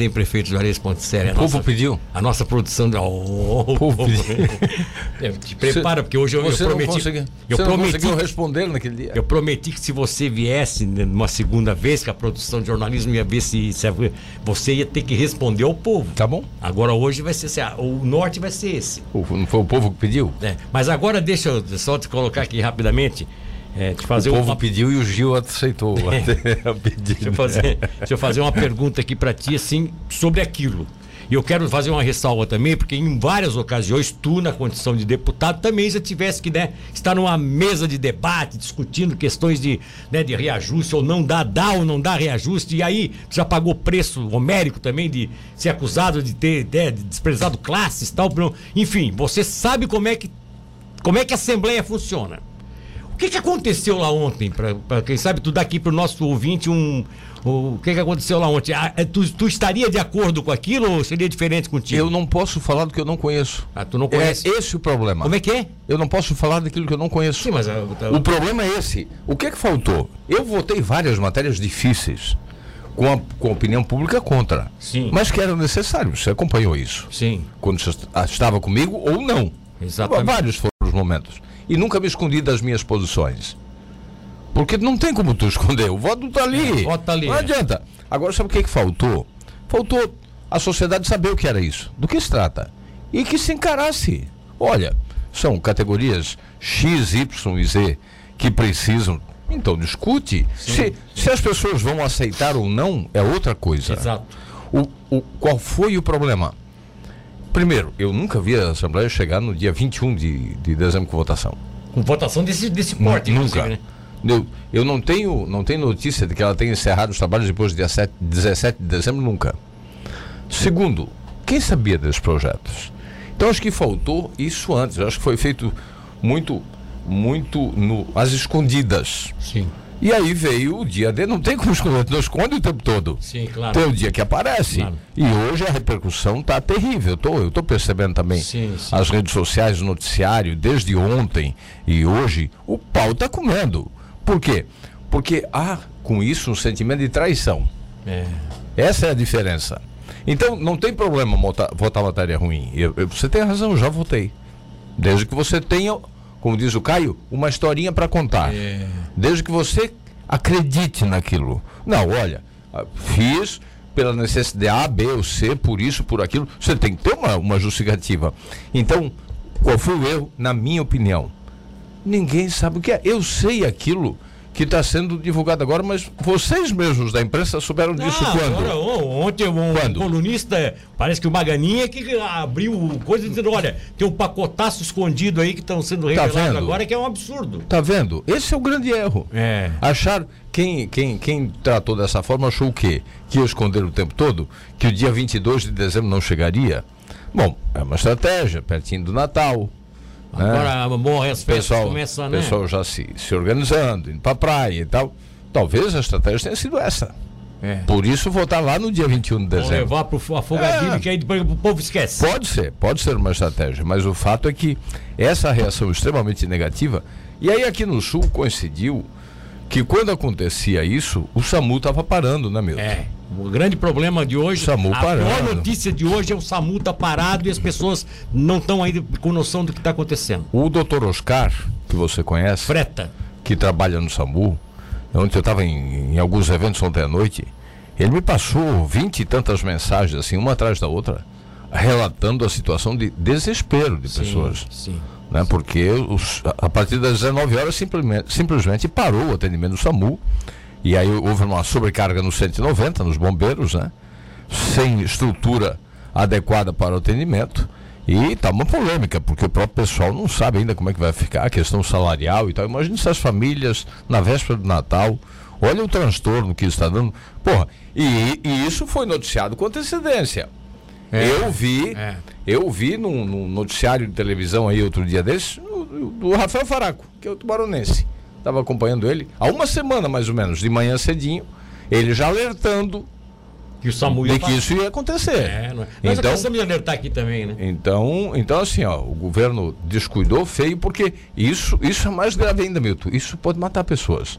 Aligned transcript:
Ordem, 0.00 0.10
prefeito 0.10 0.48
Juarez 0.48 0.78
Ponticelli. 0.78 1.30
O 1.30 1.34
povo 1.34 1.58
nossa, 1.58 1.62
pediu. 1.62 2.00
A 2.14 2.22
nossa 2.22 2.44
produção. 2.44 2.90
Oh, 2.96 3.72
o 3.72 3.78
povo 3.78 4.06
pediu. 4.06 5.38
te 5.38 5.54
prepara, 5.54 6.02
porque 6.02 6.16
hoje 6.16 6.36
eu, 6.36 6.44
eu 6.44 6.56
prometi. 6.56 7.06
Eu 7.48 7.56
você 7.56 7.64
prometi, 7.64 8.06
não 8.06 8.14
responder 8.16 8.66
naquele 8.66 8.96
dia. 8.96 9.12
Eu 9.14 9.22
prometi 9.22 9.70
que 9.70 9.80
se 9.80 9.92
você 9.92 10.30
viesse 10.30 10.86
numa 10.86 11.28
segunda 11.28 11.74
vez, 11.74 12.02
que 12.02 12.08
a 12.08 12.14
produção 12.14 12.60
de 12.60 12.68
jornalismo 12.68 13.14
ia 13.14 13.24
ver 13.24 13.42
se, 13.42 13.72
se 13.72 13.86
você 14.42 14.74
ia 14.74 14.86
ter 14.86 15.02
que 15.02 15.14
responder 15.14 15.64
ao 15.64 15.74
povo. 15.74 16.10
Tá 16.14 16.26
bom. 16.26 16.44
Agora 16.60 16.94
hoje 16.94 17.20
vai 17.20 17.34
ser 17.34 17.46
assim, 17.46 17.60
o 17.78 18.04
norte 18.04 18.40
vai 18.40 18.50
ser 18.50 18.76
esse. 18.76 19.02
O, 19.12 19.24
não 19.36 19.46
foi 19.46 19.60
o 19.60 19.64
povo 19.64 19.90
que 19.90 19.98
pediu? 19.98 20.32
É, 20.40 20.56
mas 20.72 20.88
agora 20.88 21.20
deixa 21.20 21.50
eu 21.50 21.78
só 21.78 21.98
te 21.98 22.08
colocar 22.08 22.42
aqui 22.42 22.60
rapidamente. 22.60 23.28
É, 23.76 23.94
fazer 23.94 24.30
o 24.30 24.34
povo 24.34 24.50
uma... 24.50 24.56
pediu 24.56 24.90
e 24.92 24.96
o 24.96 25.04
Gil 25.04 25.34
aceitou. 25.34 25.96
É. 26.10 26.20
deixa, 26.98 27.28
eu 27.28 27.32
fazer, 27.32 27.78
deixa 27.98 28.14
eu 28.14 28.18
fazer 28.18 28.40
uma 28.40 28.52
pergunta 28.52 29.00
aqui 29.00 29.14
para 29.14 29.32
ti, 29.32 29.54
assim, 29.54 29.90
sobre 30.08 30.40
aquilo. 30.40 30.86
E 31.30 31.34
eu 31.34 31.44
quero 31.44 31.68
fazer 31.68 31.90
uma 31.90 32.02
ressalva 32.02 32.44
também, 32.44 32.76
porque 32.76 32.96
em 32.96 33.16
várias 33.16 33.56
ocasiões, 33.56 34.10
tu, 34.10 34.40
na 34.40 34.52
condição 34.52 34.96
de 34.96 35.04
deputado, 35.04 35.60
também 35.60 35.88
já 35.88 36.00
tivesse 36.00 36.42
que 36.42 36.50
né, 36.50 36.72
estar 36.92 37.14
numa 37.14 37.38
mesa 37.38 37.86
de 37.86 37.96
debate, 37.96 38.58
discutindo 38.58 39.16
questões 39.16 39.60
de, 39.60 39.78
né, 40.10 40.24
de 40.24 40.34
reajuste, 40.34 40.96
ou 40.96 41.04
não 41.04 41.22
dá, 41.22 41.44
dá 41.44 41.70
ou 41.70 41.84
não 41.84 42.00
dá 42.00 42.16
reajuste. 42.16 42.76
E 42.76 42.82
aí, 42.82 43.12
já 43.30 43.44
pagou 43.44 43.76
preço 43.76 44.26
homérico 44.28 44.80
também 44.80 45.08
de 45.08 45.30
ser 45.54 45.68
acusado 45.68 46.20
de 46.20 46.34
ter 46.34 46.66
né, 46.72 46.90
de 46.90 47.04
desprezado 47.04 47.56
classes 47.58 48.10
tal. 48.10 48.28
Enfim, 48.74 49.12
você 49.14 49.44
sabe 49.44 49.86
como 49.86 50.08
é 50.08 50.16
que, 50.16 50.28
como 51.00 51.18
é 51.18 51.24
que 51.24 51.32
a 51.32 51.36
Assembleia 51.36 51.84
funciona 51.84 52.49
que, 53.20 53.28
que 53.28 53.36
aconteceu 53.36 53.98
lá 53.98 54.10
ontem? 54.10 54.50
Para 54.50 55.02
quem 55.02 55.16
sabe, 55.16 55.40
tu 55.40 55.52
daqui 55.52 55.78
para 55.78 55.90
o 55.90 55.94
nosso 55.94 56.26
ouvinte 56.26 56.70
um. 56.70 57.04
O 57.44 57.78
que, 57.82 57.94
que 57.94 58.00
aconteceu 58.00 58.38
lá 58.38 58.48
ontem? 58.48 58.72
Ah, 58.74 58.92
é, 58.96 59.04
tu, 59.04 59.26
tu, 59.32 59.46
estaria 59.46 59.90
de 59.90 59.98
acordo 59.98 60.42
com 60.42 60.50
aquilo 60.50 60.90
ou 60.90 61.04
seria 61.04 61.28
diferente 61.28 61.68
contigo? 61.68 62.00
Eu 62.00 62.10
não 62.10 62.26
posso 62.26 62.60
falar 62.60 62.86
do 62.86 62.92
que 62.92 63.00
eu 63.00 63.04
não 63.04 63.16
conheço. 63.16 63.66
Ah, 63.74 63.84
tu 63.84 63.98
não 63.98 64.08
conhece? 64.08 64.48
É 64.48 64.58
esse 64.58 64.74
o 64.76 64.80
problema. 64.80 65.22
Como 65.22 65.34
é 65.34 65.40
que 65.40 65.50
é? 65.50 65.66
Eu 65.88 65.96
não 65.96 66.08
posso 66.08 66.34
falar 66.34 66.60
daquilo 66.60 66.86
que 66.86 66.92
eu 66.92 66.98
não 66.98 67.08
conheço. 67.08 67.42
Sim, 67.42 67.50
mas. 67.50 67.66
Eu, 67.66 67.96
ah, 68.00 68.04
eu... 68.04 68.14
O 68.14 68.20
problema 68.20 68.62
é 68.62 68.78
esse. 68.78 69.06
O 69.26 69.36
que 69.36 69.46
é 69.46 69.50
que 69.50 69.58
faltou? 69.58 70.08
Eu 70.28 70.44
votei 70.44 70.80
várias 70.80 71.18
matérias 71.18 71.60
difíceis 71.60 72.36
com 72.96 73.10
a, 73.10 73.18
com 73.38 73.48
a 73.48 73.52
opinião 73.52 73.84
pública 73.84 74.20
contra. 74.20 74.70
Sim. 74.78 75.10
Mas 75.12 75.30
que 75.30 75.40
era 75.40 75.54
necessário. 75.54 76.16
Você 76.16 76.30
acompanhou 76.30 76.74
isso? 76.74 77.06
Sim. 77.10 77.44
Quando 77.60 77.80
você 77.80 77.90
estava 78.26 78.60
comigo 78.60 78.96
ou 78.96 79.20
não. 79.20 79.52
Exatamente. 79.80 80.26
Vários 80.26 80.56
foram 80.56 80.70
os 80.84 80.92
momentos 80.92 81.49
e 81.70 81.76
nunca 81.76 82.00
me 82.00 82.08
escondi 82.08 82.42
das 82.42 82.60
minhas 82.60 82.82
posições. 82.82 83.56
Porque 84.52 84.76
não 84.76 84.98
tem 84.98 85.14
como 85.14 85.32
tu 85.34 85.46
esconder, 85.46 85.88
o 85.88 85.96
voto 85.96 86.26
está 86.26 86.42
ali. 86.42 86.80
É, 86.80 86.82
voto 86.82 87.04
tá 87.04 87.12
ali. 87.12 87.28
Não 87.28 87.36
é. 87.36 87.38
adianta. 87.38 87.80
Agora, 88.10 88.32
sabe 88.32 88.48
o 88.48 88.52
que, 88.52 88.64
que 88.64 88.68
faltou? 88.68 89.24
Faltou 89.68 90.12
a 90.50 90.58
sociedade 90.58 91.06
saber 91.06 91.28
o 91.28 91.36
que 91.36 91.46
era 91.46 91.60
isso, 91.60 91.92
do 91.96 92.08
que 92.08 92.20
se 92.20 92.28
trata. 92.28 92.72
E 93.12 93.22
que 93.22 93.38
se 93.38 93.52
encarasse. 93.52 94.26
Olha, 94.58 94.96
são 95.32 95.60
categorias 95.60 96.36
X, 96.58 97.14
Y 97.14 97.58
e 97.60 97.64
Z 97.64 97.98
que 98.36 98.50
precisam. 98.50 99.20
Então 99.48 99.78
discute. 99.78 100.44
Sim, 100.56 100.72
se, 100.72 100.74
sim. 100.74 100.94
se 101.14 101.30
as 101.30 101.40
pessoas 101.40 101.80
vão 101.80 102.02
aceitar 102.02 102.56
ou 102.56 102.68
não, 102.68 103.08
é 103.14 103.22
outra 103.22 103.54
coisa. 103.54 103.92
Exato. 103.92 104.24
O, 104.72 104.88
o, 105.08 105.22
qual 105.38 105.56
foi 105.56 105.96
o 105.96 106.02
problema? 106.02 106.52
Primeiro, 107.52 107.92
eu 107.98 108.12
nunca 108.12 108.40
vi 108.40 108.56
a 108.56 108.70
Assembleia 108.70 109.08
chegar 109.08 109.40
no 109.40 109.54
dia 109.54 109.72
21 109.72 110.14
de, 110.14 110.54
de 110.56 110.74
dezembro 110.74 111.08
com 111.08 111.16
votação. 111.16 111.56
Com 111.92 112.02
votação 112.02 112.44
desse, 112.44 112.70
desse 112.70 112.94
porte, 112.94 113.30
Nunca. 113.32 113.66
Né? 113.66 113.78
Eu, 114.24 114.46
eu 114.72 114.84
não 114.84 115.00
tenho 115.00 115.46
não 115.46 115.64
tenho 115.64 115.80
notícia 115.80 116.26
de 116.26 116.34
que 116.34 116.42
ela 116.42 116.54
tenha 116.54 116.72
encerrado 116.72 117.10
os 117.10 117.18
trabalhos 117.18 117.46
depois 117.46 117.72
do 117.72 117.76
dia 117.76 117.88
7, 117.88 118.12
17 118.20 118.78
de 118.78 118.88
dezembro, 118.88 119.22
nunca. 119.22 119.54
Segundo, 120.48 121.08
quem 121.46 121.58
sabia 121.58 121.96
desses 121.96 122.20
projetos? 122.20 122.92
Então 123.34 123.48
acho 123.48 123.62
que 123.62 123.70
faltou 123.70 124.30
isso 124.38 124.74
antes. 124.74 124.98
Acho 124.98 125.16
que 125.16 125.24
foi 125.24 125.36
feito 125.36 125.72
muito, 126.22 126.62
muito 127.06 127.72
no, 127.76 128.06
às 128.14 128.32
escondidas. 128.32 129.32
Sim. 129.40 129.66
E 130.00 130.12
aí 130.12 130.32
veio 130.32 130.78
o 130.78 130.84
dia 130.84 131.12
D, 131.12 131.26
não 131.26 131.38
tem 131.38 131.56
como 131.56 131.72
esconder, 131.72 132.10
não 132.10 132.18
esconde 132.18 132.54
o 132.54 132.60
tempo 132.60 132.82
todo. 132.82 133.18
Sim, 133.20 133.46
claro. 133.46 133.74
Tem 133.74 133.84
o 133.86 133.92
dia 133.92 134.10
que 134.10 134.20
aparece. 134.20 134.76
Claro. 134.76 134.98
E 135.14 135.24
hoje 135.24 135.66
a 135.66 135.70
repercussão 135.70 136.40
está 136.40 136.58
terrível. 136.60 137.12
Eu 137.12 137.16
tô, 137.18 137.38
eu 137.38 137.50
tô 137.50 137.62
percebendo 137.62 138.14
também 138.14 138.40
sim, 138.40 138.74
sim. 138.78 138.96
as 138.96 139.10
redes 139.10 139.32
sociais, 139.32 139.80
o 139.82 139.84
noticiário, 139.84 140.56
desde 140.56 140.96
ontem 140.96 141.54
e 141.86 142.06
hoje, 142.06 142.50
o 142.66 142.78
pau 142.78 143.10
está 143.10 143.28
comendo. 143.28 143.90
Por 144.24 144.40
quê? 144.40 144.64
Porque 145.10 145.46
há 145.52 145.78
com 146.02 146.22
isso 146.22 146.50
um 146.50 146.54
sentimento 146.54 147.00
de 147.00 147.08
traição. 147.08 147.68
É. 148.06 148.24
Essa 148.76 149.08
é 149.08 149.10
a 149.10 149.14
diferença. 149.14 149.82
Então 150.26 150.56
não 150.56 150.76
tem 150.76 150.94
problema 150.94 151.36
votar, 151.36 151.68
votar 151.74 152.02
matéria 152.02 152.38
ruim. 152.38 152.70
Eu, 152.74 152.94
eu, 152.96 153.06
você 153.06 153.28
tem 153.28 153.42
razão, 153.42 153.72
eu 153.72 153.76
já 153.76 153.88
votei. 153.88 154.32
Desde 154.96 155.26
que 155.26 155.34
você 155.34 155.60
tenha 155.60 155.98
como 156.40 156.56
diz 156.56 156.74
o 156.74 156.80
Caio, 156.80 157.16
uma 157.30 157.48
historinha 157.48 157.92
para 157.92 158.08
contar. 158.08 158.54
É. 158.54 158.86
Desde 159.16 159.42
que 159.42 159.50
você 159.50 159.92
acredite 160.28 161.04
naquilo. 161.04 161.62
Não, 161.84 162.08
olha, 162.08 162.42
fiz 162.94 163.60
pela 163.94 164.12
necessidade 164.12 164.68
A, 164.68 164.88
B 164.88 165.06
ou 165.06 165.22
C, 165.22 165.56
por 165.56 165.80
isso, 165.80 166.04
por 166.04 166.22
aquilo. 166.22 166.48
Você 166.58 166.76
tem 166.76 166.94
que 166.94 167.02
ter 167.02 167.14
uma, 167.14 167.36
uma 167.36 167.58
justificativa. 167.58 168.32
Então, 168.72 169.12
qual 169.62 169.78
foi 169.78 169.94
o 169.94 170.06
erro, 170.06 170.32
na 170.38 170.54
minha 170.54 170.80
opinião? 170.80 171.30
Ninguém 172.04 172.48
sabe 172.48 172.78
o 172.78 172.80
que 172.80 172.92
é. 172.92 173.00
Eu 173.04 173.22
sei 173.22 173.64
aquilo 173.64 174.16
que 174.60 174.64
está 174.64 174.82
sendo 174.82 175.16
divulgado 175.16 175.62
agora, 175.62 175.82
mas 175.82 176.10
vocês 176.20 176.70
mesmos 176.70 177.12
da 177.12 177.22
imprensa 177.22 177.58
souberam 177.62 177.94
disso 177.94 178.22
ah, 178.22 178.30
quando? 178.30 178.58
Agora, 178.58 178.76
ontem 178.76 179.48
um, 179.48 179.72
quando? 179.72 179.98
colunista, 179.98 180.74
parece 180.98 181.18
que 181.18 181.26
o 181.26 181.30
Maganinha 181.30 181.88
que 181.88 182.14
abriu 182.18 183.00
coisa 183.06 183.26
dizendo, 183.26 183.50
olha, 183.52 183.78
tem 183.96 184.06
um 184.06 184.10
pacotaço 184.12 184.82
escondido 184.82 185.40
aí 185.40 185.54
que 185.54 185.60
estão 185.60 185.80
sendo 185.80 186.02
tá 186.14 186.26
revelados 186.26 186.52
tá 186.52 186.58
agora 186.58 186.84
que 186.84 186.92
é 186.92 186.98
um 186.98 187.06
absurdo. 187.06 187.60
Tá 187.60 187.80
vendo? 187.80 188.22
Esse 188.26 188.52
é 188.52 188.56
o 188.58 188.60
grande 188.60 188.90
erro. 188.90 189.26
É. 189.32 189.70
Achar 189.80 190.26
quem, 190.52 190.86
quem, 190.86 191.16
quem 191.16 191.48
tratou 191.62 191.96
dessa 191.96 192.22
forma 192.22 192.48
achou 192.48 192.68
o 192.68 192.72
quê? 192.72 193.00
Que 193.30 193.38
ia 193.38 193.44
esconder 193.46 193.82
o 193.82 193.90
tempo 193.90 194.12
todo? 194.12 194.46
Que 194.78 194.88
o 194.88 194.92
dia 194.92 195.10
22 195.10 195.62
de 195.62 195.70
dezembro 195.70 196.10
não 196.10 196.20
chegaria? 196.20 196.84
Bom, 197.32 197.56
é 197.74 197.82
uma 197.82 197.96
estratégia, 197.96 198.60
pertinho 198.60 199.04
do 199.04 199.12
Natal? 199.14 199.70
Agora, 200.32 200.88
né? 200.88 200.96
bom, 200.96 201.22
as 201.22 201.42
pessoal, 201.42 201.88
começam, 201.88 202.28
né? 202.28 202.38
pessoal 202.38 202.66
já 202.66 202.84
se, 202.84 203.08
se 203.16 203.34
organizando, 203.34 204.10
indo 204.10 204.20
para 204.20 204.34
praia 204.34 204.82
e 204.82 204.86
tal. 204.86 205.14
Talvez 205.52 205.94
a 205.94 206.00
estratégia 206.00 206.44
tenha 206.44 206.56
sido 206.56 206.78
essa. 206.78 207.14
É. 207.62 207.76
Por 207.86 208.06
isso 208.06 208.30
votar 208.30 208.62
lá 208.62 208.78
no 208.78 208.90
dia 208.90 209.06
21 209.06 209.38
de 209.38 209.46
dezembro. 209.46 209.86
Vou 209.86 209.98
levar 209.98 210.04
pro 210.04 210.36
afogadinho 210.36 210.94
é. 210.94 210.98
que 210.98 211.08
aí 211.08 211.18
depois 211.18 211.42
o 211.42 211.56
povo 211.56 211.80
esquece. 211.80 212.24
Pode 212.24 212.46
ser, 212.46 212.72
pode 212.72 213.00
ser 213.00 213.16
uma 213.16 213.32
estratégia, 213.32 213.84
mas 213.84 214.06
o 214.06 214.14
fato 214.14 214.48
é 214.48 214.52
que 214.52 214.78
essa 215.18 215.52
reação 215.52 215.90
extremamente 215.90 216.46
negativa, 216.46 217.04
e 217.40 217.50
aí 217.50 217.64
aqui 217.64 217.84
no 217.84 218.00
sul 218.00 218.28
coincidiu 218.30 219.04
que 219.68 219.84
quando 219.84 220.10
acontecia 220.10 220.82
isso, 220.84 221.28
o 221.34 221.42
SAMU 221.42 221.76
estava 221.76 222.02
parando, 222.02 222.50
né, 222.50 222.62
meu? 222.62 222.78
É. 222.78 223.04
O 223.38 223.48
grande 223.48 223.76
problema 223.76 224.26
de 224.26 224.36
hoje, 224.36 224.64
SAMU 224.64 224.92
a 224.92 225.00
parando. 225.00 225.26
pior 225.26 225.54
notícia 225.54 225.92
de 225.92 226.04
hoje 226.04 226.32
é 226.32 226.36
o 226.36 226.40
SAMU 226.40 226.80
tá 226.80 226.92
parado 226.92 227.46
e 227.46 227.50
as 227.50 227.58
pessoas 227.58 228.04
não 228.32 228.58
estão 228.58 228.82
ainda 228.82 229.02
com 229.20 229.32
noção 229.32 229.64
do 229.64 229.72
que 229.72 229.78
está 229.78 229.90
acontecendo. 229.90 230.46
O 230.52 230.68
doutor 230.68 231.04
Oscar, 231.04 231.52
que 231.88 231.94
você 231.94 232.24
conhece, 232.24 232.64
Freta, 232.64 233.10
que 233.44 233.54
trabalha 233.54 234.00
no 234.00 234.10
SAMU, 234.10 234.58
onde 235.14 235.36
eu 235.36 235.40
estava 235.40 235.64
em, 235.64 236.14
em, 236.14 236.18
alguns 236.18 236.50
eventos 236.50 236.82
ontem 236.82 237.02
à 237.02 237.08
noite, 237.08 237.44
ele 237.98 238.10
me 238.10 238.20
passou 238.20 238.84
vinte 238.84 239.20
e 239.20 239.24
tantas 239.24 239.62
mensagens, 239.62 240.18
assim, 240.18 240.36
uma 240.36 240.52
atrás 240.52 240.80
da 240.80 240.88
outra, 240.88 241.24
relatando 241.70 242.44
a 242.44 242.48
situação 242.48 242.96
de 242.96 243.10
desespero 243.10 243.96
de 243.96 244.08
sim, 244.08 244.20
pessoas. 244.20 244.66
Sim. 244.70 245.00
Né? 245.30 245.44
Porque 245.48 245.88
os, 245.90 246.42
a 246.58 246.68
partir 246.68 246.98
das 246.98 247.20
19 247.20 247.56
horas 247.56 247.76
simplesmente, 247.76 248.32
simplesmente 248.32 248.88
parou 248.88 249.30
o 249.30 249.34
atendimento 249.34 249.72
do 249.72 249.78
SAMU 249.78 250.18
e 250.82 250.96
aí 250.96 251.08
houve 251.08 251.44
uma 251.44 251.62
sobrecarga 251.62 252.22
no 252.22 252.32
190, 252.32 253.04
nos 253.04 253.16
bombeiros, 253.16 253.74
né? 253.74 253.92
Sem 254.48 255.02
estrutura 255.02 255.78
adequada 256.14 256.72
para 256.72 256.94
o 256.94 256.98
atendimento. 256.98 257.68
E 258.08 258.32
está 258.32 258.50
uma 258.50 258.64
polêmica, 258.64 259.20
porque 259.20 259.44
o 259.44 259.48
próprio 259.48 259.86
pessoal 259.86 260.12
não 260.12 260.26
sabe 260.26 260.58
ainda 260.58 260.74
como 260.74 260.90
é 260.90 260.94
que 260.94 260.98
vai 260.98 261.12
ficar 261.12 261.44
a 261.44 261.50
questão 261.50 261.82
salarial 261.82 262.48
e 262.48 262.52
tal. 262.52 262.64
Imagina 262.64 262.96
essas 262.96 263.18
famílias 263.18 263.86
na 264.08 264.20
véspera 264.20 264.58
do 264.58 264.66
Natal. 264.66 265.18
Olha 265.60 265.84
o 265.84 265.88
transtorno 265.88 266.54
que 266.54 266.64
está 266.64 266.88
dando. 266.88 267.14
Porra, 267.44 267.68
e, 267.94 268.40
e 268.42 268.66
isso 268.66 268.86
foi 268.86 269.04
noticiado 269.04 269.54
com 269.54 269.66
antecedência. 269.66 270.48
É, 271.12 271.28
eu 271.28 271.52
vi, 271.52 271.90
é. 271.90 272.16
eu 272.46 272.70
vi 272.70 272.96
num, 272.96 273.24
num, 273.24 273.46
noticiário 273.48 274.06
de 274.06 274.12
televisão 274.12 274.68
aí 274.68 274.82
outro 274.82 275.04
dia 275.04 275.22
desse, 275.22 275.60
do 275.60 276.34
Rafael 276.36 276.64
Faraco, 276.64 277.04
que 277.20 277.28
é 277.28 277.30
o 277.30 277.36
tubaronense 277.36 278.06
estava 278.40 278.60
acompanhando 278.60 279.10
ele 279.10 279.28
há 279.38 279.46
uma 279.46 279.66
semana 279.66 280.08
mais 280.08 280.28
ou 280.28 280.34
menos, 280.34 280.58
de 280.58 280.68
manhã 280.68 280.98
cedinho, 280.98 281.44
ele 281.90 282.12
já 282.14 282.26
alertando 282.26 283.06
que 283.80 283.88
o 283.88 283.92
SAMU 283.92 284.26
de 284.28 284.38
que 284.38 284.52
isso 284.52 284.74
ia 284.74 284.88
acontecer. 284.88 285.36
É, 285.36 285.72
não 285.74 285.84
é. 285.84 285.86
Então, 286.04 286.30
cansamos 286.30 286.58
de 286.58 286.64
alertar 286.64 286.94
aqui 286.94 287.08
também, 287.08 287.46
né? 287.46 287.56
Então, 287.58 288.32
então 288.34 288.60
assim, 288.60 288.84
ó, 288.84 289.00
o 289.00 289.14
governo 289.14 289.74
descuidou 289.84 290.44
feio 290.44 290.76
porque 290.76 291.14
isso, 291.36 291.78
isso 291.80 292.08
é 292.08 292.10
mais 292.10 292.36
grave 292.36 292.62
ainda, 292.62 292.78
Milton. 292.78 293.08
Isso 293.10 293.36
pode 293.38 293.58
matar 293.58 293.82
pessoas. 293.84 294.38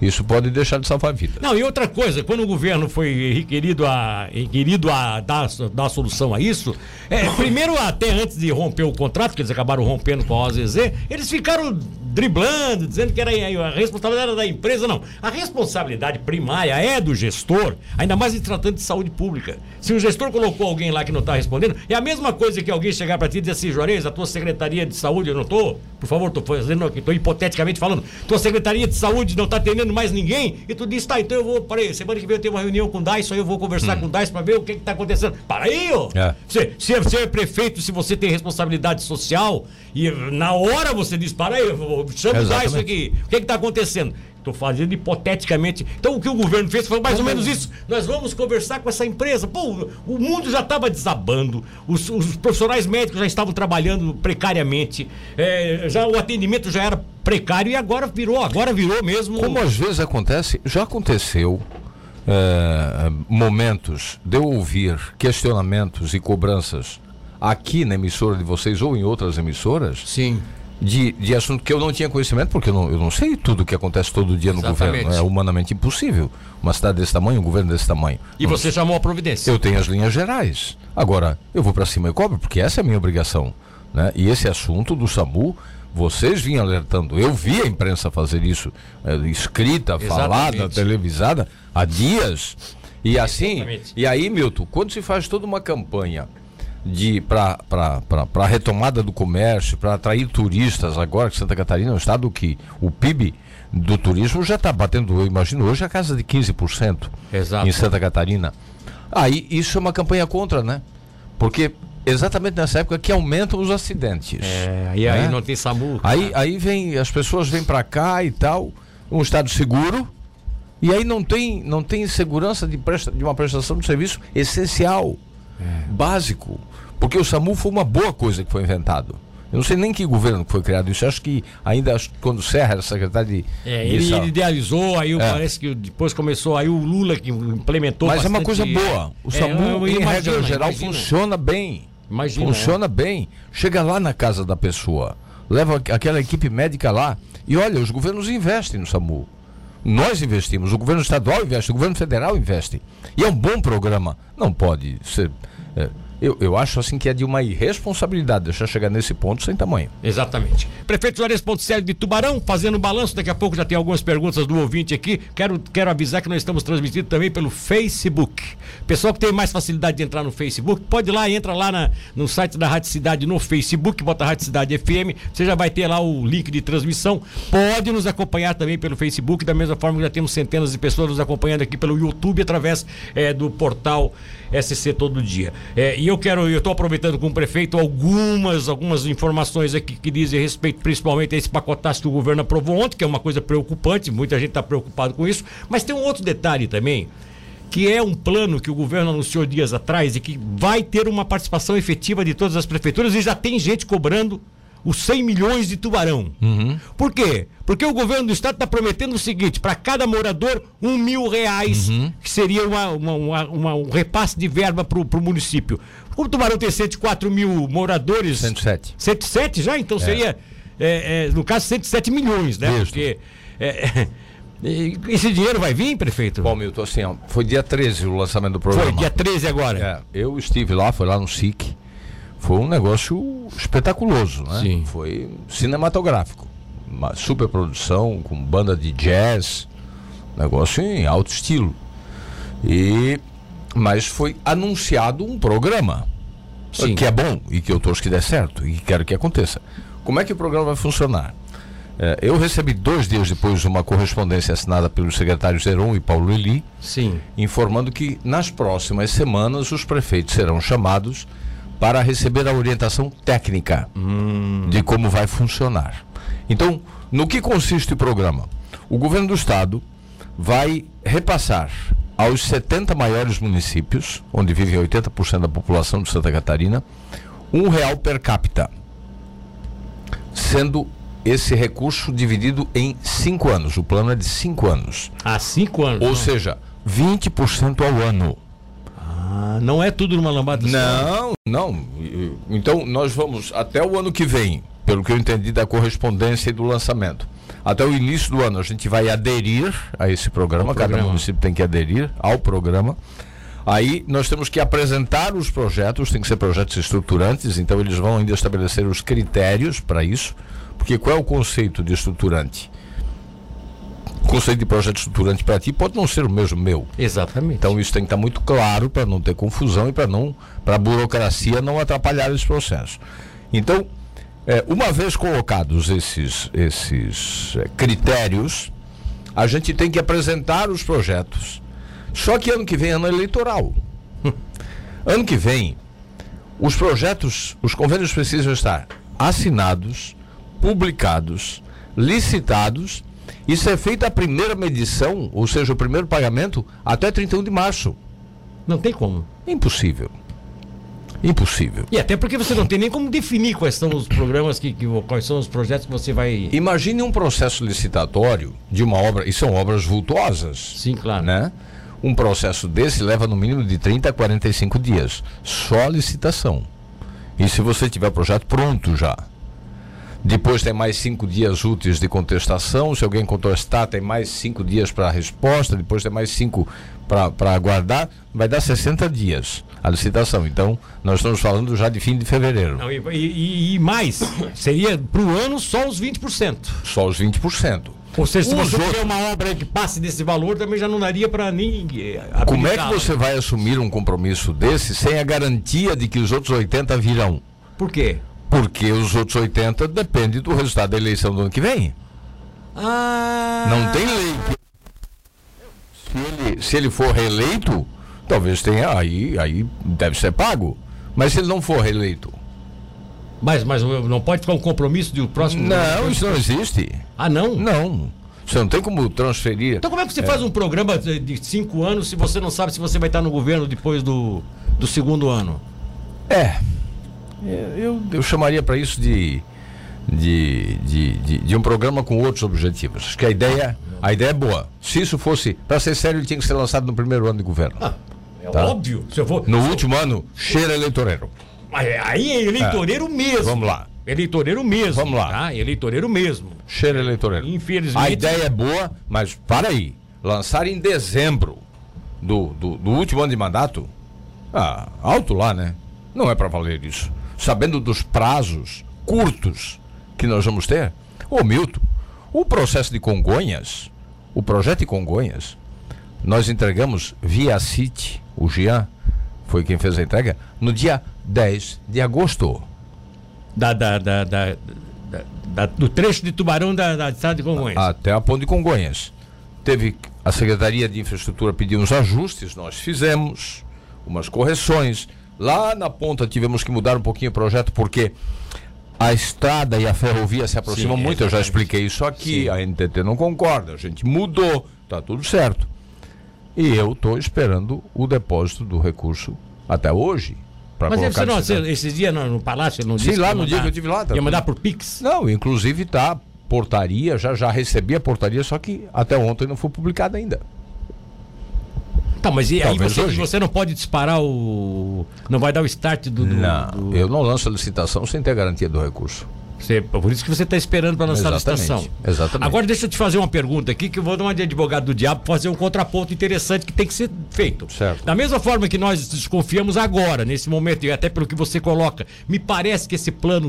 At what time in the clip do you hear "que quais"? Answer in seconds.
354.72-355.24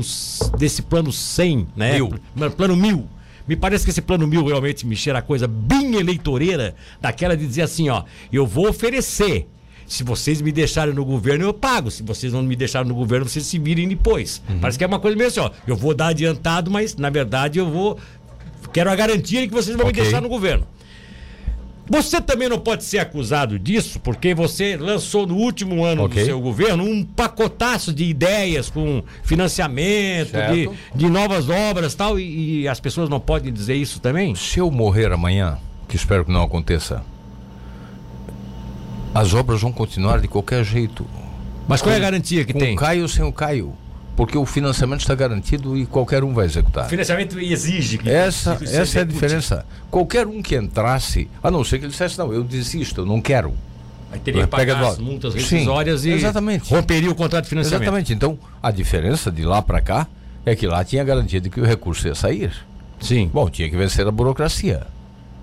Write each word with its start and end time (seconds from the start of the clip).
desse 0.58 0.82
plano 0.82 1.12
100, 1.12 1.68
né? 1.76 1.94
Mil. 1.94 2.14
Plano 2.56 2.76
mil 2.76 3.08
me 3.50 3.56
parece 3.56 3.82
que 3.82 3.90
esse 3.90 4.00
plano 4.00 4.28
mil 4.28 4.46
realmente 4.46 4.86
me 4.86 4.94
cheira 4.94 5.18
a 5.18 5.22
coisa 5.22 5.48
bem 5.48 5.96
eleitoreira, 5.96 6.76
daquela 7.00 7.36
de 7.36 7.44
dizer 7.44 7.62
assim, 7.62 7.88
ó, 7.88 8.04
eu 8.32 8.46
vou 8.46 8.68
oferecer. 8.68 9.48
Se 9.88 10.04
vocês 10.04 10.40
me 10.40 10.52
deixarem 10.52 10.94
no 10.94 11.04
governo, 11.04 11.46
eu 11.46 11.52
pago. 11.52 11.90
Se 11.90 12.04
vocês 12.04 12.32
não 12.32 12.44
me 12.44 12.54
deixarem 12.54 12.88
no 12.88 12.94
governo, 12.94 13.28
vocês 13.28 13.44
se 13.44 13.58
virem 13.58 13.88
depois. 13.88 14.40
Uhum. 14.48 14.60
Parece 14.60 14.78
que 14.78 14.84
é 14.84 14.86
uma 14.86 15.00
coisa 15.00 15.16
meio 15.16 15.26
assim, 15.26 15.40
ó. 15.40 15.50
Eu 15.66 15.74
vou 15.74 15.92
dar 15.92 16.08
adiantado, 16.08 16.70
mas 16.70 16.94
na 16.94 17.10
verdade 17.10 17.58
eu 17.58 17.68
vou. 17.68 17.98
Quero 18.72 18.88
a 18.88 18.94
garantia 18.94 19.40
de 19.40 19.48
que 19.48 19.52
vocês 19.52 19.76
vão 19.76 19.88
okay. 19.88 20.00
me 20.00 20.02
deixar 20.04 20.22
no 20.22 20.28
governo. 20.28 20.64
Você 21.90 22.20
também 22.20 22.48
não 22.48 22.60
pode 22.60 22.84
ser 22.84 22.98
acusado 22.98 23.58
disso, 23.58 23.98
porque 23.98 24.32
você 24.32 24.76
lançou 24.76 25.26
no 25.26 25.34
último 25.34 25.84
ano 25.84 26.04
okay. 26.04 26.22
do 26.22 26.26
seu 26.26 26.40
governo 26.40 26.84
um 26.84 27.04
pacotaço 27.04 27.92
de 27.92 28.04
ideias 28.04 28.70
com 28.70 29.02
financiamento, 29.24 30.30
de, 30.52 30.70
de, 30.94 31.10
novas 31.10 31.48
obras 31.48 31.92
tal, 31.92 32.16
e, 32.16 32.60
e 32.60 32.68
as 32.68 32.78
pessoas 32.78 33.08
não 33.08 33.18
podem 33.18 33.52
dizer 33.52 33.74
isso 33.74 33.98
também? 33.98 34.36
Se 34.36 34.60
eu 34.60 34.70
morrer 34.70 35.10
amanhã, 35.10 35.58
que 35.88 35.96
espero 35.96 36.24
que 36.24 36.30
não 36.30 36.44
aconteça, 36.44 37.02
as 39.12 39.34
obras 39.34 39.60
vão 39.60 39.72
continuar 39.72 40.20
de 40.20 40.28
qualquer 40.28 40.64
jeito. 40.64 41.04
Mas 41.66 41.82
qual 41.82 41.92
é 41.92 41.96
a 41.96 42.00
garantia 42.00 42.44
que 42.44 42.52
com 42.52 42.60
tem? 42.60 42.76
Com 42.76 42.84
o 42.84 42.86
Caio 42.86 43.08
sem 43.08 43.24
o 43.24 43.32
Caio? 43.32 43.74
Porque 44.16 44.36
o 44.36 44.44
financiamento 44.44 45.00
está 45.00 45.14
garantido 45.14 45.76
e 45.76 45.86
qualquer 45.86 46.22
um 46.22 46.34
vai 46.34 46.46
executar. 46.46 46.86
O 46.86 46.88
financiamento 46.88 47.38
exige 47.38 47.98
que 47.98 48.10
essa 48.10 48.56
que 48.56 48.64
essa 48.64 48.98
é 48.98 49.02
a 49.02 49.04
diferença. 49.04 49.66
Qualquer 49.90 50.26
um 50.26 50.42
que 50.42 50.56
entrasse, 50.56 51.28
a 51.42 51.50
não 51.50 51.64
ser 51.64 51.78
que 51.78 51.84
ele 51.84 51.92
dissesse 51.92 52.18
não, 52.18 52.32
eu 52.32 52.44
desisto, 52.44 53.02
eu 53.02 53.06
não 53.06 53.20
quero. 53.20 53.54
Aí 54.12 54.18
teria 54.18 54.42
que 54.42 54.48
pagar 54.48 54.82
as 54.82 54.98
multas 54.98 55.34
rescisórias 55.34 56.04
e 56.04 56.10
exatamente. 56.10 56.68
romperia 56.68 57.10
o 57.10 57.14
contrato 57.14 57.44
de 57.44 57.50
financiamento. 57.50 57.82
Exatamente. 57.82 58.12
Então, 58.12 58.38
a 58.62 58.70
diferença 58.70 59.30
de 59.30 59.44
lá 59.44 59.62
para 59.62 59.80
cá 59.80 60.06
é 60.44 60.56
que 60.56 60.66
lá 60.66 60.84
tinha 60.84 61.04
garantia 61.04 61.40
de 61.40 61.48
que 61.48 61.60
o 61.60 61.64
recurso 61.64 62.08
ia 62.08 62.14
sair. 62.14 62.52
Sim. 63.00 63.30
Bom, 63.32 63.48
tinha 63.48 63.70
que 63.70 63.76
vencer 63.76 64.06
a 64.06 64.10
burocracia. 64.10 64.86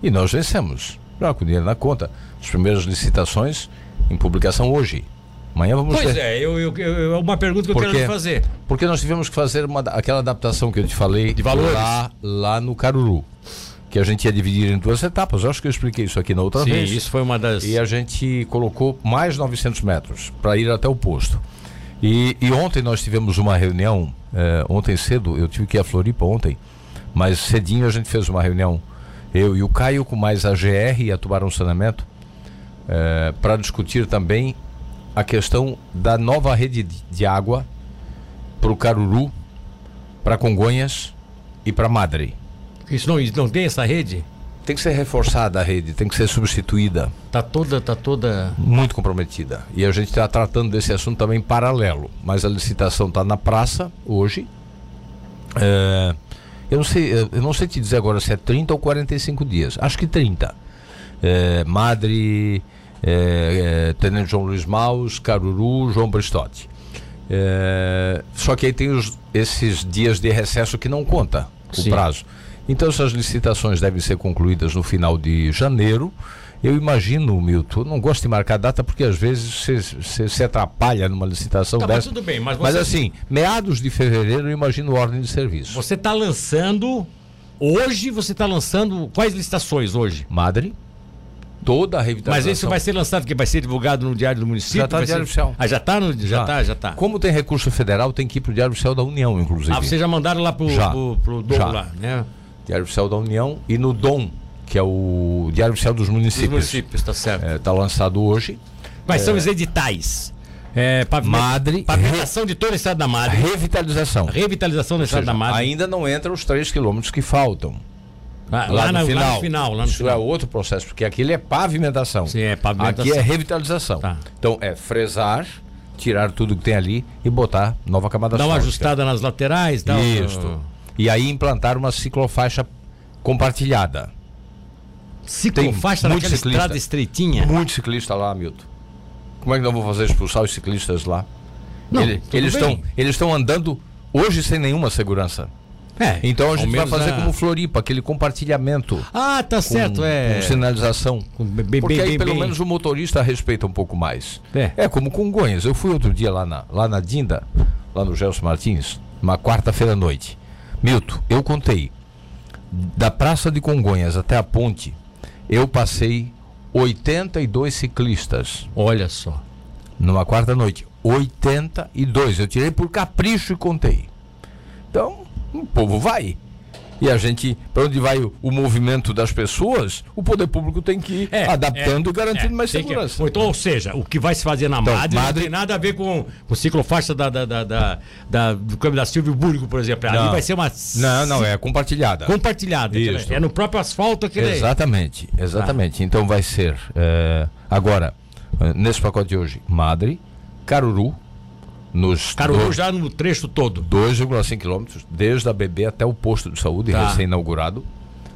E 0.04 0.12
nós 0.12 0.32
vencemos. 0.32 1.00
Já 1.20 1.34
com 1.34 1.46
dinheiro 1.46 1.66
na 1.66 1.76
conta. 1.76 2.12
As 2.42 2.50
primeiras 2.50 2.84
licitações 2.84 3.70
em 4.10 4.18
publicação 4.18 4.72
hoje. 4.72 5.04
Amanhã 5.58 5.76
vamos 5.76 5.96
Pois 5.96 6.14
ter. 6.14 6.20
é, 6.20 6.38
eu, 6.38 6.60
eu, 6.60 6.72
eu- 6.78 7.16
é 7.16 7.18
uma 7.18 7.36
pergunta 7.36 7.66
que 7.66 7.72
eu 7.72 7.76
Por 7.76 7.90
quero 7.92 8.06
fazer. 8.06 8.44
Porque 8.68 8.86
nós 8.86 9.02
tivemos 9.02 9.28
que 9.28 9.34
fazer 9.34 9.66
uma, 9.66 9.80
aquela 9.80 10.20
adaptação 10.20 10.72
que 10.72 10.80
eu 10.80 10.88
te 10.88 10.94
falei 10.94 11.34
De 11.34 11.42
valores. 11.42 11.74
lá, 11.74 12.12
lá 12.22 12.62
no 12.62 12.76
Caruru. 12.76 13.26
Que 13.90 13.98
a 13.98 14.04
gente 14.04 14.26
ia 14.26 14.32
dividir 14.32 14.72
em 14.72 14.78
duas 14.78 15.02
etapas. 15.02 15.44
Eu 15.44 15.50
acho 15.50 15.60
que 15.60 15.68
eu 15.68 15.72
expliquei 15.72 16.06
isso 16.06 16.20
aqui 16.20 16.36
na 16.36 16.44
outra 16.44 16.64
Sim, 16.64 16.70
vez. 16.72 16.92
isso 16.92 17.10
foi 17.10 17.24
uma 17.24 17.40
das. 17.40 17.64
E 17.64 17.80
a 17.80 17.86
gente 17.86 18.46
colocou 18.52 19.00
mais 19.04 19.36
900 19.36 19.82
metros 19.82 20.32
para 20.44 20.56
ir 20.58 20.70
até 20.70 20.88
o 20.88 20.96
posto. 20.96 21.42
E, 22.04 22.38
e 22.40 22.52
ontem 22.52 22.84
nós 22.84 23.02
tivemos 23.02 23.40
uma 23.40 23.58
reunião, 23.58 24.14
eh, 24.36 24.64
ontem 24.70 24.96
cedo, 24.96 25.36
eu 25.40 25.48
tive 25.48 25.66
que 25.66 25.78
ir 25.78 25.80
a 25.80 25.84
Floripa 25.84 26.24
ontem, 26.26 26.56
mas 27.16 27.40
cedinho 27.40 27.88
a 27.88 27.90
gente 27.90 28.08
fez 28.08 28.30
uma 28.30 28.44
reunião, 28.44 28.80
eu 29.34 29.58
e 29.58 29.64
o 29.64 29.70
Caio, 29.70 30.06
com 30.06 30.16
mais 30.16 30.46
a 30.46 30.52
GR 30.54 31.02
e 31.02 31.12
a 31.12 31.18
Tubarão 31.18 31.50
Saneamento, 31.50 32.06
para 33.42 33.58
discutir 33.58 34.06
também 34.06 34.56
a 35.18 35.24
questão 35.24 35.76
da 35.92 36.16
nova 36.16 36.54
rede 36.54 36.84
de, 36.84 37.26
água 37.26 37.66
para 38.62 38.72
o 38.72 38.78
Caruru, 38.78 39.32
para 40.24 40.38
Congonhas 40.38 41.12
e 41.66 41.72
para 41.72 41.90
Madre. 41.90 42.36
Isso 42.88 43.10
não, 43.10 43.18
não 43.36 43.50
tem 43.50 43.66
essa 43.66 43.84
rede? 43.84 44.24
Tem 44.64 44.76
que 44.76 44.82
ser 44.82 44.92
reforçada 44.92 45.60
a 45.60 45.64
rede, 45.64 45.94
tem 45.94 46.08
que 46.08 46.16
ser 46.16 46.28
substituída. 46.28 47.12
Tá 47.32 47.42
toda, 47.42 47.82
tá 47.82 47.96
toda. 47.96 48.54
muito 48.60 48.94
comprometida. 48.94 49.66
E 49.74 49.84
a 49.84 49.92
gente 49.92 50.10
está 50.10 50.28
tratando 50.28 50.70
desse 50.70 50.94
assunto 50.94 51.18
também 51.18 51.40
em 51.40 51.42
paralelo. 51.42 52.12
Mas 52.24 52.46
a 52.46 52.50
licitação 52.50 53.08
está 53.08 53.24
na 53.24 53.38
praça 53.38 53.92
hoje. 54.06 54.48
É, 55.56 56.16
eu, 56.70 56.78
não 56.78 56.84
sei, 56.84 57.14
eu 57.14 57.42
não 57.42 57.54
sei 57.54 57.68
te 57.68 57.80
dizer 57.80 57.98
agora 57.98 58.20
se 58.20 58.32
é 58.32 58.38
30 58.38 58.72
ou 58.72 58.80
45 58.80 59.44
dias. 59.44 59.80
Acho 59.82 59.98
que 59.98 60.06
30. 60.06 60.54
É, 61.24 61.64
Madre, 61.64 62.62
é, 63.04 63.90
é, 63.90 63.94
Tenente 63.94 64.32
João 64.32 64.46
Luiz 64.46 64.66
Maus, 64.66 65.20
Caruru, 65.20 65.92
João 65.92 66.10
Bristotti. 66.10 66.70
É, 67.30 68.24
só 68.34 68.56
que 68.56 68.66
aí 68.66 68.74
tem 68.74 68.90
os- 68.90 69.18
esses 69.34 69.84
dias 69.84 70.20
de 70.20 70.30
recesso 70.30 70.78
que 70.78 70.88
não 70.88 71.04
conta 71.04 71.48
o 71.72 71.76
Sim. 71.82 71.90
prazo. 71.90 72.24
Então 72.70 72.88
essas 72.90 73.12
licitações 73.12 73.80
devem 73.80 74.00
ser 74.00 74.18
concluídas 74.18 74.74
no 74.76 74.84
final 74.84 75.18
de 75.18 75.52
janeiro. 75.52 76.14
Eu 76.64 76.76
imagino, 76.76 77.40
Milton, 77.40 77.84
não 77.84 78.00
gosto 78.00 78.24
de 78.24 78.28
marcar 78.28 78.58
data 78.58 78.84
porque 78.84 79.04
às 79.04 79.16
vezes 79.16 79.54
você- 79.64 80.28
se 80.28 80.44
atrapalha 80.44 81.08
numa 81.08 81.26
licitação 81.26 81.80
Tá, 81.80 81.86
mas 81.88 81.98
dessa. 81.98 82.10
tudo 82.10 82.22
bem, 82.24 82.40
mas 82.40 82.58
Mas 82.58 82.74
você- 82.74 82.80
assim, 82.80 83.12
meados 83.30 83.80
de 83.80 83.90
fevereiro 83.90 84.48
eu 84.48 84.52
imagino 84.52 84.94
ordem 84.96 85.22
de 85.22 85.28
serviço. 85.28 85.74
Você 85.74 85.94
está 85.94 86.14
lançando. 86.14 87.06
Hoje 87.60 88.10
você 88.10 88.32
está 88.32 88.46
lançando. 88.46 89.10
Quais 89.14 89.34
licitações 89.34 89.94
hoje? 89.96 90.26
Madre, 90.30 90.74
toda 91.66 91.98
a 91.98 92.00
Mas 92.00 92.08
revitalização. 92.08 92.52
isso 92.54 92.70
vai 92.70 92.80
ser 92.80 92.94
lançado 92.94 93.26
que 93.26 93.36
vai 93.36 93.46
ser 93.46 93.62
divulgado 93.62 94.08
no 94.08 94.16
Diário 94.16 94.40
do 94.40 94.48
Município? 94.48 94.82
Já 94.82 94.88
tá 94.88 95.00
no 95.00 95.06
Diário 95.06 95.26
ser- 95.26 95.42
Oficial. 95.42 95.56
Ah, 95.58 95.68
já 95.68 95.78
está 95.78 96.00
no. 96.00 96.14
Já 96.14 96.28
Já. 96.28 96.44
tá, 96.46 96.64
já 96.64 96.76
tá. 96.76 96.92
Como 96.94 97.20
tem 97.20 97.32
recurso 97.32 97.70
federal, 97.72 98.12
tem 98.14 98.28
que 98.28 98.38
ir 98.38 98.42
para 98.42 98.52
o 98.52 98.54
Diário 98.54 98.72
Oficial 98.72 98.96
da 98.96 99.04
União, 99.04 99.40
inclusive. 99.40 99.72
Ah, 99.72 99.82
vocês 99.82 100.00
já 100.00 100.08
mandaram 100.08 100.42
lá 100.42 100.52
pro, 100.54 100.68
pro 101.24 101.42
Dom 101.44 101.58
lá, 101.58 101.88
né? 102.00 102.26
Diário 102.66 102.84
Oficial 102.84 103.08
da 103.10 103.16
União 103.18 103.60
e 103.68 103.78
no 103.78 103.94
DOM, 103.94 104.30
que 104.66 104.78
é 104.78 104.82
o 104.84 105.50
Diário 105.54 105.74
Oficial 105.74 105.94
dos 105.94 106.08
Dos 106.08 106.14
Municípios. 106.14 106.52
municípios, 106.52 107.02
tá 107.02 107.14
certo. 107.14 107.46
Está 107.46 107.72
lançado 107.72 108.22
hoje. 108.22 108.58
Quais 109.06 109.22
são 109.22 109.36
os 109.36 109.48
editais? 109.48 110.34
É, 110.76 111.06
pavime- 111.06 111.32
Madre, 111.32 111.82
Pavimentação 111.84 112.46
de 112.46 112.54
todo 112.54 112.74
o 112.74 112.76
estado 112.76 112.98
da 112.98 113.08
Madre. 113.08 113.38
Revitalização. 113.38 114.26
Revitalização 114.26 114.98
do 114.98 115.06
estado 115.06 115.22
seja, 115.22 115.32
da 115.32 115.38
Madre. 115.38 115.62
ainda 115.64 115.88
não 115.88 116.08
entra 116.08 116.32
os 116.32 116.46
3 116.46 116.72
quilômetros 116.72 117.10
que 117.10 117.22
faltam. 117.22 117.76
Ah, 118.52 118.68
Lá, 118.68 118.68
lá, 118.72 118.86
no 118.88 118.92
na- 118.94 119.06
final. 119.06 119.24
lá 119.30 119.36
no 119.36 119.42
final. 119.42 119.74
Lá 119.74 119.84
no 119.84 119.90
Isso 119.92 119.96
é 120.04 120.06
final. 120.06 120.24
outro 120.24 120.48
processo, 120.48 120.86
porque 120.88 121.04
aquilo 121.04 121.32
é 121.32 121.38
pavimentação. 121.38 122.26
Sim, 122.28 122.42
é 122.42 122.56
pavimentação. 122.56 123.12
Aqui 123.12 123.20
é 123.20 123.22
revitalização. 123.22 124.00
Tá. 124.00 124.18
Então 124.40 124.58
é 124.62 124.76
fresar, 124.76 125.46
tirar 125.98 126.32
tudo 126.32 126.56
que 126.56 126.64
tem 126.64 126.76
ali 126.76 127.04
e 127.26 127.30
botar 127.30 127.76
nova 127.86 128.10
camada 128.10 128.38
Dá 128.38 128.46
uma 128.46 128.54
asfáltica. 128.56 128.68
ajustada 128.70 129.04
nas 129.06 129.20
laterais. 129.22 129.84
Dá 129.84 129.96
um- 129.98 130.26
Isso. 130.26 130.60
E 130.98 131.10
aí 131.10 131.30
implantar 131.30 131.78
uma 131.78 131.92
ciclofaixa 131.92 132.66
compartilhada. 133.22 134.10
Ciclofaixa 135.26 136.08
naquela 136.08 136.22
ciclista. 136.36 136.50
estrada 136.50 136.78
estreitinha. 136.78 137.46
Muito 137.46 137.72
ciclista 137.74 138.16
lá, 138.16 138.34
Milton. 138.34 138.64
Como 139.42 139.54
é 139.54 139.58
que 139.58 139.64
nós 139.64 139.74
vamos 139.74 139.88
fazer 139.88 140.06
expulsar 140.06 140.44
os 140.44 140.54
ciclistas 140.54 141.06
lá? 141.06 141.26
Não, 141.92 142.02
Ele- 142.02 142.22
eles 142.34 142.54
estão 142.54 142.82
eles 142.98 143.12
estão 143.12 143.34
andando 143.34 143.80
hoje 144.14 144.42
sem 144.44 144.60
nenhuma 144.60 144.90
segurança. 144.90 145.50
É, 146.00 146.20
Então 146.24 146.54
a 146.54 146.58
gente 146.58 146.76
vai 146.76 146.86
fazer 146.88 147.12
a- 147.12 147.16
como 147.16 147.34
Floripa, 147.34 147.80
aquele 147.80 148.02
compartilhamento. 148.02 149.04
Ah, 149.14 149.42
tá 149.44 149.62
certo, 149.62 149.98
com, 150.02 150.06
é. 150.06 150.36
com 150.36 150.42
sinalização. 150.44 151.20
Com 151.36 151.44
bem- 151.46 151.66
bem- 151.66 151.82
Porque 151.82 152.00
aí 152.02 152.18
bem- 152.18 152.20
pelo 152.20 152.36
menos 152.40 152.60
o 152.60 152.66
motorista 152.66 153.22
respeita 153.22 153.66
um 153.66 153.72
pouco 153.72 153.96
mais. 153.96 154.42
É. 154.54 154.88
como 154.88 155.10
Congonhas. 155.12 155.66
Eu 155.66 155.74
fui 155.74 155.92
outro 155.92 156.14
dia 156.14 156.32
lá 156.32 156.46
na, 156.46 156.66
lá 156.72 156.88
na 156.88 157.00
Dinda, 157.00 157.44
lá 157.96 158.04
no 158.06 158.16
Gelson 158.16 158.46
Martins, 158.46 159.00
uma 159.22 159.38
quarta-feira 159.38 159.94
à 159.94 159.96
noite. 159.96 160.38
Milton, 160.84 161.20
eu 161.30 161.42
contei. 161.44 161.92
Da 162.72 163.10
Praça 163.10 163.50
de 163.50 163.62
Congonhas 163.62 164.18
até 164.18 164.36
a 164.38 164.44
ponte, 164.44 164.94
eu 165.50 165.68
passei 165.68 166.32
82 166.74 167.74
ciclistas 167.74 168.68
Olha 168.76 169.08
só. 169.10 169.42
numa 170.00 170.26
quarta 170.26 170.54
noite. 170.56 170.86
82. 171.02 172.40
Eu 172.40 172.48
tirei 172.48 172.70
por 172.72 172.90
capricho 172.90 173.54
e 173.54 173.56
contei. 173.56 174.06
Então, 174.90 175.20
o 175.54 175.66
povo 175.66 176.00
vai. 176.00 176.38
E 177.00 177.12
a 177.12 177.16
gente, 177.18 177.56
para 177.76 177.84
onde 177.84 178.00
vai 178.00 178.18
o, 178.18 178.34
o 178.42 178.50
movimento 178.50 179.14
das 179.14 179.32
pessoas, 179.32 180.04
o 180.16 180.24
poder 180.24 180.48
público 180.48 180.82
tem 180.82 181.00
que 181.00 181.14
ir 181.14 181.30
É, 181.32 181.46
adaptando 181.46 182.08
é, 182.08 182.10
e 182.10 182.14
garantindo 182.14 182.54
é, 182.54 182.58
mais 182.58 182.72
que- 182.72 182.80
segurança. 182.80 183.22
Ou 183.22 183.30
então, 183.30 183.44
ou 183.44 183.54
seja, 183.54 183.96
o 183.96 184.04
que 184.04 184.18
vai 184.20 184.34
se 184.34 184.44
fazer 184.44 184.68
na 184.68 184.80
Então, 184.80 184.96
Madre, 184.96 185.16
não 185.16 185.22
Madre- 185.24 185.42
tem 185.44 185.50
nada 185.52 185.76
a 185.76 185.78
ver 185.78 185.94
com 185.94 186.26
o 186.50 186.56
ciclofaixa 186.56 187.14
da, 187.14 187.30
da, 187.30 187.46
da, 187.46 187.64
da, 187.64 188.00
da- 188.28 188.54
do 188.56 188.76
câmbio 188.78 188.96
da 188.98 189.06
Silvio 189.06 189.36
Burgo, 189.36 189.68
por 189.68 189.80
exemplo. 189.80 190.10
Ali 190.10 190.18
Não. 190.18 190.32
vai 190.32 190.42
ser 190.42 190.56
uma 190.56 190.72
Não, 190.96 191.26
não, 191.28 191.46
é 191.46 191.56
compartilhada. 191.56 192.26
compartilhada. 192.26 192.98
Isso. 192.98 193.32
É 193.32 193.40
no 193.40 193.52
próprio 193.52 193.80
asfalto 193.80 194.26
aquele. 194.26 194.50
Exatamente, 194.54 195.30
exatamente. 195.38 196.02
Então 196.04 196.26
vai 196.26 196.42
ser 196.42 196.76
é, 196.96 197.48
agora, 197.70 198.12
é, 198.60 198.74
nesse 198.74 199.00
pacote 199.00 199.30
de 199.30 199.38
hoje, 199.38 199.62
Madre, 199.68 200.20
Caruru, 200.66 201.14
nos 201.94 202.34
Caruru 202.34 202.72
já 202.72 202.92
no 202.92 203.10
trecho 203.10 203.48
todo. 203.48 203.82
2,5 203.82 204.58
quilômetros, 204.60 205.06
desde 205.10 205.48
a 205.50 205.54
BB 205.54 205.86
até 205.86 206.06
o 206.06 206.14
posto 206.14 206.50
de 206.52 206.60
saúde, 206.60 206.92
Tá. 206.92 207.08
recém-inaugurado. 207.10 207.84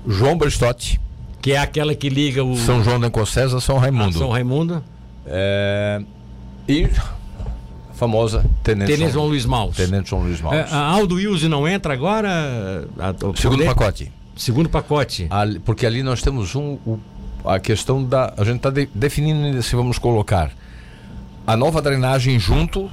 João 0.08 0.38
Bristotti, 0.38 1.00
Que 1.42 1.52
é 1.54 1.58
aquela 1.58 1.94
que 1.96 2.08
liga 2.10 2.44
o 2.44 2.56
São 2.58 2.84
João 2.84 3.00
da 3.00 3.08
Encocesa, 3.08 3.60
São 3.60 3.78
Raimundo. 3.78 4.18
São 4.18 4.30
Raimundo. 4.30 4.84
É, 5.26 6.02
e 6.68 6.86
a 7.90 7.94
famosa 7.94 8.44
Tenente, 8.64 8.92
Tenente 8.92 9.12
João 9.14 9.28
Luiz 9.28 9.46
Maus. 9.46 9.76
Tenente 9.76 10.10
João 10.10 10.24
Luiz 10.24 10.42
Maus. 10.42 10.56
É, 10.56 10.66
a 10.72 10.78
Aldo 10.80 11.16
Wilson 11.16 11.48
não 11.50 11.68
entra 11.68 11.94
agora? 11.94 12.88
A- 13.00 13.14
Segundo 13.36 13.58
poder- 13.60 13.66
pacote. 13.66 14.12
Segundo 14.36 14.70
pacote. 14.70 15.28
Ali- 15.30 15.60
porque 15.60 15.86
ali 15.86 16.02
nós 16.04 16.22
temos 16.22 16.56
um, 16.56 16.78
o- 16.86 17.00
a 17.46 17.60
questão 17.60 18.04
da. 18.04 18.34
A 18.38 18.44
gente 18.44 18.58
está 18.58 18.70
definindo 18.94 19.44
ainda 19.46 19.62
se 19.62 19.76
vamos 19.76 19.98
colocar 20.00 20.52
a 21.46 21.56
nova 21.58 21.82
drenagem 21.82 22.40
junto 22.40 22.90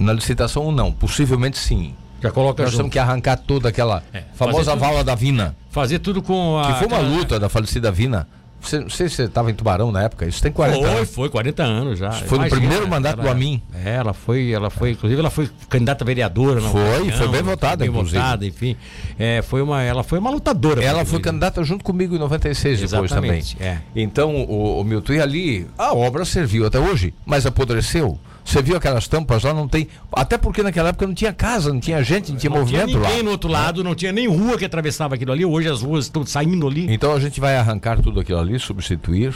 na 0.00 0.12
licitação 0.12 0.64
ou 0.64 0.72
não. 0.72 0.90
Possivelmente 0.90 1.58
sim. 1.58 1.94
Já 2.22 2.30
coloca 2.30 2.62
Nós 2.62 2.72
junto. 2.72 2.80
temos 2.82 2.92
que 2.92 2.98
arrancar 2.98 3.36
toda 3.36 3.68
aquela 3.68 4.02
É, 4.12 4.22
famosa 4.34 4.72
tudo- 4.72 4.80
vala 4.80 5.02
da 5.04 5.14
Vina, 5.14 5.54
Fazer 5.70 5.98
tudo 6.00 6.20
com 6.22 6.58
a. 6.58 6.72
que 6.72 6.78
foi 6.80 6.86
uma 6.88 6.96
aquela- 6.98 7.16
luta 7.16 7.38
da 7.40 7.48
falecida 7.48 7.90
Vina. 7.92 8.26
Você, 8.62 8.78
não 8.78 8.90
sei 8.90 9.08
se 9.08 9.14
você 9.16 9.22
estava 9.22 9.50
em 9.50 9.54
Tubarão 9.54 9.90
na 9.90 10.02
época, 10.02 10.26
isso 10.26 10.42
tem 10.42 10.52
40 10.52 10.80
Foi, 10.86 10.90
anos. 10.98 11.10
foi, 11.14 11.28
40 11.30 11.62
anos 11.62 11.98
já. 11.98 12.10
Foi 12.12 12.38
no 12.38 12.46
primeiro 12.46 12.86
mandato 12.86 13.16
do 13.16 13.22
ela- 13.22 13.30
Amin. 13.30 13.62
É, 13.74 13.94
ela 13.94 14.12
foi, 14.12 14.50
ela 14.52 14.68
foi, 14.68 14.90
inclusive 14.90 15.18
ela 15.18 15.30
foi 15.30 15.48
candidata 15.70 16.04
a 16.04 16.06
vereadora 16.06 16.60
Foi, 16.60 16.78
ocasião, 16.98 17.16
foi 17.16 17.28
bem 17.28 17.42
votada, 17.42 17.76
bem 17.78 17.88
inclusive. 17.88 18.18
votada, 18.18 18.44
enfim. 18.44 18.76
É, 19.18 19.40
foi 19.40 19.62
uma, 19.62 19.82
ela 19.82 20.02
foi 20.02 20.18
uma 20.18 20.28
lutadora. 20.28 20.84
Ela 20.84 21.06
foi 21.06 21.20
candidata 21.20 21.64
junto 21.64 21.82
comigo 21.82 22.14
em 22.14 22.18
96 22.18 22.80
depois 22.82 23.10
também. 23.10 23.38
Exatamente, 23.38 23.56
é. 23.62 23.78
Então, 23.96 24.34
o, 24.36 24.78
o 24.78 24.84
Milton, 24.84 25.14
e 25.14 25.20
ali, 25.22 25.66
a 25.78 25.94
obra 25.94 26.26
serviu 26.26 26.66
até 26.66 26.78
hoje, 26.78 27.14
mas 27.24 27.46
apodreceu. 27.46 28.18
Você 28.44 28.62
viu 28.62 28.76
aquelas 28.76 29.06
tampas 29.06 29.42
lá, 29.44 29.54
não 29.54 29.68
tem. 29.68 29.86
Até 30.12 30.36
porque 30.38 30.62
naquela 30.62 30.88
época 30.88 31.06
não 31.06 31.14
tinha 31.14 31.32
casa, 31.32 31.72
não 31.72 31.78
tinha 31.80 32.02
gente, 32.02 32.32
não 32.32 32.38
tinha 32.38 32.50
Não 32.50 32.64
tinha 32.64 32.80
movimento 32.80 32.98
ninguém 32.98 33.18
lá. 33.18 33.22
no 33.22 33.30
outro 33.30 33.48
lado, 33.50 33.84
não 33.84 33.94
tinha 33.94 34.12
nem 34.12 34.26
rua 34.26 34.58
que 34.58 34.64
atravessava 34.64 35.14
aquilo 35.14 35.32
ali. 35.32 35.44
Hoje 35.44 35.68
as 35.68 35.82
ruas 35.82 36.06
estão 36.06 36.24
saindo 36.26 36.66
ali. 36.66 36.92
Então 36.92 37.12
a 37.12 37.20
gente 37.20 37.38
vai 37.40 37.56
arrancar 37.56 38.00
tudo 38.00 38.18
aquilo 38.20 38.38
ali, 38.38 38.58
substituir. 38.58 39.34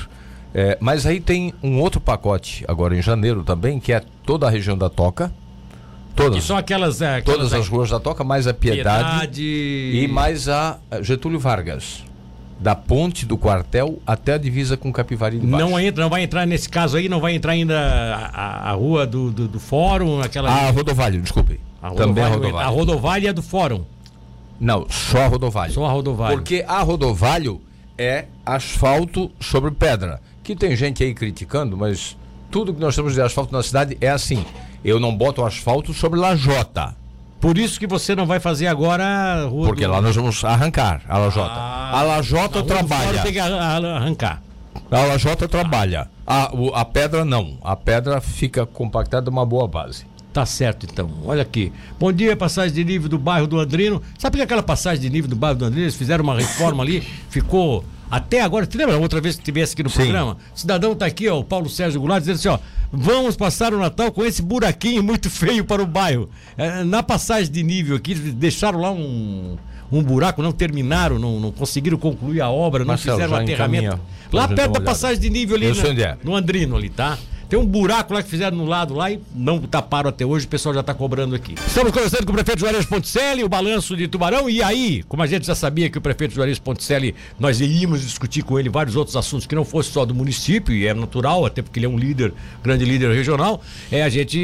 É, 0.55 0.79
mas 0.81 1.05
aí 1.05 1.21
tem 1.21 1.53
um 1.63 1.81
outro 1.81 2.01
pacote, 2.01 2.65
agora 2.69 2.97
em 2.97 3.03
janeiro 3.03 3.43
também, 3.43 3.81
que 3.81 3.93
é 3.93 4.01
toda 4.25 4.47
a 4.47 4.51
região 4.51 4.79
da 4.79 4.89
Toca. 4.89 5.29
Que 5.29 6.23
Todas, 6.23 6.45
são 6.45 6.57
aquelas. 6.57 7.03
é, 7.03 7.17
aquelas 7.17 7.39
todas 7.39 7.53
as 7.53 7.67
ruas 7.67 7.91
da 7.91 7.99
Toca, 7.99 8.23
mais 8.23 8.47
a 8.47 8.55
Piedade, 8.55 9.05
Piedade 9.05 9.43
e 9.43 10.09
mais 10.09 10.49
a 10.49 10.79
Getúlio 11.03 11.41
Vargas. 11.41 12.05
Da 12.65 12.75
ponte 12.75 13.27
do 13.27 13.37
quartel 13.37 13.99
até 14.07 14.33
a 14.33 14.39
divisa 14.39 14.75
com 14.75 14.91
Capivari 14.91 15.39
de 15.39 15.47
Baixo. 15.47 15.69
Não 15.69 15.79
entra, 15.79 16.03
não 16.03 16.09
vai 16.09 16.23
entrar 16.23 16.47
nesse 16.47 16.67
caso 16.67 16.97
aí, 16.97 17.11
não 17.11 17.21
vai 17.21 17.35
entrar 17.35 17.53
ainda 17.53 17.79
a, 17.79 18.27
a- 18.27 18.71
a 18.71 18.73
rua 18.73 19.07
do, 19.07 19.31
do, 19.31 19.47
do 19.47 19.61
fórum, 19.61 20.21
aquela. 20.23 20.51
Ah, 20.51 20.71
Rodovalho, 20.71 21.21
desculpe. 21.21 21.61
A 21.83 21.91
Também 21.91 22.25
a 22.25 22.29
Rodovalho. 22.29 22.67
A 22.67 22.71
Rodovalho 22.71 23.29
é 23.29 23.33
do 23.35 23.43
Fórum. 23.43 23.85
Não, 24.59 24.87
só 24.89 25.25
a 25.25 25.27
Rodovalho. 25.27 25.73
Só 25.75 25.85
a 25.85 25.93
Rodovalho. 25.93 26.37
Porque 26.39 26.65
a 26.67 26.81
Rodovalho 26.81 27.61
é 27.99 28.25
asfalto 28.47 29.31
sobre 29.39 29.71
pedra. 29.71 30.23
Que 30.43 30.57
tem 30.57 30.75
gente 30.75 31.05
aí 31.05 31.13
criticando, 31.13 31.77
mas 31.77 32.17
tudo 32.51 32.73
que 32.73 32.81
nós 32.81 32.97
temos 32.97 33.13
de 33.13 33.21
asfalto 33.21 33.53
na 33.53 33.63
cidade 33.63 33.99
é 34.01 34.09
assim. 34.09 34.43
Eu 34.83 34.99
não 34.99 35.15
boto 35.15 35.45
asfalto 35.45 35.93
sobre 35.93 36.19
lajota. 36.19 36.97
Por 37.45 37.59
isso 37.59 37.79
que 37.79 37.87
você 37.87 38.15
não 38.17 38.25
vai 38.25 38.41
fazer 38.41 38.67
agora 38.69 39.05
a 39.05 39.45
rua 39.45 39.67
Porque 39.67 39.85
do- 39.85 39.91
lá 39.93 40.01
nós 40.01 40.17
vamos 40.17 40.43
arrancar 40.43 41.03
a 41.07 41.19
lajota. 41.19 41.53
Ah, 41.55 41.99
a 42.01 42.03
lajota 42.03 42.61
a 42.61 42.63
trabalha. 42.63 43.21
Tem 43.21 43.35
que 43.35 43.39
arran- 43.39 43.95
arrancar. 43.97 44.43
A 44.91 45.01
lajota 45.01 45.47
trabalha. 45.47 46.09
A, 46.27 46.51
o- 46.55 46.75
a 46.75 46.87
pedra 46.87 47.23
não. 47.23 47.59
A 47.63 47.77
pedra 47.77 48.19
fica 48.23 48.65
compactada 48.65 49.29
uma 49.29 49.45
boa 49.45 49.69
base. 49.69 50.07
Tá 50.33 50.47
certo, 50.47 50.87
então. 50.91 51.11
Olha 51.27 51.43
aqui. 51.43 51.71
Bom 52.01 52.11
dia, 52.11 52.35
passagem 52.35 52.73
de 52.73 52.83
nível 52.83 53.11
do 53.11 53.19
bairro 53.19 53.47
do 53.47 53.61
Andrino. 53.61 54.01
Sabe 54.19 54.39
que 54.39 54.43
aquela 54.43 54.63
passagem 54.63 55.03
de 55.03 55.11
nível 55.11 55.29
do 55.29 55.37
bairro 55.37 55.59
do 55.59 55.67
Andrino, 55.67 55.85
eles 55.85 55.95
fizeram 55.97 56.25
uma 56.25 56.35
reforma 56.37 56.83
ali, 56.83 57.03
ficou. 57.29 57.85
Até 58.15 58.43
agora, 58.43 58.65
te 58.65 58.79
lembra 58.79 58.95
a 58.95 58.99
outra 58.99 59.21
vez 59.21 59.35
que 59.35 59.43
tivesse 59.43 59.73
aqui 59.73 59.83
no 59.83 59.91
Sim. 59.91 59.97
programa? 59.97 60.37
O 60.55 60.57
cidadão 60.57 60.95
tá 60.95 61.05
aqui, 61.05 61.29
ó, 61.29 61.41
o 61.41 61.43
Paulo 61.43 61.69
Sérgio 61.69 61.99
Goulart, 61.99 62.21
dizendo 62.21 62.37
assim, 62.37 62.49
ó. 62.49 62.59
Vamos 62.93 63.35
passar 63.35 63.75
o 63.75 63.79
Natal 63.81 64.13
com 64.13 64.25
esse 64.25 64.41
buraquinho 64.41 65.03
muito 65.03 65.29
feio 65.29 65.65
para 65.65 65.83
o 65.83 65.87
bairro. 65.87 66.31
É, 66.57 66.85
na 66.85 67.03
passagem 67.03 67.51
de 67.51 67.61
nível 67.65 67.97
aqui, 67.97 68.15
deixaram 68.15 68.81
lá 68.81 68.93
um, 68.93 69.57
um 69.91 70.01
buraco, 70.01 70.41
não 70.43 70.53
terminaram, 70.53 71.19
não, 71.19 71.41
não 71.41 71.51
conseguiram 71.51 71.99
concluir 71.99 72.41
a 72.41 72.49
obra, 72.49 72.85
não 72.85 72.87
Marcelo, 72.87 73.17
fizeram 73.17 73.37
o 73.37 73.43
aterramento. 73.43 73.99
Lá 74.33 74.47
perto 74.47 74.75
da 74.75 74.81
passagem 74.81 75.21
de 75.21 75.29
nível 75.29 75.57
ali, 75.57 75.71
onde 75.71 76.03
é. 76.05 76.17
no 76.23 76.37
Andrino 76.37 76.77
ali, 76.77 76.91
tá? 76.91 77.19
Tem 77.55 77.63
um 77.63 77.65
buraco 77.65 78.13
lá 78.13 78.21
que 78.21 78.29
fizeram 78.29 78.57
no 78.57 78.65
lado 78.65 78.95
lá 78.95 79.13
e 79.13 79.21
não 79.33 79.61
taparam 79.61 80.11
até 80.11 80.27
hoje, 80.27 80.45
o 80.45 80.49
pessoal 80.49 80.75
já 80.75 80.83
tá 80.83 80.93
cobrando 80.93 81.37
aqui. 81.37 81.55
Estamos 81.65 81.93
conversando 81.93 82.27
com 82.27 82.33
o 82.33 82.35
prefeito 82.35 82.59
Juarez 82.59 82.85
Ponticelli, 82.85 83.45
o 83.45 83.49
balanço 83.49 83.97
de 83.97 84.09
Tubarão, 84.09 84.51
e 84.51 84.61
aí, 84.61 85.05
como 85.05 85.23
a 85.23 85.27
gente 85.29 85.47
já 85.47 85.55
sabia 85.55 85.89
que 85.89 85.97
o 85.97 86.01
prefeito 86.01 86.35
Juarez 86.35 86.59
Ponticelli, 86.59 87.15
nós 87.39 87.61
iríamos 87.61 88.01
discutir 88.01 88.43
com 88.43 88.59
ele 88.59 88.69
vários 88.69 88.97
outros 88.97 89.17
assuntos 89.17 89.47
que 89.47 89.55
não 89.55 89.65
fosse 89.65 89.93
só 89.93 90.05
do 90.05 90.13
município, 90.13 90.75
e 90.75 90.85
é 90.89 90.93
natural, 90.93 91.47
até 91.47 91.63
porque 91.63 91.79
ele 91.79 91.87
é 91.87 91.89
um 91.89 91.97
líder, 91.97 92.35
grande 92.61 92.85
líder 92.85 93.15
regional, 93.15 93.63
é, 93.89 94.03
a 94.03 94.09
gente 94.09 94.37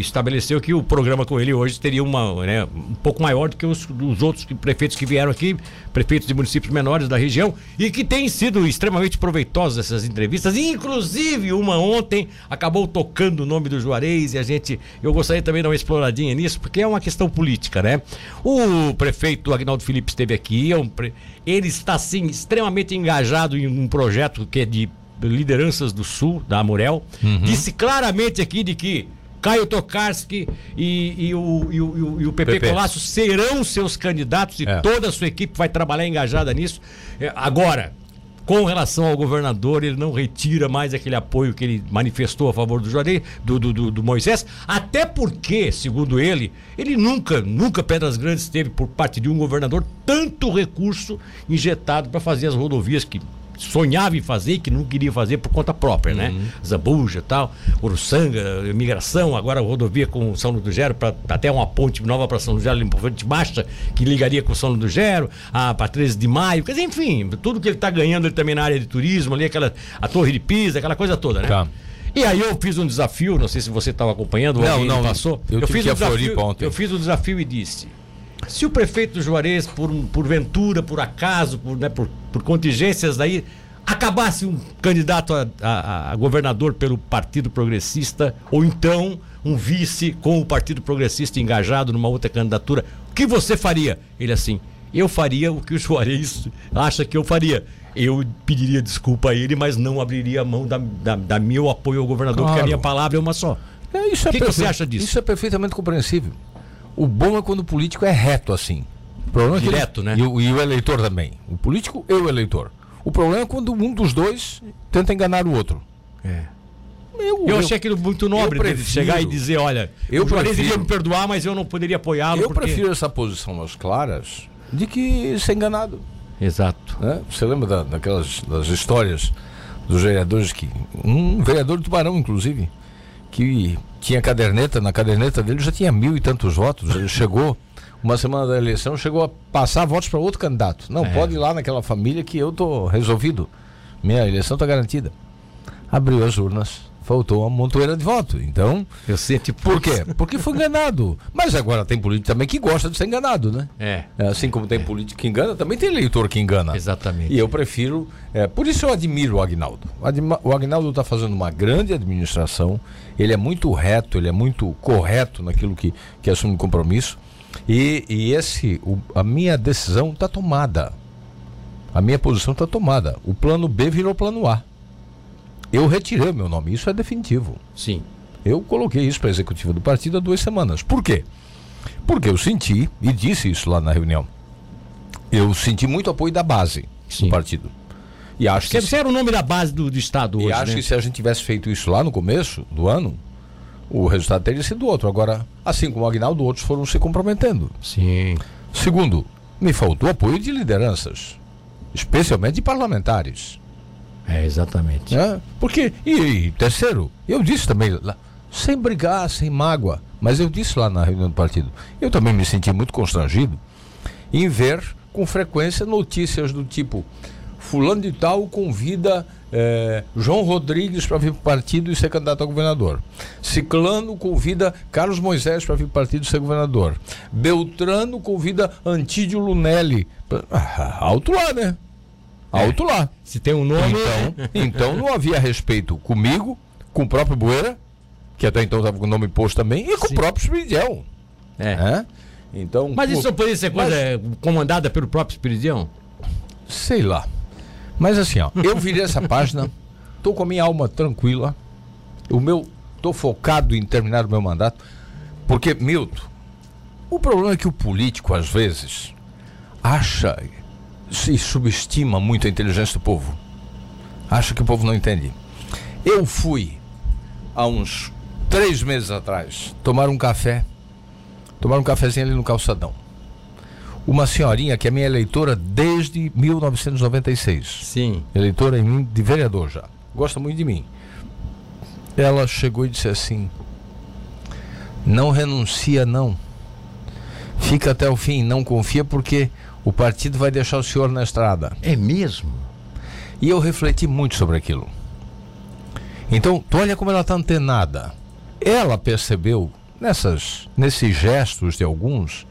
estabeleceu 0.00 0.60
que 0.60 0.72
o 0.72 0.84
programa 0.84 1.26
com 1.26 1.40
ele 1.40 1.52
hoje 1.52 1.80
teria 1.80 2.04
uma, 2.04 2.46
né, 2.46 2.62
um 2.62 2.94
pouco 2.94 3.20
maior 3.20 3.48
do 3.48 3.56
que 3.56 3.66
os, 3.66 3.86
dos 3.86 4.22
outros 4.22 4.44
prefeitos 4.60 4.96
que 4.96 5.04
vieram 5.04 5.32
aqui, 5.32 5.56
prefeitos 5.92 6.28
de 6.28 6.34
municípios 6.34 6.72
menores 6.72 7.08
da 7.08 7.16
região, 7.16 7.54
e 7.76 7.90
que 7.90 8.04
têm 8.04 8.28
sido 8.28 8.64
extremamente 8.68 9.18
proveitosas 9.18 9.86
essas 9.86 10.04
entrevistas, 10.04 10.56
inclusive 10.56 11.52
uma 11.52 11.76
ontem 11.76 12.28
acabou 12.52 12.86
tocando 12.86 13.40
o 13.40 13.46
nome 13.46 13.68
do 13.68 13.80
Juarez 13.80 14.34
e 14.34 14.38
a 14.38 14.42
gente, 14.42 14.78
eu 15.02 15.12
gostaria 15.12 15.40
também 15.42 15.60
de 15.60 15.64
dar 15.64 15.68
uma 15.70 15.74
exploradinha 15.74 16.34
nisso, 16.34 16.60
porque 16.60 16.82
é 16.82 16.86
uma 16.86 17.00
questão 17.00 17.28
política, 17.28 17.82
né? 17.82 18.02
O 18.44 18.92
prefeito 18.94 19.52
Agnaldo 19.54 19.82
Felipe 19.82 20.10
esteve 20.10 20.34
aqui, 20.34 20.70
é 20.72 20.76
um 20.76 20.86
pre- 20.86 21.14
ele 21.46 21.68
está 21.68 21.94
assim 21.94 22.26
extremamente 22.26 22.94
engajado 22.94 23.56
em 23.56 23.66
um 23.66 23.88
projeto 23.88 24.46
que 24.50 24.60
é 24.60 24.64
de 24.66 24.88
lideranças 25.20 25.92
do 25.92 26.04
Sul, 26.04 26.42
da 26.48 26.58
Amurel, 26.58 27.02
disse 27.44 27.72
claramente 27.72 28.42
aqui 28.42 28.62
de 28.62 28.74
que 28.74 29.08
Caio 29.40 29.66
Tokarski 29.66 30.48
e, 30.76 31.28
e 31.28 31.34
o, 31.34 31.68
e, 31.70 31.80
o, 31.80 32.20
e 32.20 32.24
e 32.28 32.32
PP, 32.32 32.52
PP. 32.52 32.68
Colasso 32.68 33.00
serão 33.00 33.64
seus 33.64 33.96
candidatos 33.96 34.60
e 34.60 34.64
É. 34.68 34.80
toda 34.80 35.08
a 35.08 35.12
sua 35.12 35.26
equipe 35.26 35.56
vai 35.56 35.68
trabalhar 35.68 36.06
engajada 36.06 36.52
nisso. 36.52 36.80
É, 37.18 37.32
agora, 37.34 37.92
com 38.44 38.64
relação 38.64 39.06
ao 39.06 39.16
governador, 39.16 39.84
ele 39.84 39.96
não 39.96 40.12
retira 40.12 40.68
mais 40.68 40.92
aquele 40.92 41.14
apoio 41.14 41.54
que 41.54 41.64
ele 41.64 41.84
manifestou 41.90 42.48
a 42.48 42.52
favor 42.52 42.80
do 42.80 42.90
Juarez, 42.90 43.22
do, 43.44 43.58
do, 43.58 43.72
do- 43.72 43.90
do 43.90 44.02
Moisés, 44.02 44.44
até 44.66 45.06
porque, 45.06 45.70
segundo 45.70 46.18
ele, 46.18 46.52
ele 46.76 46.96
nunca, 46.96 47.40
nunca 47.40 47.82
Pedras 47.82 48.16
Grandes 48.16 48.48
teve 48.48 48.70
por 48.70 48.88
parte 48.88 49.20
de 49.20 49.28
um 49.28 49.38
governador 49.38 49.84
tanto 50.04 50.50
recurso 50.52 51.18
injetado 51.48 52.08
para 52.10 52.20
fazer 52.20 52.48
as 52.48 52.54
rodovias 52.54 53.04
que 53.04 53.20
sonhava 53.62 54.16
em 54.16 54.20
fazer 54.20 54.54
e 54.54 54.58
que 54.58 54.70
não 54.70 54.84
queria 54.84 55.12
fazer 55.12 55.38
por 55.38 55.48
conta 55.50 55.72
própria, 55.72 56.14
né? 56.14 56.34
Zambuja 56.66 57.20
e 57.20 57.22
tal, 57.22 57.54
Uruçanga, 57.82 58.64
imigração, 58.68 59.36
agora 59.36 59.60
rodovia 59.60 60.06
com 60.06 60.34
São 60.36 60.50
Luís 60.50 60.64
do 60.64 60.72
Gero, 60.72 60.94
pra, 60.94 61.14
até 61.28 61.50
uma 61.50 61.66
ponte 61.66 62.02
nova 62.02 62.26
para 62.28 62.38
São 62.38 62.54
Luís 62.54 62.64
do 62.64 62.68
Gero, 62.76 62.88
frente 62.98 63.24
baixa, 63.24 63.66
que 63.94 64.04
ligaria 64.04 64.42
com 64.42 64.54
São 64.54 64.70
Luís 64.70 64.80
do 64.80 64.88
Gero, 64.88 65.28
a 65.52 65.72
para 65.74 65.88
13 65.88 66.16
de 66.18 66.28
maio, 66.28 66.64
quer 66.64 66.72
dizer, 66.72 66.84
enfim, 66.84 67.28
tudo 67.42 67.60
que 67.60 67.68
ele 67.68 67.76
está 67.76 67.90
ganhando 67.90 68.26
ele 68.26 68.34
também 68.34 68.54
na 68.54 68.62
área 68.64 68.78
de 68.78 68.86
turismo, 68.86 69.34
ali, 69.34 69.44
aquela, 69.44 69.72
a 70.00 70.08
Torre 70.08 70.32
de 70.32 70.40
Pisa, 70.40 70.78
aquela 70.78 70.96
coisa 70.96 71.16
toda, 71.16 71.42
né? 71.42 71.48
Tá. 71.48 71.66
E 72.14 72.24
aí 72.24 72.40
eu 72.40 72.58
fiz 72.60 72.76
um 72.76 72.86
desafio, 72.86 73.38
não 73.38 73.48
sei 73.48 73.60
se 73.62 73.70
você 73.70 73.90
estava 73.90 74.12
acompanhando, 74.12 74.58
ou 74.58 74.64
Não, 74.64 74.84
não, 74.84 75.02
passou. 75.02 75.42
eu 75.50 75.60
tive 75.62 75.72
fiz 75.72 75.86
um 75.86 75.94
desafio, 75.94 76.16
Floripa 76.18 76.42
ontem. 76.42 76.64
eu 76.66 76.70
fiz 76.70 76.92
o 76.92 76.98
desafio 76.98 77.40
e 77.40 77.44
disse: 77.44 77.88
se 78.48 78.66
o 78.66 78.70
prefeito 78.70 79.14
do 79.14 79.22
Juarez, 79.22 79.66
por, 79.66 79.90
um- 79.90 80.06
por 80.06 80.26
ventura, 80.26 80.82
por 80.82 81.00
acaso, 81.00 81.58
por, 81.58 81.76
né, 81.76 81.88
por, 81.88 82.08
por 82.32 82.42
contingências 82.42 83.16
daí, 83.16 83.44
acabasse 83.86 84.46
um 84.46 84.58
candidato 84.80 85.34
a, 85.34 85.46
a- 85.60 86.10
a 86.12 86.16
governador 86.16 86.74
pelo 86.74 86.96
Partido 86.96 87.50
Progressista, 87.50 88.34
ou 88.50 88.64
então 88.64 89.18
um 89.44 89.56
vice 89.56 90.12
com 90.20 90.40
o 90.40 90.44
Partido 90.46 90.80
Progressista 90.82 91.40
engajado 91.40 91.92
numa 91.92 92.08
outra 92.08 92.30
candidatura, 92.30 92.84
o 93.10 93.14
que 93.14 93.26
você 93.26 93.56
faria? 93.56 93.98
Ele 94.20 94.32
assim, 94.32 94.60
eu 94.94 95.08
faria 95.08 95.52
o 95.52 95.60
que 95.60 95.74
o 95.74 95.78
Juarez 95.78 96.46
acha 96.74 97.04
que 97.04 97.16
eu 97.16 97.24
faria. 97.24 97.64
Eu 97.94 98.24
pediria 98.46 98.80
desculpa 98.80 99.30
a 99.30 99.34
ele, 99.34 99.54
mas 99.54 99.76
não 99.76 100.00
abriria 100.00 100.40
a 100.40 100.44
mão 100.44 100.66
da, 100.66 100.78
da, 100.78 101.14
da 101.16 101.38
meu 101.38 101.68
apoio 101.68 102.00
ao 102.00 102.06
governador, 102.06 102.44
porque 102.46 102.52
a 102.52 102.54
Claro. 102.54 102.66
minha 102.66 102.78
palavra 102.78 103.18
é 103.18 103.20
uma 103.20 103.34
só. 103.34 103.58
É, 103.92 104.08
isso 104.08 104.28
é 104.28 104.30
O 104.30 104.32
que 104.32 104.38
que 104.38 104.44
perfe- 104.46 104.60
você 104.60 104.64
acha 104.66 104.86
disso? 104.86 105.04
Isso 105.04 105.18
é 105.18 105.22
perfeitamente 105.22 105.74
compreensível. 105.74 106.32
O 106.96 107.06
bom 107.06 107.36
é 107.38 107.42
quando 107.42 107.60
o 107.60 107.64
político 107.64 108.04
é 108.04 108.10
reto 108.10 108.52
assim. 108.52 108.84
O 109.26 109.30
problema 109.30 109.56
é 109.56 109.60
que 109.60 109.66
Direto, 109.68 110.00
ele- 110.00 110.10
né? 110.10 110.16
E 110.18 110.22
o, 110.22 110.40
e 110.40 110.52
o 110.52 110.60
eleitor 110.60 111.00
também. 111.00 111.32
O 111.48 111.56
político 111.56 112.04
e 112.08 112.12
o 112.12 112.28
eleitor. 112.28 112.70
O 113.04 113.10
problema 113.10 113.42
é 113.42 113.46
quando 113.46 113.72
um 113.72 113.92
dos 113.94 114.12
dois 114.12 114.62
tenta 114.90 115.12
enganar 115.12 115.46
o 115.46 115.52
outro. 115.52 115.82
É. 116.24 116.42
Eu, 117.18 117.46
Eu 117.46 117.58
achei 117.58 117.76
aquilo 117.76 117.96
muito 117.96 118.28
nobre 118.28 118.58
prefiro- 118.58 118.88
chegar 118.88 119.20
e 119.22 119.24
dizer, 119.26 119.58
olha, 119.58 119.90
eu 120.10 120.26
iria 120.52 120.76
me 120.78 120.84
perdoar, 120.84 121.26
mas 121.28 121.44
eu 121.44 121.54
não 121.54 121.64
poderia 121.64 121.96
apoiá-lo. 121.96 122.40
eu 122.42 122.48
porque... 122.48 122.60
prefiro 122.66 122.90
essa 122.90 123.08
posição 123.08 123.62
às 123.62 123.74
claras 123.76 124.48
de 124.72 124.86
que 124.86 125.38
ser 125.38 125.52
enganado. 125.54 126.00
Exato. 126.40 126.96
né? 127.00 127.20
Você 127.30 127.44
lembra 127.44 127.68
da- 127.68 127.82
daquelas 127.84 128.40
das 128.48 128.66
histórias 128.68 129.32
dos 129.88 130.02
vereadores 130.02 130.52
que. 130.52 130.68
Um 131.04 131.42
vereador 131.42 131.78
de 131.78 131.84
Tubarão, 131.84 132.16
inclusive, 132.18 132.68
que 133.32 133.76
tinha 134.00 134.22
caderneta, 134.22 134.80
na 134.80 134.92
caderneta 134.92 135.42
dele 135.42 135.58
já 135.58 135.72
tinha 135.72 135.90
mil 135.90 136.16
e 136.16 136.20
tantos 136.20 136.54
votos. 136.54 136.94
Ele 136.94 137.08
chegou, 137.08 137.56
uma 138.04 138.16
semana 138.16 138.46
da 138.46 138.56
eleição, 138.58 138.96
chegou 138.96 139.24
a 139.24 139.28
passar 139.50 139.84
votos 139.86 140.08
para 140.08 140.20
outro 140.20 140.38
candidato. 140.38 140.86
Não, 140.92 141.04
É. 141.04 141.12
pode 141.14 141.34
ir 141.34 141.38
lá 141.38 141.52
naquela 141.54 141.82
família 141.82 142.22
que 142.22 142.36
eu 142.38 142.52
tô 142.52 142.86
resolvido. 142.86 143.48
Minha 144.02 144.28
eleição 144.28 144.54
está 144.54 144.66
garantida. 144.66 145.10
Abriu 145.90 146.24
as 146.24 146.36
urnas, 146.38 146.82
faltou 147.02 147.40
uma 147.42 147.50
montoeira 147.50 147.96
de 147.96 148.04
voto. 148.04 148.38
Então, 148.40 148.86
Eu 149.08 149.16
senti 149.16 149.52
por 149.52 149.80
quê? 149.80 150.04
Porque 150.16 150.38
foi 150.38 150.52
enganado. 150.54 151.18
Mas 151.32 151.54
agora 151.54 151.84
tem 151.84 151.98
político 151.98 152.26
também 152.28 152.46
que 152.46 152.58
gosta 152.58 152.88
de 152.88 152.96
ser 152.96 153.06
enganado, 153.06 153.50
né? 153.52 153.68
É, 153.78 154.04
É, 154.18 154.28
Assim 154.28 154.48
como 154.50 154.66
tem 154.66 154.80
político 154.80 155.20
que 155.20 155.28
engana, 155.28 155.54
também 155.54 155.76
tem 155.76 155.88
eleitor 155.90 156.28
que 156.28 156.38
engana. 156.40 156.76
exatamente. 156.76 157.32
E 157.32 157.38
eu 157.38 157.48
prefiro. 157.48 158.08
é, 158.32 158.46
por 158.46 158.66
isso 158.66 158.86
eu 158.86 158.92
admiro 158.92 159.36
o 159.36 159.42
Agnaldo. 159.42 159.88
O 160.44 160.52
Agnaldo 160.52 160.90
está 160.90 161.04
fazendo 161.04 161.32
uma 161.34 161.50
grande 161.50 161.92
administração. 161.92 162.80
Ele 163.18 163.32
é 163.32 163.36
muito 163.36 163.70
reto, 163.72 164.16
ele 164.18 164.28
é 164.28 164.32
muito 164.32 164.74
correto 164.80 165.42
naquilo 165.42 165.74
que, 165.76 165.92
que 166.22 166.30
assume 166.30 166.56
compromisso. 166.56 167.18
E, 167.68 168.04
e 168.08 168.32
esse, 168.32 168.80
o- 168.82 168.98
a 169.14 169.22
minha 169.22 169.58
decisão 169.58 170.10
está 170.10 170.26
tomada. 170.26 170.92
A 171.94 172.00
minha 172.00 172.18
posição 172.18 172.52
está 172.52 172.66
tomada. 172.66 173.18
O 173.24 173.34
plano 173.34 173.68
B 173.68 173.90
virou 173.90 174.14
plano 174.14 174.46
A. 174.48 174.62
Eu 175.72 175.86
retirei 175.86 176.30
o 176.30 176.34
meu 176.34 176.48
nome, 176.48 176.72
isso 176.72 176.90
é 176.90 176.92
definitivo. 176.92 177.56
Sim. 177.74 178.02
Eu 178.44 178.60
coloquei 178.60 179.06
isso 179.06 179.20
para 179.20 179.30
a 179.30 179.30
executiva 179.30 179.72
do 179.72 179.80
partido 179.80 180.18
há 180.18 180.20
duas 180.20 180.40
semanas. 180.40 180.82
Por 180.82 181.02
quê? 181.02 181.24
Porque 182.06 182.28
eu 182.28 182.36
senti, 182.36 182.90
e 183.00 183.12
disse 183.12 183.50
isso 183.50 183.70
lá 183.70 183.80
na 183.80 183.92
reunião, 183.92 184.26
eu 185.30 185.54
senti 185.54 185.86
muito 185.86 186.10
apoio 186.10 186.32
da 186.32 186.42
base 186.42 186.84
Sim. 187.08 187.26
do 187.26 187.30
partido. 187.30 187.70
E 188.38 188.48
acho 188.48 188.68
que, 188.68 188.80
Você, 188.80 188.96
era 188.96 189.08
o 189.08 189.12
nome 189.12 189.30
da 189.30 189.42
base 189.42 189.72
do, 189.72 189.90
do 189.90 189.98
Estado 189.98 190.40
e 190.40 190.46
hoje, 190.46 190.52
acho 190.52 190.70
né? 190.72 190.74
que 190.76 190.82
se 190.82 190.94
a 190.94 191.00
gente 191.00 191.14
tivesse 191.14 191.42
feito 191.42 191.70
isso 191.70 191.90
lá 191.90 192.02
no 192.02 192.10
começo 192.10 192.66
do 192.70 192.88
ano, 192.88 193.16
o 193.88 194.06
resultado 194.06 194.42
teria 194.42 194.62
sido 194.62 194.86
outro. 194.86 195.08
Agora, 195.08 195.46
assim 195.64 195.90
como 195.90 196.04
o 196.04 196.08
Agnaldo, 196.08 196.42
outros 196.42 196.66
foram 196.66 196.84
se 196.84 196.98
comprometendo. 196.98 197.70
Sim. 197.80 198.36
Segundo, 198.72 199.24
me 199.60 199.72
faltou 199.72 200.08
apoio 200.08 200.38
de 200.38 200.50
lideranças, 200.50 201.38
especialmente 201.94 202.56
de 202.56 202.62
parlamentares. 202.62 203.60
É, 204.32 204.44
exatamente. 204.44 205.14
né? 205.14 205.40
Porque, 205.60 205.92
e, 206.04 206.10
e 206.10 206.50
terceiro, 206.52 207.10
eu 207.28 207.42
disse 207.42 207.66
também, 207.66 207.98
lá, 208.02 208.16
sem 208.50 208.76
brigar, 208.76 209.28
sem 209.28 209.50
mágoa, 209.50 210.02
mas 210.20 210.40
eu 210.40 210.48
disse 210.48 210.78
lá 210.78 210.88
na 210.88 211.04
reunião 211.04 211.28
do 211.28 211.34
partido, 211.34 211.70
eu 212.00 212.10
também 212.10 212.32
me 212.32 212.44
senti 212.44 212.72
muito 212.72 212.92
constrangido 212.92 213.58
em 214.32 214.48
ver 214.48 214.82
com 215.12 215.26
frequência 215.26 215.84
notícias 215.84 216.52
do 216.52 216.64
tipo: 216.64 217.04
Fulano 217.58 218.00
de 218.00 218.12
Tal 218.12 218.46
convida 218.46 219.26
é, 219.52 220.04
João 220.16 220.42
Rodrigues 220.42 221.06
para 221.06 221.18
vir 221.18 221.32
para 221.32 221.38
o 221.38 221.42
partido 221.42 221.92
e 221.92 221.96
ser 221.96 222.08
candidato 222.08 222.42
a 222.42 222.46
governador. 222.46 223.02
Ciclano 223.42 224.16
convida 224.16 224.72
Carlos 224.90 225.20
Moisés 225.20 225.64
para 225.64 225.74
vir 225.74 225.84
para 225.84 225.90
o 225.90 226.04
partido 226.04 226.24
e 226.24 226.26
ser 226.26 226.40
governador. 226.40 226.98
Beltrano 227.30 228.18
convida 228.18 228.72
Antídio 228.84 229.38
Lunelli. 229.38 230.08
Pra, 230.28 230.42
ah, 230.50 230.98
alto 231.00 231.32
lá, 231.32 231.52
né? 231.52 231.76
Alto 232.52 232.84
lá. 232.84 233.08
Se 233.24 233.40
tem 233.40 233.54
um 233.54 233.64
nome. 233.64 233.94
Então, 233.98 234.50
então 234.54 234.96
não 234.96 235.12
havia 235.12 235.38
respeito 235.38 235.96
comigo, 235.96 236.58
com 236.92 237.04
o 237.04 237.08
próprio 237.08 237.34
Bueira, 237.34 237.78
que 238.36 238.46
até 238.46 238.62
então 238.62 238.80
estava 238.80 238.98
com 238.98 239.04
o 239.04 239.08
nome 239.08 239.26
posto 239.26 239.56
também, 239.56 239.90
e 239.90 239.96
com 239.96 240.06
Sim. 240.06 240.14
o 240.14 240.16
próprio 240.16 240.42
Espiridião. 240.42 241.04
É. 241.58 241.72
é. 241.72 242.06
Então, 242.54 242.92
mas 242.94 243.10
isso 243.10 243.32
poderia 243.32 243.56
ser 243.56 243.70
coisa 243.70 243.90
mas... 243.90 244.38
comandada 244.40 244.90
pelo 244.90 245.06
próprio 245.06 245.34
Espiridião? 245.34 245.88
Sei 246.68 247.02
lá. 247.02 247.26
Mas 247.98 248.18
assim, 248.18 248.40
ó, 248.40 248.50
eu 248.62 248.76
virei 248.76 249.02
essa 249.02 249.22
página, 249.22 249.70
tô 250.22 250.34
com 250.34 250.42
a 250.42 250.46
minha 250.46 250.64
alma 250.64 250.88
tranquila. 250.88 251.56
O 252.30 252.40
meu. 252.40 252.66
tô 253.00 253.12
focado 253.12 253.74
em 253.74 253.84
terminar 253.84 254.26
o 254.26 254.28
meu 254.28 254.40
mandato. 254.40 254.84
Porque, 255.46 255.74
Milton, 255.74 256.22
o 257.10 257.18
problema 257.18 257.52
é 257.52 257.56
que 257.56 257.68
o 257.68 257.72
político, 257.72 258.34
às 258.34 258.48
vezes, 258.48 259.14
acha 259.82 260.42
se 261.12 261.36
subestima 261.38 262.18
muito 262.18 262.46
a 262.46 262.50
inteligência 262.50 262.98
do 262.98 263.02
povo. 263.02 263.36
Acha 264.30 264.54
que 264.54 264.62
o 264.62 264.64
povo 264.64 264.86
não 264.86 264.94
entende. 264.94 265.32
Eu 266.04 266.24
fui, 266.24 266.78
há 267.54 267.66
uns 267.66 268.12
três 268.48 268.82
meses 268.82 269.10
atrás, 269.10 269.74
tomar 269.82 270.08
um 270.08 270.16
café. 270.16 270.64
Tomar 271.60 271.78
um 271.78 271.82
cafezinho 271.84 272.26
ali 272.26 272.34
no 272.34 272.42
calçadão. 272.42 272.92
Uma 274.04 274.26
senhorinha 274.26 274.76
que 274.76 274.88
é 274.88 274.90
minha 274.90 275.06
eleitora 275.06 275.54
desde 275.54 276.32
1996. 276.34 277.84
Sim. 277.84 278.24
Eleitora 278.34 278.78
em 278.78 278.82
mim 278.82 279.04
de 279.04 279.22
vereador 279.22 279.70
já. 279.70 279.84
Gosta 280.12 280.40
muito 280.40 280.56
de 280.56 280.64
mim. 280.64 280.84
Ela 282.16 282.48
chegou 282.48 282.84
e 282.84 282.88
disse 282.88 283.06
assim: 283.06 283.48
Não 285.06 285.30
renuncia, 285.30 286.04
não. 286.04 286.36
Fica 287.60 287.92
até 287.92 288.10
o 288.10 288.16
fim, 288.16 288.42
não 288.42 288.64
confia 288.64 289.04
porque 289.04 289.48
o 289.84 289.92
partido 289.92 290.38
vai 290.38 290.50
deixar 290.50 290.78
o 290.78 290.82
senhor 290.82 291.10
na 291.10 291.22
estrada. 291.22 291.76
É 291.82 291.96
mesmo? 291.96 292.52
E 293.40 293.48
eu 293.48 293.58
refleti 293.58 294.06
muito 294.06 294.36
sobre 294.36 294.56
aquilo. 294.56 294.88
Então, 296.30 296.62
tu 296.70 296.78
olha 296.78 296.96
como 296.96 297.10
ela 297.10 297.20
está 297.20 297.34
antenada. 297.34 298.14
Ela 298.60 298.96
percebeu, 298.96 299.70
nessas, 300.00 300.68
nesses 300.76 301.16
gestos 301.16 301.76
de 301.76 301.84
alguns, 301.84 302.46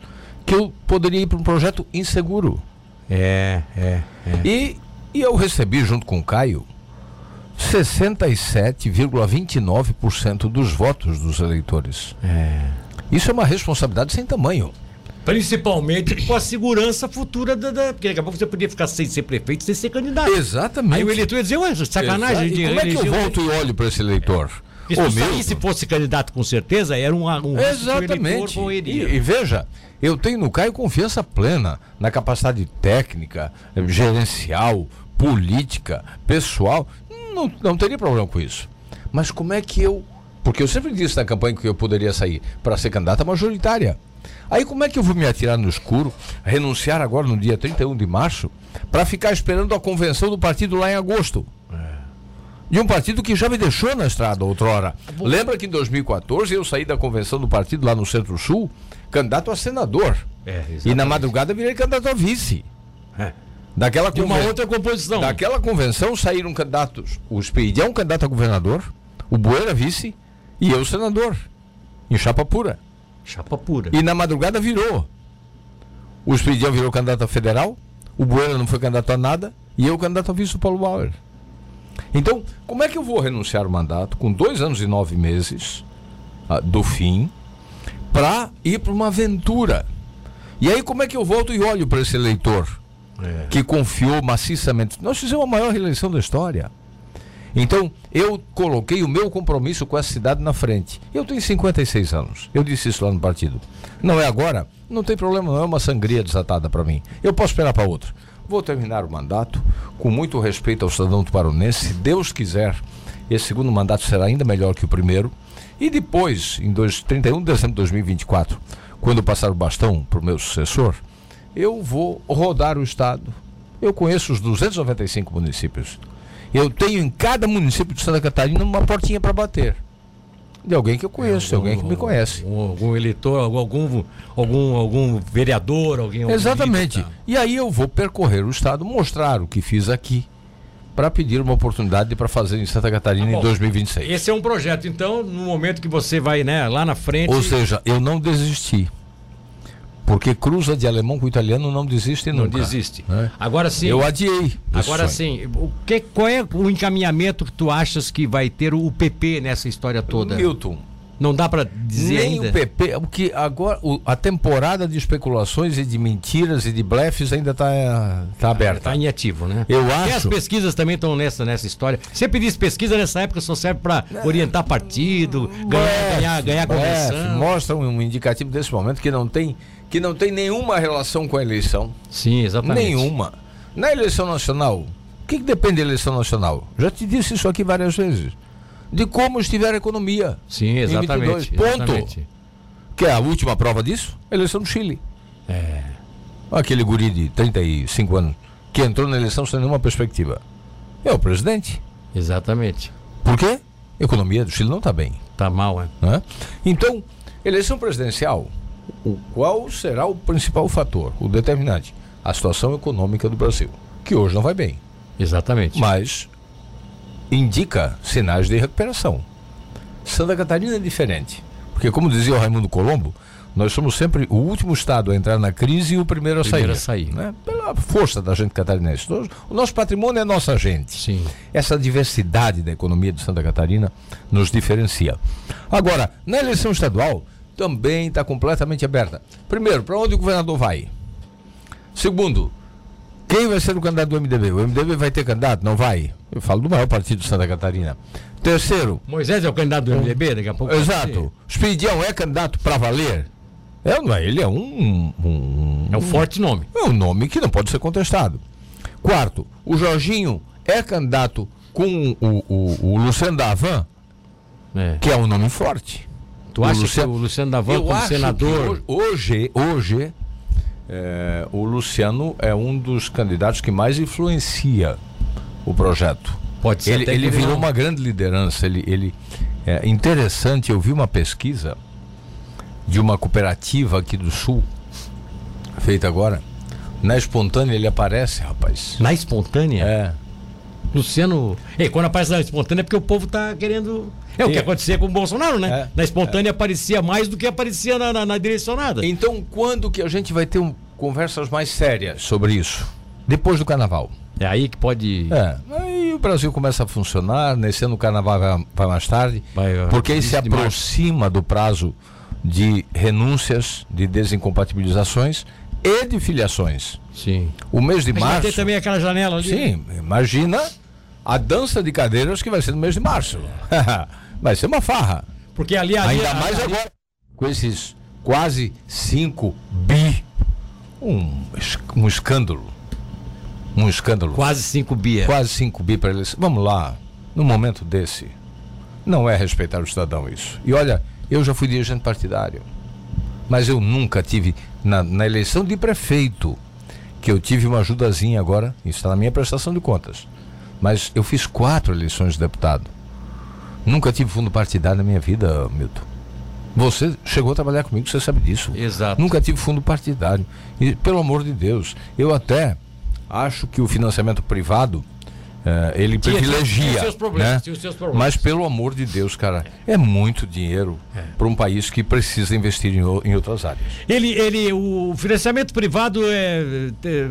que 0.45 0.53
eu 0.53 0.73
poderia 0.85 1.21
ir 1.21 1.27
para 1.27 1.37
um 1.37 1.43
projeto 1.43 1.87
inseguro. 1.93 2.61
É, 3.09 3.61
é, 3.75 4.01
é. 4.27 4.41
E, 4.43 4.77
e 5.13 5.21
eu 5.21 5.35
recebi, 5.35 5.83
junto 5.83 6.05
com 6.05 6.19
o 6.19 6.23
Caio, 6.23 6.65
67,29% 7.57 10.49
dos 10.49 10.73
votos 10.73 11.19
dos 11.19 11.39
eleitores. 11.39 12.15
É. 12.23 12.69
Isso 13.11 13.29
é 13.29 13.33
uma 13.33 13.45
responsabilidade 13.45 14.13
sem 14.13 14.25
tamanho. 14.25 14.71
Principalmente 15.25 16.15
com 16.25 16.33
a 16.33 16.39
segurança 16.39 17.07
futura 17.07 17.55
da, 17.55 17.71
da, 17.71 17.93
Porque 17.93 18.07
daqui 18.07 18.19
a 18.19 18.23
pouco 18.23 18.37
você 18.37 18.45
podia 18.45 18.69
ficar 18.69 18.87
sem 18.87 19.05
ser 19.05 19.21
prefeito, 19.23 19.63
sem 19.63 19.75
ser 19.75 19.89
candidato. 19.89 20.31
Exatamente. 20.31 20.95
Aí 20.95 21.03
o 21.03 21.11
eleitor 21.11 21.35
ia 21.35 21.43
dizer, 21.43 21.57
ué, 21.57 21.73
sacanagem. 21.75 22.49
De, 22.49 22.67
como 22.67 22.79
é 22.79 22.85
que 22.85 22.95
eu 22.95 23.05
volto 23.05 23.41
e 23.41 23.49
olho 23.49 23.73
para 23.73 23.87
esse 23.87 24.01
eleitor? 24.01 24.51
É. 24.89 24.95
Se, 24.95 25.19
sair, 25.19 25.43
se 25.43 25.55
fosse 25.55 25.85
candidato 25.85 26.33
com 26.33 26.43
certeza, 26.43 26.97
era 26.97 27.15
um, 27.15 27.27
um 27.27 27.59
Exatamente. 27.59 28.59
E, 28.59 29.15
e, 29.15 29.19
veja, 29.19 29.65
eu 30.01 30.17
tenho 30.17 30.37
no 30.37 30.51
Caio 30.51 30.73
confiança 30.73 31.23
plena 31.23 31.79
na 31.99 32.11
capacidade 32.11 32.65
técnica, 32.81 33.53
gerencial, 33.87 34.87
política, 35.17 36.03
pessoal. 36.27 36.87
Não, 37.33 37.49
não 37.61 37.77
teria 37.77 37.97
problema 37.97 38.27
com 38.27 38.39
isso. 38.39 38.67
Mas 39.11 39.31
como 39.31 39.53
é 39.53 39.61
que 39.61 39.81
eu. 39.81 40.03
Porque 40.43 40.63
eu 40.63 40.67
sempre 40.67 40.91
disse 40.91 41.15
na 41.15 41.23
campanha 41.23 41.55
que 41.55 41.67
eu 41.67 41.75
poderia 41.75 42.11
sair 42.11 42.41
para 42.63 42.75
ser 42.75 42.89
candidata 42.89 43.23
majoritária. 43.23 43.97
Aí 44.49 44.65
como 44.65 44.83
é 44.83 44.89
que 44.89 44.99
eu 44.99 45.03
vou 45.03 45.15
me 45.15 45.25
atirar 45.25 45.57
no 45.57 45.69
escuro, 45.69 46.13
renunciar 46.43 47.01
agora 47.01 47.27
no 47.27 47.37
dia 47.37 47.57
31 47.57 47.95
de 47.95 48.05
março, 48.05 48.51
para 48.91 49.05
ficar 49.05 49.31
esperando 49.31 49.73
a 49.73 49.79
convenção 49.79 50.29
do 50.29 50.37
partido 50.37 50.75
lá 50.75 50.91
em 50.91 50.95
agosto? 50.95 51.45
É. 51.71 51.75
De 52.69 52.79
um 52.79 52.85
partido 52.85 53.23
que 53.23 53.35
já 53.35 53.47
me 53.47 53.57
deixou 53.57 53.95
na 53.95 54.07
estrada 54.07 54.43
outrora. 54.43 54.95
É 55.07 55.23
Lembra 55.23 55.57
que 55.57 55.65
em 55.65 55.69
2014 55.69 56.53
eu 56.53 56.63
saí 56.63 56.83
da 56.83 56.97
convenção 56.97 57.39
do 57.39 57.47
partido 57.47 57.85
lá 57.85 57.95
no 57.95 58.05
Centro-Sul, 58.05 58.69
candidato 59.09 59.51
a 59.51 59.55
senador. 59.55 60.17
É, 60.45 60.63
e 60.83 60.95
na 60.95 61.05
madrugada 61.05 61.53
virei 61.53 61.73
candidato 61.73 62.09
a 62.09 62.13
vice. 62.13 62.65
É. 63.17 63.31
Daquela 63.75 64.11
de 64.11 64.21
uma 64.21 64.37
outra 64.37 64.67
composição. 64.67 65.21
Daquela 65.21 65.59
convenção 65.59 66.15
saíram 66.15 66.53
candidatos. 66.53 67.19
O 67.29 67.39
Esperidião, 67.39 67.93
candidato 67.93 68.25
a 68.25 68.27
governador, 68.27 68.83
o 69.29 69.37
Bueira 69.37 69.73
vice 69.73 70.13
e 70.59 70.71
eu 70.71 70.83
senador. 70.83 71.37
Em 72.09 72.17
chapa 72.17 72.43
pura. 72.43 72.77
Chapa 73.23 73.57
pura. 73.57 73.89
E 73.93 74.01
na 74.01 74.13
madrugada 74.13 74.59
virou. 74.59 75.07
O 76.25 76.35
Espiridião 76.35 76.71
virou 76.71 76.91
candidato 76.91 77.23
a 77.23 77.27
federal, 77.27 77.77
o 78.17 78.25
Bueno 78.25 78.57
não 78.57 78.67
foi 78.67 78.79
candidato 78.79 79.11
a 79.11 79.17
nada, 79.17 79.53
e 79.77 79.87
eu 79.87 79.97
candidato 79.97 80.31
a 80.31 80.33
vice 80.33 80.57
Paulo 80.57 80.77
Bauer. 80.77 81.11
Então, 82.13 82.43
como 82.67 82.83
é 82.83 82.87
que 82.87 82.97
eu 82.97 83.03
vou 83.03 83.19
renunciar 83.19 83.63
ao 83.63 83.69
mandato 83.69 84.17
com 84.17 84.31
dois 84.31 84.61
anos 84.61 84.81
e 84.81 84.87
nove 84.87 85.15
meses 85.15 85.83
ah, 86.49 86.59
do 86.59 86.83
fim 86.83 87.29
para 88.11 88.49
ir 88.63 88.79
para 88.79 88.91
uma 88.91 89.07
aventura? 89.07 89.85
E 90.59 90.69
aí, 90.69 90.83
como 90.83 91.01
é 91.01 91.07
que 91.07 91.17
eu 91.17 91.25
volto 91.25 91.53
e 91.53 91.59
olho 91.59 91.87
para 91.87 92.01
esse 92.01 92.15
eleitor 92.15 92.67
é. 93.21 93.47
que 93.49 93.63
confiou 93.63 94.21
maciçamente? 94.21 95.01
Nós 95.01 95.17
fizemos 95.17 95.43
a 95.43 95.47
maior 95.47 95.71
reeleição 95.71 96.11
da 96.11 96.19
história. 96.19 96.71
Então, 97.55 97.91
eu 98.11 98.41
coloquei 98.53 99.03
o 99.03 99.07
meu 99.07 99.29
compromisso 99.29 99.85
com 99.85 99.97
essa 99.97 100.13
cidade 100.13 100.41
na 100.41 100.53
frente. 100.53 101.01
Eu 101.13 101.25
tenho 101.25 101.41
56 101.41 102.13
anos. 102.13 102.49
Eu 102.53 102.63
disse 102.63 102.89
isso 102.89 103.03
lá 103.03 103.11
no 103.11 103.19
partido. 103.19 103.59
Não 104.01 104.19
é 104.19 104.25
agora? 104.25 104.67
Não 104.89 105.03
tem 105.03 105.17
problema, 105.17 105.51
não 105.51 105.61
é 105.61 105.65
uma 105.65 105.79
sangria 105.79 106.23
desatada 106.23 106.69
para 106.69 106.83
mim. 106.83 107.01
Eu 107.21 107.33
posso 107.33 107.53
esperar 107.53 107.73
para 107.73 107.87
outro. 107.87 108.13
Vou 108.47 108.61
terminar 108.61 109.05
o 109.05 109.11
mandato 109.11 109.61
com 109.97 110.09
muito 110.09 110.39
respeito 110.39 110.83
ao 110.83 110.91
cidadão 110.91 111.23
tuparonense. 111.23 111.87
Se 111.87 111.93
Deus 111.93 112.31
quiser, 112.31 112.75
esse 113.29 113.45
segundo 113.45 113.71
mandato 113.71 114.03
será 114.03 114.25
ainda 114.25 114.43
melhor 114.43 114.75
que 114.75 114.85
o 114.85 114.89
primeiro. 114.89 115.31
E 115.79 115.89
depois, 115.89 116.59
em 116.61 116.71
dois, 116.71 117.01
31 117.01 117.39
de 117.39 117.45
dezembro 117.45 117.69
de 117.69 117.75
2024, 117.75 118.59
quando 118.99 119.23
passar 119.23 119.49
o 119.49 119.55
bastão 119.55 120.05
para 120.09 120.19
o 120.19 120.23
meu 120.23 120.37
sucessor, 120.37 120.95
eu 121.55 121.81
vou 121.81 122.21
rodar 122.27 122.77
o 122.77 122.83
Estado. 122.83 123.33
Eu 123.81 123.93
conheço 123.93 124.31
os 124.33 124.39
295 124.39 125.33
municípios. 125.33 125.97
Eu 126.53 126.69
tenho 126.69 126.99
em 126.99 127.09
cada 127.09 127.47
município 127.47 127.95
de 127.95 128.01
Santa 128.01 128.19
Catarina 128.19 128.63
uma 128.63 128.81
portinha 128.81 129.19
para 129.19 129.31
bater. 129.31 129.75
De 130.63 130.75
alguém 130.75 130.97
que 130.97 131.05
eu 131.05 131.09
conheço, 131.09 131.55
algum, 131.55 131.67
alguém 131.67 131.83
que 131.83 131.89
me 131.89 131.95
conhece. 131.95 132.43
Algum, 132.43 132.61
algum 132.61 132.95
eleitor, 132.95 133.39
algum, 133.39 134.03
algum, 134.35 134.75
algum 134.75 135.19
vereador, 135.19 135.99
alguém. 135.99 136.29
Exatamente. 136.29 137.03
E 137.25 137.35
aí 137.35 137.55
eu 137.55 137.71
vou 137.71 137.87
percorrer 137.87 138.45
o 138.45 138.49
estado, 138.49 138.85
mostrar 138.85 139.41
o 139.41 139.47
que 139.47 139.59
fiz 139.59 139.89
aqui, 139.89 140.27
para 140.95 141.09
pedir 141.09 141.41
uma 141.41 141.53
oportunidade 141.53 142.15
para 142.15 142.27
fazer 142.27 142.59
em 142.59 142.65
Santa 142.65 142.91
Catarina 142.91 143.27
ah, 143.27 143.31
bom, 143.31 143.39
em 143.39 143.41
2026. 143.41 144.11
Esse 144.11 144.29
é 144.29 144.33
um 144.33 144.41
projeto, 144.41 144.87
então, 144.87 145.23
no 145.23 145.45
momento 145.45 145.81
que 145.81 145.87
você 145.87 146.19
vai 146.19 146.43
né, 146.43 146.67
lá 146.67 146.85
na 146.85 146.93
frente. 146.93 147.33
Ou 147.33 147.41
seja, 147.41 147.81
eu 147.83 147.99
não 147.99 148.19
desisti. 148.19 148.87
Porque 150.05 150.35
cruza 150.35 150.75
de 150.75 150.87
alemão 150.87 151.19
com 151.19 151.27
italiano 151.27 151.71
não 151.71 151.85
desiste 151.85 152.31
nunca. 152.31 152.57
Não 152.57 152.63
desiste. 152.63 153.05
Né? 153.07 153.31
Agora 153.39 153.69
sim. 153.69 153.87
Eu 153.87 154.03
adiei. 154.03 154.53
Agora 154.73 155.07
sim. 155.07 155.47
O 155.55 155.71
que, 155.85 155.99
qual 155.99 156.27
é 156.27 156.45
o 156.53 156.69
encaminhamento 156.69 157.45
que 157.45 157.51
tu 157.51 157.69
achas 157.71 158.11
que 158.11 158.27
vai 158.27 158.49
ter 158.49 158.73
o 158.73 158.91
PP 158.91 159.41
nessa 159.41 159.69
história 159.69 160.01
toda? 160.01 160.35
Milton. 160.35 160.77
Não 161.21 161.35
dá 161.35 161.47
para 161.47 161.63
dizer 161.63 162.15
Nem 162.15 162.33
ainda. 162.33 162.49
o 162.49 162.51
PP, 162.51 162.95
o 162.95 163.01
que 163.01 163.31
agora 163.35 163.77
o, 163.83 164.01
a 164.03 164.15
temporada 164.15 164.87
de 164.87 164.97
especulações 164.97 165.77
e 165.77 165.85
de 165.85 165.95
mentiras 165.99 166.65
e 166.65 166.71
de 166.71 166.81
blefes 166.81 167.31
ainda 167.31 167.51
está 167.51 168.25
tá 168.39 168.49
aberta. 168.49 168.77
Está 168.79 168.95
em 168.95 169.07
ativo, 169.07 169.47
né? 169.47 169.63
Eu 169.69 169.85
acho. 169.85 170.09
E 170.09 170.13
as 170.13 170.25
pesquisas 170.25 170.73
também 170.73 170.95
estão 170.95 171.15
nessa 171.15 171.45
nessa 171.45 171.67
história. 171.67 171.99
Sempre 172.11 172.39
diz 172.39 172.57
pesquisa 172.57 172.97
nessa 172.97 173.21
época 173.21 173.39
só 173.39 173.53
serve 173.53 173.81
para 173.81 174.03
orientar 174.25 174.63
partido, 174.63 175.47
ganhar 175.67 176.15
ganhar, 176.15 176.41
ganhar 176.41 176.65
convenção. 176.65 177.37
Mostra 177.37 177.75
um 177.75 178.01
indicativo 178.01 178.49
desse 178.49 178.73
momento 178.73 178.99
que 178.99 179.11
não 179.11 179.27
tem 179.27 179.55
que 179.91 179.99
não 179.99 180.15
tem 180.15 180.31
nenhuma 180.31 180.79
relação 180.79 181.27
com 181.27 181.35
a 181.35 181.41
eleição. 181.41 181.93
Sim, 182.09 182.43
exatamente. 182.43 182.85
Nenhuma. 182.85 183.33
Na 183.75 183.91
eleição 183.91 184.25
nacional, 184.25 184.79
o 184.79 185.27
que, 185.27 185.37
que 185.37 185.43
depende 185.43 185.75
da 185.75 185.81
eleição 185.81 186.17
nacional? 186.17 186.65
Já 186.79 186.89
te 186.89 187.05
disse 187.05 187.33
isso 187.33 187.47
aqui 187.49 187.61
várias 187.61 187.95
vezes. 187.97 188.31
De 188.91 189.05
como 189.05 189.39
estiver 189.39 189.73
a 189.73 189.77
economia. 189.77 190.39
Sim, 190.47 190.77
exatamente. 190.77 191.51
Ponto. 191.51 191.67
Exatamente. 191.67 192.27
Que 192.95 193.05
é 193.05 193.11
a 193.11 193.19
última 193.19 193.55
prova 193.57 193.83
disso? 193.83 194.17
A 194.31 194.35
eleição 194.35 194.61
do 194.61 194.65
Chile. 194.65 194.97
É. 195.47 195.83
Aquele 196.49 196.83
guri 196.83 197.09
de 197.09 197.29
35 197.29 198.15
anos 198.15 198.35
que 198.71 198.81
entrou 198.81 199.09
na 199.09 199.17
eleição 199.17 199.45
sem 199.45 199.59
nenhuma 199.59 199.79
perspectiva. 199.79 200.41
É 201.03 201.11
o 201.11 201.19
presidente. 201.19 201.81
Exatamente. 202.15 202.93
Por 203.25 203.37
quê? 203.37 203.59
A 203.99 204.03
economia 204.03 204.45
do 204.45 204.51
Chile 204.51 204.69
não 204.69 204.77
está 204.77 204.93
bem. 204.93 205.13
Está 205.33 205.49
mal, 205.49 205.81
é? 205.81 205.87
Né? 206.01 206.23
Então, 206.65 207.03
eleição 207.43 207.77
presidencial 207.77 208.47
o 209.05 209.17
qual 209.33 209.69
será 209.69 210.05
o 210.05 210.15
principal 210.15 210.67
fator, 210.69 211.13
o 211.19 211.27
determinante? 211.27 211.93
A 212.23 212.33
situação 212.33 212.73
econômica 212.75 213.27
do 213.27 213.35
Brasil, 213.35 213.69
que 214.03 214.13
hoje 214.15 214.35
não 214.35 214.41
vai 214.41 214.53
bem. 214.53 214.77
Exatamente. 215.19 215.79
Mas 215.79 216.29
indica 217.31 217.97
sinais 218.03 218.47
de 218.47 218.57
recuperação. 218.57 219.21
Santa 220.03 220.35
Catarina 220.35 220.75
é 220.75 220.79
diferente. 220.79 221.43
Porque, 221.73 221.89
como 221.91 222.09
dizia 222.09 222.33
o 222.35 222.37
Raimundo 222.37 222.67
Colombo, 222.69 223.13
nós 223.55 223.73
somos 223.73 223.95
sempre 223.95 224.27
o 224.29 224.35
último 224.35 224.73
estado 224.73 225.11
a 225.11 225.15
entrar 225.15 225.37
na 225.37 225.51
crise 225.51 225.95
e 225.95 225.97
o 225.97 226.05
primeiro 226.05 226.39
a 226.39 226.43
Primeiro 226.43 226.75
sair. 226.75 227.05
a 227.05 227.09
sair. 227.09 227.13
Né? 227.13 227.33
Pela 227.43 227.75
força 227.75 228.21
da 228.21 228.33
gente 228.33 228.51
catarinense. 228.51 229.09
Nós- 229.09 229.27
O 229.49 229.53
nosso 229.53 229.73
patrimônio 229.73 230.21
é 230.21 230.25
nossa 230.25 230.57
gente. 230.57 230.91
Sim. 230.95 231.25
Essa 231.53 231.77
diversidade 231.77 232.61
da 232.61 232.71
economia 232.71 233.11
de 233.11 233.21
Santa 233.21 233.41
Catarina 233.43 233.91
nos 234.31 234.51
diferencia. 234.51 235.17
Agora, 235.69 236.11
na 236.25 236.37
eleição 236.39 236.71
estadual, 236.71 237.23
também 237.61 238.07
está 238.07 238.23
completamente 238.23 238.83
aberta. 238.83 239.21
Primeiro, 239.47 239.83
para 239.83 239.95
onde 239.95 240.15
o 240.15 240.17
governador 240.17 240.57
vai? 240.57 240.87
Segundo, 241.93 242.51
quem 243.27 243.47
vai 243.47 243.59
ser 243.59 243.77
o 243.77 243.81
candidato 243.81 244.09
do 244.09 244.19
MDB? 244.19 244.51
O 244.51 244.67
MDB 244.67 244.95
vai 244.95 245.11
ter 245.11 245.23
candidato? 245.23 245.63
Não 245.63 245.75
vai? 245.75 246.11
Eu 246.31 246.41
falo 246.41 246.61
do 246.61 246.69
maior 246.69 246.87
partido 246.87 247.19
de 247.19 247.27
Santa 247.27 247.47
Catarina. 247.47 247.95
Terceiro, 248.41 248.99
Moisés 249.07 249.43
é 249.45 249.49
o 249.49 249.53
candidato 249.53 249.85
do 249.85 249.95
MDB, 249.95 250.33
daqui 250.35 250.49
a 250.49 250.53
pouco. 250.55 250.73
exato, 250.73 251.31
Expedião 251.47 252.03
é 252.03 252.11
candidato 252.11 252.57
para 252.59 252.77
valer? 252.77 253.27
É, 253.85 254.01
não 254.01 254.13
é? 254.15 254.25
Ele 254.25 254.41
é 254.41 254.47
um, 254.47 255.13
um. 255.23 255.87
É 255.91 255.97
um 255.97 256.01
forte 256.01 256.41
nome. 256.41 256.65
é 256.75 256.83
um 256.85 256.93
nome 256.93 257.27
que 257.27 257.39
não 257.39 257.49
pode 257.49 257.69
ser 257.69 257.77
contestado. 257.77 258.39
Quarto, 259.03 259.45
o 259.63 259.77
Jorginho 259.77 260.41
é 260.65 260.81
candidato 260.81 261.47
com 261.73 262.15
o, 262.19 262.43
o, 262.49 262.93
o 262.93 262.97
Luciano 262.97 263.37
Davan, 263.37 263.85
É. 264.75 264.97
que 264.99 265.11
é 265.11 265.15
um 265.15 265.27
nome 265.27 265.47
forte. 265.49 266.09
Tu 266.53 266.61
O 266.61 266.65
acha 266.65 266.81
Luciano- 266.81 267.11
que 267.13 267.17
o 267.17 267.21
Luciano 267.21 267.51
Davan, 267.51 267.73
Eu 267.73 267.83
como 267.83 268.01
senador. 268.07 268.83
hoje, 268.87 269.49
hoje 269.53 270.13
é, 270.89 271.47
o 271.51 271.63
Luciano 271.63 272.35
é 272.39 272.53
um 272.53 272.77
dos 272.77 273.07
candidatos 273.07 273.61
que 273.61 273.71
mais 273.71 273.97
influencia 273.97 274.97
o 275.65 275.73
projeto. 275.73 276.37
Pode 276.61 276.83
ser 276.83 276.91
Ele, 277.01 277.09
ele 277.11 277.29
virou 277.29 277.55
uma 277.55 277.71
grande 277.71 278.01
liderança. 278.03 278.65
Ele, 278.65 278.83
ele 278.85 279.13
é 279.65 279.87
interessante. 279.87 280.71
Eu 280.71 280.79
vi 280.79 280.91
uma 280.91 281.07
pesquisa 281.07 281.77
de 282.87 282.99
uma 282.99 283.17
cooperativa 283.17 283.99
aqui 283.99 284.17
do 284.17 284.29
Sul, 284.29 284.61
feita 285.79 286.07
agora. 286.07 286.41
Na 287.01 287.17
espontânea 287.17 287.73
ele 287.73 287.87
aparece, 287.87 288.41
rapaz. 288.41 288.97
Na 288.99 289.11
espontânea? 289.13 289.83
É. 289.85 290.13
Luciano. 290.93 291.57
Ei, 291.79 291.89
quando 291.89 292.05
aparece 292.05 292.31
na 292.31 292.41
espontânea 292.41 292.81
é 292.81 292.83
porque 292.83 292.95
o 292.95 293.01
povo 293.01 293.27
tá 293.27 293.55
querendo. 293.57 294.11
É 294.37 294.45
o 294.45 294.49
que 294.49 294.57
É. 294.57 294.59
acontecia 294.61 294.97
com 294.97 295.05
o 295.05 295.09
Bolsonaro, 295.09 295.59
né? 295.59 295.69
É. 295.69 295.87
Na 295.95 296.03
espontânea 296.03 296.51
aparecia 296.51 297.01
mais 297.01 297.27
do 297.27 297.37
que 297.37 297.45
aparecia 297.47 297.97
na, 297.97 298.11
na, 298.13 298.25
na 298.25 298.37
direcionada. 298.37 299.05
Então, 299.05 299.43
quando 299.49 299.89
que 299.91 300.01
a 300.01 300.07
gente 300.07 300.31
vai 300.33 300.45
ter 300.45 300.59
um- 300.59 300.73
conversas 300.97 301.49
mais 301.49 301.69
sérias 301.69 302.21
sobre 302.21 302.53
isso? 302.53 302.85
Depois 303.27 303.59
do 303.59 303.65
carnaval. 303.65 304.11
É 304.39 304.45
aí 304.47 304.67
que 304.67 304.77
pode. 304.77 305.27
É. 305.31 305.57
Aí 305.81 306.13
o 306.13 306.19
Brasil 306.19 306.51
começa 306.51 306.83
a 306.83 306.87
funcionar. 306.87 307.55
Nesse 307.55 307.85
ano 307.85 307.95
o 307.95 307.97
carnaval 307.97 308.39
vai, 308.39 308.65
vai 308.73 308.87
mais 308.87 309.07
tarde. 309.07 309.43
Vai, 309.53 309.75
vai. 309.75 309.87
porque 309.89 310.11
aí 310.13 310.21
se 310.21 310.35
aproxima 310.35 311.29
do 311.29 311.43
prazo 311.43 311.93
de 312.43 312.83
renúncias, 312.93 313.85
de 313.89 314.07
desincompatibilizações 314.07 315.45
e 315.83 316.05
de 316.07 316.19
filiações. 316.19 316.99
Sim. 317.13 317.49
O 317.71 317.81
mês 317.81 318.03
de 318.05 318.13
Mas 318.13 318.21
vai 318.23 318.31
março. 318.33 318.47
ter 318.47 318.53
também 318.55 318.75
aquela 318.75 318.99
janela 318.99 319.37
ali. 319.37 319.49
Sim, 319.49 319.83
imagina 319.97 320.59
a 321.23 321.37
dança 321.37 321.81
de 321.83 321.91
cadeiras 321.91 322.41
que 322.41 322.49
vai 322.49 322.61
ser 322.61 322.71
no 322.71 322.77
mês 322.77 322.93
de 322.93 322.99
março. 322.99 323.39
vai 324.41 324.55
ser 324.55 324.65
uma 324.65 324.81
farra. 324.81 325.23
Porque 325.55 325.75
ali, 325.75 325.97
ali 325.97 326.15
Ainda 326.17 326.33
mais 326.35 326.55
ali- 326.59 326.73
agora 326.73 326.91
com 327.35 327.47
esses 327.47 327.95
quase 328.23 328.71
5 328.87 329.55
bi. 329.71 330.23
Um, 331.01 331.43
um 331.95 332.07
escândalo. 332.07 332.65
Um 333.75 333.89
escândalo. 333.89 334.33
Quase 334.33 334.61
5 334.63 334.95
bia. 334.95 335.25
Quase 335.25 335.49
5 335.49 335.81
bi 335.81 335.97
para 335.97 336.11
eles. 336.11 336.35
Vamos 336.37 336.63
lá, 336.63 336.95
num 337.35 337.43
momento 337.43 337.83
desse, 337.83 338.27
não 339.05 339.27
é 339.29 339.35
respeitar 339.35 339.81
o 339.81 339.87
cidadão 339.87 340.29
isso. 340.29 340.59
E 340.63 340.73
olha, 340.73 341.01
eu 341.29 341.43
já 341.43 341.53
fui 341.53 341.67
dirigente 341.67 342.03
partidário, 342.03 342.61
mas 343.49 343.67
eu 343.67 343.79
nunca 343.79 344.21
tive, 344.21 344.53
na, 344.83 345.01
na 345.03 345.25
eleição 345.25 345.63
de 345.65 345.75
prefeito, 345.75 346.57
que 347.21 347.31
eu 347.31 347.39
tive 347.39 347.65
uma 347.65 347.79
ajudazinha 347.79 348.39
agora, 348.39 348.75
isso 348.85 348.97
está 348.97 349.09
na 349.09 349.15
minha 349.15 349.31
prestação 349.31 349.73
de 349.73 349.79
contas. 349.79 350.27
Mas 350.81 351.11
eu 351.13 351.23
fiz 351.23 351.45
quatro 351.45 351.93
eleições 351.93 352.33
de 352.33 352.39
deputado. 352.39 352.89
Nunca 353.85 354.11
tive 354.11 354.29
fundo 354.29 354.49
partidário 354.49 354.97
na 354.97 355.03
minha 355.03 355.19
vida, 355.19 355.69
Milton. 355.69 356.01
Você 356.75 357.15
chegou 357.25 357.51
a 357.51 357.55
trabalhar 357.55 357.83
comigo, 357.83 358.09
você 358.09 358.19
sabe 358.19 358.39
disso. 358.39 358.71
Exato. 358.75 359.21
Nunca 359.21 359.39
tive 359.41 359.57
fundo 359.57 359.81
partidário. 359.81 360.45
E, 360.79 360.95
pelo 360.95 361.19
amor 361.19 361.43
de 361.43 361.51
Deus, 361.51 361.95
eu 362.17 362.33
até 362.33 362.77
acho 363.29 363.67
que 363.67 363.81
o 363.81 363.87
financiamento 363.87 364.41
privado 364.41 365.03
eh, 365.65 365.93
ele 365.95 366.17
Tinha- 366.17 366.35
privilegia. 366.37 366.83
tinha 366.83 366.93
os 366.95 366.99
seus 367.01 367.15
problemas, 367.15 367.53
né? 367.53 367.59
tinha 367.63 367.75
seus 367.75 367.95
problemas. 367.95 368.25
Mas 368.25 368.37
pelo 368.37 368.65
amor 368.65 368.93
de 368.95 369.05
Deus, 369.05 369.35
cara, 369.35 369.63
é 369.85 369.95
muito 369.97 370.45
dinheiro 370.47 370.99
para 371.37 371.47
um 371.47 371.55
país 371.55 371.89
que 371.89 372.03
precisa 372.03 372.55
investir 372.55 372.93
em, 372.93 372.99
em 372.99 373.35
outras 373.35 373.63
áreas. 373.65 373.81
Ele, 374.07 374.31
ele, 374.31 374.73
o 374.73 375.13
financiamento 375.17 375.73
privado 375.73 376.21
é, 376.25 376.89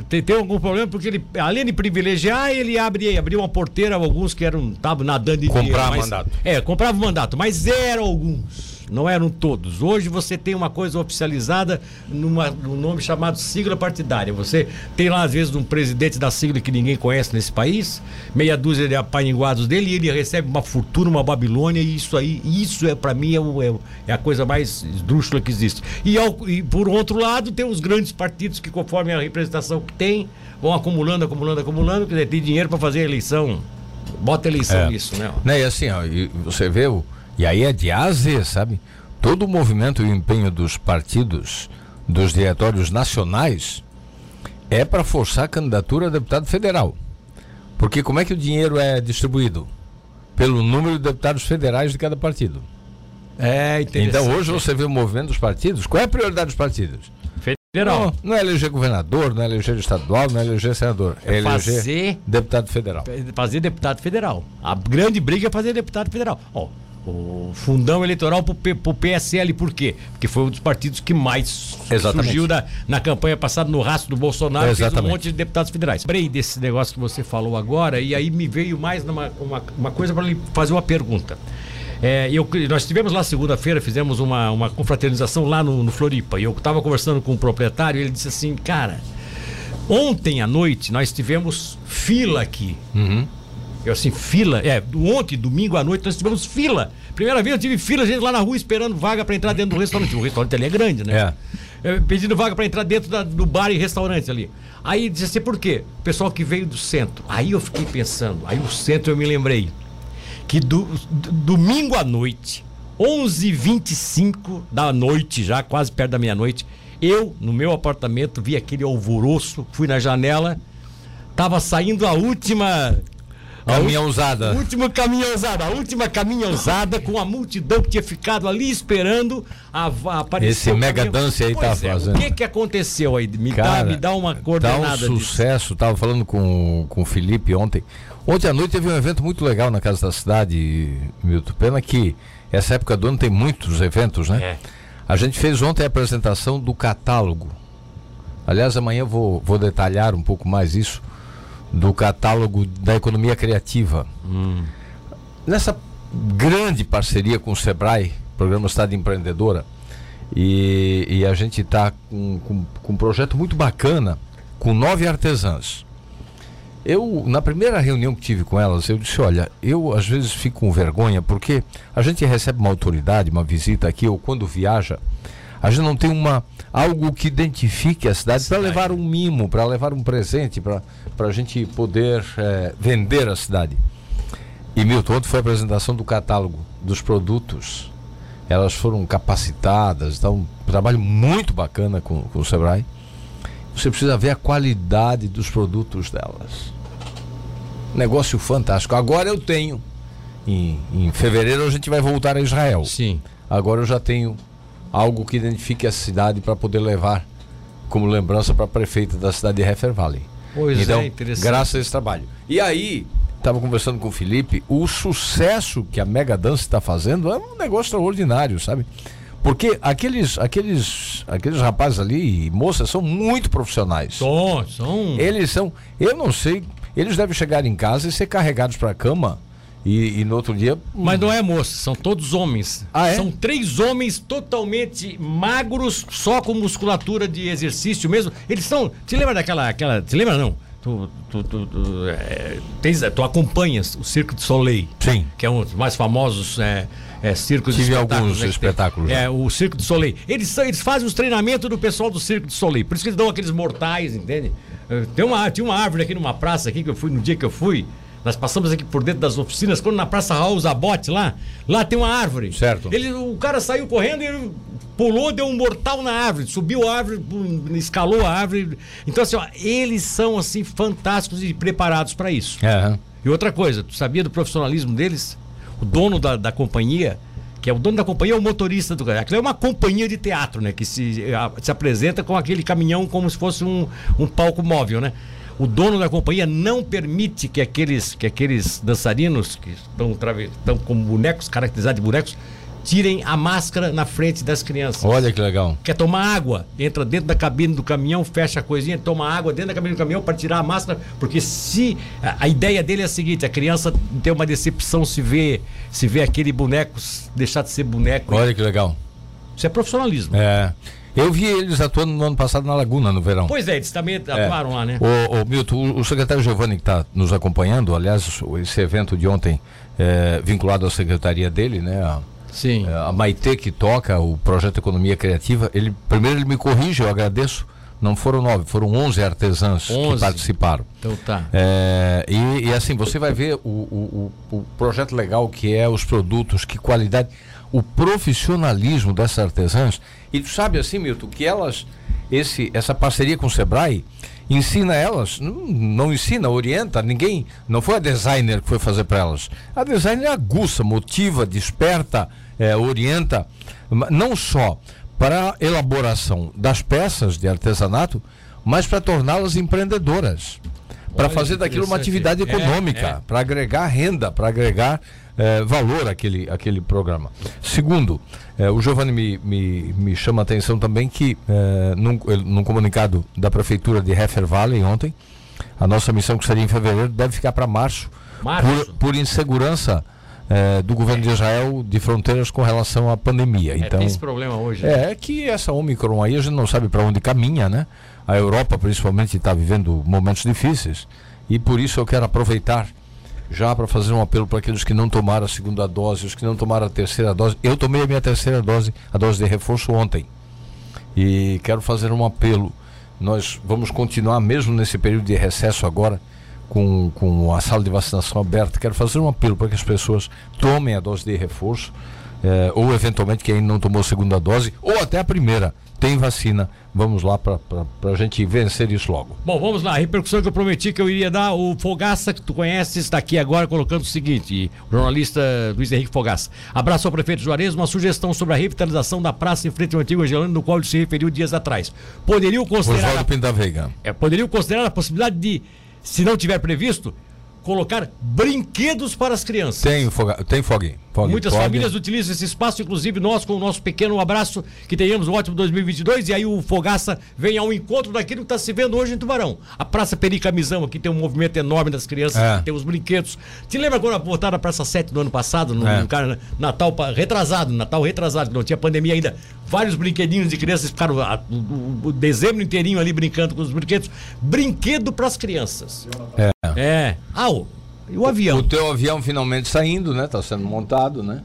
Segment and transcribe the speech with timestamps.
[0.09, 3.99] tem, tem algum problema porque ele, além de privilegiar, ele abre, abriu uma porteira a
[3.99, 6.31] alguns que eram estavam nadando em Comprar dinheiro, mas- mandato.
[6.45, 8.69] É, comprava mandato, mas eram alguns.
[8.90, 9.83] Não eram todos.
[9.83, 14.33] Hoje você tem uma coisa oficializada numa, num nome chamado sigla partidária.
[14.33, 18.03] Você tem lá, às vezes, um presidente da sigla que ninguém conhece nesse país,
[18.35, 22.42] meia dúzia de apaniguados dele, e ele recebe uma fortuna, uma Babilônia, e isso aí,
[22.44, 23.74] isso é para mim é, é
[24.09, 25.83] é a coisa mais esdrúxula que existe.
[26.05, 29.92] E, ao- e por outro lado, tem os grandes partidos que, conforme a representação que
[29.92, 30.29] tem,
[30.61, 33.61] vão acumulando, acumulando, acumulando, quer dizer, tem dinheiro para fazer a eleição.
[34.20, 34.90] Bota eleição É.
[34.90, 35.31] nisso, né?
[35.44, 36.00] Né, e assim, ó,
[36.44, 37.05] você vê, o,
[37.38, 38.81] e aí é de A a Z, sabe?
[39.21, 41.69] Todo o movimento e o empenho dos partidos,
[42.09, 43.83] dos diretórios nacionais,
[44.71, 46.97] é para forçar a candidatura a deputado federal.
[47.77, 49.66] Porque como é que o dinheiro é distribuído?
[50.37, 52.62] Pelo número de deputados federais de cada partido.
[53.38, 55.87] É, Então hoje você vê o movimento dos partidos.
[55.87, 57.11] Qual é a prioridade dos partidos?
[57.73, 58.07] Federal.
[58.07, 61.16] Não, não é eleger governador, não é eleger estadual, não é eleger senador.
[61.25, 63.05] É eleger fazer deputado federal.
[63.35, 64.45] fazer deputado federal.
[64.62, 66.38] A grande briga é fazer deputado federal.
[66.53, 66.69] Ó,
[67.07, 69.95] o fundão eleitoral pro, P- pro PSL, por quê?
[70.13, 72.27] Porque foi um dos partidos que mais Exatamente.
[72.27, 75.11] surgiu da, na campanha passada no rastro do Bolsonaro, fez um Exatamente.
[75.11, 76.03] monte de deputados federais.
[76.05, 79.91] Lembrei desse negócio que você falou agora, e aí me veio mais numa, uma, uma
[79.91, 81.39] coisa para lhe fazer uma pergunta.
[82.03, 86.45] É, eu, nós estivemos lá segunda-feira, fizemos uma, uma confraternização lá no, no Floripa, e
[86.45, 89.01] eu estava conversando com o proprietário, e ele disse assim, cara,
[89.89, 92.77] ontem à noite nós tivemos fila aqui.
[93.85, 96.93] Eu assim, fila, é, ontem, domingo à noite, nós tivemos fila.
[97.14, 99.81] Primeira vez eu tive fila, gente lá na rua esperando vaga para entrar dentro do
[99.81, 100.14] restaurante.
[100.14, 101.33] O restaurante ali é grande, né?
[101.83, 104.51] É, pedindo vaga para entrar dentro da- do bar e restaurante ali.
[104.85, 105.83] Aí disse assim, por quê?
[105.99, 107.25] O pessoal que veio do centro.
[107.29, 109.71] Aí eu fiquei pensando, aí o centro eu me lembrei
[110.46, 112.63] que do, do- domingo à noite,
[112.98, 116.67] 11h25 da noite, já quase perto da meia-noite,
[117.00, 120.59] eu, no meu apartamento, vi aquele alvoroço, fui na janela,
[121.35, 122.98] tava saindo a última
[123.71, 124.52] caminhãozada.
[124.52, 130.18] Última caminhãozada, a última caminhãozada com a multidão que tinha ficado ali esperando a, a
[130.21, 130.50] aparecer.
[130.50, 132.16] Esse mega dance aí pois tá é, fazendo.
[132.16, 133.27] O que que aconteceu aí?
[133.27, 135.27] Me, Cara, dá, me dá uma Tá coordenada um disso.
[135.31, 137.83] sucesso, tava falando com, com o Felipe ontem.
[138.27, 141.52] Ontem à noite teve um evento muito legal na Casa da Cidade, Milton.
[141.58, 142.14] Pena que
[142.52, 144.42] essa época do ano tem muitos eventos, né?
[144.42, 144.56] É.
[145.08, 147.48] A gente fez ontem a apresentação do catálogo.
[148.46, 151.02] Aliás, amanhã eu vou, vou detalhar um pouco mais isso
[151.73, 154.06] do catálogo da economia criativa.
[155.46, 155.77] Nessa
[156.12, 159.64] grande parceria com o Sebrae, Programa Cidade Empreendedora,
[160.35, 164.18] e, e a gente está com, com, com um projeto muito bacana,
[164.58, 165.85] com nove artesãs.
[166.85, 170.60] Eu, na primeira reunião que tive com elas, eu disse, olha, eu às vezes fico
[170.60, 171.62] com vergonha, porque
[171.94, 174.98] a gente recebe uma autoridade, uma visita aqui, ou quando viaja,
[175.63, 176.42] a gente não tem uma
[176.73, 180.83] algo que identifique a cidade para levar um mimo, para levar um presente, para
[181.19, 183.77] a gente poder eh, vender a cidade.
[184.75, 187.90] E Milton, ontem foi a apresentação do catálogo dos produtos.
[188.48, 192.85] Elas foram capacitadas, dá um trabalho muito bacana com, com o Sebrae.
[193.77, 196.73] Você precisa ver a qualidade dos produtos delas.
[197.94, 198.94] Negócio fantástico.
[198.94, 199.81] Agora eu tenho.
[200.46, 202.85] Em, em fevereiro a gente vai voltar a Israel.
[202.85, 203.21] Sim.
[203.48, 204.37] Agora eu já tenho
[204.93, 207.25] algo que identifique a cidade para poder levar
[207.88, 210.23] como lembrança para a prefeita da cidade de Heifer Valley.
[210.55, 211.45] Pois então, é, interessante.
[211.45, 212.25] graças a esse trabalho.
[212.49, 217.33] E aí, estava conversando com o Felipe, o sucesso que a Mega Dance está fazendo
[217.33, 218.85] é um negócio extraordinário, sabe?
[219.43, 224.17] Porque aqueles, aqueles, aqueles rapazes ali e moças são muito profissionais.
[224.17, 225.17] São, são.
[225.19, 226.63] Eles são, eu não sei,
[226.95, 229.38] eles devem chegar em casa e ser carregados para a cama
[229.85, 230.76] e, e no outro dia.
[230.94, 232.87] Mas não é moça, são todos homens.
[232.92, 233.14] Ah, é?
[233.16, 238.33] São três homens totalmente magros, só com musculatura de exercício mesmo.
[238.48, 238.90] Eles são.
[239.06, 239.68] Te lembra daquela.
[239.68, 240.54] Aquela, te lembra não?
[240.83, 244.88] Tu, tu, tu, tu, é, tens, tu acompanhas o Circo de Soleil.
[244.98, 245.26] Sim.
[245.37, 246.88] Que é um dos mais famosos é,
[247.22, 249.28] é, circos Tive alguns né, espetáculos, É, né?
[249.28, 250.14] o Circo de Soleil.
[250.26, 252.87] Eles, são- eles fazem os treinamentos do pessoal do Circo de Soleil.
[252.87, 254.52] Por isso que eles dão aqueles mortais, entende?
[254.88, 257.37] Eh, Tem uma, tinha uma árvore aqui numa praça aqui que eu fui no dia
[257.37, 257.85] que eu fui.
[258.25, 261.35] Nós passamos aqui por dentro das oficinas, quando na Praça Raul Zabote lá,
[261.66, 262.52] lá tem uma árvore.
[262.52, 262.90] Certo.
[262.92, 264.50] Ele, o cara saiu correndo e ele
[264.96, 267.23] pulou, deu um mortal na árvore, subiu a árvore,
[267.73, 268.77] escalou a árvore.
[269.06, 272.58] Então, assim, ó, eles são assim fantásticos e preparados para isso.
[272.64, 275.38] É, E outra coisa, tu sabia do profissionalismo deles?
[275.81, 277.18] O dono da, da companhia,
[277.62, 280.18] que é o dono da companhia, é o motorista do Aquilo é uma companhia de
[280.18, 280.73] teatro, né?
[280.73, 281.25] Que se,
[281.62, 285.14] se apresenta com aquele caminhão como se fosse um, um palco móvel, né?
[285.61, 291.04] O dono da companhia não permite que aqueles, que aqueles dançarinos que estão, estão como
[291.04, 292.35] bonecos, caracterizados de bonecos,
[292.83, 295.04] tirem a máscara na frente das crianças.
[295.04, 295.77] Olha que legal.
[295.85, 296.67] Quer tomar água?
[296.79, 299.98] Entra dentro da cabine do caminhão, fecha a coisinha, toma água dentro da cabine do
[299.98, 303.92] caminhão para tirar a máscara, porque se a, ideia dele é a seguinte, a criança
[304.23, 306.98] tem uma decepção se vê, se vê aquele boneco
[307.37, 308.35] deixar de ser boneco.
[308.35, 308.96] Olha que legal.
[309.54, 310.35] Isso é profissionalismo.
[310.35, 310.73] É.
[311.17, 313.46] Eu vi eles atuando no ano passado na Laguna, no verão.
[313.46, 314.19] Pois é, eles também É.
[314.44, 314.98] atuaram lá, né?
[315.00, 319.27] O, o Milton, o, o secretário Giovanni que está nos acompanhando, aliás, esse evento de
[319.27, 319.61] ontem
[319.98, 322.00] é, vinculado à secretaria dele, né?
[322.02, 322.21] A,
[322.52, 322.87] Sim.
[322.88, 327.08] é, a Maitê que toca o projeto Economia Criativa, ele primeiro ele me corrige, eu
[327.08, 327.67] agradeço.
[328.00, 330.21] Não foram nove, foram onze artesãs que 11.
[330.21, 330.87] participaram.
[330.98, 331.44] Então tá.
[331.52, 336.02] É, e, e assim, você vai ver o, o, o projeto legal que é os
[336.02, 337.29] produtos, que qualidade,
[337.73, 340.00] o profissionalismo dessas artesãs.
[340.33, 341.87] E tu sabe assim, Milton, que elas,
[342.31, 344.04] esse, essa parceria com o Sebrae,
[344.48, 349.18] ensina elas, não, não ensina, orienta, ninguém, não foi a designer que foi fazer para
[349.18, 349.48] elas.
[349.75, 353.46] A designer aguça, motiva, desperta, é, orienta,
[354.10, 354.81] não só
[355.18, 358.23] para a elaboração das peças de artesanato,
[358.64, 360.60] mas para torná-las empreendedoras
[361.16, 363.21] para fazer daquilo uma atividade É, econômica, é.
[363.27, 365.00] para agregar renda, para agregar
[365.38, 367.31] eh, valor àquele, àquele programa.
[367.62, 368.20] Segundo,
[368.58, 373.24] eh, o Giovanni me, me, me chama a atenção também que, eh, num, num comunicado
[373.37, 375.14] da Prefeitura de Heifer Valley ontem,
[375.78, 378.10] a nossa missão que seria em fevereiro deve ficar para março,
[378.42, 378.66] Março.
[378.87, 380.04] Por, por insegurança
[380.48, 383.74] eh, do governo de Israel de fronteiras com relação à pandemia.
[383.74, 384.85] É, Então, tem esse problema hoje.
[384.85, 385.12] né?
[385.12, 387.87] é que essa Omicron aí a gente não sabe para onde caminha, né?
[388.26, 391.06] A Europa principalmente está vivendo momentos difíceis
[391.48, 392.88] e por isso eu quero aproveitar
[393.51, 396.44] já para fazer um apelo para aqueles que não tomaram a segunda dose, os que
[396.44, 397.57] não tomaram a terceira dose.
[397.63, 400.25] Eu tomei a minha terceira dose, a dose de reforço ontem.
[401.17, 402.73] E quero fazer um apelo.
[403.21, 406.21] Nós vamos continuar mesmo nesse período de recesso agora
[406.69, 408.79] com, com a sala de vacinação aberta.
[408.79, 411.92] Quero fazer um apelo para que as pessoas tomem a dose de reforço.
[412.42, 416.69] é, ou eventualmente quem não tomou a segunda dose, ou até a primeira, tem vacina.
[416.92, 417.61] Vamos lá para
[418.05, 419.37] a gente vencer isso logo.
[419.44, 419.92] Bom, vamos lá.
[419.92, 423.19] A repercussão que eu prometi que eu iria dar, o Fogaça, que tu conheces, está
[423.19, 425.40] aqui agora colocando o seguinte: o jornalista
[425.77, 426.51] Luiz Henrique Fogaça.
[426.75, 430.23] Abraço ao prefeito Juarez, uma sugestão sobre a revitalização da praça em frente ao antigo
[430.23, 431.92] Angelano, no qual ele se referiu dias atrás.
[432.27, 433.17] Poderiam considerar.
[433.19, 435.63] A, é, poderiam considerar a possibilidade de,
[436.03, 437.15] se não tiver previsto,
[437.63, 439.83] colocar brinquedos para as crianças.
[439.83, 440.08] Tem,
[440.46, 440.98] tem foguinho.
[441.29, 445.33] Muitas famílias utilizam esse espaço, inclusive nós com o nosso pequeno abraço, que tenhamos um
[445.33, 449.15] ótimo 2022 e aí o Fogaça vem ao encontro daquilo que está se vendo hoje
[449.15, 449.58] em Tubarão.
[449.77, 452.63] A Praça Pericamizão aqui tem um movimento enorme das crianças, é.
[452.63, 453.37] tem os brinquedos.
[453.69, 456.00] Te lembra quando botaram a Praça 7 do ano passado, no, é.
[456.00, 459.37] no cara, Natal retrasado, Natal retrasado, que não tinha pandemia ainda.
[459.71, 464.10] Vários brinquedinhos de crianças ficaram a, o, o, dezembro inteirinho ali brincando com os brinquedos.
[464.42, 466.08] Brinquedo para as crianças.
[466.37, 466.50] É.
[466.77, 467.16] É.
[467.33, 467.68] Ah, o,
[468.08, 468.58] e o avião?
[468.58, 470.27] O teu avião finalmente saindo, né?
[470.27, 471.40] Tá sendo montado, né?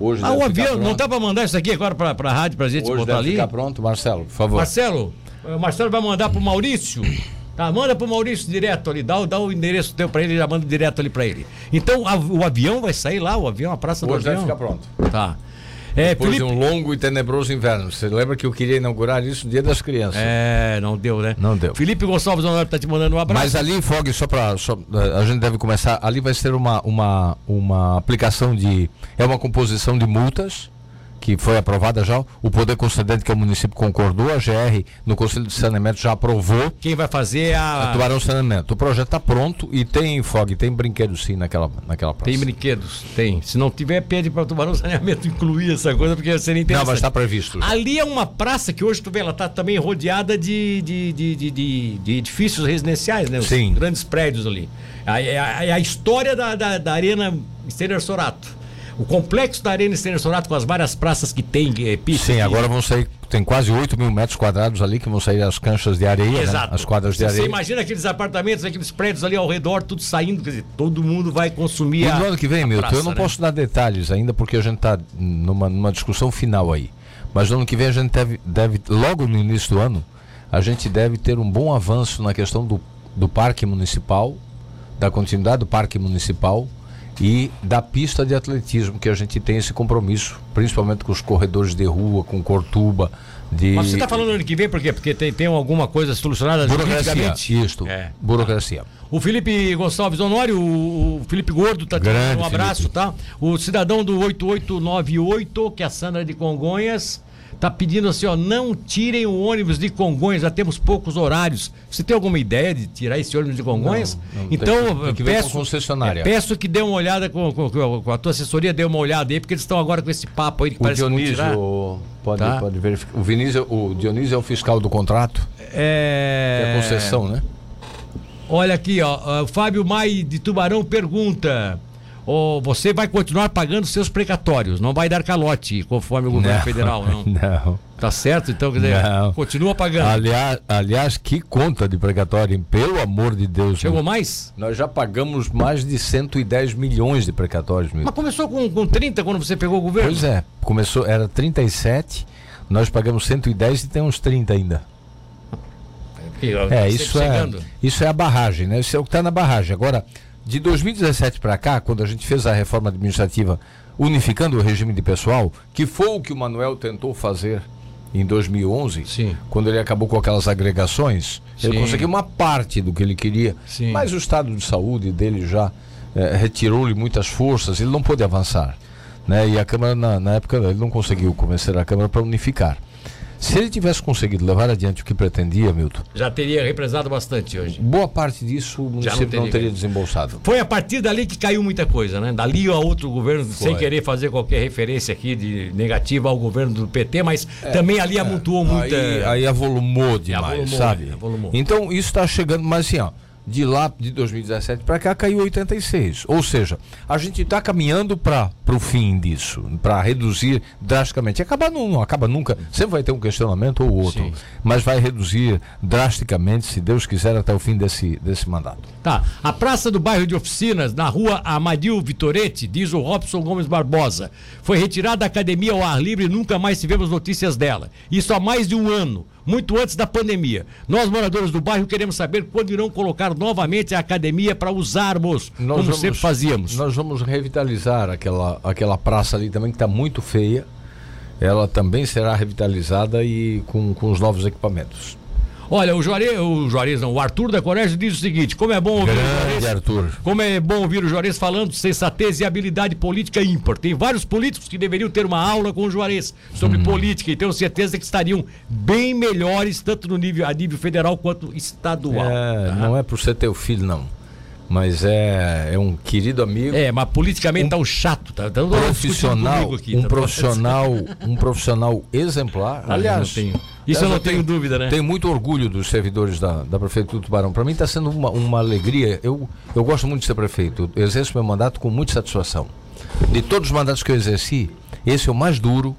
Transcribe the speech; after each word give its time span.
Hoje 0.00 0.22
ah, 0.24 0.32
o 0.32 0.42
avião, 0.42 0.78
não 0.78 0.94
dá 0.94 1.06
para 1.06 1.20
mandar 1.20 1.44
isso 1.44 1.56
aqui 1.56 1.70
agora 1.72 1.94
para 1.94 2.10
a 2.10 2.32
rádio 2.32 2.56
para 2.56 2.66
a 2.66 2.70
gente 2.70 2.90
Hoje 2.90 2.96
botar 2.96 3.18
ali? 3.18 3.32
ficar 3.32 3.48
pronto, 3.48 3.82
Marcelo, 3.82 4.24
por 4.24 4.32
favor. 4.32 4.56
Marcelo, 4.56 5.14
o 5.44 5.58
Marcelo 5.58 5.90
vai 5.90 6.00
mandar 6.00 6.30
para 6.30 6.38
o 6.38 6.42
Maurício. 6.42 7.02
Tá, 7.56 7.72
manda 7.72 7.96
pro 7.96 8.06
Maurício 8.06 8.50
direto 8.50 8.90
ali, 8.90 9.02
dá, 9.02 9.24
dá 9.24 9.38
o 9.38 9.50
endereço 9.50 9.94
teu 9.94 10.10
para 10.10 10.22
ele, 10.22 10.36
já 10.36 10.46
manda 10.46 10.66
direto 10.66 11.00
ali 11.00 11.08
para 11.08 11.24
ele. 11.24 11.46
Então 11.72 12.06
a, 12.06 12.14
o 12.14 12.44
avião 12.44 12.82
vai 12.82 12.92
sair 12.92 13.18
lá, 13.18 13.36
o 13.36 13.48
avião, 13.48 13.72
a 13.72 13.76
praça 13.78 14.04
Hoje 14.04 14.24
do 14.24 14.30
avião. 14.30 14.42
Hoje 14.42 14.46
vai 14.46 14.56
ficar 14.56 14.66
pronto. 14.66 15.10
Tá. 15.10 15.38
É, 15.96 16.10
Depois 16.10 16.34
Felipe... 16.34 16.46
de 16.46 16.52
um 16.52 16.58
longo 16.58 16.92
e 16.92 16.96
tenebroso 16.98 17.52
inverno. 17.52 17.90
Você 17.90 18.08
lembra 18.08 18.36
que 18.36 18.44
eu 18.44 18.52
queria 18.52 18.76
inaugurar 18.76 19.24
isso 19.24 19.46
no 19.46 19.50
Dia 19.50 19.62
das 19.62 19.80
Crianças? 19.80 20.20
É, 20.22 20.78
não 20.80 20.96
deu, 20.96 21.20
né? 21.20 21.34
Não 21.38 21.56
deu. 21.56 21.74
Felipe 21.74 22.04
Gonçalves 22.04 22.44
Honório 22.44 22.70
tá 22.70 22.78
te 22.78 22.86
mandando 22.86 23.16
um 23.16 23.18
abraço. 23.18 23.42
Mas 23.42 23.56
ali 23.56 23.72
em 23.72 23.80
Fog, 23.80 24.12
só 24.12 24.26
para 24.26 24.58
só, 24.58 24.78
a 25.18 25.24
gente 25.24 25.40
deve 25.40 25.56
começar, 25.56 25.98
ali 26.02 26.20
vai 26.20 26.34
ser 26.34 26.54
uma, 26.54 26.82
uma, 26.82 27.38
uma 27.48 27.96
aplicação 27.96 28.54
de. 28.54 28.90
É 29.16 29.24
uma 29.24 29.38
composição 29.38 29.96
de 29.98 30.06
multas 30.06 30.70
que 31.26 31.36
foi 31.36 31.56
aprovada 31.56 32.04
já. 32.04 32.24
O 32.40 32.48
poder 32.48 32.76
concedente 32.76 33.24
que 33.24 33.32
é 33.32 33.34
o 33.34 33.36
município 33.36 33.76
concordou, 33.76 34.32
a 34.32 34.36
GR 34.36 34.84
no 35.04 35.16
Conselho 35.16 35.44
de 35.44 35.52
Saneamento 35.52 36.00
já 36.00 36.12
aprovou. 36.12 36.70
Quem 36.80 36.94
vai 36.94 37.08
fazer 37.08 37.54
a. 37.54 37.90
a 37.90 37.92
Tubarão 37.92 38.20
Saneamento. 38.20 38.74
O 38.74 38.76
projeto 38.76 39.08
está 39.08 39.18
pronto 39.18 39.68
e 39.72 39.84
tem 39.84 40.22
fog, 40.22 40.54
tem 40.54 40.70
brinquedos 40.70 41.24
sim 41.24 41.34
naquela, 41.34 41.68
naquela 41.84 42.14
praça. 42.14 42.30
Tem 42.30 42.38
brinquedos, 42.38 43.02
tem. 43.16 43.42
Se 43.42 43.58
não 43.58 43.70
tiver, 43.70 44.02
pede 44.02 44.30
para 44.30 44.44
o 44.44 44.46
Tubarão 44.46 44.72
Saneamento 44.72 45.26
incluir 45.26 45.72
essa 45.72 45.92
coisa, 45.96 46.14
porque 46.14 46.38
seria 46.38 46.62
interessante. 46.62 46.86
Não, 46.86 46.92
mas 46.92 46.98
está 46.98 47.10
previsto. 47.10 47.58
Ali 47.60 47.98
é 47.98 48.04
uma 48.04 48.24
praça 48.24 48.72
que 48.72 48.84
hoje 48.84 49.02
tu 49.02 49.10
vê, 49.10 49.18
ela 49.18 49.32
está 49.32 49.48
também 49.48 49.76
rodeada 49.78 50.38
de, 50.38 50.80
de, 50.82 51.12
de, 51.12 51.34
de, 51.34 51.50
de, 51.50 51.98
de 51.98 52.12
edifícios 52.18 52.64
residenciais, 52.64 53.28
né? 53.28 53.40
Os 53.40 53.48
sim. 53.48 53.74
grandes 53.74 54.04
prédios 54.04 54.46
ali. 54.46 54.68
É 55.04 55.38
a, 55.38 55.44
a, 55.44 55.58
a, 55.74 55.80
história 55.80 56.36
da, 56.36 56.54
da, 56.54 56.78
da 56.78 56.92
Arena 56.92 57.36
Steiner 57.68 58.00
Sorato 58.00 58.55
o 58.98 59.04
complexo 59.04 59.62
da 59.62 59.72
Arena 59.72 59.94
Sonato 60.18 60.48
com 60.48 60.54
as 60.54 60.64
várias 60.64 60.94
praças 60.94 61.32
que 61.32 61.42
tem, 61.42 61.72
é, 61.86 61.96
pista. 61.96 62.32
Sim, 62.32 62.40
agora 62.40 62.66
vão 62.66 62.80
sair, 62.80 63.06
tem 63.28 63.44
quase 63.44 63.70
8 63.70 63.98
mil 63.98 64.10
metros 64.10 64.36
quadrados 64.36 64.80
ali 64.80 64.98
que 64.98 65.08
vão 65.08 65.20
sair 65.20 65.42
as 65.42 65.58
canchas 65.58 65.98
de 65.98 66.06
areia, 66.06 66.30
né? 66.30 66.42
Exato. 66.42 66.68
Né? 66.68 66.74
as 66.74 66.84
quadras 66.84 67.16
de 67.16 67.24
areia. 67.24 67.42
Você 67.42 67.46
imagina 67.46 67.82
aqueles 67.82 68.06
apartamentos, 68.06 68.64
aqueles 68.64 68.90
prédios 68.90 69.22
ali 69.22 69.36
ao 69.36 69.46
redor, 69.46 69.82
tudo 69.82 70.00
saindo, 70.02 70.42
quer 70.42 70.50
dizer, 70.50 70.64
todo 70.76 71.02
mundo 71.02 71.30
vai 71.30 71.50
consumir 71.50 72.00
e 72.00 72.08
a. 72.08 72.18
No 72.18 72.24
ano 72.24 72.36
que 72.38 72.48
vem, 72.48 72.64
Milton, 72.64 72.94
eu 72.94 73.02
não 73.02 73.10
né? 73.10 73.16
posso 73.16 73.40
dar 73.40 73.50
detalhes 73.50 74.10
ainda 74.10 74.32
porque 74.32 74.56
a 74.56 74.62
gente 74.62 74.76
está 74.76 74.98
numa, 75.18 75.68
numa 75.68 75.92
discussão 75.92 76.30
final 76.30 76.72
aí. 76.72 76.90
Mas 77.34 77.50
no 77.50 77.56
ano 77.56 77.66
que 77.66 77.76
vem 77.76 77.88
a 77.88 77.92
gente 77.92 78.10
deve, 78.10 78.40
deve, 78.46 78.80
logo 78.88 79.26
no 79.26 79.36
início 79.36 79.70
do 79.74 79.78
ano, 79.78 80.02
a 80.50 80.62
gente 80.62 80.88
deve 80.88 81.18
ter 81.18 81.38
um 81.38 81.50
bom 81.50 81.74
avanço 81.74 82.22
na 82.22 82.32
questão 82.32 82.64
do, 82.64 82.80
do 83.14 83.28
parque 83.28 83.66
municipal, 83.66 84.34
da 84.98 85.10
continuidade 85.10 85.58
do 85.58 85.66
parque 85.66 85.98
municipal 85.98 86.66
e 87.20 87.50
da 87.62 87.80
pista 87.80 88.24
de 88.24 88.34
atletismo, 88.34 88.98
que 88.98 89.08
a 89.08 89.14
gente 89.14 89.40
tem 89.40 89.56
esse 89.56 89.72
compromisso, 89.72 90.38
principalmente 90.52 91.04
com 91.04 91.12
os 91.12 91.20
corredores 91.20 91.74
de 91.74 91.84
rua, 91.84 92.22
com 92.24 92.42
Cortuba. 92.42 93.10
De... 93.50 93.72
Mas 93.72 93.88
você 93.88 93.96
está 93.96 94.08
falando 94.08 94.30
ano 94.30 94.44
que 94.44 94.56
vem 94.56 94.68
por 94.68 94.80
quê? 94.80 94.92
Porque 94.92 95.14
tem, 95.14 95.32
tem 95.32 95.46
alguma 95.46 95.86
coisa 95.86 96.14
solucionada 96.14 96.66
Burocracia, 96.66 97.64
isto. 97.64 97.86
É. 97.86 98.10
Burocracia. 98.20 98.84
O 99.10 99.20
Felipe 99.20 99.74
Gonçalves 99.76 100.18
Honório, 100.18 100.60
o 100.60 101.22
Felipe 101.28 101.52
Gordo 101.52 101.84
está 101.84 102.00
te 102.00 102.04
dando 102.04 102.40
um 102.40 102.44
abraço, 102.44 102.82
Felipe. 102.82 102.94
tá? 102.94 103.14
O 103.40 103.56
cidadão 103.56 104.04
do 104.04 104.18
8898, 104.18 105.70
que 105.70 105.82
é 105.82 105.86
a 105.86 105.90
Sandra 105.90 106.24
de 106.24 106.34
Congonhas, 106.34 107.22
tá 107.58 107.70
pedindo 107.70 108.08
assim, 108.08 108.26
ó, 108.26 108.36
não 108.36 108.74
tirem 108.74 109.26
o 109.26 109.40
ônibus 109.40 109.78
de 109.78 109.88
Congonhas, 109.88 110.42
já 110.42 110.50
temos 110.50 110.78
poucos 110.78 111.16
horários. 111.16 111.72
Você 111.90 112.02
tem 112.02 112.14
alguma 112.14 112.38
ideia 112.38 112.74
de 112.74 112.86
tirar 112.86 113.18
esse 113.18 113.36
ônibus 113.36 113.56
de 113.56 113.62
Congonhas? 113.62 114.18
Não, 114.34 114.42
não, 114.42 114.48
então, 114.50 115.04
tem, 115.04 115.14
tem 115.14 115.26
peço, 115.26 115.50
concessionária. 115.50 116.20
É, 116.20 116.22
peço 116.22 116.56
que 116.56 116.68
dê 116.68 116.82
uma 116.82 116.94
olhada 116.94 117.28
com, 117.28 117.52
com, 117.52 118.02
com, 118.02 118.12
a 118.12 118.18
tua 118.18 118.30
assessoria, 118.30 118.72
dê 118.72 118.84
uma 118.84 118.98
olhada 118.98 119.32
aí, 119.32 119.40
porque 119.40 119.54
eles 119.54 119.62
estão 119.62 119.78
agora 119.78 120.02
com 120.02 120.10
esse 120.10 120.26
papo 120.26 120.64
aí 120.64 120.70
que 120.70 120.76
o 120.76 120.80
parece 120.80 121.00
Dionísio, 121.00 121.36
que 121.36 122.24
pode, 122.24 122.38
tá? 122.38 122.58
pode 122.60 122.78
verificar. 122.78 123.18
O 123.18 123.22
Vinícius, 123.22 123.66
o 123.68 123.94
Dionísio 123.94 124.34
é 124.34 124.38
o 124.38 124.42
fiscal 124.42 124.78
do 124.78 124.90
contrato? 124.90 125.46
É. 125.72 126.62
É 126.64 126.72
a 126.72 126.82
concessão, 126.82 127.28
né? 127.28 127.42
Olha 128.48 128.74
aqui, 128.74 129.02
ó, 129.02 129.42
o 129.42 129.46
Fábio 129.46 129.84
Mai 129.84 130.22
de 130.22 130.38
Tubarão 130.38 130.84
pergunta: 130.84 131.80
ou 132.26 132.60
você 132.60 132.92
vai 132.92 133.06
continuar 133.06 133.48
pagando 133.50 133.86
seus 133.86 134.08
precatórios, 134.08 134.80
não 134.80 134.92
vai 134.92 135.08
dar 135.08 135.22
calote 135.22 135.84
conforme 135.84 136.26
o 136.26 136.32
governo 136.32 136.56
não, 136.56 136.64
federal, 136.64 137.06
não. 137.06 137.24
Não. 137.36 137.78
Tá 137.98 138.10
certo? 138.10 138.50
Então, 138.50 138.70
quer 138.72 138.80
dizer, 138.80 139.02
não. 139.02 139.32
continua 139.32 139.74
pagando. 139.74 140.08
Aliás, 140.08 140.58
aliás, 140.68 141.16
que 141.16 141.40
conta 141.40 141.88
de 141.88 141.96
precatório, 141.96 142.58
pelo 142.70 143.00
amor 143.00 143.34
de 143.34 143.46
Deus. 143.46 143.78
Chegou 143.78 144.02
mais? 144.02 144.52
Nós 144.54 144.76
já 144.76 144.86
pagamos 144.86 145.48
mais 145.48 145.82
de 145.82 145.98
110 145.98 146.74
milhões 146.74 147.24
de 147.24 147.32
precatórios. 147.32 147.92
Meu. 147.94 148.04
Mas 148.04 148.14
começou 148.14 148.48
com, 148.48 148.68
com 148.68 148.86
30 148.86 149.24
quando 149.24 149.42
você 149.42 149.56
pegou 149.56 149.78
o 149.78 149.80
governo? 149.80 150.10
Pois 150.10 150.24
é, 150.24 150.44
começou, 150.60 151.06
era 151.06 151.26
37, 151.26 152.26
nós 152.68 152.90
pagamos 152.90 153.24
110 153.24 153.84
e 153.84 153.88
tem 153.88 154.02
uns 154.02 154.18
30 154.18 154.52
ainda. 154.52 154.82
É, 156.42 156.84
é 156.84 156.88
isso 156.90 157.18
é, 157.20 157.48
isso 157.82 158.04
é 158.04 158.08
a 158.08 158.12
barragem, 158.12 158.66
né? 158.66 158.78
Isso 158.80 158.94
é 158.94 159.00
o 159.00 159.02
que 159.02 159.08
está 159.08 159.22
na 159.22 159.30
barragem. 159.30 159.72
Agora, 159.72 160.04
de 160.46 160.60
2017 160.60 161.40
para 161.40 161.58
cá, 161.58 161.80
quando 161.80 162.04
a 162.04 162.06
gente 162.06 162.24
fez 162.24 162.46
a 162.46 162.52
reforma 162.52 162.88
administrativa 162.88 163.58
unificando 163.98 164.56
o 164.56 164.62
regime 164.62 164.92
de 164.92 165.02
pessoal, 165.02 165.52
que 165.74 165.84
foi 165.86 166.06
o 166.06 166.20
que 166.20 166.32
o 166.32 166.36
Manuel 166.36 166.76
tentou 166.76 167.12
fazer 167.12 167.60
em 168.14 168.24
2011, 168.24 169.04
Sim. 169.06 169.36
quando 169.50 169.68
ele 169.68 169.80
acabou 169.80 170.06
com 170.06 170.16
aquelas 170.16 170.46
agregações, 170.46 171.42
Sim. 171.58 171.66
ele 171.66 171.80
conseguiu 171.80 172.06
uma 172.06 172.22
parte 172.22 172.80
do 172.80 172.92
que 172.92 173.02
ele 173.02 173.16
queria, 173.16 173.56
Sim. 173.66 173.90
mas 173.90 174.12
o 174.12 174.16
estado 174.16 174.54
de 174.54 174.64
saúde 174.64 175.10
dele 175.10 175.44
já 175.44 175.72
é, 176.14 176.36
retirou-lhe 176.36 176.94
muitas 176.94 177.26
forças, 177.26 177.80
ele 177.80 177.90
não 177.90 178.00
pôde 178.00 178.22
avançar. 178.22 178.78
Né? 179.26 179.48
E 179.48 179.58
a 179.58 179.64
Câmara, 179.64 179.96
na, 179.96 180.20
na 180.20 180.34
época, 180.34 180.58
ele 180.58 180.74
não 180.74 180.88
conseguiu 180.88 181.34
convencer 181.34 181.76
a 181.76 181.84
Câmara 181.84 182.08
para 182.08 182.22
unificar. 182.22 182.78
Se 183.46 183.58
ele 183.58 183.70
tivesse 183.70 184.02
conseguido 184.02 184.44
levar 184.44 184.68
adiante 184.68 185.02
o 185.02 185.04
que 185.04 185.14
pretendia, 185.14 185.72
Milton. 185.72 186.02
Já 186.16 186.28
teria 186.28 186.64
represado 186.64 187.08
bastante 187.08 187.56
hoje. 187.56 187.80
Boa 187.80 188.08
parte 188.08 188.44
disso 188.44 188.82
o 188.82 188.90
município 188.90 189.20
não 189.20 189.28
teria, 189.28 189.40
não 189.40 189.50
teria 189.50 189.70
desembolsado. 189.70 190.40
Foi 190.42 190.58
a 190.58 190.64
partir 190.64 191.00
dali 191.00 191.26
que 191.26 191.38
caiu 191.38 191.62
muita 191.62 191.86
coisa, 191.86 192.20
né? 192.20 192.32
Dali 192.32 192.66
a 192.66 192.74
outro 192.74 193.08
governo, 193.08 193.44
Foi. 193.44 193.68
sem 193.68 193.76
querer 193.76 194.02
fazer 194.02 194.30
qualquer 194.30 194.60
referência 194.60 195.12
aqui 195.12 195.36
de 195.36 195.70
negativa 195.74 196.28
ao 196.28 196.36
governo 196.36 196.74
do 196.74 196.88
PT, 196.88 197.22
mas 197.22 197.46
é, 197.62 197.70
também 197.70 198.00
ali 198.00 198.16
é, 198.16 198.20
amontoou 198.20 198.64
muita. 198.64 198.96
Aí, 198.96 199.24
aí 199.24 199.46
avolumou 199.46 200.18
demais, 200.18 200.44
avolumou, 200.44 200.78
sabe? 200.78 201.10
Avolumou. 201.12 201.50
Então 201.54 201.92
isso 201.92 202.08
está 202.08 202.26
chegando, 202.26 202.64
mas 202.64 202.86
assim, 202.86 202.98
ó 202.98 203.12
de 203.46 203.64
lá 203.64 203.92
de 203.98 204.10
2017 204.10 204.82
para 204.84 204.98
cá 204.98 205.14
caiu 205.14 205.38
86. 205.38 206.24
Ou 206.26 206.42
seja, 206.42 206.78
a 207.08 207.16
gente 207.16 207.42
está 207.42 207.60
caminhando 207.60 208.16
para 208.16 208.50
o 208.68 208.80
fim 208.80 209.18
disso, 209.18 209.62
para 209.82 210.00
reduzir 210.02 210.62
drasticamente. 210.80 211.40
Acabar 211.40 211.70
não, 211.70 211.88
não, 211.88 212.02
acaba 212.02 212.26
nunca, 212.26 212.58
sempre 212.72 212.92
vai 212.92 213.02
ter 213.02 213.12
um 213.12 213.20
questionamento 213.20 213.84
ou 213.84 213.92
outro, 213.92 214.24
Sim. 214.24 214.32
mas 214.64 214.82
vai 214.82 214.98
reduzir 214.98 215.60
drasticamente, 215.82 216.66
se 216.66 216.80
Deus 216.80 217.06
quiser, 217.06 217.36
até 217.36 217.54
o 217.54 217.58
fim 217.58 217.76
desse, 217.76 218.18
desse 218.22 218.48
mandato. 218.48 218.88
Tá. 219.02 219.22
A 219.42 219.52
praça 219.52 219.90
do 219.90 220.00
bairro 220.00 220.26
de 220.26 220.34
Oficinas, 220.34 220.92
na 220.94 221.08
rua 221.08 221.40
Amadil 221.44 222.00
Vitorete, 222.02 222.66
diz 222.66 222.92
o 222.92 223.00
Robson 223.00 223.40
Gomes 223.40 223.66
Barbosa, 223.66 224.30
foi 224.62 224.78
retirada 224.78 225.16
da 225.18 225.26
academia 225.26 225.72
ao 225.72 225.82
ar 225.82 226.02
livre 226.02 226.24
e 226.24 226.28
nunca 226.28 226.58
mais 226.58 226.80
tivemos 226.80 227.08
notícias 227.08 227.56
dela. 227.56 227.90
Isso 228.10 228.34
há 228.34 228.40
mais 228.40 228.66
de 228.66 228.74
um 228.74 228.90
ano. 228.90 229.26
Muito 229.46 229.78
antes 229.78 229.94
da 229.94 230.06
pandemia. 230.06 230.66
Nós, 230.88 231.08
moradores 231.08 231.50
do 231.50 231.60
bairro, 231.60 231.86
queremos 231.86 232.16
saber 232.16 232.48
quando 232.52 232.72
irão 232.72 232.90
colocar 232.90 233.34
novamente 233.34 233.94
a 233.94 234.00
academia 234.00 234.54
para 234.54 234.72
usarmos, 234.72 235.52
nós 235.58 235.76
como 235.76 235.82
vamos, 235.84 236.00
sempre 236.00 236.18
fazíamos. 236.18 236.76
Nós 236.76 236.94
vamos 236.94 237.22
revitalizar 237.22 238.10
aquela, 238.10 238.60
aquela 238.64 238.98
praça 238.98 239.36
ali 239.36 239.48
também, 239.48 239.70
que 239.70 239.76
está 239.76 239.86
muito 239.86 240.20
feia. 240.20 240.66
Ela 241.40 241.68
também 241.68 242.04
será 242.04 242.34
revitalizada 242.34 243.22
e 243.22 243.62
com, 243.66 243.94
com 243.94 244.10
os 244.10 244.18
novos 244.18 244.44
equipamentos. 244.44 245.16
Olha, 245.70 245.96
o 245.96 246.02
Juarez, 246.02 246.38
o 246.38 246.68
Juarez 246.68 247.00
não, 247.00 247.12
o 247.12 247.20
Arthur 247.20 247.50
da 247.50 247.60
Corégio 247.60 247.96
diz 247.96 248.14
o 248.14 248.20
seguinte: 248.20 248.54
como 248.54 248.72
é 248.72 248.80
bom 248.80 249.00
ouvir 249.00 249.14
Grande 249.14 249.28
o 249.28 249.60
Juarez. 249.60 249.64
Arthur. 249.64 250.10
Como 250.22 250.42
é 250.42 250.60
bom 250.60 250.82
ouvir 250.82 251.04
o 251.04 251.08
Juarez 251.08 251.38
falando 251.38 251.72
sensatez 251.72 252.40
e 252.40 252.44
habilidade 252.44 252.94
política 252.94 253.42
ímpar. 253.42 253.78
Tem 253.78 253.94
vários 253.94 254.24
políticos 254.24 254.68
que 254.68 254.78
deveriam 254.78 255.10
ter 255.10 255.26
uma 255.26 255.40
aula 255.40 255.72
com 255.72 255.82
o 255.82 255.90
Juarez 255.90 256.34
sobre 256.54 256.78
hum. 256.78 256.82
política 256.82 257.30
e 257.30 257.36
tenho 257.36 257.52
certeza 257.52 257.98
que 257.98 258.04
estariam 258.04 258.44
bem 258.68 259.14
melhores, 259.14 259.80
tanto 259.80 260.08
no 260.08 260.16
nível, 260.16 260.46
a 260.46 260.52
nível 260.52 260.78
federal 260.78 261.16
quanto 261.16 261.52
estadual. 261.54 262.30
É, 262.30 262.68
tá? 262.68 262.74
Não 262.76 262.96
é 262.96 263.02
por 263.02 263.18
ser 263.18 263.34
teu 263.34 263.54
filho, 263.54 263.84
não. 263.84 264.16
Mas 264.68 265.04
é, 265.04 265.70
é 265.74 265.78
um 265.78 265.96
querido 265.96 266.42
amigo. 266.42 266.76
É, 266.76 266.90
mas 266.90 267.08
politicamente 267.10 267.66
um, 267.66 267.68
tá 267.68 267.76
um 267.76 267.84
chato, 267.84 268.32
tá, 268.32 268.50
tá 268.50 268.64
profissional, 268.64 269.74
aqui, 269.74 269.96
um 269.96 270.02
tá 270.02 270.08
profissional, 270.08 270.92
um 271.22 271.36
profissional 271.36 272.02
exemplar. 272.12 272.84
Aliás, 272.88 273.32
isso 273.86 274.04
eu 274.04 274.08
não 274.08 274.18
tenho, 274.18 274.36
tenho, 274.36 274.42
dúvida, 274.42 274.78
né? 274.78 274.88
Tenho 274.88 275.04
muito 275.04 275.28
orgulho 275.28 275.68
dos 275.68 275.88
servidores 275.88 276.40
da, 276.40 276.62
da 276.64 276.78
prefeitura 276.78 277.20
do 277.20 277.24
Tubarão. 277.24 277.52
Para 277.52 277.64
mim 277.64 277.72
está 277.72 277.86
sendo 277.86 278.10
uma, 278.10 278.30
uma 278.30 278.58
alegria. 278.58 279.20
Eu, 279.22 279.48
eu 279.74 279.84
gosto 279.84 280.06
muito 280.06 280.20
de 280.20 280.26
ser 280.26 280.34
prefeito. 280.34 280.90
Eu 280.96 281.04
exerço 281.04 281.32
meu 281.34 281.44
mandato 281.44 281.78
com 281.78 281.90
muita 281.90 282.12
satisfação. 282.12 282.66
De 283.30 283.42
todos 283.42 283.68
os 283.68 283.72
mandatos 283.72 284.02
que 284.02 284.10
eu 284.10 284.16
exerci, 284.16 284.70
esse 285.04 285.28
é 285.28 285.32
o 285.32 285.34
mais 285.34 285.60
duro, 285.60 285.96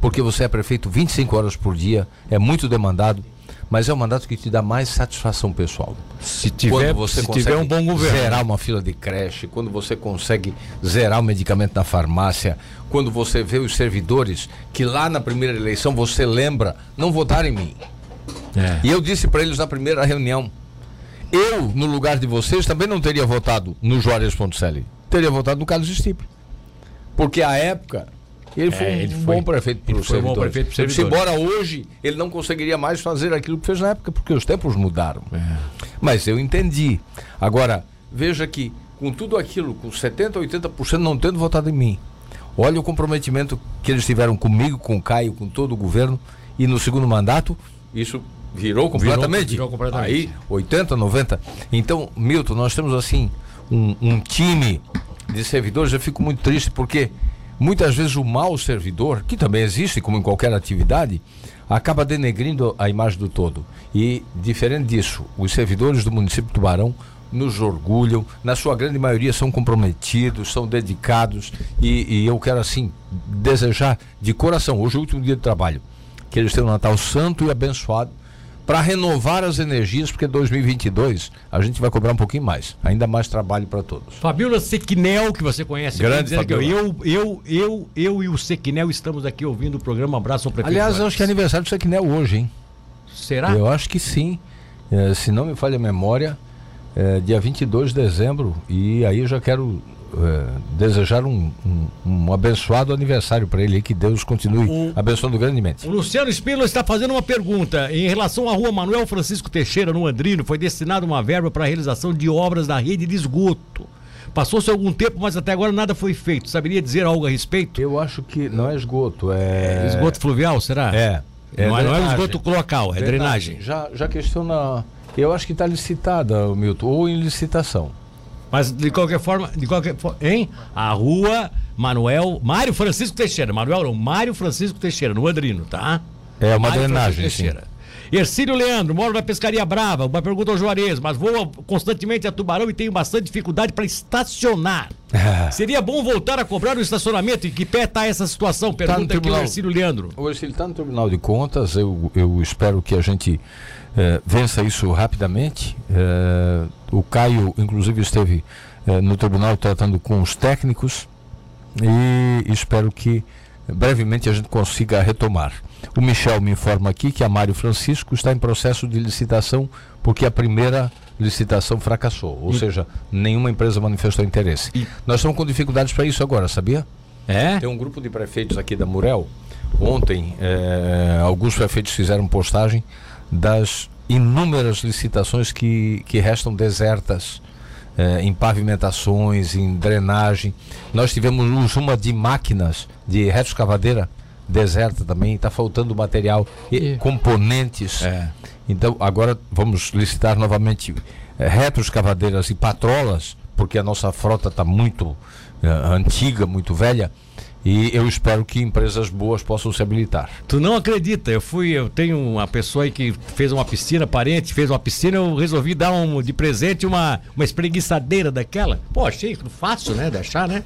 porque 0.00 0.22
você 0.22 0.44
é 0.44 0.48
prefeito 0.48 0.88
25 0.88 1.36
horas 1.36 1.56
por 1.56 1.74
dia, 1.74 2.06
é 2.30 2.38
muito 2.38 2.68
demandado 2.68 3.22
mas 3.70 3.88
é 3.88 3.92
um 3.92 3.96
mandato 3.96 4.26
que 4.26 4.36
te 4.36 4.48
dá 4.48 4.62
mais 4.62 4.88
satisfação 4.88 5.52
pessoal. 5.52 5.96
Se 6.20 6.50
tiver, 6.50 6.92
você 6.92 7.20
se 7.20 7.30
tiver 7.30 7.56
um 7.56 7.66
bom 7.66 7.84
governo. 7.84 8.18
Zerar 8.18 8.42
uma 8.42 8.56
fila 8.56 8.82
de 8.82 8.92
creche, 8.92 9.46
quando 9.46 9.70
você 9.70 9.94
consegue 9.94 10.54
zerar 10.84 11.20
o 11.20 11.22
medicamento 11.22 11.74
na 11.74 11.84
farmácia, 11.84 12.56
quando 12.88 13.10
você 13.10 13.42
vê 13.42 13.58
os 13.58 13.76
servidores 13.76 14.48
que 14.72 14.84
lá 14.84 15.08
na 15.08 15.20
primeira 15.20 15.56
eleição 15.56 15.94
você 15.94 16.24
lembra, 16.24 16.76
não 16.96 17.12
votaram 17.12 17.48
em 17.48 17.52
mim. 17.52 17.76
É. 18.56 18.80
E 18.82 18.90
eu 18.90 19.00
disse 19.00 19.28
para 19.28 19.42
eles 19.42 19.58
na 19.58 19.66
primeira 19.66 20.04
reunião, 20.04 20.50
eu, 21.30 21.62
no 21.74 21.86
lugar 21.86 22.18
de 22.18 22.26
vocês, 22.26 22.64
também 22.64 22.88
não 22.88 23.00
teria 23.00 23.26
votado 23.26 23.76
no 23.82 24.00
Juarez 24.00 24.34
Ponticelli. 24.34 24.86
Teria 25.10 25.30
votado 25.30 25.60
no 25.60 25.66
Carlos 25.66 25.88
Stipe. 25.94 26.24
Porque 27.14 27.42
a 27.42 27.54
época 27.56 28.06
ele 28.60 28.70
foi 28.70 28.86
é, 28.86 29.02
ele 29.02 29.14
um 29.14 29.22
foi, 29.22 29.36
bom 29.36 29.42
prefeito 29.42 29.82
para 29.84 29.96
o 29.96 30.04
servidor. 30.04 30.34
Bom 30.34 30.40
prefeito 30.40 30.74
servidor. 30.74 31.06
Embora 31.06 31.32
hoje 31.32 31.86
ele 32.02 32.16
não 32.16 32.28
conseguiria 32.28 32.76
mais 32.76 33.00
fazer 33.00 33.32
aquilo 33.32 33.58
que 33.58 33.66
fez 33.66 33.80
na 33.80 33.90
época, 33.90 34.10
porque 34.10 34.32
os 34.32 34.44
tempos 34.44 34.74
mudaram. 34.74 35.22
É. 35.32 35.56
Mas 36.00 36.26
eu 36.26 36.38
entendi. 36.38 37.00
Agora, 37.40 37.84
veja 38.12 38.46
que 38.46 38.72
com 38.98 39.12
tudo 39.12 39.36
aquilo, 39.36 39.74
com 39.74 39.90
70%, 39.90 40.32
80% 40.32 40.98
não 40.98 41.16
tendo 41.16 41.38
votado 41.38 41.70
em 41.70 41.72
mim, 41.72 41.98
olha 42.56 42.80
o 42.80 42.82
comprometimento 42.82 43.58
que 43.82 43.92
eles 43.92 44.04
tiveram 44.04 44.36
comigo, 44.36 44.76
com 44.76 44.96
o 44.96 45.02
Caio, 45.02 45.32
com 45.32 45.48
todo 45.48 45.72
o 45.72 45.76
governo, 45.76 46.18
e 46.58 46.66
no 46.66 46.78
segundo 46.78 47.06
mandato, 47.06 47.56
isso 47.94 48.20
virou 48.52 48.90
completamente. 48.90 49.50
Virou, 49.50 49.68
virou 49.68 49.70
completamente. 49.70 50.10
Aí, 50.10 50.30
80, 50.48 50.96
90. 50.96 51.40
Então, 51.72 52.08
Milton, 52.16 52.54
nós 52.54 52.74
temos 52.74 52.92
assim 52.92 53.30
um, 53.70 53.94
um 54.00 54.20
time 54.20 54.80
de 55.32 55.44
servidores, 55.44 55.92
eu 55.92 56.00
fico 56.00 56.22
muito 56.22 56.40
triste 56.42 56.70
porque 56.70 57.10
Muitas 57.58 57.96
vezes 57.96 58.14
o 58.14 58.24
mau 58.24 58.56
servidor, 58.56 59.24
que 59.26 59.36
também 59.36 59.62
existe, 59.62 60.00
como 60.00 60.16
em 60.16 60.22
qualquer 60.22 60.52
atividade, 60.52 61.20
acaba 61.68 62.04
denegrindo 62.04 62.74
a 62.78 62.88
imagem 62.88 63.18
do 63.18 63.28
todo. 63.28 63.66
E, 63.94 64.22
diferente 64.36 64.86
disso, 64.86 65.24
os 65.36 65.52
servidores 65.52 66.04
do 66.04 66.12
município 66.12 66.46
de 66.46 66.52
Tubarão 66.52 66.94
nos 67.32 67.60
orgulham, 67.60 68.24
na 68.42 68.56
sua 68.56 68.74
grande 68.74 68.98
maioria 68.98 69.32
são 69.32 69.50
comprometidos, 69.50 70.52
são 70.52 70.66
dedicados 70.66 71.52
e, 71.80 72.22
e 72.22 72.26
eu 72.26 72.38
quero 72.38 72.58
assim 72.58 72.90
desejar 73.26 73.98
de 74.20 74.32
coração, 74.32 74.80
hoje 74.80 74.96
é 74.96 74.98
o 74.98 75.00
último 75.00 75.20
dia 75.20 75.36
de 75.36 75.42
trabalho, 75.42 75.82
que 76.30 76.38
eles 76.38 76.52
tenham 76.52 76.68
um 76.68 76.70
Natal 76.70 76.96
santo 76.96 77.44
e 77.44 77.50
abençoado 77.50 78.10
para 78.68 78.82
renovar 78.82 79.44
as 79.44 79.58
energias, 79.58 80.12
porque 80.12 80.26
2022 80.26 81.32
a 81.50 81.58
gente 81.62 81.80
vai 81.80 81.88
cobrar 81.88 82.12
um 82.12 82.16
pouquinho 82.16 82.42
mais, 82.42 82.76
ainda 82.84 83.06
mais 83.06 83.26
trabalho 83.26 83.66
para 83.66 83.82
todos. 83.82 84.16
Fabiola 84.16 84.60
Sequinel, 84.60 85.32
que 85.32 85.42
você 85.42 85.64
conhece, 85.64 85.96
grande 85.96 86.34
Fabiola. 86.34 86.62
Eu, 86.62 86.94
eu, 87.02 87.42
eu, 87.46 87.88
eu 87.96 88.22
e 88.22 88.28
o 88.28 88.36
Sequinel 88.36 88.90
estamos 88.90 89.24
aqui 89.24 89.46
ouvindo 89.46 89.76
o 89.76 89.78
programa 89.78 90.18
Abraço 90.18 90.48
ao 90.48 90.52
Prefeito. 90.52 90.70
Aliás, 90.70 90.98
eu 90.98 91.06
acho 91.06 91.16
que 91.16 91.22
é 91.22 91.24
aniversário 91.24 91.64
do 91.64 91.68
Sequinel 91.70 92.06
hoje, 92.06 92.36
hein? 92.36 92.50
Será? 93.10 93.52
Eu 93.52 93.66
acho 93.66 93.88
que 93.88 93.98
sim. 93.98 94.38
É, 94.92 95.14
se 95.14 95.32
não 95.32 95.46
me 95.46 95.54
falha 95.54 95.76
a 95.76 95.78
memória, 95.78 96.36
é, 96.94 97.20
dia 97.20 97.40
22 97.40 97.94
de 97.94 98.02
dezembro, 98.02 98.54
e 98.68 99.02
aí 99.06 99.20
eu 99.20 99.26
já 99.26 99.40
quero 99.40 99.82
é, 100.16 100.46
desejar 100.72 101.24
um, 101.24 101.50
um, 101.66 101.86
um, 102.06 102.32
abençoado 102.32 102.94
aniversário 102.94 103.46
para 103.46 103.62
ele 103.62 103.82
que 103.82 103.92
Deus 103.92 104.24
continue 104.24 104.68
o, 104.68 104.92
abençoando 104.96 105.38
grandemente. 105.38 105.86
O 105.86 105.90
Luciano 105.90 106.30
Espírito 106.30 106.64
está 106.64 106.82
fazendo 106.82 107.10
uma 107.10 107.22
pergunta. 107.22 107.92
Em 107.92 108.08
relação 108.08 108.48
à 108.48 108.54
rua 108.54 108.72
Manuel 108.72 109.06
Francisco 109.06 109.50
Teixeira, 109.50 109.92
no 109.92 110.06
Andrino, 110.06 110.44
foi 110.44 110.56
destinada 110.56 111.04
uma 111.04 111.22
verba 111.22 111.50
para 111.50 111.64
a 111.64 111.66
realização 111.66 112.14
de 112.14 112.28
obras 112.28 112.66
da 112.66 112.78
rede 112.78 113.06
de 113.06 113.14
esgoto. 113.14 113.86
Passou-se 114.32 114.70
algum 114.70 114.92
tempo, 114.92 115.18
mas 115.20 115.36
até 115.36 115.52
agora 115.52 115.72
nada 115.72 115.94
foi 115.94 116.14
feito. 116.14 116.48
Saberia 116.48 116.80
dizer 116.80 117.04
algo 117.04 117.26
a 117.26 117.30
respeito? 117.30 117.80
Eu 117.80 117.98
acho 117.98 118.22
que 118.22 118.48
não 118.48 118.70
é 118.70 118.76
esgoto, 118.76 119.30
é. 119.32 119.86
Esgoto 119.88 120.18
fluvial, 120.20 120.60
será? 120.60 120.94
É. 120.94 121.22
é 121.56 121.68
não, 121.68 121.78
é, 121.78 121.84
não 121.84 121.94
é 121.94 122.06
esgoto 122.06 122.40
local, 122.48 122.94
é 122.94 123.00
drenagem. 123.00 123.56
drenagem. 123.56 123.60
Já, 123.60 123.88
já 123.92 124.08
questiona. 124.08 124.84
Eu 125.16 125.32
acho 125.32 125.46
que 125.46 125.52
está 125.52 125.66
licitada, 125.66 126.54
Milton, 126.54 126.86
ou 126.86 127.08
em 127.08 127.20
licitação. 127.20 127.90
Mas 128.50 128.72
de 128.72 128.90
qualquer 128.90 129.20
forma, 129.20 129.50
de 129.54 129.66
qualquer 129.66 129.96
forma, 129.96 130.18
hein? 130.20 130.48
A 130.74 130.90
rua 130.92 131.50
Manuel, 131.76 132.40
Mário 132.42 132.72
Francisco 132.72 133.16
Teixeira, 133.16 133.52
Manuel 133.52 133.84
não, 133.84 133.94
Mário 133.94 134.34
Francisco 134.34 134.78
Teixeira, 134.78 135.14
no 135.14 135.26
Andrino, 135.26 135.64
tá? 135.64 136.00
É 136.40 136.56
uma 136.56 136.68
Mário 136.68 136.84
drenagem, 136.84 137.22
Teixeira. 137.22 137.60
Sim. 137.60 137.68
Ercílio 138.10 138.54
Leandro, 138.54 138.94
moro 138.94 139.12
na 139.12 139.22
Pescaria 139.22 139.64
Brava, 139.64 140.06
uma 140.06 140.22
pergunta 140.22 140.50
ao 140.50 140.56
Juarez, 140.56 140.98
mas 140.98 141.16
vou 141.16 141.52
constantemente 141.66 142.26
a 142.26 142.32
Tubarão 142.32 142.68
e 142.70 142.72
tenho 142.72 142.90
bastante 142.90 143.24
dificuldade 143.24 143.72
para 143.72 143.84
estacionar. 143.84 144.88
Seria 145.52 145.82
bom 145.82 146.02
voltar 146.02 146.38
a 146.38 146.44
cobrar 146.44 146.76
o 146.76 146.80
estacionamento? 146.80 147.46
E 147.46 147.50
que 147.50 147.66
pé 147.66 147.84
está 147.84 148.06
essa 148.06 148.26
situação? 148.26 148.70
Tá 148.70 148.86
pergunta 148.86 149.14
tá 149.14 149.18
aqui 149.18 149.30
o 149.30 149.36
Ercílio 149.36 149.70
Leandro. 149.70 150.08
O 150.16 150.28
Ercílio 150.28 150.52
está 150.52 150.66
no 150.66 150.74
Tribunal 150.74 151.10
de 151.10 151.18
Contas, 151.18 151.76
eu, 151.76 152.10
eu 152.14 152.40
espero 152.40 152.80
que 152.80 152.94
a 152.94 153.00
gente 153.00 153.38
é, 153.98 154.20
vença 154.24 154.62
isso 154.62 154.90
rapidamente. 154.92 155.76
É, 155.90 156.64
o 156.92 157.02
Caio, 157.02 157.52
inclusive, 157.58 158.00
esteve 158.00 158.44
é, 158.86 159.00
no 159.00 159.16
tribunal 159.16 159.56
tratando 159.56 159.98
com 159.98 160.22
os 160.22 160.36
técnicos 160.36 161.08
e 161.82 162.50
espero 162.52 162.92
que 162.92 163.24
brevemente 163.66 164.28
a 164.28 164.32
gente 164.32 164.48
consiga 164.48 165.02
retomar. 165.02 165.52
O 165.96 166.00
Michel 166.00 166.40
me 166.40 166.52
informa 166.52 166.90
aqui 166.90 167.10
que 167.10 167.24
a 167.24 167.28
Mário 167.28 167.52
Francisco 167.52 168.14
está 168.14 168.32
em 168.32 168.38
processo 168.38 168.86
de 168.86 169.00
licitação 169.00 169.68
porque 170.00 170.24
a 170.24 170.30
primeira 170.30 170.92
licitação 171.18 171.80
fracassou, 171.80 172.38
ou 172.40 172.50
e... 172.52 172.58
seja, 172.58 172.86
nenhuma 173.10 173.50
empresa 173.50 173.80
manifestou 173.80 174.24
interesse. 174.24 174.70
E... 174.74 174.86
Nós 175.04 175.16
estamos 175.16 175.36
com 175.36 175.44
dificuldades 175.44 175.92
para 175.92 176.04
isso 176.04 176.22
agora, 176.22 176.46
sabia? 176.46 176.86
É? 177.26 177.58
Tem 177.58 177.68
um 177.68 177.76
grupo 177.76 178.00
de 178.00 178.08
prefeitos 178.08 178.56
aqui 178.56 178.76
da 178.76 178.86
Murel. 178.86 179.26
Ontem, 179.80 180.34
é, 180.40 181.20
alguns 181.20 181.56
prefeitos 181.56 181.92
fizeram 181.92 182.26
postagem 182.26 182.82
das 183.30 183.88
inúmeras 184.08 184.78
licitações 184.78 185.52
que, 185.52 186.02
que 186.06 186.18
restam 186.18 186.54
desertas 186.54 187.42
eh, 187.96 188.22
em 188.22 188.32
pavimentações, 188.32 189.54
em 189.54 189.74
drenagem. 189.74 190.54
Nós 190.94 191.12
tivemos 191.12 191.76
uma 191.76 191.96
de 191.96 192.12
máquinas 192.12 192.88
de 193.06 193.24
retroescavadeira 193.24 194.08
deserta 194.48 195.04
também, 195.04 195.34
está 195.34 195.50
faltando 195.50 195.94
material 195.94 196.46
e 196.72 196.96
componentes. 196.96 198.02
É. 198.02 198.30
Então 198.68 198.96
agora 198.98 199.38
vamos 199.52 199.90
licitar 199.90 200.38
novamente 200.38 200.94
eh, 201.38 201.48
retroescavadeiras 201.48 202.48
e 202.50 202.54
patrolas, 202.54 203.36
porque 203.56 203.78
a 203.78 203.82
nossa 203.82 204.10
frota 204.10 204.48
está 204.48 204.64
muito 204.64 205.16
eh, 205.62 205.68
antiga, 205.68 206.46
muito 206.46 206.74
velha 206.74 207.12
e 207.64 207.94
eu 207.94 208.08
espero 208.08 208.44
que 208.44 208.60
empresas 208.60 209.10
boas 209.10 209.42
possam 209.42 209.72
se 209.72 209.82
habilitar. 209.82 210.30
Tu 210.46 210.60
não 210.60 210.76
acredita, 210.76 211.30
eu 211.30 211.40
fui, 211.40 211.70
eu 211.70 211.88
tenho 211.88 212.18
uma 212.18 212.46
pessoa 212.46 212.84
aí 212.84 212.90
que 212.90 213.12
fez 213.34 213.52
uma 213.52 213.64
piscina, 213.64 214.06
parente, 214.06 214.54
fez 214.54 214.70
uma 214.70 214.78
piscina, 214.78 215.16
eu 215.16 215.34
resolvi 215.34 215.74
dar 215.74 215.92
um 215.92 216.22
de 216.22 216.32
presente 216.32 216.86
uma, 216.86 217.20
uma 217.34 217.44
espreguiçadeira 217.44 218.30
daquela. 218.30 218.80
Pô, 218.92 219.06
achei 219.06 219.36
fácil, 219.58 219.94
né, 219.94 220.10
de 220.10 220.18
achar, 220.18 220.48
né? 220.48 220.62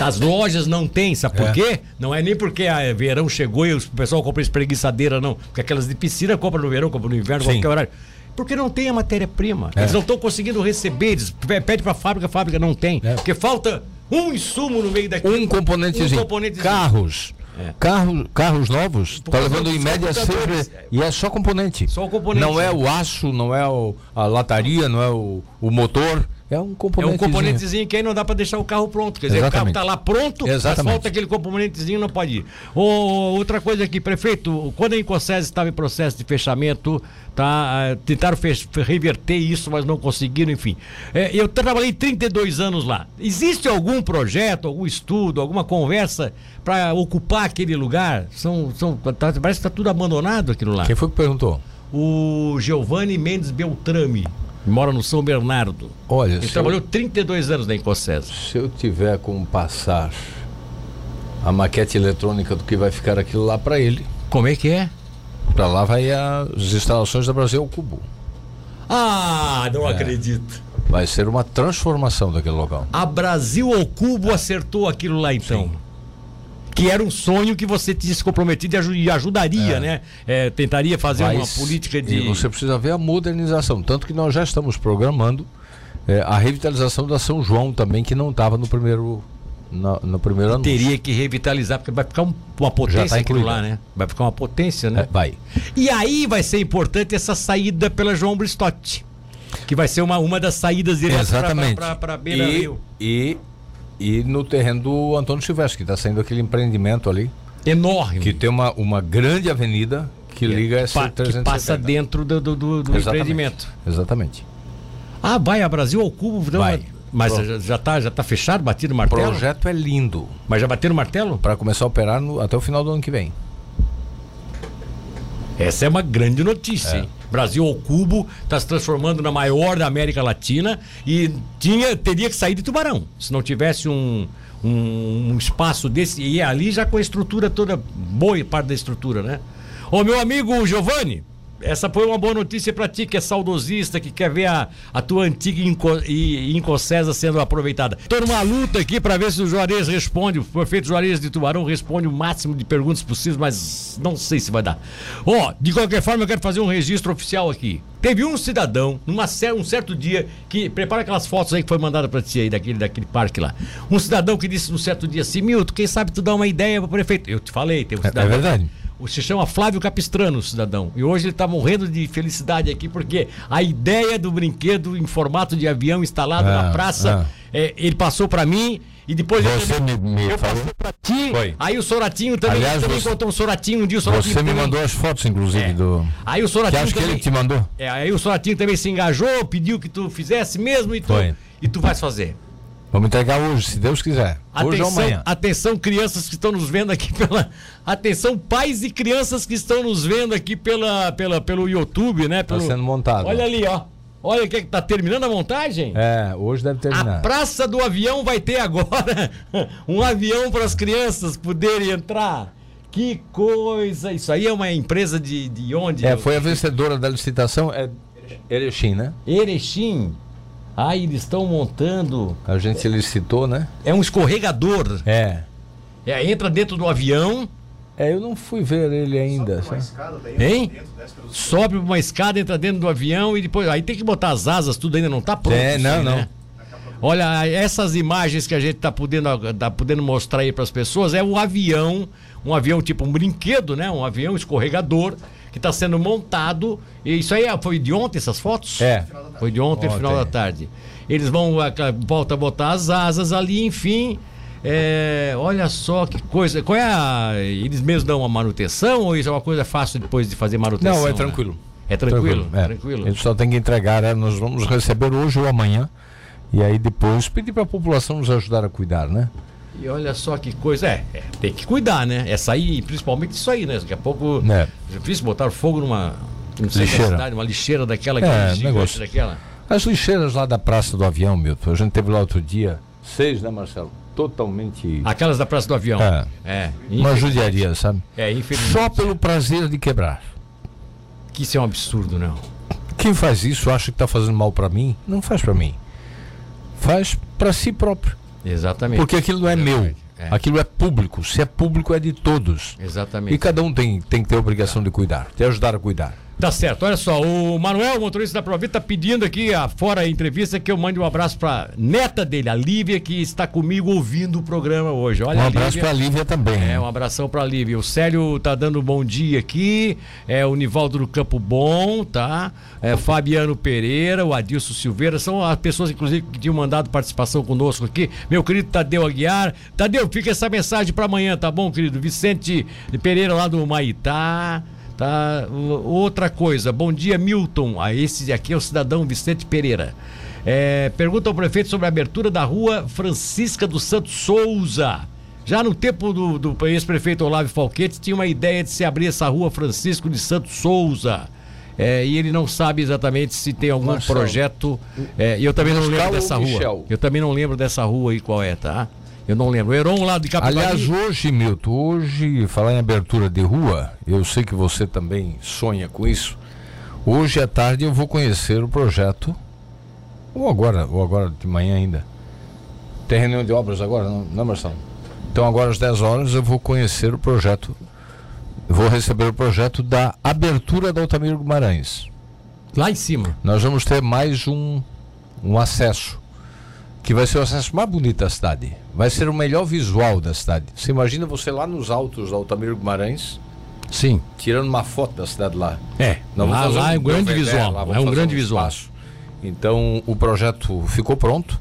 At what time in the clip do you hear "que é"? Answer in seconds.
64.56-64.88, 143.06-143.20, 278.20-278.54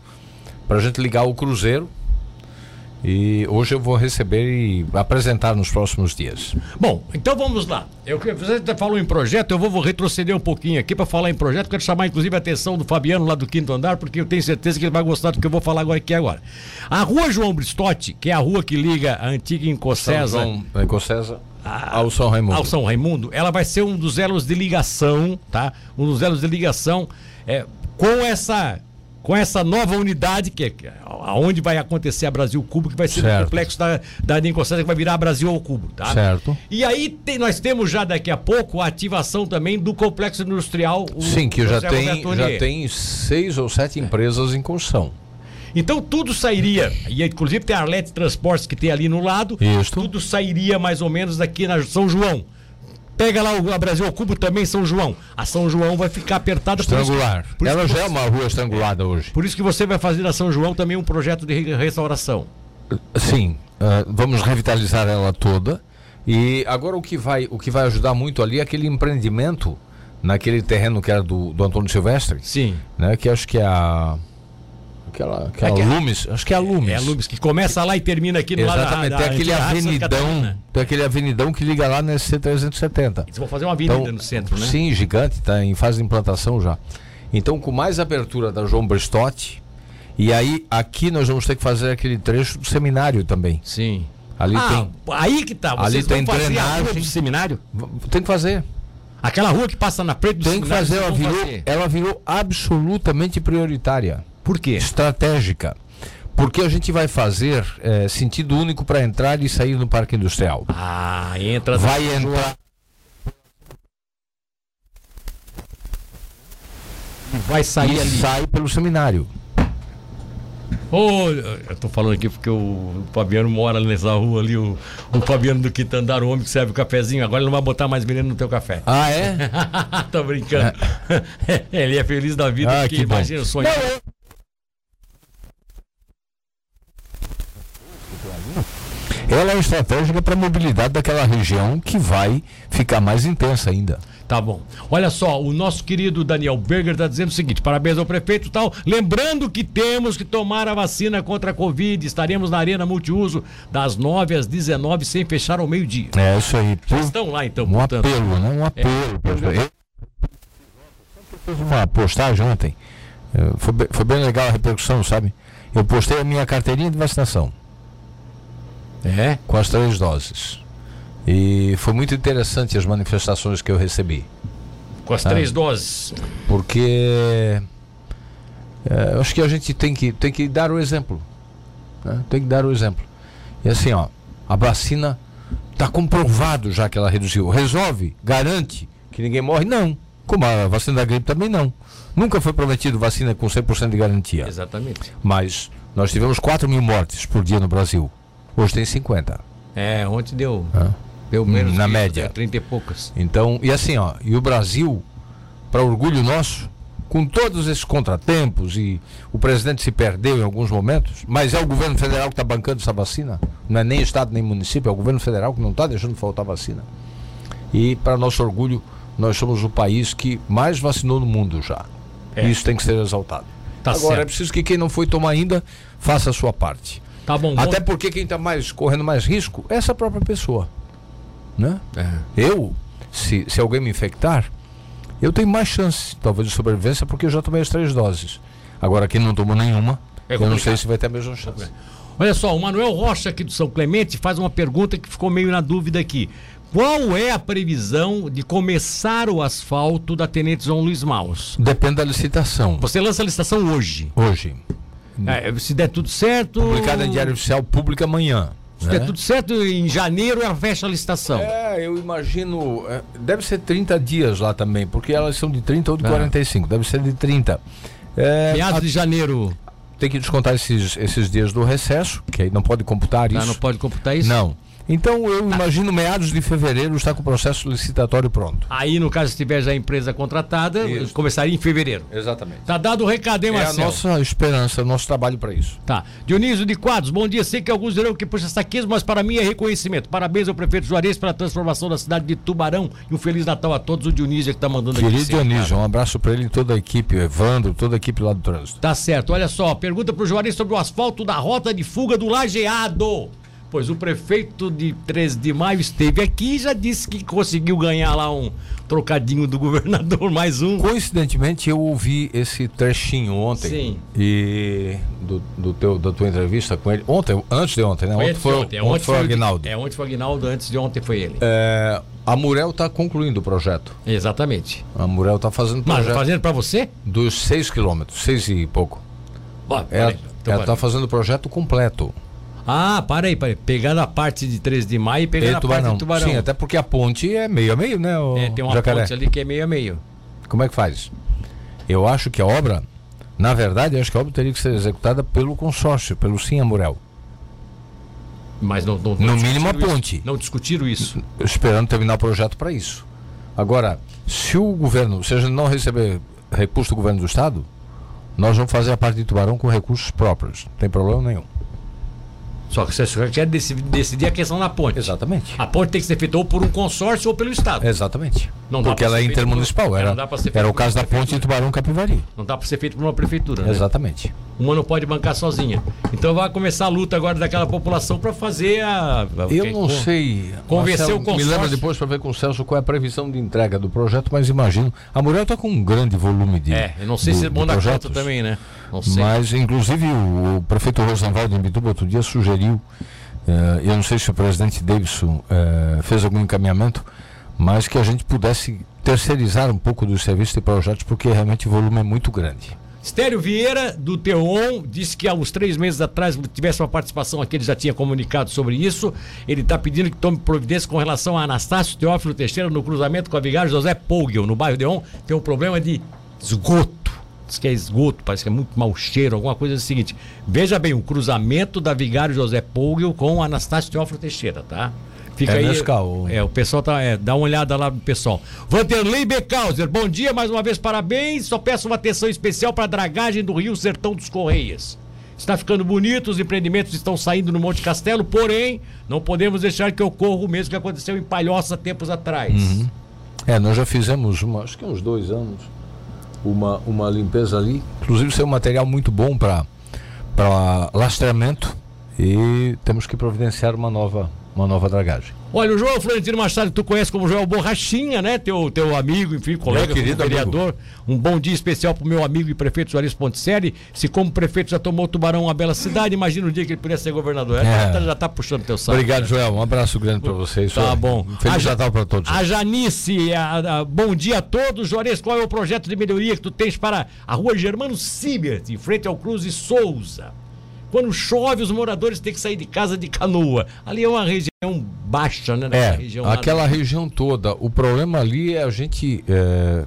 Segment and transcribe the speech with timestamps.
[0.66, 1.90] para a gente ligar o cruzeiro
[3.04, 6.56] e hoje eu vou receber e apresentar nos próximos dias.
[6.80, 7.86] Bom, então vamos lá.
[8.06, 11.70] Eu, você falou em projeto, eu vou, retroceder um pouquinho aqui para falar em projeto.
[11.70, 14.80] Quero chamar inclusive a atenção do Fabiano lá do quinto andar, porque eu tenho certeza
[14.80, 16.42] que ele vai gostar do que eu vou falar agora aqui agora.
[16.90, 20.40] A rua João Bristotti, que é a rua que liga a antiga Incocesa.
[20.40, 21.40] São João, Incocesa.
[21.66, 22.56] Ao São Raimundo.
[22.56, 25.72] Ao São Raimundo, ela vai ser um dos elos de ligação, tá?
[25.98, 27.08] Um dos elos de ligação
[27.48, 27.66] é,
[27.98, 28.80] com essa
[29.24, 30.74] com essa nova unidade, que é
[31.06, 33.42] aonde vai acontecer a Brasil Cubo, que vai ser certo.
[33.42, 36.14] o complexo da, da Nincostela, que vai virar Brasil ao Cubo, tá?
[36.14, 36.56] Certo.
[36.70, 41.06] E aí tem, nós temos já daqui a pouco a ativação também do complexo industrial.
[41.16, 45.12] O, Sim, que já tem, já tem seis ou sete empresas em construção.
[45.74, 49.92] Então tudo sairia, e inclusive tem a Arlete Transportes que tem ali no lado, Isso.
[49.92, 52.46] tudo sairia mais ou menos daqui na São João.
[53.24, 55.16] Pega lá o Brasil ao Cubo também, São João.
[55.38, 56.82] A São João vai ficar apertada.
[56.82, 57.44] Estrangular.
[57.44, 59.32] Por por Ela já é uma rua estrangulada hoje.
[59.32, 62.46] Por isso que você vai fazer na São João também um projeto de restauração.
[63.16, 65.82] Sim, uh, vamos revitalizar ela toda.
[66.28, 69.78] E agora o que vai, o que vai ajudar muito ali é aquele empreendimento
[70.22, 72.40] naquele terreno que era do, do Antônio Silvestre.
[72.42, 72.76] Sim.
[72.98, 74.18] Né, que acho que é a
[75.14, 76.90] Aquela, aquela é que, é Lumes, acho que é a Lumes.
[76.90, 79.54] É a Lumes, que começa lá e termina aqui no Exatamente, lado da, tem aquele
[79.54, 83.26] avenidão, tem aquele avenidão que liga lá nesse C370.
[83.28, 84.66] Eles vão fazer uma avenida então, no centro, né?
[84.66, 86.80] Sim, gigante, está em fase de implantação já.
[87.32, 89.62] Então, com mais abertura da João Bristotti,
[90.18, 93.62] e aí aqui nós vamos ter que fazer aquele trecho do seminário também.
[93.64, 94.08] Sim.
[94.40, 94.92] Ali ah, tem.
[95.14, 95.76] Aí que tá.
[95.76, 96.94] Vocês ali tem drenagem.
[96.94, 97.60] do seminário?
[98.10, 98.64] Tem que fazer.
[99.22, 101.64] Aquela rua que passa na frente do Tem que fazer, ela virou, fazer.
[101.66, 104.26] ela virou absolutamente prioritária.
[104.44, 104.72] Por quê?
[104.72, 105.76] Estratégica.
[106.36, 110.66] Porque a gente vai fazer é, sentido único para entrar e sair no Parque Industrial.
[110.68, 111.78] Ah, entra.
[111.78, 112.56] Vai entrar.
[117.48, 118.10] Vai sair e ali.
[118.10, 119.28] sai pelo seminário.
[120.92, 124.78] Oh, eu tô falando aqui porque o Fabiano mora nessa rua ali, o,
[125.12, 127.24] o Fabiano do Quitandar, o homem que serve o cafezinho.
[127.24, 128.84] Agora ele não vai botar mais veneno no teu café.
[128.86, 129.50] Ah, é?
[130.12, 130.78] tô brincando.
[131.10, 131.64] É.
[131.74, 133.68] ele é feliz da vida, ah, porque que imagina o sonho.
[133.68, 134.03] Não,
[139.30, 144.00] ela é estratégica para a mobilidade daquela região que vai ficar mais intensa ainda.
[144.28, 144.62] Tá bom.
[144.90, 148.52] Olha só, o nosso querido Daniel Berger está dizendo o seguinte: parabéns ao prefeito e
[148.52, 148.74] tal.
[148.86, 152.06] Lembrando que temos que tomar a vacina contra a Covid.
[152.06, 156.10] Estaremos na Arena Multiuso das 9 às 19 sem fechar ao meio-dia.
[156.16, 156.78] É isso aí.
[156.88, 157.66] Já estão lá então.
[157.66, 158.08] Um portanto.
[158.08, 158.50] apelo, né?
[158.50, 158.90] Um apelo.
[158.90, 162.76] É, eu fiz uma postagem ontem.
[163.34, 165.34] É, foi, foi bem legal a repercussão, sabe?
[165.76, 167.52] Eu postei a minha carteirinha de vacinação.
[169.04, 169.38] É?
[169.48, 170.60] Com as três doses.
[171.28, 174.26] E foi muito interessante as manifestações que eu recebi.
[175.06, 176.14] Com as três doses?
[176.48, 177.62] Porque
[178.90, 181.22] é, eu acho que a gente tem que, tem que dar o exemplo.
[182.04, 182.24] Né?
[182.30, 183.04] Tem que dar o exemplo.
[183.64, 184.08] E assim, ó,
[184.48, 185.20] a vacina
[185.72, 187.50] está comprovado já que ela reduziu.
[187.50, 188.16] Resolve?
[188.24, 189.64] Garante que ninguém morre?
[189.64, 189.98] Não.
[190.26, 191.72] Como a vacina da gripe também não.
[192.16, 194.48] Nunca foi prometido vacina com 100% de garantia.
[194.48, 195.14] Exatamente.
[195.22, 198.10] Mas nós tivemos 4 mil mortes por dia no Brasil.
[198.56, 199.40] Hoje tem 50.
[199.76, 200.66] É, ontem deu.
[201.30, 202.22] Pelo menos na isso, média.
[202.26, 203.12] é, 30 e poucas.
[203.16, 205.02] Então, e assim, ó, e o Brasil,
[205.72, 206.70] para orgulho nosso,
[207.10, 209.00] com todos esses contratempos e
[209.32, 212.82] o presidente se perdeu em alguns momentos, mas é o governo federal que está bancando
[212.82, 213.40] essa vacina,
[213.70, 216.46] não é nem estado nem município, é o governo federal que não está deixando faltar
[216.46, 216.84] vacina.
[217.74, 218.82] E para nosso orgulho,
[219.18, 221.86] nós somos o país que mais vacinou no mundo já.
[222.36, 222.48] É.
[222.48, 223.46] Isso tem que ser exaltado.
[223.84, 224.28] Tá Agora é certo.
[224.28, 225.64] preciso que quem não foi tomar ainda
[226.00, 227.02] faça a sua parte.
[227.26, 227.86] Tá bom, Até bom.
[227.86, 230.68] porque quem está mais correndo mais risco é essa própria pessoa,
[231.58, 231.80] né?
[231.96, 232.10] É.
[232.36, 232.76] Eu,
[233.12, 234.52] se, se alguém me infectar,
[235.22, 238.42] eu tenho mais chance, talvez, de sobrevivência, porque eu já tomei as três doses.
[238.82, 239.98] Agora, quem não tomou nenhuma,
[240.28, 241.70] É eu não sei se vai ter a mesma chance.
[242.20, 245.50] Olha só, o Manuel Rocha aqui do São Clemente faz uma pergunta que ficou meio
[245.50, 246.30] na dúvida aqui.
[246.74, 251.56] Qual é a previsão de começar o asfalto da Tenente João Luiz Maus?
[251.60, 252.78] Depende da licitação.
[252.82, 254.12] Você lança a licitação hoje.
[254.16, 254.56] Hoje,
[255.28, 256.62] É, se der tudo certo.
[256.62, 258.50] publicada em Diário Oficial Público amanhã.
[258.80, 259.00] Se né?
[259.00, 261.40] der tudo certo, em janeiro ela fecha a licitação.
[261.40, 262.86] É, eu imagino.
[262.90, 266.10] é, deve ser 30 dias lá também, porque elas são de 30 ou de Ah.
[266.10, 266.68] 45.
[266.68, 267.62] Deve ser de 30.
[268.18, 269.56] É, Meados a- de janeiro.
[269.98, 273.48] tem que descontar esses, esses dias do recesso, que aí não pode computar Ah, isso.
[273.48, 274.28] não pode computar isso?
[274.28, 274.56] Não.
[274.88, 278.68] Então eu imagino meados de fevereiro está com o processo licitatório pronto.
[278.70, 281.14] Aí, no caso, se tiver já a empresa contratada, Isso.
[281.14, 282.04] começaria em fevereiro.
[282.12, 282.62] Exatamente.
[282.66, 283.86] Tá dado o recado, hein, É a Marcelo?
[283.88, 285.80] nossa esperança, o nosso trabalho para isso.
[285.86, 286.04] Tá.
[286.26, 287.44] Dionísio de Quadros, bom dia.
[287.44, 290.10] Sei que alguns dirão que puxa saquismo, mas para mim é reconhecimento.
[290.10, 293.80] Parabéns ao prefeito Juarez pela transformação da cidade de Tubarão e um Feliz Natal a
[293.80, 294.08] todos.
[294.08, 295.10] O Dionísio que tá mandando aqui.
[295.10, 295.82] Querido Dionísio, cara.
[295.82, 298.42] um abraço para ele e toda a equipe, o Evandro, toda a equipe lá do
[298.42, 298.80] trânsito.
[298.80, 299.32] Tá certo.
[299.34, 303.30] Olha só, pergunta pro Juarez sobre o asfalto da rota de fuga do Lajeado.
[303.74, 308.14] Pois o prefeito de 13 de maio esteve aqui e já disse que conseguiu ganhar
[308.14, 308.52] lá um
[308.88, 310.78] trocadinho do governador, mais um.
[310.78, 313.70] Coincidentemente, eu ouvi esse trechinho ontem.
[313.70, 313.98] Sim.
[314.16, 317.04] E do, do teu, da tua entrevista com ele.
[317.08, 318.14] Ontem, antes de ontem, né?
[318.14, 318.78] Foi ontem foi, ontem.
[318.78, 319.68] É, ontem foi o Aguinaldo.
[319.68, 321.38] É, ontem foi o Aguinaldo, antes de ontem foi ele.
[321.42, 323.92] É, a Murel está concluindo o projeto.
[324.06, 324.86] Exatamente.
[324.96, 326.90] A Murel está fazendo o Mas projeto fazendo pra você?
[327.04, 329.02] dos 6 quilômetros, 6 e pouco.
[329.68, 330.16] Ó, Ela.
[330.44, 332.14] Então, está fazendo o projeto completo.
[332.66, 333.56] Ah, para aí, para aí.
[333.56, 336.28] Pegando a parte de 13 de maio e pegando E a parte de tubarão.
[336.28, 338.14] Sim, até porque a ponte é meio a meio, né?
[338.38, 339.02] É, tem uma jacaré.
[339.02, 340.00] ponte ali que é meio a meio.
[340.48, 341.12] Como é que faz?
[341.90, 342.82] Eu acho que a obra,
[343.38, 346.62] na verdade, eu acho que a obra teria que ser executada pelo consórcio, pelo Sim
[346.62, 346.98] Amurel.
[348.62, 349.88] Mas não, não, No não mínimo a discutiram isso.
[349.96, 350.22] ponte.
[350.24, 351.24] Não discutiram isso.
[351.42, 353.06] Esperando terminar o projeto para isso.
[353.58, 357.66] Agora, se o governo, se a gente não receber recurso do governo do estado,
[358.38, 360.66] nós vamos fazer a parte de Tubarão com recursos próprios.
[360.66, 361.44] Não tem problema nenhum.
[362.74, 364.98] Só que você só quer decidir, a questão da ponte.
[364.98, 365.54] Exatamente.
[365.60, 367.86] A ponte tem que ser feita ou por um consórcio ou pelo Estado.
[367.86, 368.50] Exatamente.
[368.72, 369.90] Não Porque ela é intermunicipal.
[369.90, 371.40] por- Era, não dá pra ser feito era o caso da ponte de.
[371.40, 372.24] Tubarão Capivari.
[372.36, 373.70] Não dá para ser feito por uma prefeitura, né?
[373.70, 374.34] Exatamente.
[374.60, 375.82] Uma não pode bancar sozinha.
[376.14, 379.28] Então vai começar a luta agora daquela população para fazer a.
[379.50, 380.54] Eu não sei.
[380.68, 381.46] Convencer Marcelo, o consórcio.
[381.48, 383.90] Me lembra depois para ver com o Celso qual é a previsão de entrega do
[383.90, 384.94] projeto, mas imagino.
[385.14, 386.72] A Murel está com um grande volume de.
[386.74, 388.58] É, eu não sei do- se é de bom dar conta também, né?
[388.92, 389.24] Não sei.
[389.24, 392.80] Mas, inclusive, o, o prefeito Rosenwald em Bituba outro dia sugeriu.
[393.48, 397.04] eh, eu não sei se o presidente Davidson eh, fez algum encaminhamento,
[397.58, 401.72] mas que a gente pudesse terceirizar um pouco dos serviços e projetos, porque realmente o
[401.72, 402.78] volume é muito grande.
[403.04, 407.58] Estélio Vieira, do Teon, disse que há uns três meses atrás tivesse uma participação aqui,
[407.58, 409.14] ele já tinha comunicado sobre isso.
[409.46, 413.36] Ele está pedindo que tome providência com relação a Anastácio Teófilo Teixeira no cruzamento com
[413.36, 415.02] a Vigário José Pogel, no bairro Deon.
[415.28, 416.00] Tem um problema de
[416.42, 417.12] esgoto.
[417.46, 419.88] Diz que é esgoto, parece que é muito mau cheiro, alguma coisa assim.
[419.88, 420.16] seguinte.
[420.48, 424.94] Veja bem, o cruzamento da Vigário José Pogel com Anastácio Teófilo Teixeira, tá?
[425.36, 425.68] Fica É aí.
[425.68, 426.28] Nescau.
[426.30, 427.02] É, o pessoal tá.
[427.02, 428.42] É, dá uma olhada lá no pessoal.
[428.70, 431.46] Vanderlei Becauser, bom dia, mais uma vez, parabéns.
[431.46, 434.98] Só peço uma atenção especial para a dragagem do Rio Sertão dos Correias.
[435.38, 438.80] Está ficando bonito, os empreendimentos estão saindo no Monte Castelo, porém,
[439.10, 442.54] não podemos deixar que ocorra o mesmo que aconteceu em Palhoça tempos atrás.
[443.46, 445.60] É, nós já fizemos, uma, acho que uns dois anos,
[446.46, 447.82] uma, uma limpeza ali.
[448.04, 449.66] Inclusive, isso é um material muito bom para
[450.94, 451.76] lastreamento
[452.18, 455.32] e temos que providenciar uma nova, uma nova dragagem.
[455.52, 458.38] Olha, o João Florentino Machado, tu conhece como Joel Borrachinha, né?
[458.40, 460.76] Teu, teu amigo, enfim, colega, vereador.
[461.08, 463.74] Um bom dia especial pro meu amigo e prefeito Juarez Ponticelli.
[463.94, 467.04] Se como prefeito já tomou Tubarão uma bela cidade, imagina o dia que ele pudesse
[467.04, 467.60] ser governador.
[467.60, 467.64] É.
[467.64, 468.94] Já, tá, já tá puxando teu saco.
[468.98, 469.54] Obrigado, Joel.
[469.54, 470.74] Um abraço grande para vocês.
[470.74, 471.24] Tá bom.
[471.40, 472.32] Feliz A Ja- Natal para todos.
[472.32, 474.90] A Janice, a- a- bom dia a todos.
[474.90, 478.64] Juarez, qual é o projeto de melhoria que tu tens para a rua Germano Sibert,
[478.70, 480.32] em frente ao Cruz e Souza?
[480.94, 483.66] Quando chove, os moradores têm que sair de casa de canoa.
[483.84, 485.68] Ali é uma região baixa, né?
[485.72, 487.54] É, região aquela região toda.
[487.60, 489.24] O problema ali é a gente.
[489.28, 489.86] é,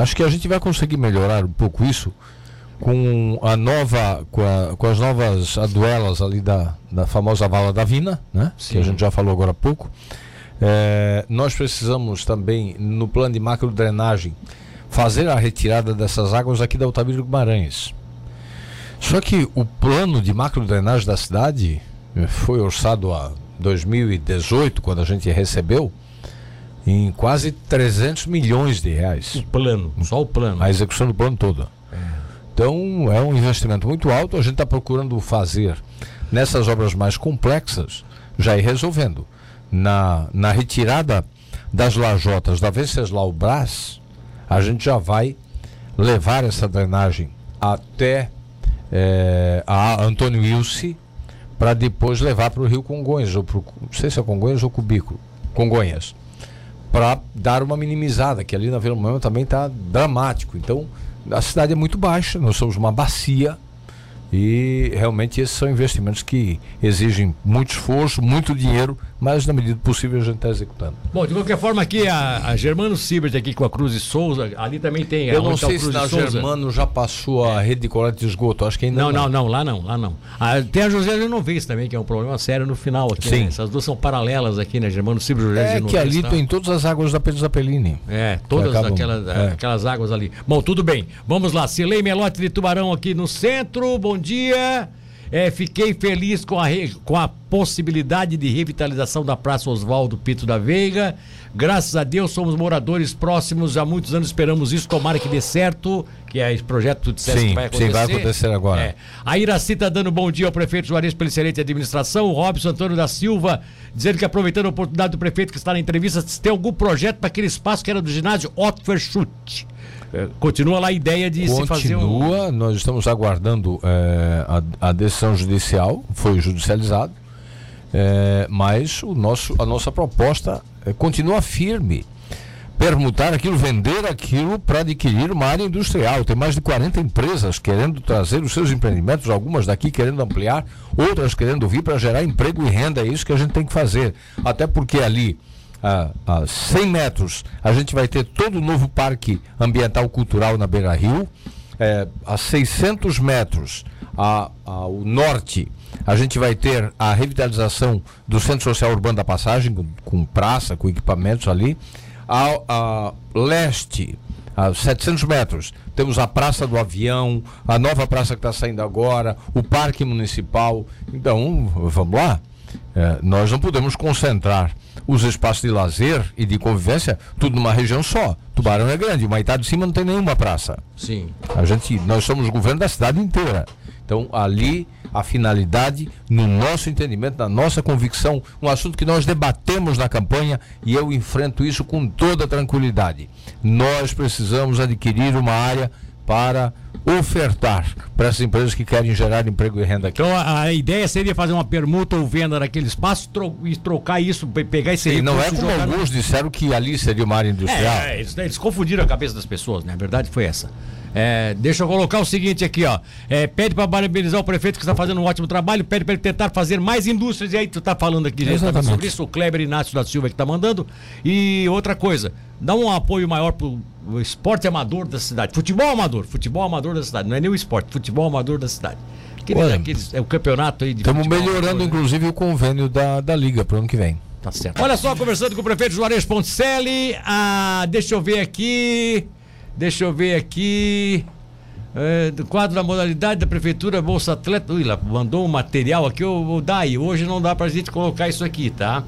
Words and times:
acho 0.00 0.14
que 0.14 0.22
a 0.22 0.28
gente 0.28 0.46
vai 0.46 0.60
conseguir 0.60 0.96
melhorar 0.96 1.44
um 1.44 1.50
pouco 1.50 1.82
isso 1.84 2.12
com 2.80 3.36
a 3.42 3.56
nova, 3.56 4.24
com, 4.30 4.42
a- 4.42 4.76
com 4.76 4.86
as 4.86 5.00
novas 5.00 5.58
aduelas 5.58 6.22
ali 6.22 6.40
da, 6.40 6.76
da 6.88 7.04
famosa 7.04 7.48
vala 7.48 7.72
da 7.72 7.82
Vina, 7.82 8.20
né? 8.32 8.52
Que 8.56 8.78
a 8.78 8.82
Sim. 8.82 8.90
gente 8.90 9.00
já 9.00 9.10
falou 9.10 9.32
agora 9.32 9.50
há 9.50 9.54
pouco. 9.54 9.90
É, 10.60 11.24
nós 11.28 11.52
precisamos 11.54 12.24
também, 12.24 12.76
no 12.78 13.08
plano 13.08 13.32
de 13.34 13.40
macro 13.40 13.72
drenagem, 13.72 14.34
fazer 14.88 15.28
a 15.28 15.34
retirada 15.34 15.92
dessas 15.92 16.32
águas 16.32 16.60
aqui 16.60 16.78
da 16.78 16.84
Altamira 16.86 17.20
Guimarães. 17.20 17.92
Só 19.04 19.20
que 19.20 19.46
o 19.54 19.66
plano 19.66 20.22
de 20.22 20.32
macro 20.32 20.64
drenagem 20.64 21.06
da 21.06 21.14
cidade 21.14 21.80
eh, 22.16 22.26
foi 22.26 22.58
orçado 22.58 23.12
a 23.12 23.32
2018, 23.60 24.80
quando 24.80 25.02
a 25.02 25.04
gente 25.04 25.30
recebeu, 25.30 25.92
em 26.86 27.12
quase 27.12 27.52
300 27.52 28.24
milhões 28.24 28.80
de 28.80 28.88
reais. 28.88 29.34
O 29.34 29.42
plano, 29.42 29.92
só 30.02 30.22
o 30.22 30.26
plano. 30.26 30.62
A 30.62 30.70
execução 30.70 31.06
do 31.06 31.12
plano 31.12 31.36
toda. 31.36 31.68
É. 31.92 31.96
Então 32.54 33.12
é 33.12 33.20
um 33.20 33.36
investimento 33.36 33.86
muito 33.86 34.10
alto. 34.10 34.38
A 34.38 34.42
gente 34.42 34.54
está 34.54 34.64
procurando 34.64 35.20
fazer 35.20 35.76
nessas 36.32 36.66
obras 36.66 36.94
mais 36.94 37.18
complexas, 37.18 38.06
já 38.38 38.56
ir 38.56 38.62
resolvendo. 38.62 39.26
Na, 39.70 40.28
na 40.32 40.50
retirada 40.50 41.26
das 41.70 41.94
lajotas 41.94 42.58
da 42.58 42.70
Venceslau 42.70 43.30
Brás, 43.30 44.00
a 44.48 44.62
gente 44.62 44.86
já 44.86 44.96
vai 44.96 45.36
levar 45.98 46.42
essa 46.42 46.66
drenagem 46.66 47.28
até 47.60 48.30
é, 48.92 49.62
a 49.66 50.02
Antônio 50.02 50.44
Ilse 50.44 50.96
para 51.58 51.74
depois 51.74 52.20
levar 52.20 52.50
para 52.50 52.62
o 52.62 52.66
Rio 52.66 52.82
Congonhas, 52.82 53.34
ou 53.34 53.44
pro, 53.44 53.64
não 53.80 53.92
sei 53.92 54.10
se 54.10 54.18
é 54.18 54.22
Congonhas 54.22 54.62
ou 54.62 54.70
Cubículo, 54.70 55.18
Congonhas, 55.54 56.14
para 56.90 57.20
dar 57.34 57.62
uma 57.62 57.76
minimizada, 57.76 58.44
que 58.44 58.54
ali 58.54 58.70
na 58.70 58.78
Vila 58.78 58.94
Moema 58.94 59.20
também 59.20 59.44
está 59.44 59.68
dramático. 59.68 60.56
Então, 60.56 60.86
a 61.30 61.40
cidade 61.40 61.72
é 61.72 61.76
muito 61.76 61.96
baixa, 61.96 62.38
nós 62.38 62.56
somos 62.56 62.76
uma 62.76 62.92
bacia 62.92 63.56
e 64.36 64.90
realmente 64.92 65.40
esses 65.40 65.56
são 65.56 65.70
investimentos 65.70 66.20
que 66.20 66.58
exigem 66.82 67.32
muito 67.44 67.70
esforço, 67.70 68.20
muito 68.20 68.52
dinheiro, 68.52 68.98
mas 69.20 69.46
na 69.46 69.52
medida 69.52 69.78
possível 69.82 70.20
a 70.20 70.24
gente 70.24 70.34
está 70.34 70.48
executando. 70.48 70.96
Bom, 71.12 71.24
de 71.24 71.32
qualquer 71.32 71.56
forma, 71.56 71.80
aqui 71.80 72.08
a, 72.08 72.48
a 72.48 72.56
Germano 72.56 72.96
Sibert 72.96 73.36
aqui 73.36 73.54
com 73.54 73.64
a 73.64 73.70
Cruz 73.70 73.94
e 73.94 74.00
Souza, 74.00 74.52
ali 74.56 74.80
também 74.80 75.04
tem. 75.04 75.28
Eu 75.28 75.40
não 75.40 75.56
sei 75.56 75.78
se 75.78 75.88
na 75.92 76.08
Germano 76.08 76.68
já 76.72 76.84
passou 76.84 77.44
a 77.44 77.62
é. 77.62 77.66
rede 77.66 77.82
de 77.82 77.88
coleta 77.88 78.18
de 78.18 78.26
esgoto, 78.26 78.64
acho 78.64 78.76
que 78.76 78.86
ainda 78.86 79.02
não. 79.02 79.12
Não, 79.12 79.22
não, 79.22 79.44
não 79.44 79.46
lá 79.46 79.64
não, 79.64 79.82
lá 79.82 79.96
não. 79.96 80.16
Ah, 80.40 80.60
tem 80.60 80.82
a 80.82 80.90
José 80.90 81.16
Genovês 81.16 81.64
também, 81.64 81.88
que 81.88 81.94
é 81.94 82.00
um 82.00 82.04
problema 82.04 82.36
sério 82.36 82.66
no 82.66 82.74
final 82.74 83.12
aqui. 83.12 83.28
Sim. 83.28 83.42
Né? 83.42 83.46
Essas 83.46 83.70
duas 83.70 83.84
são 83.84 83.94
paralelas 83.94 84.58
aqui, 84.58 84.80
né? 84.80 84.90
Germano 84.90 85.20
Sibert 85.20 85.44
e 85.44 85.48
José 85.50 85.76
É 85.76 85.80
que 85.80 85.96
ali 85.96 86.22
tá? 86.22 86.30
tem 86.30 86.44
todas 86.44 86.70
as 86.70 86.84
águas 86.84 87.12
da 87.12 87.20
Pedro 87.20 87.38
Zapelini. 87.38 88.00
É, 88.08 88.40
todas 88.48 88.74
aquelas, 88.74 89.28
é. 89.28 89.48
aquelas 89.52 89.86
águas 89.86 90.10
ali. 90.10 90.32
Bom, 90.44 90.60
tudo 90.60 90.82
bem. 90.82 91.06
Vamos 91.26 91.52
lá, 91.52 91.68
Cilei 91.68 92.02
Melote 92.02 92.40
de 92.40 92.50
Tubarão 92.50 92.92
aqui 92.92 93.14
no 93.14 93.28
centro, 93.28 93.96
bom 93.96 94.18
dia. 94.24 94.88
É, 95.30 95.50
fiquei 95.50 95.92
feliz 95.94 96.44
com 96.44 96.60
a, 96.60 96.68
com 97.04 97.16
a 97.16 97.26
possibilidade 97.26 98.36
de 98.36 98.48
revitalização 98.48 99.24
da 99.24 99.36
Praça 99.36 99.68
Oswaldo 99.68 100.16
Pito 100.16 100.46
da 100.46 100.58
Veiga. 100.58 101.16
Graças 101.54 101.96
a 101.96 102.04
Deus 102.04 102.30
somos 102.30 102.54
moradores 102.56 103.14
próximos, 103.14 103.76
há 103.76 103.84
muitos 103.84 104.14
anos 104.14 104.28
esperamos 104.28 104.72
isso, 104.72 104.88
tomara 104.88 105.18
que 105.18 105.28
dê 105.28 105.40
certo, 105.40 106.04
que 106.28 106.40
é 106.40 106.52
esse 106.52 106.62
projeto 106.62 107.12
disseste 107.12 107.40
sim, 107.40 107.48
que 107.48 107.54
vai 107.54 107.66
acontecer. 107.66 107.86
Sim, 107.86 107.92
vai 107.92 108.04
acontecer 108.04 108.50
agora. 108.50 108.80
É. 108.80 108.94
A 109.24 109.38
Iraci 109.38 109.72
está 109.72 109.88
dando 109.88 110.10
bom 110.10 110.30
dia 110.30 110.46
ao 110.46 110.52
prefeito 110.52 110.88
Juarez 110.88 111.14
pelo 111.14 111.28
excelente 111.28 111.60
administração, 111.60 112.26
o 112.26 112.32
Robson 112.32 112.70
Antônio 112.70 112.96
da 112.96 113.08
Silva 113.08 113.60
dizendo 113.94 114.18
que 114.18 114.24
aproveitando 114.24 114.66
a 114.66 114.70
oportunidade 114.70 115.12
do 115.12 115.18
prefeito 115.18 115.52
que 115.52 115.58
está 115.58 115.72
na 115.72 115.78
entrevista, 115.78 116.20
se 116.20 116.40
tem 116.40 116.50
algum 116.50 116.72
projeto 116.72 117.18
para 117.18 117.28
aquele 117.28 117.46
espaço 117.46 117.84
que 117.84 117.90
era 117.90 118.02
do 118.02 118.10
ginásio 118.10 118.52
Otto 118.56 118.82
Verschutt. 118.84 119.66
É, 120.12 120.28
continua 120.38 120.78
lá 120.78 120.88
a 120.88 120.92
ideia 120.92 121.30
de 121.30 121.46
Continua, 121.46 121.62
se 121.62 121.66
fazer 121.66 121.96
um... 121.96 122.52
nós 122.52 122.76
estamos 122.76 123.06
aguardando 123.06 123.80
é, 123.82 124.44
a, 124.48 124.88
a, 124.88 124.92
decisão 124.92 125.36
judicial, 125.36 126.04
foi 126.14 126.40
judicializado, 126.40 127.12
é, 127.92 128.46
mas 128.48 129.02
o 129.02 129.14
nosso, 129.14 129.54
a 129.58 129.66
nossa 129.66 129.90
proposta 129.90 130.62
é, 130.84 130.92
continua 130.92 131.40
firme. 131.40 132.04
Permutar 132.76 133.32
aquilo, 133.32 133.56
vender 133.56 134.04
aquilo 134.04 134.58
para 134.58 134.80
adquirir 134.80 135.30
uma 135.30 135.46
área 135.46 135.62
industrial. 135.62 136.24
Tem 136.24 136.34
mais 136.34 136.56
de 136.56 136.60
40 136.60 137.00
empresas 137.00 137.56
querendo 137.56 138.00
trazer 138.00 138.42
os 138.42 138.52
seus 138.52 138.72
empreendimentos, 138.72 139.30
algumas 139.30 139.64
daqui 139.64 139.92
querendo 139.92 140.20
ampliar, 140.20 140.66
outras 140.96 141.34
querendo 141.34 141.68
vir 141.68 141.82
para 141.82 141.98
gerar 141.98 142.24
emprego 142.24 142.66
e 142.66 142.68
renda. 142.68 143.00
É 143.00 143.06
isso 143.06 143.24
que 143.24 143.32
a 143.32 143.36
gente 143.36 143.52
tem 143.52 143.64
que 143.64 143.72
fazer. 143.72 144.12
Até 144.44 144.66
porque 144.66 144.98
ali 144.98 145.38
a, 145.84 146.08
a 146.26 146.46
100 146.46 146.86
metros, 146.86 147.44
a 147.62 147.70
gente 147.74 147.94
vai 147.94 148.08
ter 148.08 148.24
todo 148.24 148.56
o 148.56 148.60
novo 148.60 148.88
parque 148.88 149.38
ambiental 149.60 150.08
cultural 150.08 150.56
na 150.56 150.66
Beira 150.66 150.94
Rio. 150.94 151.28
É, 151.78 152.08
a 152.24 152.38
600 152.38 153.18
metros 153.18 153.84
a, 154.16 154.50
ao 154.64 154.92
norte, 154.92 155.70
a 156.06 156.16
gente 156.16 156.38
vai 156.38 156.54
ter 156.54 156.90
a 156.98 157.12
revitalização 157.12 158.00
do 158.26 158.40
Centro 158.40 158.64
Social 158.64 158.92
Urbano 158.92 159.16
da 159.16 159.24
Passagem, 159.24 159.74
com, 159.74 159.84
com 160.04 160.24
praça, 160.24 160.74
com 160.74 160.88
equipamentos 160.88 161.48
ali. 161.48 161.76
A, 162.26 162.60
a 162.66 163.12
leste, 163.34 164.18
a 164.56 164.72
700 164.72 165.24
metros, 165.24 165.74
temos 165.94 166.18
a 166.18 166.26
Praça 166.26 166.66
do 166.66 166.78
Avião, 166.78 167.42
a 167.68 167.78
nova 167.78 168.06
praça 168.06 168.34
que 168.34 168.38
está 168.38 168.52
saindo 168.52 168.80
agora, 168.80 169.36
o 169.52 169.62
Parque 169.62 170.02
Municipal. 170.02 170.86
Então, 171.12 171.70
vamos 171.74 172.14
lá. 172.14 172.40
É, 172.94 173.18
nós 173.22 173.50
não 173.52 173.58
podemos 173.58 173.94
concentrar 173.94 174.74
os 175.06 175.22
espaços 175.22 175.62
de 175.62 175.70
lazer 175.70 176.32
e 176.36 176.44
de 176.44 176.58
convivência 176.58 177.18
tudo 177.38 177.56
numa 177.56 177.72
região 177.72 178.02
só. 178.02 178.36
Tubarão 178.54 178.88
é 178.88 178.96
grande, 178.96 179.26
Maitá 179.26 179.56
de 179.56 179.66
cima 179.66 179.86
não 179.86 179.92
tem 179.92 180.04
nenhuma 180.04 180.36
praça. 180.36 180.78
Sim. 180.96 181.28
A 181.54 181.64
gente, 181.64 181.98
nós 182.00 182.24
somos 182.24 182.48
o 182.48 182.52
governo 182.52 182.80
da 182.80 182.88
cidade 182.88 183.18
inteira. 183.18 183.64
Então, 184.04 184.28
ali, 184.32 184.86
a 185.12 185.22
finalidade, 185.22 186.10
no 186.28 186.46
nosso 186.46 186.90
entendimento, 186.90 187.38
na 187.38 187.48
nossa 187.48 187.82
convicção, 187.82 188.42
um 188.60 188.68
assunto 188.68 188.98
que 188.98 189.04
nós 189.04 189.24
debatemos 189.24 189.96
na 189.96 190.08
campanha 190.08 190.60
e 190.84 190.94
eu 190.94 191.10
enfrento 191.10 191.64
isso 191.64 191.84
com 191.84 192.06
toda 192.06 192.46
tranquilidade. 192.46 193.30
Nós 193.62 194.12
precisamos 194.12 194.78
adquirir 194.78 195.36
uma 195.36 195.52
área 195.52 195.90
para 196.26 196.72
ofertar 197.06 197.94
para 198.16 198.28
essas 198.28 198.40
empresas 198.40 198.74
que 198.74 198.84
querem 198.84 199.14
gerar 199.14 199.46
emprego 199.46 199.80
e 199.80 199.84
renda 199.84 200.08
aqui. 200.08 200.22
Então 200.22 200.34
a, 200.34 200.62
a 200.62 200.72
ideia 200.72 201.06
seria 201.06 201.34
fazer 201.34 201.52
uma 201.52 201.64
permuta 201.64 202.16
ou 202.16 202.26
venda 202.26 202.58
naquele 202.58 202.86
espaço 202.86 203.28
tro 203.28 203.56
e 203.64 203.76
trocar 203.76 204.20
isso, 204.20 204.46
pegar 204.46 204.94
esse 204.94 205.10
E 205.10 205.22
não 205.22 205.40
é 205.40 205.50
como 205.50 205.70
alguns 205.70 206.10
no... 206.10 206.16
disseram 206.16 206.50
que 206.50 206.72
ali 206.72 206.96
seria 206.98 207.24
uma 207.24 207.36
área 207.36 207.50
industrial. 207.50 207.96
É, 207.98 208.14
é, 208.14 208.20
eles, 208.20 208.36
eles, 208.36 208.58
confundiram 208.58 209.04
a 209.04 209.06
cabeça 209.06 209.34
das 209.34 209.44
pessoas, 209.44 209.84
né? 209.84 209.92
A 209.92 209.96
verdade 209.96 210.30
foi 210.30 210.44
essa. 210.44 210.70
É, 211.14 211.54
deixa 211.56 211.84
eu 211.84 211.88
colocar 211.88 212.18
o 212.18 212.24
seguinte 212.24 212.64
aqui, 212.64 212.84
ó. 212.84 212.98
É, 213.28 213.46
pede 213.46 213.74
para 213.74 213.86
parabenizar 213.86 214.40
o 214.40 214.44
prefeito 214.44 214.76
que 214.76 214.82
está 214.82 214.96
fazendo 214.96 215.20
um 215.20 215.24
ótimo 215.24 215.46
trabalho, 215.46 215.84
pede 215.84 216.04
para 216.04 216.14
ele 216.14 216.22
tentar 216.22 216.50
fazer 216.50 216.80
mais 216.80 217.06
indústrias. 217.06 217.52
E 217.52 217.56
aí 217.56 217.68
tu 217.68 217.78
está 217.78 217.94
falando 217.94 218.26
aqui 218.26 218.42
Exatamente. 218.48 218.90
sobre 218.90 219.06
isso, 219.06 219.22
o 219.22 219.28
Kleber 219.28 219.60
Inácio 219.60 219.94
da 219.94 220.02
Silva 220.04 220.28
que 220.28 220.34
está 220.34 220.44
mandando. 220.44 220.84
E 221.24 221.66
outra 221.68 221.94
coisa, 221.94 222.32
dá 222.60 222.74
um 222.74 222.90
apoio 222.90 223.28
maior 223.28 223.52
pro 223.52 223.80
esporte 224.20 224.66
amador 224.66 225.06
da 225.06 225.18
cidade. 225.18 225.52
Futebol 225.54 225.88
amador, 225.88 226.24
futebol 226.24 226.62
amador 226.62 226.94
da 226.94 227.02
cidade. 227.02 227.28
Não 227.28 227.36
é 227.36 227.40
nem 227.40 227.50
o 227.50 227.54
esporte, 227.54 227.92
futebol 227.92 228.26
amador 228.26 228.58
da 228.58 228.68
cidade. 228.68 228.98
Olha, 229.54 229.74
aqueles, 229.74 230.14
é 230.14 230.20
o 230.20 230.24
campeonato 230.24 230.84
aí 230.84 230.94
de 230.94 231.02
Estamos 231.02 231.26
melhorando, 231.26 231.58
amador, 231.58 231.78
né? 231.78 231.84
inclusive, 231.84 232.24
né? 232.24 232.30
o 232.30 232.32
convênio 232.32 232.88
da, 232.88 233.20
da 233.20 233.36
Liga 233.36 233.64
para 233.64 233.76
o 233.76 233.78
ano 233.78 233.88
que 233.88 233.96
vem. 233.96 234.18
Tá 234.40 234.50
certo. 234.52 234.82
Olha 234.82 234.96
só, 234.96 235.14
conversando 235.16 235.54
com 235.54 235.60
o 235.60 235.64
prefeito 235.64 235.94
Juarez 235.94 236.24
Ponticelli. 236.24 237.16
Ah, 237.24 237.86
deixa 237.88 238.14
eu 238.14 238.20
ver 238.20 238.40
aqui. 238.40 239.26
Deixa 239.76 240.04
eu 240.04 240.12
ver 240.12 240.36
aqui. 240.36 241.24
É, 241.94 242.30
do 242.30 242.44
quadro 242.44 242.74
da 242.74 242.82
modalidade 242.82 243.40
da 243.40 243.46
Prefeitura 243.46 244.02
Bolsa 244.02 244.32
Atleta. 244.32 244.72
Ui, 244.72 244.82
lá, 244.82 244.98
mandou 245.02 245.44
um 245.44 245.48
material 245.48 246.04
aqui, 246.06 246.24
o 246.24 246.60
Dai. 246.60 246.98
Hoje 246.98 247.24
não 247.24 247.40
dá 247.40 247.54
pra 247.54 247.68
gente 247.68 247.90
colocar 247.90 248.28
isso 248.28 248.44
aqui, 248.44 248.68
tá? 248.68 249.04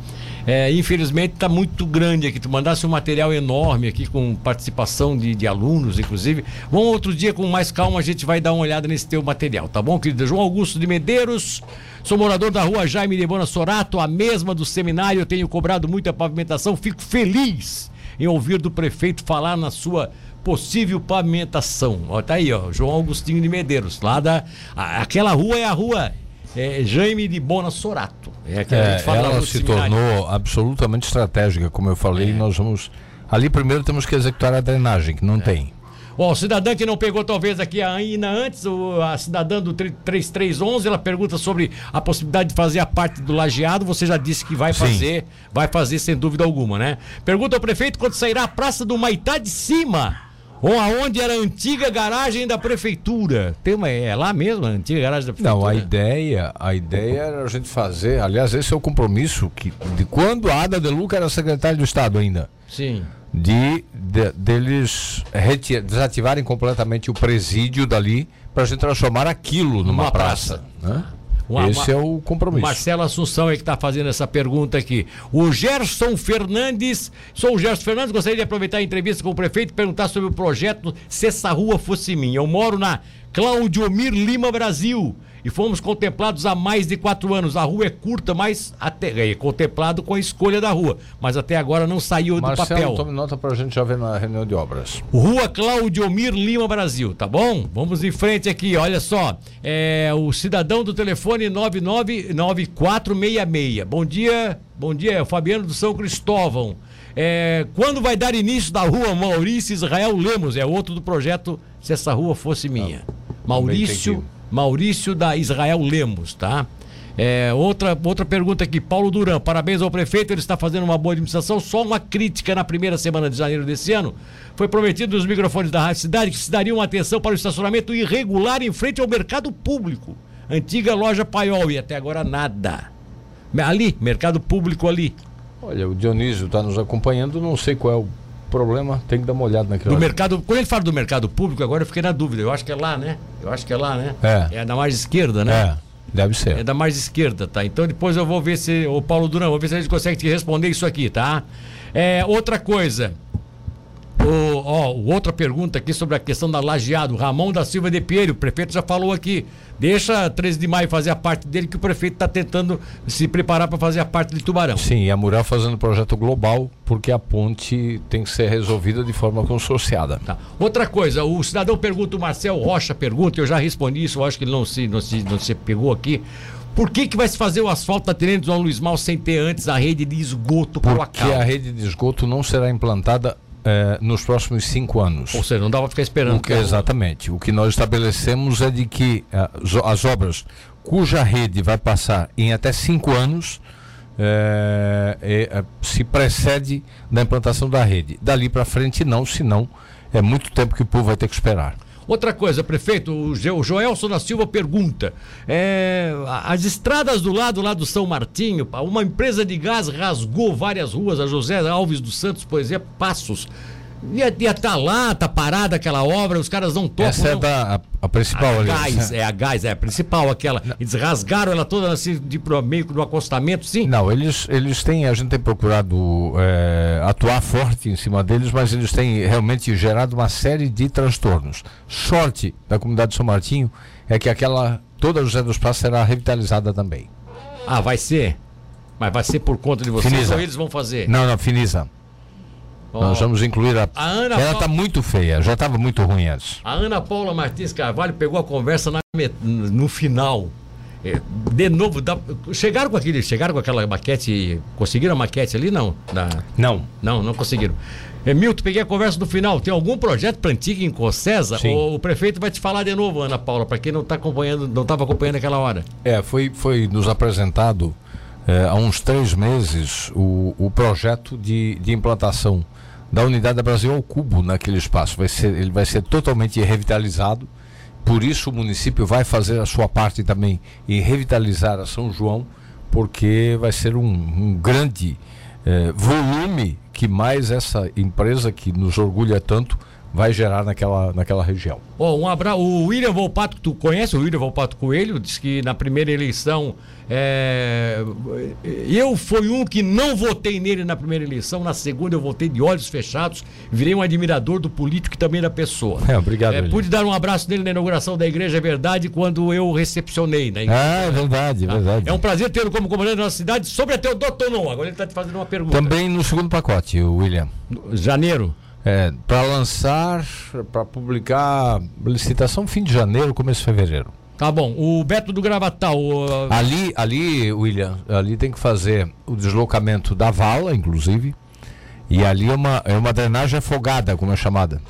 É, 0.46 0.70
infelizmente 0.70 1.34
está 1.34 1.48
muito 1.48 1.84
grande 1.84 2.28
aqui. 2.28 2.38
Tu 2.38 2.48
mandasse 2.48 2.86
um 2.86 2.88
material 2.88 3.34
enorme 3.34 3.88
aqui 3.88 4.06
com 4.06 4.34
participação 4.36 5.18
de, 5.18 5.34
de 5.34 5.46
alunos, 5.46 5.98
inclusive. 5.98 6.44
Vamos 6.70 6.86
outro 6.86 7.12
dia 7.12 7.34
com 7.34 7.46
mais 7.48 7.72
calma, 7.72 7.98
a 7.98 8.02
gente 8.02 8.24
vai 8.24 8.40
dar 8.40 8.52
uma 8.52 8.62
olhada 8.62 8.86
nesse 8.86 9.08
teu 9.08 9.22
material, 9.22 9.68
tá 9.68 9.82
bom, 9.82 9.98
querido? 9.98 10.24
João 10.24 10.40
Augusto 10.40 10.78
de 10.78 10.86
Medeiros, 10.86 11.60
sou 12.04 12.16
morador 12.16 12.52
da 12.52 12.62
rua 12.62 12.86
Jaime 12.86 13.16
de 13.16 13.26
Bona 13.26 13.44
Sorato, 13.44 13.98
a 13.98 14.06
mesma 14.06 14.54
do 14.54 14.64
seminário. 14.64 15.20
Eu 15.20 15.26
tenho 15.26 15.48
cobrado 15.48 15.88
muita 15.88 16.12
pavimentação, 16.12 16.76
fico 16.76 17.02
feliz 17.02 17.90
em 18.18 18.28
ouvir 18.28 18.60
do 18.60 18.70
prefeito 18.70 19.24
falar 19.24 19.56
na 19.56 19.70
sua 19.70 20.12
possível 20.44 21.00
pavimentação. 21.00 22.02
Ó, 22.08 22.22
tá 22.22 22.34
aí, 22.34 22.52
ó, 22.52 22.70
João 22.70 22.92
Augustinho 22.92 23.42
de 23.42 23.48
Medeiros, 23.48 24.00
lá 24.00 24.20
da. 24.20 24.44
Aquela 24.76 25.32
rua 25.32 25.58
é 25.58 25.64
a 25.64 25.72
rua 25.72 26.12
é, 26.56 26.82
Jaime 26.84 27.28
de 27.28 27.38
Bona 27.38 27.70
Sorato. 27.70 28.32
É, 28.48 28.64
que 28.64 28.74
é, 28.74 29.02
ela 29.06 29.42
se 29.42 29.62
tornou 29.62 30.28
absolutamente 30.28 31.06
estratégica, 31.06 31.68
como 31.70 31.90
eu 31.90 31.96
falei, 31.96 32.30
é. 32.30 32.32
nós 32.32 32.56
vamos. 32.56 32.90
Ali 33.30 33.50
primeiro 33.50 33.82
temos 33.82 34.06
que 34.06 34.14
executar 34.14 34.54
a 34.54 34.60
drenagem, 34.60 35.14
que 35.14 35.24
não 35.24 35.36
é. 35.36 35.40
tem. 35.40 35.76
Bom, 36.16 36.32
o 36.32 36.34
cidadã 36.34 36.74
que 36.74 36.86
não 36.86 36.96
pegou 36.96 37.22
talvez 37.22 37.60
aqui 37.60 37.82
ainda 37.82 38.30
antes, 38.30 38.64
o, 38.64 39.02
a 39.02 39.18
cidadã 39.18 39.60
do 39.60 39.74
3311, 39.74 40.88
ela 40.88 40.96
pergunta 40.96 41.36
sobre 41.36 41.70
a 41.92 42.00
possibilidade 42.00 42.48
de 42.50 42.54
fazer 42.54 42.78
a 42.78 42.86
parte 42.86 43.20
do 43.20 43.34
lajeado. 43.34 43.84
Você 43.84 44.06
já 44.06 44.16
disse 44.16 44.42
que 44.42 44.54
vai 44.54 44.72
Sim. 44.72 44.78
fazer, 44.78 45.24
vai 45.52 45.68
fazer 45.68 45.98
sem 45.98 46.16
dúvida 46.16 46.42
alguma, 46.42 46.78
né? 46.78 46.96
Pergunta 47.22 47.56
ao 47.56 47.60
prefeito 47.60 47.98
quando 47.98 48.14
sairá 48.14 48.44
a 48.44 48.48
Praça 48.48 48.82
do 48.82 48.96
Maitá 48.96 49.36
de 49.36 49.50
Cima 49.50 50.25
Ou 50.62 50.78
aonde 50.78 51.20
era 51.20 51.34
a 51.34 51.36
antiga 51.36 51.90
garagem 51.90 52.46
da 52.46 52.56
prefeitura. 52.58 53.54
Tem 53.62 53.74
uma, 53.74 53.88
é 53.88 54.14
lá 54.16 54.32
mesmo, 54.32 54.64
a 54.66 54.68
antiga 54.70 55.00
garagem 55.00 55.26
da 55.26 55.32
prefeitura? 55.32 55.60
Não, 55.60 55.66
a 55.66 55.74
ideia, 55.74 56.52
a 56.58 56.74
ideia 56.74 57.20
era 57.20 57.42
a 57.44 57.46
gente 57.48 57.68
fazer, 57.68 58.20
aliás, 58.20 58.54
esse 58.54 58.72
é 58.72 58.76
o 58.76 58.80
compromisso 58.80 59.50
que 59.54 59.72
de 59.96 60.04
quando 60.04 60.50
a 60.50 60.62
Ada 60.62 60.80
de 60.80 60.88
Luca 60.88 61.16
era 61.16 61.28
secretária 61.28 61.76
do 61.76 61.84
Estado 61.84 62.18
ainda. 62.18 62.48
Sim. 62.68 63.04
De, 63.34 63.84
de 63.92 64.32
deles 64.32 65.22
retir, 65.32 65.82
desativarem 65.82 66.42
completamente 66.42 67.10
o 67.10 67.14
presídio 67.14 67.86
dali 67.86 68.26
para 68.54 68.62
a 68.62 68.66
gente 68.66 68.78
transformar 68.80 69.26
aquilo 69.26 69.84
numa 69.84 70.04
Uma 70.04 70.10
praça. 70.10 70.64
praça. 70.80 70.94
né? 70.98 71.04
Uma- 71.48 71.68
Esse 71.68 71.90
é 71.92 71.96
o 71.96 72.16
O 72.16 72.20
compromisso. 72.22 72.62
Marcelo 72.62 73.02
Assunção 73.02 73.48
é 73.48 73.54
que 73.54 73.62
está 73.62 73.76
fazendo 73.76 74.08
essa 74.08 74.26
pergunta 74.26 74.78
aqui. 74.78 75.06
O 75.32 75.52
Gerson 75.52 76.16
Fernandes, 76.16 77.12
sou 77.34 77.54
o 77.54 77.58
Gerson 77.58 77.82
Fernandes, 77.84 78.12
gostaria 78.12 78.36
de 78.36 78.42
aproveitar 78.42 78.78
a 78.78 78.82
entrevista 78.82 79.22
com 79.22 79.30
o 79.30 79.34
prefeito 79.34 79.70
e 79.70 79.74
perguntar 79.74 80.08
sobre 80.08 80.28
o 80.28 80.32
projeto 80.32 80.94
Se 81.08 81.26
essa 81.26 81.50
rua 81.52 81.78
fosse 81.78 82.16
minha. 82.16 82.36
Eu 82.38 82.46
moro 82.46 82.78
na 82.78 83.00
Claudiomir 83.36 84.12
Lima, 84.14 84.50
Brasil. 84.50 85.14
E 85.44 85.50
fomos 85.50 85.78
contemplados 85.78 86.46
há 86.46 86.54
mais 86.54 86.86
de 86.86 86.96
quatro 86.96 87.34
anos. 87.34 87.54
A 87.54 87.64
rua 87.64 87.84
é 87.84 87.90
curta, 87.90 88.32
mas 88.32 88.72
até 88.80 89.30
é 89.30 89.34
contemplado 89.34 90.02
com 90.02 90.14
a 90.14 90.18
escolha 90.18 90.58
da 90.58 90.70
rua. 90.70 90.96
Mas 91.20 91.36
até 91.36 91.54
agora 91.54 91.86
não 91.86 92.00
saiu 92.00 92.36
do 92.36 92.40
Marcelo, 92.40 92.68
papel. 92.68 92.94
tome 92.94 93.12
nota 93.12 93.36
para 93.36 93.52
a 93.52 93.54
gente 93.54 93.74
já 93.74 93.84
ver 93.84 93.98
na 93.98 94.16
reunião 94.16 94.46
de 94.46 94.54
obras. 94.54 95.02
Rua 95.12 95.50
Claudiomir 95.50 96.32
Lima 96.32 96.66
Brasil, 96.66 97.14
tá 97.14 97.26
bom? 97.26 97.68
Vamos 97.74 98.02
em 98.02 98.10
frente 98.10 98.48
aqui, 98.48 98.74
olha 98.74 99.00
só. 99.00 99.38
É, 99.62 100.10
o 100.16 100.32
cidadão 100.32 100.82
do 100.82 100.94
telefone 100.94 101.50
999466. 101.50 103.84
Bom 103.84 104.06
dia, 104.06 104.58
bom 104.74 104.94
dia, 104.94 105.12
é 105.12 105.20
o 105.20 105.26
Fabiano 105.26 105.64
do 105.64 105.74
São 105.74 105.92
Cristóvão. 105.92 106.74
É, 107.14 107.66
quando 107.74 108.00
vai 108.00 108.16
dar 108.16 108.34
início 108.34 108.72
da 108.72 108.80
rua 108.80 109.14
Maurício 109.14 109.74
Israel 109.74 110.16
Lemos? 110.16 110.56
É 110.56 110.64
outro 110.64 110.94
do 110.94 111.02
projeto 111.02 111.60
Se 111.82 111.92
Essa 111.92 112.14
Rua 112.14 112.34
Fosse 112.34 112.66
Minha. 112.68 113.04
Maurício, 113.46 114.24
Maurício 114.50 115.14
da 115.14 115.36
Israel 115.36 115.80
Lemos, 115.80 116.34
tá? 116.34 116.66
É, 117.18 117.50
outra, 117.54 117.98
outra 118.04 118.26
pergunta 118.26 118.64
aqui, 118.64 118.78
Paulo 118.78 119.10
Duran, 119.10 119.40
parabéns 119.40 119.80
ao 119.80 119.90
prefeito, 119.90 120.32
ele 120.32 120.40
está 120.40 120.54
fazendo 120.56 120.84
uma 120.84 120.98
boa 120.98 121.14
administração. 121.14 121.58
Só 121.58 121.82
uma 121.82 121.98
crítica 121.98 122.54
na 122.54 122.62
primeira 122.62 122.98
semana 122.98 123.30
de 123.30 123.36
janeiro 123.36 123.64
desse 123.64 123.92
ano. 123.92 124.14
Foi 124.54 124.68
prometido 124.68 125.16
nos 125.16 125.24
microfones 125.24 125.70
da 125.70 125.80
Rádio 125.80 126.02
Cidade 126.02 126.30
que 126.30 126.36
se 126.36 126.50
daria 126.50 126.74
uma 126.74 126.84
atenção 126.84 127.20
para 127.20 127.32
o 127.32 127.34
estacionamento 127.34 127.94
irregular 127.94 128.62
em 128.62 128.72
frente 128.72 129.00
ao 129.00 129.08
mercado 129.08 129.50
público. 129.50 130.14
Antiga 130.50 130.94
loja 130.94 131.24
Paiol, 131.24 131.70
e 131.70 131.78
até 131.78 131.96
agora 131.96 132.22
nada. 132.22 132.90
Ali, 133.64 133.96
mercado 133.98 134.38
público 134.38 134.86
ali. 134.86 135.14
Olha, 135.62 135.88
o 135.88 135.94
Dionísio 135.94 136.46
está 136.46 136.62
nos 136.62 136.78
acompanhando, 136.78 137.40
não 137.40 137.56
sei 137.56 137.74
qual 137.74 137.94
é 137.94 137.96
o 137.96 138.06
problema, 138.50 139.02
tem 139.08 139.20
que 139.20 139.26
dar 139.26 139.32
uma 139.32 139.44
olhada 139.44 139.68
naquilo. 139.68 139.94
Do 139.94 140.00
mercado, 140.00 140.42
quando 140.46 140.58
ele 140.58 140.66
fala 140.66 140.82
do 140.82 140.92
mercado 140.92 141.28
público, 141.28 141.62
agora 141.62 141.82
eu 141.82 141.86
fiquei 141.86 142.02
na 142.02 142.12
dúvida. 142.12 142.42
Eu 142.42 142.50
acho 142.50 142.64
que 142.64 142.72
é 142.72 142.76
lá, 142.76 142.96
né? 142.96 143.16
Eu 143.42 143.52
acho 143.52 143.66
que 143.66 143.72
é 143.72 143.76
lá, 143.76 143.96
né? 143.96 144.14
É. 144.22 144.60
É 144.60 144.64
da 144.64 144.74
margem 144.76 144.96
esquerda, 144.96 145.44
né? 145.44 145.52
É, 145.52 145.76
deve 146.12 146.34
ser. 146.34 146.58
É 146.58 146.64
da 146.64 146.74
mais 146.74 146.96
esquerda, 146.96 147.46
tá? 147.46 147.64
Então 147.64 147.86
depois 147.86 148.16
eu 148.16 148.24
vou 148.24 148.40
ver 148.40 148.56
se. 148.56 148.86
O 148.86 149.02
Paulo 149.02 149.28
Durão, 149.28 149.50
vou 149.50 149.58
ver 149.58 149.68
se 149.68 149.74
a 149.74 149.80
gente 149.80 149.90
consegue 149.90 150.16
te 150.16 150.28
responder 150.28 150.68
isso 150.68 150.86
aqui, 150.86 151.10
tá? 151.10 151.42
É, 151.92 152.24
outra 152.26 152.58
coisa. 152.58 153.14
O, 154.18 154.56
ó, 154.64 154.92
outra 154.92 155.32
pergunta 155.32 155.78
aqui 155.78 155.92
sobre 155.92 156.16
a 156.16 156.18
questão 156.18 156.50
da 156.50 156.58
lajeado. 156.58 157.14
Ramon 157.16 157.52
da 157.52 157.64
Silva 157.64 157.90
de 157.90 158.00
Pinheiro, 158.00 158.32
o 158.32 158.34
prefeito 158.34 158.72
já 158.72 158.82
falou 158.82 159.12
aqui. 159.12 159.44
Deixa 159.78 160.28
13 160.30 160.58
de 160.58 160.66
maio 160.66 160.88
fazer 160.88 161.10
a 161.10 161.16
parte 161.16 161.46
dele, 161.46 161.66
que 161.68 161.76
o 161.76 161.78
prefeito 161.78 162.14
está 162.14 162.26
tentando 162.26 162.80
se 163.06 163.28
preparar 163.28 163.68
para 163.68 163.78
fazer 163.78 164.00
a 164.00 164.04
parte 164.04 164.34
de 164.34 164.42
Tubarão. 164.42 164.76
Sim, 164.78 165.04
e 165.04 165.10
a 165.10 165.16
Mural 165.16 165.44
fazendo 165.44 165.76
projeto 165.76 166.16
global, 166.16 166.70
porque 166.84 167.12
a 167.12 167.18
ponte 167.18 168.00
tem 168.08 168.24
que 168.24 168.30
ser 168.30 168.48
resolvida 168.48 169.04
de 169.04 169.12
forma 169.12 169.44
consorciada. 169.44 170.18
Tá. 170.24 170.38
Outra 170.58 170.86
coisa, 170.86 171.22
o 171.22 171.42
cidadão 171.44 171.76
pergunta, 171.76 172.16
o 172.16 172.20
Marcel 172.20 172.56
Rocha 172.56 172.94
pergunta, 172.94 173.40
eu 173.40 173.46
já 173.46 173.58
respondi 173.58 174.02
isso, 174.02 174.20
eu 174.20 174.24
acho 174.24 174.38
que 174.38 174.44
ele 174.44 174.50
não 174.52 174.64
se, 174.64 174.88
não 174.88 175.00
se, 175.00 175.22
não 175.22 175.38
se 175.38 175.54
pegou 175.54 175.92
aqui. 175.92 176.22
Por 176.74 176.90
que, 176.90 177.06
que 177.08 177.16
vai 177.16 177.26
se 177.26 177.38
fazer 177.38 177.62
o 177.62 177.68
asfalto 177.68 178.06
da 178.06 178.12
Tenente 178.12 178.46
João 178.46 178.60
Luiz 178.60 178.78
Mal 178.78 178.98
sem 178.98 179.16
ter 179.16 179.38
antes 179.38 179.66
a 179.66 179.78
rede 179.78 180.04
de 180.04 180.20
esgoto 180.20 180.78
Porque 180.78 180.94
cloacal? 180.94 181.40
a 181.40 181.42
rede 181.42 181.72
de 181.72 181.86
esgoto 181.86 182.26
não 182.26 182.42
será 182.42 182.68
implantada 182.68 183.36
eh, 183.66 183.98
nos 184.00 184.22
próximos 184.24 184.64
cinco 184.64 185.00
anos. 185.00 185.34
Ou 185.34 185.42
seja, 185.42 185.60
não 185.60 185.68
dá 185.70 185.78
pra 185.80 185.88
ficar 185.88 186.02
esperando. 186.02 186.36
O 186.38 186.40
que, 186.40 186.52
exatamente. 186.52 187.30
O 187.30 187.38
que 187.38 187.50
nós 187.52 187.70
estabelecemos 187.70 188.62
é 188.62 188.70
de 188.70 188.86
que 188.86 189.24
zo- 189.66 189.84
as 189.84 190.04
obras 190.04 190.44
cuja 190.84 191.22
rede 191.24 191.60
vai 191.62 191.76
passar 191.76 192.30
em 192.38 192.52
até 192.52 192.70
cinco 192.72 193.10
anos 193.10 193.60
eh, 194.18 195.18
eh, 195.20 195.48
eh, 195.52 195.64
se 195.82 196.02
precede 196.04 196.82
da 197.10 197.22
implantação 197.22 197.68
da 197.68 197.84
rede. 197.84 198.18
Dali 198.22 198.48
para 198.48 198.64
frente 198.64 199.04
não, 199.04 199.26
senão 199.26 199.68
é 200.12 200.22
muito 200.22 200.50
tempo 200.52 200.74
que 200.74 200.82
o 200.82 200.86
povo 200.86 201.04
vai 201.04 201.16
ter 201.16 201.28
que 201.28 201.34
esperar. 201.34 201.74
Outra 202.08 202.32
coisa, 202.32 202.62
prefeito, 202.62 203.12
o 203.12 203.34
Jo- 203.34 203.56
o 203.58 203.62
Joelson 203.64 204.08
da 204.08 204.20
Silva 204.20 204.46
pergunta: 204.46 205.12
é, 205.48 206.12
as 206.44 206.64
estradas 206.64 207.20
do 207.20 207.32
lado 207.32 207.60
lá 207.60 207.74
do 207.74 207.84
São 207.84 208.06
Martinho, 208.06 208.66
uma 208.84 209.02
empresa 209.02 209.44
de 209.44 209.56
gás 209.56 209.88
rasgou 209.88 210.54
várias 210.54 210.92
ruas, 210.92 211.18
a 211.18 211.26
José 211.26 211.58
Alves 211.68 212.00
dos 212.00 212.16
Santos, 212.16 212.44
por 212.44 212.60
exemplo, 212.60 212.88
Passos. 212.98 213.48
Ia 214.12 214.28
estar 214.50 214.76
lá, 214.76 215.14
tá 215.14 215.28
parada 215.28 215.76
aquela 215.76 216.02
obra, 216.04 216.38
os 216.38 216.48
caras 216.48 216.74
não 216.74 216.86
topam. 216.88 217.06
Essa 217.06 217.28
é 217.28 217.32
não. 217.32 217.40
da 217.40 217.74
a, 217.76 217.80
a 218.02 218.08
principal 218.08 218.54
A 218.54 218.58
ali. 218.58 218.66
gás, 218.68 219.12
é 219.12 219.24
a 219.24 219.30
gás, 219.30 219.64
é 219.64 219.70
a 219.70 219.76
principal, 219.76 220.30
aquela. 220.30 220.62
Eles 220.78 220.92
rasgaram 220.94 221.52
ela 221.52 221.64
toda 221.64 221.92
assim, 221.92 222.18
de, 222.18 222.38
pro- 222.38 222.62
meio 222.62 222.86
no 222.92 223.02
acostamento, 223.02 223.66
sim. 223.66 223.86
Não, 223.86 224.10
eles, 224.10 224.46
eles 224.48 224.82
têm, 224.82 225.06
a 225.06 225.14
gente 225.14 225.28
tem 225.28 225.38
procurado 225.38 226.32
eh, 226.38 227.00
atuar 227.04 227.40
forte 227.40 227.88
em 227.90 227.96
cima 227.96 228.22
deles, 228.22 228.50
mas 228.52 228.72
eles 228.72 228.92
têm 228.92 229.26
realmente 229.26 229.74
gerado 229.76 230.14
uma 230.16 230.28
série 230.28 230.68
de 230.68 230.88
transtornos. 230.88 231.62
Sorte 231.88 232.54
da 232.68 232.78
comunidade 232.78 233.10
de 233.10 233.16
São 233.16 233.26
Martinho 233.26 233.70
é 234.08 234.18
que 234.18 234.28
aquela, 234.28 234.80
toda 235.00 235.22
José 235.22 235.42
dos 235.42 235.58
Passos 235.58 235.80
será 235.82 236.04
revitalizada 236.04 236.72
também. 236.72 237.08
Ah, 237.66 237.80
vai 237.80 237.96
ser? 237.96 238.36
Mas 238.98 239.12
vai 239.12 239.24
ser 239.24 239.40
por 239.40 239.58
conta 239.58 239.84
de 239.84 239.90
vocês 239.90 240.12
Finisa. 240.12 240.34
ou 240.34 240.40
eles 240.40 240.54
vão 240.54 240.70
fazer? 240.70 241.08
Não, 241.08 241.26
não, 241.26 241.36
Finisa. 241.36 241.88
Nós 243.00 243.18
vamos 243.20 243.42
incluir 243.42 243.76
a. 243.76 243.88
A 243.94 244.04
Ana 244.04 244.34
Ela 244.34 244.36
Paula- 244.36 244.52
está 244.52 244.68
muito 244.68 245.02
feia, 245.02 245.40
já 245.42 245.52
estava 245.54 245.76
muito 245.78 246.02
ruim 246.02 246.26
antes. 246.28 246.58
A 246.64 246.72
Ana 246.72 247.00
Paula 247.00 247.32
Martins 247.34 247.72
Carvalho 247.72 248.14
pegou 248.14 248.38
a 248.38 248.44
conversa 248.44 248.90
na 248.90 249.00
no 249.52 249.88
final. 249.88 250.48
É, 251.04 251.20
de 251.52 251.68
novo, 251.68 252.00
dá- 252.00 252.18
chegaram 252.52 252.90
com 252.90 252.96
aquele, 252.96 253.22
chegaram 253.22 253.54
com 253.54 253.60
aquela 253.60 253.86
maquete, 253.86 254.60
conseguiram 254.76 255.12
a 255.14 255.16
maquete 255.16 255.56
ali 255.56 255.70
não? 255.70 255.94
Da- 256.12 256.28
Não. 256.58 256.82
não, 257.02 257.22
não 257.22 257.32
conseguiram. 257.34 257.74
É, 258.24 258.34
Milton, 258.34 258.64
peguei 258.64 258.82
a 258.82 258.84
conversa 258.84 259.16
no 259.20 259.26
final. 259.26 259.60
Tem 259.60 259.72
algum 259.72 259.96
projeto 259.96 260.38
para 260.38 260.50
Antiga 260.50 260.82
em 260.84 260.90
Cocesa? 260.90 261.58
Sim. 261.58 261.72
O, 261.74 261.94
o 261.94 261.98
prefeito 262.00 262.40
vai 262.40 262.50
te 262.50 262.58
falar 262.58 262.82
de 262.82 262.92
novo, 262.94 263.22
Ana 263.22 263.38
Paula, 263.38 263.64
para 263.64 263.78
quem 263.78 263.92
não 263.92 264.00
está 264.00 264.16
acompanhando, 264.16 264.66
não 264.66 264.82
estava 264.82 265.04
acompanhando 265.04 265.36
aquela 265.36 265.58
hora. 265.58 265.84
É, 266.04 266.20
foi, 266.22 266.50
foi 266.52 266.88
nos 266.88 267.06
apresentado 267.06 267.94
eh, 268.48 268.66
há 268.68 268.74
uns 268.74 269.00
três 269.00 269.32
meses 269.32 270.10
o, 270.12 270.56
o 270.58 270.68
projeto 270.72 271.38
de, 271.38 271.76
de 271.76 271.92
implantação 271.92 272.64
da 273.10 273.24
unidade 273.24 273.56
da 273.56 273.62
Brasil 273.62 273.94
ao 273.94 274.02
cubo 274.02 274.42
naquele 274.42 274.78
espaço. 274.78 275.16
Vai 275.16 275.28
ser, 275.28 275.54
ele 275.54 275.70
vai 275.70 275.86
ser 275.86 276.02
totalmente 276.02 276.60
revitalizado. 276.60 277.48
Por 278.04 278.22
isso 278.22 278.50
o 278.50 278.52
município 278.52 279.06
vai 279.06 279.24
fazer 279.24 279.60
a 279.60 279.66
sua 279.66 279.88
parte 279.88 280.22
também 280.22 280.60
em 280.88 281.00
revitalizar 281.00 281.80
a 281.80 281.86
São 281.86 282.12
João, 282.12 282.46
porque 282.90 283.56
vai 283.60 283.72
ser 283.72 283.96
um, 283.96 284.06
um 284.06 284.54
grande 284.54 285.18
eh, 285.64 285.92
volume 285.96 286.78
que 286.92 287.08
mais 287.08 287.50
essa 287.50 287.90
empresa 287.96 288.52
que 288.52 288.70
nos 288.70 288.96
orgulha 288.96 289.40
tanto 289.40 289.76
vai 290.16 290.32
gerar 290.32 290.64
naquela, 290.64 291.12
naquela 291.12 291.44
região. 291.44 291.78
Ó, 291.98 292.16
um 292.16 292.26
abraço. 292.26 292.58
O 292.58 292.86
William 292.86 293.12
Volpato, 293.12 293.58
tu 293.60 293.74
conhece 293.74 294.16
o 294.16 294.20
William 294.20 294.38
Volpato 294.38 294.76
Coelho? 294.76 295.20
Diz 295.20 295.36
que 295.36 295.60
na 295.62 295.74
primeira 295.74 296.10
eleição. 296.10 296.74
é, 297.08 298.02
Eu 298.88 299.14
fui 299.16 299.48
um 299.48 299.64
que 299.64 299.82
não 299.82 300.16
votei 300.16 300.58
nele 300.58 300.84
na 300.84 300.96
primeira 300.96 301.22
eleição, 301.24 301.62
na 301.62 301.74
segunda 301.74 302.16
eu 302.16 302.20
votei 302.20 302.48
de 302.48 302.62
olhos 302.62 302.88
fechados, 302.88 303.44
virei 303.70 303.94
um 303.94 304.00
admirador 304.00 304.58
do 304.58 304.70
político 304.70 305.14
e 305.14 305.18
também 305.18 305.40
da 305.42 305.50
pessoa. 305.50 306.00
É, 306.08 306.16
obrigado, 306.16 306.54
É, 306.54 306.62
pude 306.62 306.88
dar 306.88 307.04
um 307.04 307.12
abraço 307.12 307.48
nele 307.50 307.62
na 307.62 307.70
inauguração 307.70 308.16
da 308.16 308.26
Igreja 308.26 308.58
Verdade 308.60 309.08
quando 309.10 309.52
eu 309.52 309.70
recepcionei, 309.72 310.50
né? 310.50 310.64
Ah, 310.68 311.04
é 311.08 311.10
verdade, 311.10 311.64
é 311.64 311.68
verdade. 311.68 312.08
É 312.08 312.12
um 312.12 312.18
prazer 312.18 312.48
tê-lo 312.50 312.70
como 312.70 312.88
comandante 312.88 313.16
da 313.18 313.24
nossa 313.24 313.36
cidade. 313.36 313.66
Sobre 313.66 313.94
até 313.94 314.10
o 314.10 314.14
Dotonon, 314.14 314.70
agora 314.70 314.88
ele 314.88 314.92
está 314.94 315.06
te 315.06 315.12
fazendo 315.12 315.36
uma 315.36 315.46
pergunta. 315.46 315.76
Também 315.76 316.08
no 316.08 316.24
segundo 316.24 316.48
pacote, 316.48 316.98
o 317.00 317.16
William. 317.16 317.48
Janeiro. 317.92 318.54
É, 318.88 319.12
para 319.26 319.42
lançar, 319.42 320.24
para 320.70 320.84
publicar 320.84 321.80
licitação 322.04 322.68
fim 322.68 322.84
de 322.84 322.92
janeiro, 322.92 323.34
começo 323.34 323.58
de 323.58 323.64
fevereiro. 323.64 324.12
Tá 324.38 324.52
bom. 324.52 324.72
O 324.76 325.02
Beto 325.02 325.32
do 325.32 325.42
Gravatal. 325.42 325.98
o- 325.98 326.46
Ali, 326.52 326.92
ali, 326.94 327.52
William, 327.52 327.98
ali 328.08 328.36
tem 328.36 328.52
que 328.52 328.58
fazer 328.60 329.12
o 329.26 329.34
deslocamento 329.34 330.14
da 330.14 330.30
vala, 330.30 330.72
inclusive. 330.72 331.34
E 332.08 332.24
ali 332.24 332.48
é 332.48 332.54
uma, 332.54 332.80
é 332.84 332.96
uma 332.96 333.12
drenagem 333.12 333.58
afogada, 333.58 334.16
como 334.16 334.30
é 334.32 334.36
chamada. 334.36 334.80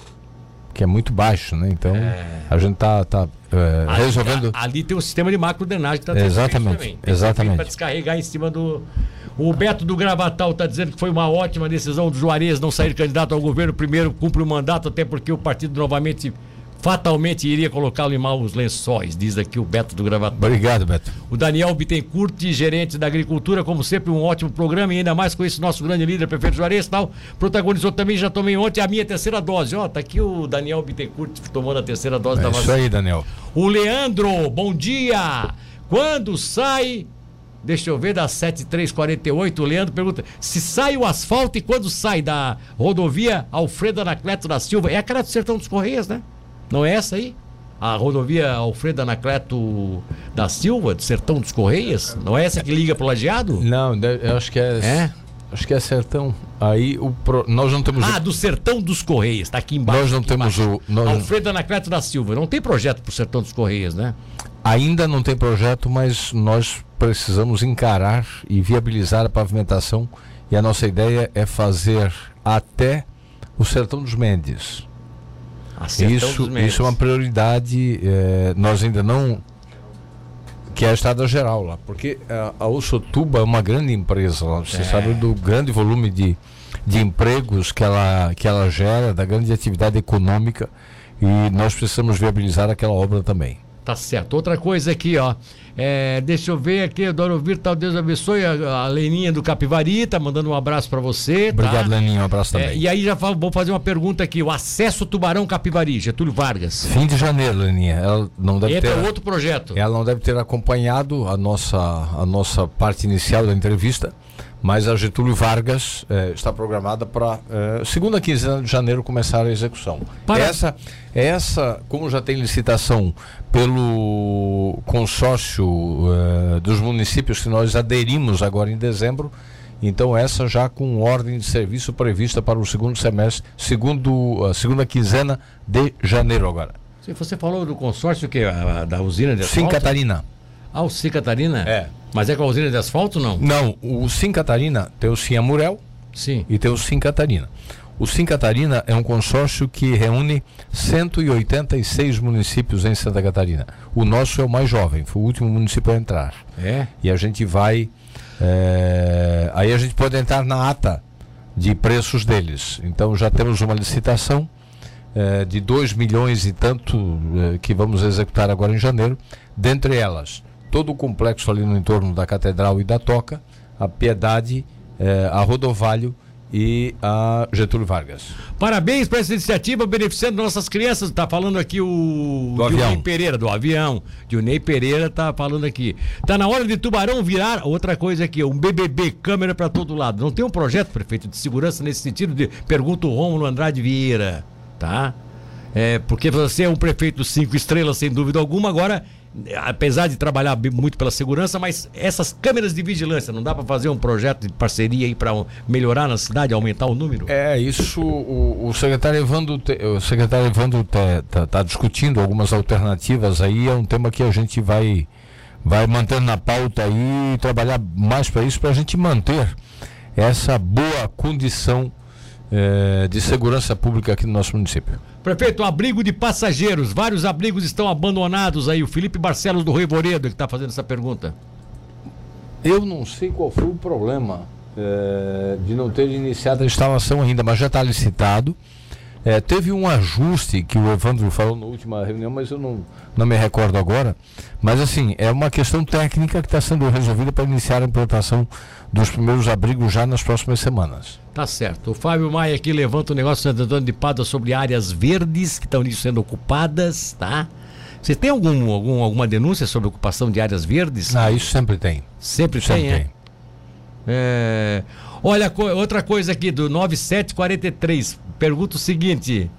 que 0.75 0.85
é 0.85 0.87
muito 0.87 1.11
baixo, 1.11 1.57
né? 1.57 1.71
Então 1.73 1.97
é. 1.97 2.43
a 2.51 2.59
gente 2.59 2.77
tá, 2.77 3.03
tá 3.03 3.27
é, 3.53 3.87
ali, 3.89 4.05
resolvendo. 4.05 4.51
Ali 4.53 4.83
tem 4.83 4.97
um 4.97 5.01
sistema 5.01 5.31
de 5.31 5.39
macro 5.39 5.65
drenagem 5.67 6.01
que 6.01 6.07
tá 6.07 6.19
Exatamente. 6.19 6.99
Exatamente. 7.07 7.57
Para 7.57 7.65
descarregar 7.65 8.19
em 8.19 8.23
cima 8.23 8.51
do. 8.51 8.83
O 9.39 9.53
Beto 9.53 9.85
do 9.85 9.95
Gravatal 9.95 10.53
está 10.53 10.67
dizendo 10.67 10.93
que 10.93 10.99
foi 10.99 11.11
uma 11.11 11.29
ótima 11.29 11.69
decisão 11.69 12.11
do 12.11 12.17
Juarez 12.17 12.59
não 12.59 12.71
sair 12.71 12.95
candidato 12.95 13.35
ao 13.35 13.41
governo. 13.41 13.73
Primeiro 13.73 14.11
cumpre 14.11 14.43
o 14.43 14.47
mandato, 14.47 14.89
até 14.89 15.05
porque 15.05 15.31
o 15.31 15.37
partido 15.37 15.79
novamente 15.79 16.33
fatalmente 16.87 17.49
iria 17.49 17.69
colocá-lo 17.69 18.15
em 18.15 18.19
maus 18.19 18.55
lençóis, 18.55 19.17
diz 19.17 19.37
aqui 19.37 19.59
o 19.59 19.65
Beto 19.65 19.97
do 19.97 20.05
Gravatal. 20.05 20.39
Obrigado, 20.39 20.87
Beto. 20.87 21.11
O 21.29 21.37
Daniel 21.37 21.75
Bittencourt, 21.75 22.41
gerente 22.53 22.97
da 22.97 23.09
agricultura, 23.09 23.65
como 23.65 23.83
sempre, 23.83 24.13
um 24.13 24.23
ótimo 24.23 24.53
programa 24.53 24.95
e 24.95 24.99
ainda 24.99 25.13
mais 25.13 25.35
com 25.35 25.45
esse 25.45 25.61
nosso 25.61 25.83
grande 25.83 26.07
líder, 26.07 26.29
prefeito 26.29 26.57
Juarez 26.57 26.87
tal. 26.87 27.11
Protagonizou 27.41 27.91
também, 27.91 28.17
já 28.17 28.31
tomei 28.31 28.57
ontem 28.57 28.81
a 28.81 28.87
minha 28.87 29.05
terceira 29.05 29.41
dose. 29.41 29.75
Ó, 29.75 29.89
tá 29.89 29.99
aqui 29.99 30.21
o 30.21 30.47
Daniel 30.47 30.81
Bittencourt 30.81 31.33
tomando 31.53 31.81
a 31.81 31.83
terceira 31.83 32.21
dose 32.21 32.39
é 32.39 32.45
da 32.45 32.51
vacina. 32.51 32.75
Isso 32.75 32.83
aí, 32.85 32.89
Daniel. 32.89 33.27
O 33.53 33.67
Leandro, 33.67 34.49
bom 34.49 34.73
dia! 34.73 35.53
Quando 35.89 36.39
sai 36.39 37.05
Deixa 37.65 37.91
eu 37.91 37.99
ver, 37.99 38.15
das 38.15 38.31
7348, 38.31 39.61
o 39.61 39.67
Leandro 39.67 39.93
pergunta: 39.93 40.25
se 40.39 40.61
sai 40.61 40.97
o 40.97 41.05
asfalto 41.05 41.59
e 41.59 41.61
quando 41.61 41.91
sai 41.91 42.23
da 42.23 42.59
rodovia 42.79 43.49
Alfredo 43.51 44.01
Anacleto 44.01 44.47
da 44.47 44.61
Silva? 44.61 44.89
É 44.89 44.97
aquela 44.97 45.21
do 45.21 45.27
Sertão 45.27 45.59
dos 45.59 45.67
Correias, 45.67 46.07
né? 46.07 46.23
Não 46.71 46.85
é 46.85 46.95
essa 46.95 47.17
aí? 47.17 47.35
A 47.81 47.95
rodovia 47.97 48.53
Alfredo 48.53 49.03
Anacleto 49.03 50.03
da 50.35 50.49
Silva, 50.49 50.95
do 50.95 51.03
Sertão 51.03 51.39
dos 51.39 51.53
Correias? 51.53 52.17
Não 52.25 52.37
é 52.37 52.45
essa 52.45 52.63
que 52.63 52.75
liga 52.75 52.95
pro 52.95 53.07
Lajeado? 53.07 53.61
Não, 53.61 53.95
eu 53.95 54.37
acho 54.37 54.51
que 54.51 54.59
é. 54.59 54.79
É? 54.79 55.13
Acho 55.53 55.67
que 55.67 55.75
é 55.75 55.81
Sertão. 55.81 56.35
Aí 56.61 56.99
o 56.99 57.11
pro... 57.11 57.45
nós 57.47 57.71
não 57.71 57.83
temos. 57.83 58.03
Ah, 58.03 58.19
do 58.19 58.33
Sertão 58.33 58.81
dos 58.81 59.03
Correias, 59.03 59.51
tá 59.51 59.59
aqui 59.59 59.77
embaixo. 59.77 60.03
Nós 60.03 60.13
não 60.13 60.23
temos 60.23 60.59
embaixo. 60.59 60.81
o. 60.89 60.93
Nós... 60.93 61.09
Alfredo 61.09 61.51
Anacleto 61.51 61.91
da 61.91 62.01
Silva. 62.01 62.35
Não 62.35 62.47
tem 62.47 62.61
projeto 62.61 63.03
pro 63.03 63.13
Sertão 63.13 63.43
dos 63.43 63.53
Correias, 63.53 63.95
né? 63.95 64.15
Ainda 64.65 65.07
não 65.07 65.23
tem 65.23 65.37
projeto, 65.37 65.89
mas 65.89 66.33
nós 66.33 66.85
precisamos 66.99 67.63
encarar 67.63 68.27
e 68.49 68.61
viabilizar 68.61 69.25
a 69.25 69.29
pavimentação. 69.29 70.09
E 70.51 70.57
a 70.57 70.63
nossa 70.63 70.87
ideia 70.87 71.31
é 71.35 71.45
fazer 71.45 72.13
até 72.45 73.05
o 73.59 73.65
Sertão 73.65 74.03
dos 74.03 74.15
Mendes 74.15 74.87
isso, 76.09 76.59
isso 76.59 76.83
é 76.83 76.85
uma 76.85 76.95
prioridade. 76.95 78.01
É, 78.03 78.55
nós 78.57 78.83
ainda 78.83 79.03
não. 79.03 79.43
Que 80.75 80.85
é 80.85 80.91
a 80.91 80.95
estrada 80.95 81.27
geral 81.27 81.63
lá. 81.63 81.79
Porque 81.87 82.19
a, 82.29 82.53
a 82.65 82.67
Ossotuba 82.67 83.39
é 83.39 83.43
uma 83.43 83.63
grande 83.63 83.93
empresa 83.93 84.45
lá. 84.45 84.61
Você 84.61 84.83
é. 84.83 84.85
sabe 84.85 85.15
do 85.15 85.35
grande 85.35 85.73
volume 85.73 86.11
de, 86.11 86.37
de 86.87 86.99
empregos 86.99 87.73
que 87.73 87.83
ela, 87.83 88.35
que 88.35 88.47
ela 88.47 88.71
gera, 88.71 89.15
da 89.15 89.25
grande 89.25 89.53
atividade 89.53 89.97
econômica. 89.97 90.69
E 91.21 91.51
nós 91.51 91.75
precisamos 91.75 92.19
viabilizar 92.19 92.69
aquela 92.69 92.93
obra 92.93 93.23
também. 93.23 93.59
Tá 93.87 93.95
certo. 93.95 94.35
Outra 94.35 94.57
coisa 94.57 94.91
aqui, 94.91 95.17
ó. 95.17 95.37
É, 95.79 96.21
deixa 96.21 96.51
eu 96.51 96.59
ver 96.59 96.83
aqui, 96.83 97.05
adoro 97.05 97.35
ouvir, 97.35 97.57
tal 97.57 97.77
Deus 97.77 97.95
abençoe. 97.95 98.45
A, 98.45 98.83
a 98.83 98.89
Leninha 98.89 99.31
do 99.31 99.45
Capivari 99.45 100.05
tá 100.09 100.19
mandando 100.19 100.51
um 100.51 100.55
abraço 100.55 100.91
para 100.91 100.99
você. 100.99 101.53
Tá? 101.53 101.63
Obrigado, 101.63 101.89
Leninha, 101.89 102.21
um 102.21 102.25
abraço 102.25 102.57
é, 102.57 102.61
também. 102.61 102.77
É, 102.77 102.79
e 102.81 102.89
aí 102.89 103.05
já 103.05 103.15
vou 103.15 103.53
fazer 103.53 103.71
uma 103.71 103.79
pergunta 103.79 104.25
aqui: 104.25 104.43
o 104.43 104.51
acesso 104.51 105.07
Tubarão 105.07 105.47
Capivari, 105.47 106.01
Getúlio 106.01 106.33
Vargas. 106.33 106.85
Fim 106.87 107.07
de 107.07 107.17
janeiro, 107.17 107.59
Leninha. 107.59 107.95
Ela 107.95 108.29
não 108.37 108.59
deve 108.59 108.75
Entra 108.75 108.93
ter. 108.93 109.07
outro 109.07 109.23
projeto. 109.23 109.75
Ela 109.77 109.97
não 109.97 110.05
deve 110.05 110.21
ter 110.21 110.37
acompanhado 110.37 111.29
a 111.29 111.37
nossa, 111.37 111.79
a 111.79 112.27
nossa 112.27 112.67
parte 112.67 113.07
inicial 113.07 113.47
da 113.47 113.53
entrevista 113.53 114.13
mas 114.63 114.89
a 114.89 114.97
Getúlio 114.97 115.35
Vargas 115.35 116.05
eh, 116.09 116.33
está 116.35 116.53
programada 116.53 117.07
para 117.07 117.39
eh, 117.51 117.83
segunda 117.85 118.21
quinzena 118.21 118.63
de 118.63 118.71
janeiro 118.71 119.03
começar 119.03 119.45
a 119.45 119.51
execução. 119.51 120.01
Para... 120.27 120.45
Essa, 120.45 120.75
essa, 121.15 121.81
como 121.89 122.09
já 122.11 122.21
tem 122.21 122.37
licitação 122.37 123.15
pelo 123.53 124.81
consórcio 124.87 125.67
eh, 125.67 126.61
dos 126.61 126.81
municípios 126.81 127.41
que 127.41 127.49
nós 127.49 127.77
aderimos 127.77 128.43
agora 128.43 128.71
em 128.71 128.77
dezembro, 128.77 129.31
então 129.83 130.17
essa 130.17 130.49
já 130.49 130.69
com 130.69 131.01
ordem 131.03 131.39
de 131.39 131.45
serviço 131.45 131.93
prevista 131.93 132.41
para 132.41 132.59
o 132.59 132.67
segundo 132.67 132.97
semestre, 132.99 133.49
segundo 133.57 134.45
a 134.47 134.55
segunda 134.55 134.87
quinzena 134.87 135.39
de 135.67 135.93
janeiro 136.03 136.49
agora. 136.49 136.75
Você 137.07 137.37
falou 137.37 137.65
do 137.65 137.77
consórcio 137.77 138.29
que 138.29 138.43
da 138.89 139.01
usina 139.01 139.37
de? 139.37 139.45
Sim, 139.45 139.69
Catarina. 139.69 140.25
Ah, 140.77 140.83
o 140.83 140.91
Sim 140.91 141.09
Catarina? 141.09 141.61
É. 141.67 141.87
Mas 142.13 142.29
é 142.29 142.37
com 142.37 142.43
a 142.43 142.47
usina 142.47 142.71
de 142.71 142.77
asfalto 142.77 143.19
não? 143.19 143.39
Não, 143.39 143.79
o 143.81 144.07
Sim 144.11 144.31
Catarina 144.31 144.93
tem 145.01 145.09
o 145.09 145.17
Sim 145.17 145.37
Amurel 145.37 145.81
Sim. 146.13 146.45
e 146.51 146.59
tem 146.59 146.71
o 146.71 146.77
Sim 146.77 147.01
Catarina. 147.01 147.49
O 147.99 148.07
Sim 148.07 148.27
Catarina 148.27 148.85
é 148.87 148.95
um 148.95 149.03
consórcio 149.03 149.67
que 149.67 149.95
reúne 149.95 150.43
186 150.71 152.19
municípios 152.19 152.85
em 152.85 152.95
Santa 152.95 153.23
Catarina. 153.23 153.67
O 153.95 154.05
nosso 154.05 154.43
é 154.43 154.45
o 154.45 154.49
mais 154.51 154.69
jovem, 154.69 155.07
foi 155.07 155.23
o 155.23 155.25
último 155.25 155.49
município 155.49 155.95
a 155.95 155.97
entrar. 155.97 156.35
É. 156.63 156.87
E 157.03 157.11
a 157.11 157.17
gente 157.17 157.43
vai. 157.47 157.89
É... 158.39 159.51
Aí 159.55 159.73
a 159.73 159.79
gente 159.79 159.95
pode 159.95 160.15
entrar 160.15 160.45
na 160.45 160.69
ata 160.69 161.03
de 161.57 161.75
preços 161.75 162.27
deles. 162.27 162.83
Então 162.85 163.17
já 163.17 163.31
temos 163.31 163.63
uma 163.63 163.73
licitação 163.73 164.47
é, 165.15 165.47
de 165.47 165.59
2 165.59 165.95
milhões 165.95 166.45
e 166.45 166.53
tanto 166.53 167.19
é, 167.55 167.57
que 167.57 167.73
vamos 167.73 168.03
executar 168.03 168.51
agora 168.51 168.75
em 168.75 168.79
janeiro. 168.79 169.17
Dentre 169.57 169.97
elas, 169.97 170.45
todo 170.71 170.93
o 170.93 170.95
complexo 170.95 171.51
ali 171.51 171.65
no 171.65 171.77
entorno 171.77 172.13
da 172.13 172.27
Catedral 172.27 172.81
e 172.81 172.85
da 172.85 172.99
Toca, 172.99 173.43
a 173.79 173.89
Piedade, 173.89 174.65
eh, 174.99 175.29
a 175.33 175.41
Rodovalho 175.43 176.15
e 176.53 176.95
a 177.03 177.49
Getúlio 177.53 177.87
Vargas. 177.87 178.29
Parabéns 178.59 179.09
para 179.09 179.19
essa 179.19 179.33
iniciativa 179.33 179.87
beneficiando 179.87 180.43
nossas 180.43 180.69
crianças. 180.69 181.09
Está 181.09 181.29
falando 181.29 181.59
aqui 181.59 181.81
o 181.81 182.55
do 182.57 182.65
avião. 182.65 183.01
Pereira, 183.01 183.37
do 183.37 183.49
avião. 183.49 184.03
Dionei 184.29 184.61
Pereira 184.61 185.07
está 185.07 185.33
falando 185.33 185.65
aqui. 185.65 185.97
Está 186.21 186.39
na 186.39 186.47
hora 186.47 186.65
de 186.65 186.77
Tubarão 186.77 187.23
virar 187.23 187.67
outra 187.67 187.97
coisa 187.97 188.25
aqui, 188.25 188.45
um 188.45 188.57
BBB, 188.57 189.13
câmera 189.23 189.55
para 189.55 189.69
todo 189.69 189.95
lado. 189.95 190.23
Não 190.23 190.31
tem 190.31 190.45
um 190.45 190.51
projeto, 190.51 190.89
prefeito, 190.89 191.29
de 191.29 191.37
segurança 191.37 191.83
nesse 191.83 192.01
sentido? 192.01 192.35
De, 192.35 192.49
pergunta 192.67 193.07
o 193.07 193.15
Rômulo 193.15 193.45
Andrade 193.45 193.83
Vieira, 193.83 194.45
tá? 194.79 195.15
É, 195.75 195.99
porque 195.99 196.31
você 196.31 196.63
é 196.63 196.69
um 196.69 196.77
prefeito 196.77 197.23
cinco 197.23 197.55
estrelas, 197.55 197.99
sem 197.99 198.11
dúvida 198.11 198.39
alguma, 198.39 198.69
agora 198.69 199.05
apesar 199.63 200.09
de 200.09 200.17
trabalhar 200.17 200.59
muito 200.73 200.97
pela 200.97 201.11
segurança, 201.11 201.59
mas 201.59 201.89
essas 201.95 202.37
câmeras 202.41 202.73
de 202.75 202.83
vigilância, 202.83 203.33
não 203.33 203.43
dá 203.43 203.55
para 203.55 203.65
fazer 203.65 203.89
um 203.89 203.97
projeto 203.97 204.47
de 204.47 204.53
parceria 204.53 205.07
aí 205.07 205.15
para 205.15 205.33
melhorar 205.69 206.09
na 206.09 206.17
cidade, 206.17 206.55
aumentar 206.55 206.87
o 206.87 206.95
número? 206.95 207.27
É, 207.29 207.59
isso 207.59 208.01
o, 208.01 208.69
o 208.69 208.75
secretário 208.75 209.21
Evandro, 209.21 209.61
o 209.97 210.01
secretário 210.01 210.47
Evandro 210.47 210.81
está 210.81 211.47
tá 211.47 211.63
discutindo 211.63 212.21
algumas 212.21 212.53
alternativas 212.53 213.41
aí, 213.41 213.69
é 213.69 213.75
um 213.75 213.85
tema 213.85 214.11
que 214.11 214.23
a 214.23 214.31
gente 214.31 214.61
vai 214.61 215.07
vai 215.65 215.85
mantendo 215.87 216.21
na 216.21 216.37
pauta 216.37 216.85
aí 216.85 217.35
e 217.35 217.39
trabalhar 217.39 217.81
mais 217.97 218.31
para 218.31 218.45
isso, 218.45 218.61
para 218.61 218.71
a 218.71 218.73
gente 218.73 218.97
manter 218.97 219.53
essa 220.17 220.57
boa 220.59 221.09
condição 221.17 221.91
é, 222.53 223.09
de 223.09 223.21
segurança 223.21 223.75
pública 223.75 224.13
aqui 224.13 224.27
no 224.27 224.33
nosso 224.33 224.57
município. 224.57 224.99
Prefeito, 225.27 225.65
abrigo 225.65 226.05
de 226.05 226.13
passageiros, 226.13 226.93
vários 226.93 227.25
abrigos 227.25 227.65
estão 227.65 227.89
abandonados 227.89 228.69
aí. 228.69 228.81
O 228.81 228.87
Felipe 228.87 229.19
Barcelos 229.19 229.65
do 229.65 229.73
Voredo, 229.73 230.29
que 230.29 230.35
está 230.35 230.47
fazendo 230.47 230.69
essa 230.69 230.85
pergunta. 230.85 231.35
Eu 232.63 232.87
não 232.87 233.05
sei 233.05 233.33
qual 233.33 233.51
foi 233.51 233.65
o 233.65 233.75
problema 233.75 234.43
é, 234.77 235.59
de 235.67 235.75
não 235.75 235.91
ter 235.91 236.09
iniciado 236.09 236.63
a 236.63 236.67
instalação 236.67 237.23
ainda, 237.23 237.43
mas 237.43 237.59
já 237.59 237.67
está 237.67 237.83
licitado. 237.83 238.55
É, 239.27 239.41
teve 239.41 239.73
um 239.73 239.89
ajuste 239.89 240.63
que 240.63 240.79
o 240.79 240.93
Evandro 240.93 241.29
falou 241.33 241.57
na 241.57 241.67
última 241.67 242.07
reunião, 242.07 242.31
mas 242.31 242.49
eu 242.49 242.61
não, 242.61 242.87
não 243.17 243.27
me 243.27 243.37
recordo 243.37 243.77
agora. 243.77 244.15
Mas 244.63 244.81
assim, 244.81 245.17
é 245.19 245.29
uma 245.33 245.51
questão 245.51 245.85
técnica 245.85 246.41
que 246.41 246.47
está 246.47 246.61
sendo 246.61 246.89
resolvida 246.89 247.33
para 247.33 247.43
iniciar 247.43 247.83
a 247.83 247.87
implantação 247.87 248.47
dos 248.93 249.11
primeiros 249.11 249.49
abrigos 249.49 249.93
já 249.93 250.07
nas 250.07 250.23
próximas 250.23 250.61
semanas. 250.61 251.19
Tá 251.35 251.45
certo. 251.45 251.91
O 251.91 251.95
Fábio 251.95 252.31
Maia 252.31 252.55
aqui 252.55 252.73
levanta 252.73 253.15
o 253.15 253.17
negócio 253.17 253.53
de 253.53 253.63
Antônio 253.65 253.85
de 253.85 253.93
Pada 253.93 254.25
sobre 254.25 254.55
áreas 254.55 254.93
verdes 254.93 255.59
que 255.59 255.67
estão 255.67 255.85
sendo 255.91 256.21
ocupadas, 256.21 257.17
tá? 257.19 257.49
Você 258.01 258.15
tem 258.15 258.31
algum, 258.31 258.71
algum, 258.71 259.03
alguma 259.03 259.27
denúncia 259.27 259.67
sobre 259.67 259.89
ocupação 259.89 260.31
de 260.31 260.41
áreas 260.41 260.65
verdes? 260.65 261.17
Ah, 261.17 261.33
isso 261.33 261.51
sempre 261.51 261.77
tem. 261.77 262.05
Sempre, 262.21 262.61
sempre 262.61 262.83
tem, 262.83 262.93
é? 262.93 262.99
tem. 262.99 263.11
É... 264.07 264.85
Olha, 265.23 265.53
outra 265.75 266.03
coisa 266.03 266.33
aqui 266.33 266.51
do 266.51 266.69
9743. 266.69 268.19
Pergunta 268.39 268.77
o 268.77 268.79
seguinte. 268.79 269.51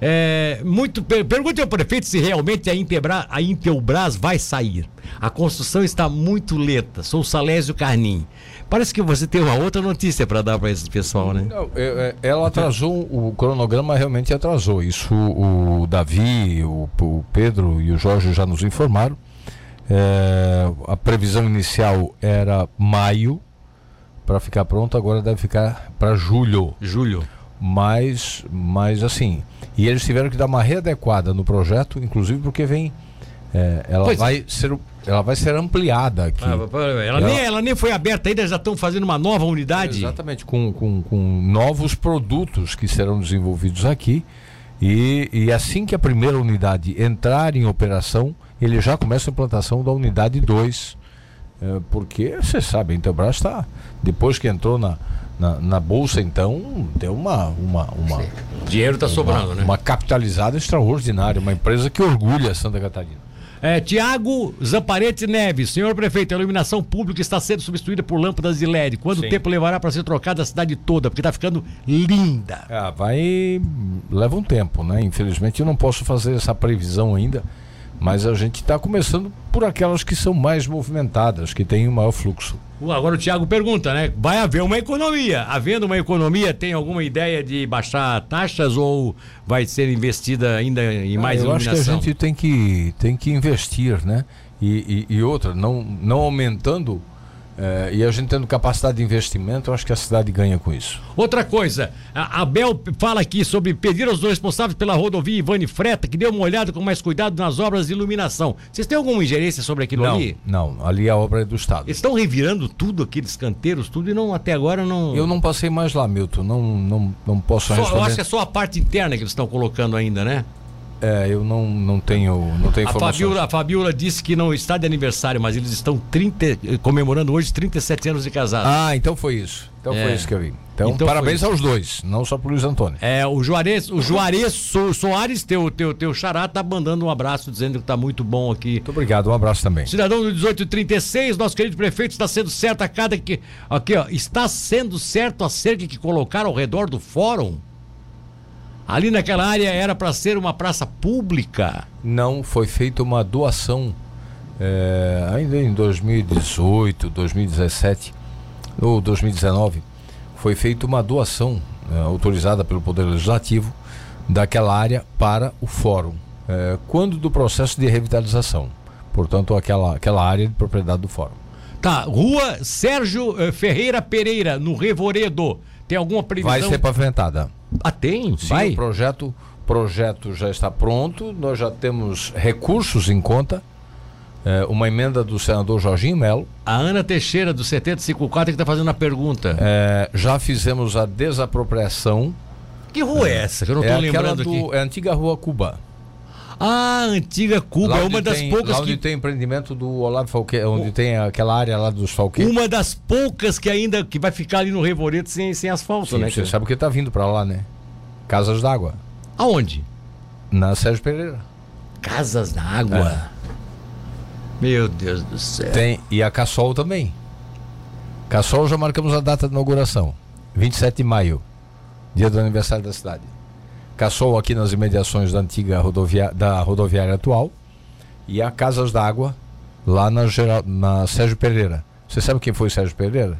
É, 0.00 0.60
muito, 0.64 1.02
pergunte 1.02 1.60
ao 1.60 1.66
prefeito 1.66 2.06
se 2.06 2.20
realmente 2.20 2.70
a, 2.70 2.74
Intebra, 2.74 3.26
a 3.28 3.42
Intelbras 3.42 4.14
vai 4.14 4.38
sair. 4.38 4.88
A 5.20 5.28
construção 5.28 5.82
está 5.82 6.08
muito 6.08 6.56
lenta. 6.56 7.02
Sou 7.02 7.24
Salésio 7.24 7.74
Carnim. 7.74 8.24
Parece 8.70 8.94
que 8.94 9.02
você 9.02 9.26
tem 9.26 9.40
uma 9.40 9.54
outra 9.54 9.82
notícia 9.82 10.26
para 10.26 10.42
dar 10.42 10.58
para 10.58 10.70
esse 10.70 10.88
pessoal, 10.88 11.32
né? 11.32 11.46
Não, 11.48 11.70
é, 11.74 12.14
é, 12.22 12.28
ela 12.28 12.46
atrasou, 12.46 13.00
o 13.10 13.34
cronograma 13.36 13.96
realmente 13.96 14.32
atrasou. 14.32 14.82
Isso 14.82 15.14
o 15.14 15.86
Davi, 15.86 16.62
o, 16.62 16.88
o 17.00 17.24
Pedro 17.32 17.80
e 17.80 17.90
o 17.90 17.98
Jorge 17.98 18.32
já 18.32 18.46
nos 18.46 18.62
informaram. 18.62 19.16
É, 19.90 20.70
a 20.86 20.96
previsão 20.96 21.46
inicial 21.46 22.14
era 22.20 22.68
maio 22.78 23.40
para 24.28 24.38
ficar 24.38 24.66
pronto, 24.66 24.94
agora 24.94 25.22
deve 25.22 25.40
ficar 25.40 25.90
para 25.98 26.14
julho. 26.14 26.74
Julho. 26.82 27.24
mas, 27.58 28.44
mas 28.52 29.02
assim, 29.02 29.42
e 29.76 29.88
eles 29.88 30.04
tiveram 30.04 30.28
que 30.28 30.36
dar 30.36 30.44
uma 30.44 30.62
readequada 30.62 31.32
no 31.32 31.42
projeto, 31.42 31.98
inclusive 31.98 32.38
porque 32.42 32.66
vem, 32.66 32.92
é, 33.54 33.86
ela 33.88 34.04
Pois 34.04 34.18
é. 34.18 34.20
vai 34.20 34.44
ser, 34.46 34.78
ela 35.06 35.22
vai 35.22 35.34
ser 35.34 35.54
ampliada 35.54 36.26
aqui. 36.26 36.44
Ah, 36.44 36.50
ela, 36.50 37.02
Ela- 37.02 37.20
Nem, 37.22 37.38
ela 37.38 37.62
nem 37.62 37.74
foi 37.74 37.90
aberta 37.90 38.28
ainda, 38.28 38.46
já 38.46 38.56
estão 38.56 38.76
fazendo 38.76 39.04
uma 39.04 39.16
nova 39.16 39.46
unidade. 39.46 40.00
Exatamente, 40.04 40.44
com, 40.44 40.74
com, 40.74 41.00
com 41.02 41.16
novos 41.42 41.94
produtos 41.94 42.74
que 42.74 42.86
serão 42.86 43.18
desenvolvidos 43.18 43.86
aqui. 43.86 44.22
E, 44.80 45.28
e 45.32 45.50
assim 45.50 45.86
que 45.86 45.94
a 45.94 45.98
primeira 45.98 46.38
unidade 46.38 47.02
entrar 47.02 47.56
em 47.56 47.64
operação, 47.64 48.34
ele 48.60 48.78
já 48.78 48.94
começa 48.98 49.30
a 49.30 49.32
implantação 49.32 49.82
da 49.82 49.90
unidade 49.90 50.38
2. 50.38 50.97
Eh, 51.60 51.80
porque 51.90 52.36
você 52.40 52.60
sabe, 52.60 52.94
a 52.94 52.96
Intelbras 52.96 53.36
está. 53.36 53.64
Depois 54.02 54.38
que 54.38 54.48
entrou 54.48 54.78
na, 54.78 54.96
na, 55.38 55.60
na 55.60 55.80
Bolsa, 55.80 56.20
então, 56.20 56.88
deu 56.94 57.14
uma, 57.14 57.48
uma, 57.48 57.84
uma, 57.94 58.18
O 58.62 58.64
dinheiro 58.68 58.94
está 58.94 59.08
sobrando, 59.08 59.48
uma, 59.48 59.54
né? 59.56 59.64
uma 59.64 59.78
capitalizada 59.78 60.56
extraordinária, 60.56 61.40
uma 61.40 61.52
empresa 61.52 61.90
que 61.90 62.02
orgulha 62.02 62.54
Santa 62.54 62.80
Catarina. 62.80 63.28
É, 63.60 63.80
Tiago 63.80 64.54
Zamparete 64.64 65.26
Neves, 65.26 65.70
senhor 65.70 65.94
prefeito, 65.94 66.32
a 66.32 66.38
iluminação 66.38 66.82
pública 66.82 67.20
está 67.20 67.40
sendo 67.40 67.60
substituída 67.60 68.02
por 68.02 68.16
lâmpadas 68.16 68.58
de 68.58 68.66
LED. 68.66 68.96
Quanto 68.98 69.20
Sim. 69.20 69.28
tempo 69.28 69.48
levará 69.48 69.80
para 69.80 69.90
ser 69.90 70.04
trocada 70.04 70.42
a 70.42 70.44
cidade 70.44 70.76
toda? 70.76 71.10
Porque 71.10 71.20
está 71.20 71.32
ficando 71.32 71.64
linda. 71.86 72.64
Ah, 72.68 72.90
vai. 72.90 73.60
leva 74.10 74.36
um 74.36 74.42
tempo, 74.42 74.84
né? 74.84 75.00
Infelizmente 75.02 75.60
eu 75.60 75.66
não 75.66 75.74
posso 75.74 76.04
fazer 76.04 76.34
essa 76.34 76.54
previsão 76.54 77.16
ainda, 77.16 77.42
mas 78.00 78.26
a 78.26 78.34
gente 78.34 78.56
está 78.56 78.78
começando 78.78 79.32
por 79.52 79.64
aquelas 79.64 80.04
que 80.04 80.14
são 80.14 80.32
mais 80.32 80.66
movimentadas, 80.66 81.52
que 81.52 81.64
têm 81.64 81.88
o 81.88 81.92
maior 81.92 82.12
fluxo. 82.12 82.56
Agora 82.80 83.16
o 83.16 83.18
Tiago 83.18 83.44
pergunta, 83.44 83.92
né? 83.92 84.12
Vai 84.16 84.38
haver 84.38 84.62
uma 84.62 84.78
economia. 84.78 85.42
Havendo 85.42 85.86
uma 85.86 85.98
economia, 85.98 86.54
tem 86.54 86.72
alguma 86.72 87.02
ideia 87.02 87.42
de 87.42 87.66
baixar 87.66 88.20
taxas 88.22 88.76
ou 88.76 89.16
vai 89.44 89.66
ser 89.66 89.92
investida 89.92 90.54
ainda 90.56 90.82
em 90.94 91.18
mais 91.18 91.42
Ah, 91.42 91.46
eu 91.46 91.52
acho 91.52 91.64
que 91.64 91.70
a 91.70 91.72
iluminação? 91.72 91.94
gente 92.00 92.14
tem 92.14 92.32
que, 92.32 92.94
tem 92.98 93.16
que 93.16 93.32
investir, 93.32 94.06
né? 94.06 94.24
E, 94.62 95.06
e, 95.08 95.16
e 95.16 95.22
outra, 95.22 95.54
não, 95.54 95.82
não 95.82 96.18
aumentando 96.18 97.02
eh, 97.58 97.90
e 97.94 98.04
a 98.04 98.10
gente 98.10 98.28
tendo 98.28 98.46
capacidade 98.46 98.98
de 98.98 99.02
investimento, 99.02 99.70
eu 99.70 99.74
acho 99.74 99.84
que 99.84 99.92
a 99.92 99.96
cidade 99.96 100.30
ganha 100.30 100.58
com 100.58 100.72
isso. 100.72 101.00
Outra 101.16 101.42
coisa, 101.44 101.90
a 102.14 102.40
Abel 102.42 102.80
fala 102.98 103.20
aqui 103.20 103.44
sobre 103.44 103.74
pedir 103.74 104.06
aos 104.08 104.22
responsáveis 104.22 104.74
pela 104.74 104.94
rodovia 104.94 105.36
Ivane 105.38 105.66
Freta 105.66 106.06
que 106.06 106.16
dê 106.16 106.26
uma 106.26 106.40
olhada 106.40 106.72
com 106.72 106.80
mais 106.80 107.02
cuidado 107.02 107.36
nas 107.38 107.58
obras 107.58 107.88
de 107.88 107.92
iluminação. 107.92 108.54
Vocês 108.72 108.86
têm 108.86 108.96
alguma 108.96 109.22
ingerência 109.22 109.62
sobre 109.62 109.84
aquilo 109.84 110.04
Não, 110.04 110.14
ali? 110.14 110.36
não, 110.46 110.76
ali 110.86 111.10
a 111.10 111.16
obra 111.16 111.42
é 111.42 111.44
do 111.44 111.56
Estado. 111.56 111.86
Eles 111.88 111.96
estão 111.96 112.14
revirando 112.14 112.68
tudo, 112.68 113.02
aqueles 113.02 113.36
canteiros, 113.36 113.88
tudo, 113.88 114.08
e 114.10 114.14
não, 114.14 114.32
até 114.32 114.52
agora 114.52 114.86
não. 114.86 115.16
Eu 115.16 115.26
não 115.26 115.40
passei 115.40 115.68
mais 115.68 115.94
lá, 115.94 116.06
Milton, 116.06 116.42
não, 116.44 116.62
não, 116.62 117.14
não 117.26 117.40
posso 117.40 117.68
Só- 117.68 117.74
eu 117.74 117.80
responder. 117.80 118.02
acho 118.04 118.14
que 118.14 118.20
é 118.20 118.24
só 118.24 118.40
a 118.40 118.46
parte 118.46 118.78
interna 118.78 119.16
que 119.16 119.22
eles 119.22 119.32
estão 119.32 119.46
colocando 119.46 119.96
ainda, 119.96 120.24
né? 120.24 120.44
É, 121.00 121.28
eu 121.30 121.44
não, 121.44 121.68
não 121.70 122.00
tenho, 122.00 122.52
não 122.58 122.72
tenho 122.72 122.88
A. 122.88 122.92
Fabiola, 122.92 123.44
a 123.44 123.48
Fabiola 123.48 123.92
disse 123.92 124.22
que 124.22 124.34
não 124.34 124.52
está 124.52 124.76
de 124.76 124.84
aniversário, 124.84 125.40
mas 125.40 125.56
eles 125.56 125.70
estão 125.70 125.96
30, 126.10 126.44
eh, 126.46 126.58
comemorando 126.82 127.32
hoje 127.32 127.52
37 127.52 128.08
anos 128.08 128.24
de 128.24 128.30
casado. 128.32 128.66
Ah, 128.66 128.96
então 128.96 129.14
foi 129.14 129.36
isso. 129.36 129.70
Então 129.80 129.92
É. 129.94 130.02
foi 130.04 130.14
isso 130.14 130.26
que 130.26 130.34
eu 130.34 130.40
vi. 130.40 130.52
Então, 130.74 130.90
Então 130.90 131.06
parabéns 131.06 131.42
aos 131.42 131.60
dois, 131.60 132.00
não 132.04 132.24
só 132.24 132.36
pro 132.36 132.50
Luiz 132.50 132.62
Antônio. 132.64 132.98
É, 133.00 133.24
o 133.26 133.42
Juarez, 133.42 133.90
o 133.90 134.00
Juarez 134.02 134.52
So- 134.52 134.92
Soares, 134.92 135.42
teu, 135.44 135.70
teu, 135.70 135.94
teu 135.94 136.12
xará, 136.14 136.46
tá 136.48 136.62
mandando 136.62 137.04
um 137.06 137.10
abraço 137.10 137.50
dizendo 137.50 137.78
que 137.78 137.84
tá 137.84 137.96
muito 137.96 138.22
bom 138.24 138.50
aqui. 138.50 138.74
Muito 138.74 138.90
obrigado, 138.90 139.28
um 139.30 139.32
abraço 139.32 139.62
também. 139.62 139.86
Cidadão 139.86 140.18
do 140.22 140.32
1836, 140.32 141.36
nosso 141.36 141.56
querido 141.56 141.76
prefeito, 141.76 142.10
está 142.12 142.26
sendo 142.28 142.50
certo 142.50 142.82
a 142.82 142.88
cada 142.88 143.16
que. 143.16 143.40
Aqui, 143.70 143.96
ó. 143.96 144.06
Está 144.08 144.46
sendo 144.48 144.98
certo 144.98 145.44
a 145.44 145.48
cerca 145.48 145.86
que 145.86 145.96
colocaram 145.98 146.50
ao 146.50 146.54
redor 146.56 146.88
do 146.90 146.98
fórum? 147.00 147.58
Ali 148.88 149.10
naquela 149.10 149.46
área 149.46 149.68
era 149.68 149.94
para 149.94 150.10
ser 150.14 150.38
uma 150.38 150.54
praça 150.54 150.86
pública. 150.86 151.86
Não 152.02 152.42
foi 152.42 152.66
feita 152.66 153.02
uma 153.02 153.22
doação 153.22 153.94
é, 154.58 155.28
ainda 155.34 155.58
em 155.58 155.74
2018, 155.74 157.10
2017 157.10 158.14
ou 158.80 158.98
2019 158.98 159.82
foi 160.36 160.54
feita 160.54 160.86
uma 160.86 161.02
doação 161.02 161.60
é, 161.92 161.98
autorizada 162.00 162.64
pelo 162.64 162.80
Poder 162.80 163.02
Legislativo 163.02 163.72
daquela 164.26 164.74
área 164.74 165.04
para 165.18 165.52
o 165.60 165.66
fórum, 165.66 166.14
é, 166.48 166.78
quando 166.88 167.18
do 167.18 167.30
processo 167.30 167.78
de 167.78 167.86
revitalização. 167.88 168.70
Portanto, 169.12 169.54
aquela, 169.54 169.96
aquela 169.96 170.26
área 170.26 170.48
de 170.48 170.54
propriedade 170.54 171.02
do 171.02 171.08
fórum. 171.08 171.34
Tá, 171.82 172.04
Rua 172.04 172.64
Sérgio 172.64 173.34
Ferreira 173.52 174.00
Pereira, 174.00 174.58
no 174.58 174.74
Revoredo. 174.74 175.60
Tem 175.86 175.98
alguma 175.98 176.22
previsão? 176.22 176.58
Vai 176.58 176.68
ser 176.68 176.78
pavimentada. 176.78 177.57
Ah, 177.82 177.90
tem? 177.90 178.36
Sim, 178.36 178.48
Vai? 178.48 178.70
o 178.70 178.74
projeto, 178.74 179.34
projeto 179.66 180.34
já 180.34 180.50
está 180.50 180.70
pronto, 180.70 181.32
nós 181.32 181.58
já 181.58 181.70
temos 181.70 182.32
recursos 182.34 183.08
em 183.08 183.20
conta. 183.20 183.62
É, 184.44 184.64
uma 184.66 184.88
emenda 184.88 185.22
do 185.22 185.38
senador 185.38 185.80
Jorginho 185.80 186.16
Melo. 186.16 186.48
A 186.64 186.76
Ana 186.76 187.02
Teixeira, 187.04 187.52
do 187.52 187.64
754, 187.64 188.46
que 188.46 188.50
está 188.52 188.64
fazendo 188.64 188.88
a 188.88 188.94
pergunta. 188.94 189.56
É, 189.60 190.08
já 190.14 190.38
fizemos 190.38 190.96
a 190.96 191.04
desapropriação. 191.04 192.34
Que 192.92 193.02
rua 193.02 193.28
é 193.28 193.44
essa? 193.44 193.66
Que 193.66 193.72
eu 193.72 193.76
não 193.76 193.82
é 193.82 193.86
estou 193.86 193.98
aquela 193.98 194.32
lembrando 194.32 194.44
do, 194.44 194.66
aqui. 194.68 194.76
é 194.76 194.80
a 194.80 194.82
antiga 194.82 195.12
Rua 195.12 195.36
Cuba. 195.36 195.78
Ah, 196.60 197.04
antiga 197.08 197.60
Cuba, 197.60 197.94
Lá 197.94 197.98
é 198.00 198.02
uma 198.04 198.20
das 198.20 198.38
tem- 198.38 198.50
poucas 198.50 198.70
lá 198.70 198.80
onde 198.80 198.92
que. 198.96 198.98
tem 198.98 199.12
empreendimento 199.14 199.74
do 199.76 199.88
Olavo 200.00 200.28
Falque, 200.28 200.60
onde 200.64 200.90
tem 200.90 201.16
aquela 201.16 201.56
área 201.56 201.76
lá 201.78 201.88
dos 201.90 202.10
Falqueiros. 202.10 202.52
Uma 202.52 202.66
das 202.66 202.94
poucas 202.94 203.58
que 203.60 203.70
ainda 203.70 204.04
que 204.04 204.18
vai 204.18 204.32
ficar 204.32 204.58
ali 204.58 204.72
no 204.72 204.82
Revoredo 204.82 205.28
sem, 205.28 205.54
sem 205.54 205.70
asfalto, 205.70 206.08
Sim, 206.16 206.18
né? 206.18 206.28
você 206.30 206.36
cara? 206.40 206.46
sabe 206.48 206.64
o 206.64 206.66
que 206.66 206.74
está 206.74 206.88
vindo 206.88 207.10
para 207.12 207.26
lá, 207.26 207.44
né? 207.44 207.64
Casas 208.26 208.60
d'água. 208.60 208.94
Aonde? 209.36 209.84
Na 210.50 210.74
Sérgio 210.74 211.02
Pereira. 211.02 211.38
Casas 212.02 212.52
d'água. 212.52 213.30
Meu 214.60 214.88
Deus 214.88 215.22
do 215.22 215.38
céu. 215.38 215.70
Tem, 215.70 216.00
e 216.10 216.22
a 216.22 216.30
Cassol 216.30 216.74
também. 216.74 217.12
Cassol 218.28 218.66
já 218.66 218.76
marcamos 218.76 219.14
a 219.14 219.20
data 219.20 219.46
de 219.46 219.54
inauguração. 219.54 220.12
27 220.56 220.96
de 220.96 221.04
maio, 221.04 221.40
dia 222.16 222.28
do 222.28 222.40
aniversário 222.40 222.82
da 222.84 222.92
cidade. 222.92 223.22
Cassol 223.98 224.38
aqui 224.38 224.54
nas 224.54 224.72
imediações 224.72 225.32
da 225.32 225.40
antiga 225.40 225.78
rodovia, 225.80 226.30
da 226.34 226.60
rodoviária 226.62 227.12
atual. 227.14 227.50
E 228.26 228.40
a 228.40 228.50
Casas 228.50 228.92
d'Água 228.92 229.34
lá 229.86 230.10
na, 230.10 230.26
Geral- 230.26 230.62
na 230.66 231.06
Sérgio 231.06 231.36
Pereira. 231.36 231.84
Você 232.08 232.20
sabe 232.20 232.40
quem 232.40 232.52
foi 232.54 232.68
o 232.68 232.70
Sérgio 232.70 232.94
Pereira? 232.94 233.38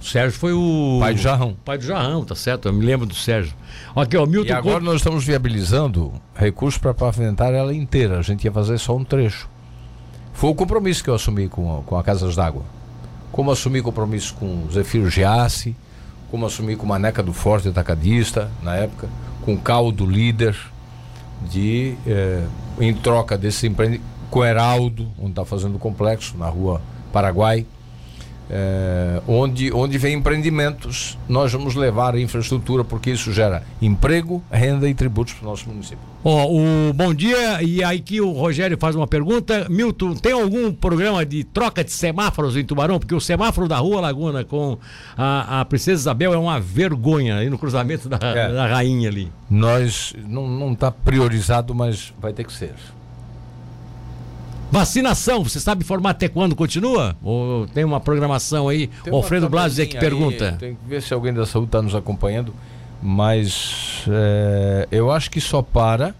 O 0.00 0.04
Sérgio 0.04 0.36
foi 0.38 0.52
o. 0.52 0.98
Pai 1.00 1.14
do 1.14 1.20
Jarrão. 1.20 1.56
Pai 1.64 1.78
do 1.78 1.84
Jarrão, 1.84 2.24
tá 2.24 2.34
certo? 2.34 2.66
Eu 2.68 2.72
me 2.72 2.84
lembro 2.84 3.06
do 3.06 3.14
Sérgio. 3.14 3.54
Aqui, 3.94 4.16
ó, 4.16 4.26
Milton 4.26 4.48
E 4.48 4.52
agora 4.52 4.74
Couto- 4.76 4.84
nós 4.86 4.96
estamos 4.96 5.24
viabilizando 5.24 6.12
recursos 6.34 6.78
para 6.78 6.92
pavimentar 6.92 7.52
ela 7.54 7.72
inteira. 7.72 8.18
A 8.18 8.22
gente 8.22 8.44
ia 8.44 8.50
fazer 8.50 8.78
só 8.78 8.96
um 8.96 9.04
trecho. 9.04 9.48
Foi 10.32 10.50
o 10.50 10.54
compromisso 10.54 11.04
que 11.04 11.10
eu 11.10 11.14
assumi 11.14 11.48
com 11.48 11.78
a, 11.78 11.82
com 11.82 11.96
a 11.96 12.02
Casas 12.02 12.34
d'Água. 12.34 12.62
Como 13.30 13.50
assumi 13.52 13.80
compromisso 13.82 14.34
com 14.34 14.64
o 14.64 14.68
Zefiro 14.72 15.08
Giassi, 15.08 15.76
como 16.32 16.46
assumi 16.46 16.76
com 16.76 16.86
Maneca 16.86 17.22
do 17.22 17.34
Forte 17.34 17.68
Atacadista, 17.68 18.50
na 18.62 18.74
época, 18.74 19.06
com 19.42 19.54
Caldo 19.54 20.06
Líder, 20.06 20.56
de, 21.42 21.94
eh, 22.06 22.42
em 22.80 22.94
troca 22.94 23.36
desse 23.36 23.66
empreendimento, 23.66 24.06
com 24.30 24.42
Heraldo, 24.42 25.08
onde 25.18 25.32
está 25.32 25.44
fazendo 25.44 25.76
o 25.76 25.78
complexo, 25.78 26.38
na 26.38 26.48
rua 26.48 26.80
Paraguai. 27.12 27.66
É, 28.54 29.22
onde, 29.26 29.72
onde 29.72 29.96
vem 29.96 30.14
empreendimentos, 30.18 31.16
nós 31.26 31.50
vamos 31.50 31.74
levar 31.74 32.14
a 32.14 32.20
infraestrutura, 32.20 32.84
porque 32.84 33.10
isso 33.10 33.32
gera 33.32 33.62
emprego, 33.80 34.42
renda 34.50 34.86
e 34.86 34.92
tributos 34.94 35.32
para 35.32 35.46
o 35.46 35.50
nosso 35.50 35.66
município. 35.70 35.98
Ó, 36.22 36.46
o 36.52 36.92
bom 36.92 37.14
dia, 37.14 37.62
e 37.62 37.82
aí 37.82 37.98
que 37.98 38.20
o 38.20 38.30
Rogério 38.30 38.76
faz 38.78 38.94
uma 38.94 39.06
pergunta. 39.06 39.66
Milton, 39.70 40.14
tem 40.14 40.32
algum 40.32 40.70
programa 40.70 41.24
de 41.24 41.42
troca 41.44 41.82
de 41.82 41.90
semáforos 41.90 42.54
em 42.54 42.62
Tubarão? 42.64 42.98
Porque 42.98 43.14
o 43.14 43.20
semáforo 43.20 43.66
da 43.66 43.78
Rua 43.78 44.02
Laguna 44.02 44.44
com 44.44 44.76
a, 45.16 45.60
a 45.60 45.64
Princesa 45.64 46.02
Isabel 46.02 46.34
é 46.34 46.38
uma 46.38 46.60
vergonha 46.60 47.36
aí 47.38 47.48
no 47.48 47.58
cruzamento 47.58 48.06
da, 48.08 48.18
É. 48.20 48.52
da 48.52 48.66
rainha 48.66 49.08
ali. 49.08 49.32
Nós 49.50 50.14
não 50.28 50.72
está 50.74 50.90
priorizado, 50.90 51.74
mas 51.74 52.12
vai 52.20 52.32
ter 52.34 52.44
que 52.44 52.52
ser. 52.52 52.74
Vacinação, 54.72 55.44
você 55.44 55.60
sabe 55.60 55.84
informar 55.84 56.10
até 56.10 56.28
quando 56.28 56.56
continua? 56.56 57.14
Ou 57.22 57.66
tem 57.66 57.84
uma 57.84 58.00
programação 58.00 58.70
aí? 58.70 58.86
Tem 59.04 59.12
O 59.12 59.16
Alfredo 59.16 59.46
Blas 59.46 59.78
é 59.78 59.84
que 59.84 59.98
pergunta. 59.98 60.56
Tem 60.58 60.74
que 60.74 60.80
ver 60.88 61.02
se 61.02 61.12
alguém 61.12 61.30
da 61.30 61.44
saúde 61.44 61.68
está 61.68 61.82
nos 61.82 61.94
acompanhando, 61.94 62.54
mas 63.02 64.02
é, 64.08 64.88
eu 64.90 65.12
acho 65.12 65.30
que 65.30 65.42
só 65.42 65.60
para 65.60 66.14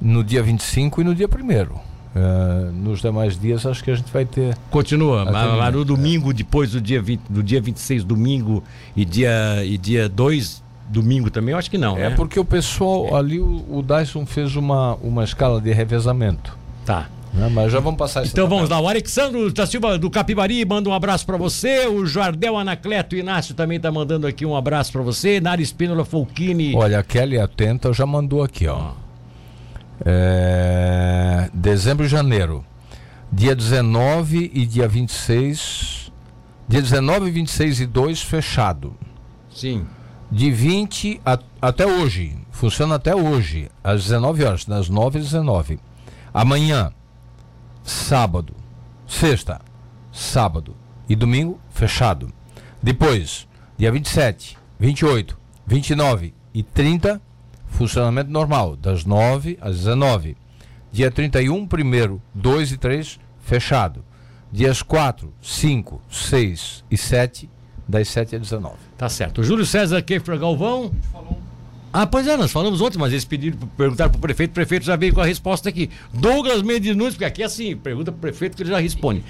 no 0.00 0.24
dia 0.24 0.42
25 0.42 1.02
e 1.02 1.04
no 1.04 1.14
dia 1.14 1.28
1 1.28 1.86
é, 2.18 2.70
nos 2.72 3.02
demais 3.02 3.38
dias 3.38 3.66
acho 3.66 3.84
que 3.84 3.90
a 3.90 3.94
gente 3.94 4.10
vai 4.10 4.24
ter. 4.24 4.56
Continua, 4.70 5.26
mas, 5.26 5.74
no 5.74 5.84
domingo, 5.84 5.84
domingo, 5.84 6.32
depois 6.32 6.70
do 6.70 6.80
dia, 6.80 7.02
20, 7.02 7.20
do 7.28 7.42
dia 7.42 7.60
26, 7.60 8.04
domingo, 8.04 8.64
e 8.96 9.04
dia, 9.04 9.62
e 9.66 9.76
dia 9.76 10.08
2, 10.08 10.62
domingo 10.88 11.30
também, 11.30 11.52
eu 11.52 11.58
acho 11.58 11.70
que 11.70 11.76
não, 11.76 11.98
É 11.98 12.08
né? 12.08 12.16
porque 12.16 12.40
o 12.40 12.44
pessoal 12.44 13.14
ali, 13.14 13.38
o, 13.38 13.62
o 13.68 13.82
Dyson 13.82 14.24
fez 14.24 14.56
uma, 14.56 14.94
uma 14.94 15.24
escala 15.24 15.60
de 15.60 15.70
revezamento. 15.74 16.56
Tá. 16.86 17.10
Né? 17.36 17.50
Mas 17.50 17.70
já 17.70 17.80
vamos 17.80 17.98
passar 17.98 18.24
Então 18.26 18.48
vamos 18.48 18.70
lá. 18.70 18.80
O 18.80 18.88
Alexandro 18.88 19.52
da 19.52 19.66
Silva 19.66 19.98
do 19.98 20.10
Capibari 20.10 20.64
manda 20.64 20.88
um 20.88 20.94
abraço 20.94 21.26
para 21.26 21.36
você. 21.36 21.86
O 21.86 22.06
Jardel 22.06 22.56
Anacleto 22.56 23.14
Inácio 23.14 23.54
também 23.54 23.78
tá 23.78 23.92
mandando 23.92 24.26
aqui 24.26 24.46
um 24.46 24.56
abraço 24.56 24.90
para 24.90 25.02
você. 25.02 25.38
Nari 25.38 25.62
Espínola 25.62 26.04
Folchini. 26.04 26.74
Olha, 26.74 26.98
a 26.98 27.02
Kelly 27.02 27.38
Atenta 27.38 27.92
já 27.92 28.06
mandou 28.06 28.42
aqui, 28.42 28.66
ó. 28.66 28.92
É... 30.04 31.50
Dezembro 31.52 32.06
e 32.06 32.08
janeiro. 32.08 32.64
Dia 33.30 33.54
19 33.54 34.50
e 34.54 34.64
dia 34.64 34.88
26. 34.88 36.10
Dia 36.66 36.80
19, 36.80 37.30
26 37.30 37.80
e 37.80 37.86
2 37.86 38.22
fechado. 38.22 38.96
Sim. 39.50 39.86
De 40.30 40.50
20 40.50 41.20
a, 41.24 41.38
até 41.60 41.86
hoje. 41.86 42.36
Funciona 42.50 42.94
até 42.94 43.14
hoje. 43.14 43.68
Às 43.84 44.04
19 44.04 44.44
horas. 44.44 44.64
Das 44.64 44.88
9 44.88 45.18
às 45.18 45.24
19. 45.26 45.78
Amanhã, 46.32 46.92
sábado, 47.86 48.52
sexta, 49.06 49.60
sábado 50.12 50.76
e 51.08 51.14
domingo 51.14 51.60
fechado. 51.70 52.32
Depois, 52.82 53.46
dia 53.78 53.92
27, 53.92 54.58
28, 54.78 55.38
29 55.64 56.34
e 56.52 56.62
30, 56.64 57.22
funcionamento 57.68 58.30
normal, 58.30 58.76
das 58.76 59.04
9 59.04 59.56
às 59.60 59.76
19. 59.76 60.36
Dia 60.90 61.12
31, 61.12 61.62
1, 61.62 62.20
2 62.34 62.72
e 62.72 62.76
3, 62.76 63.20
fechado. 63.40 64.04
Dias 64.50 64.82
4, 64.82 65.32
5, 65.40 66.02
6 66.10 66.84
e 66.90 66.96
7, 66.96 67.48
das 67.86 68.08
7 68.08 68.34
às 68.34 68.42
19. 68.42 68.74
Tá 68.98 69.08
certo. 69.08 69.44
Júlio 69.44 69.64
César 69.64 70.02
Kefra 70.02 70.36
Galvão. 70.36 70.90
Ah, 71.98 72.06
pois 72.06 72.26
é, 72.26 72.36
nós 72.36 72.52
falamos 72.52 72.82
ontem, 72.82 72.98
mas 72.98 73.10
eles 73.10 73.24
pediram, 73.24 73.56
perguntaram 73.74 74.10
para 74.10 74.18
o 74.18 74.20
prefeito, 74.20 74.50
o 74.50 74.52
prefeito 74.52 74.84
já 74.84 74.96
veio 74.96 75.14
com 75.14 75.22
a 75.22 75.24
resposta 75.24 75.70
aqui. 75.70 75.88
Douglas 76.12 76.60
Mendes 76.60 76.94
Nunes, 76.94 77.14
porque 77.14 77.24
aqui 77.24 77.42
é 77.42 77.46
assim, 77.46 77.74
pergunta 77.74 78.12
para 78.12 78.18
o 78.18 78.20
prefeito 78.20 78.54
que 78.54 78.62
ele 78.62 78.68
já 78.68 78.78
responde. 78.78 79.24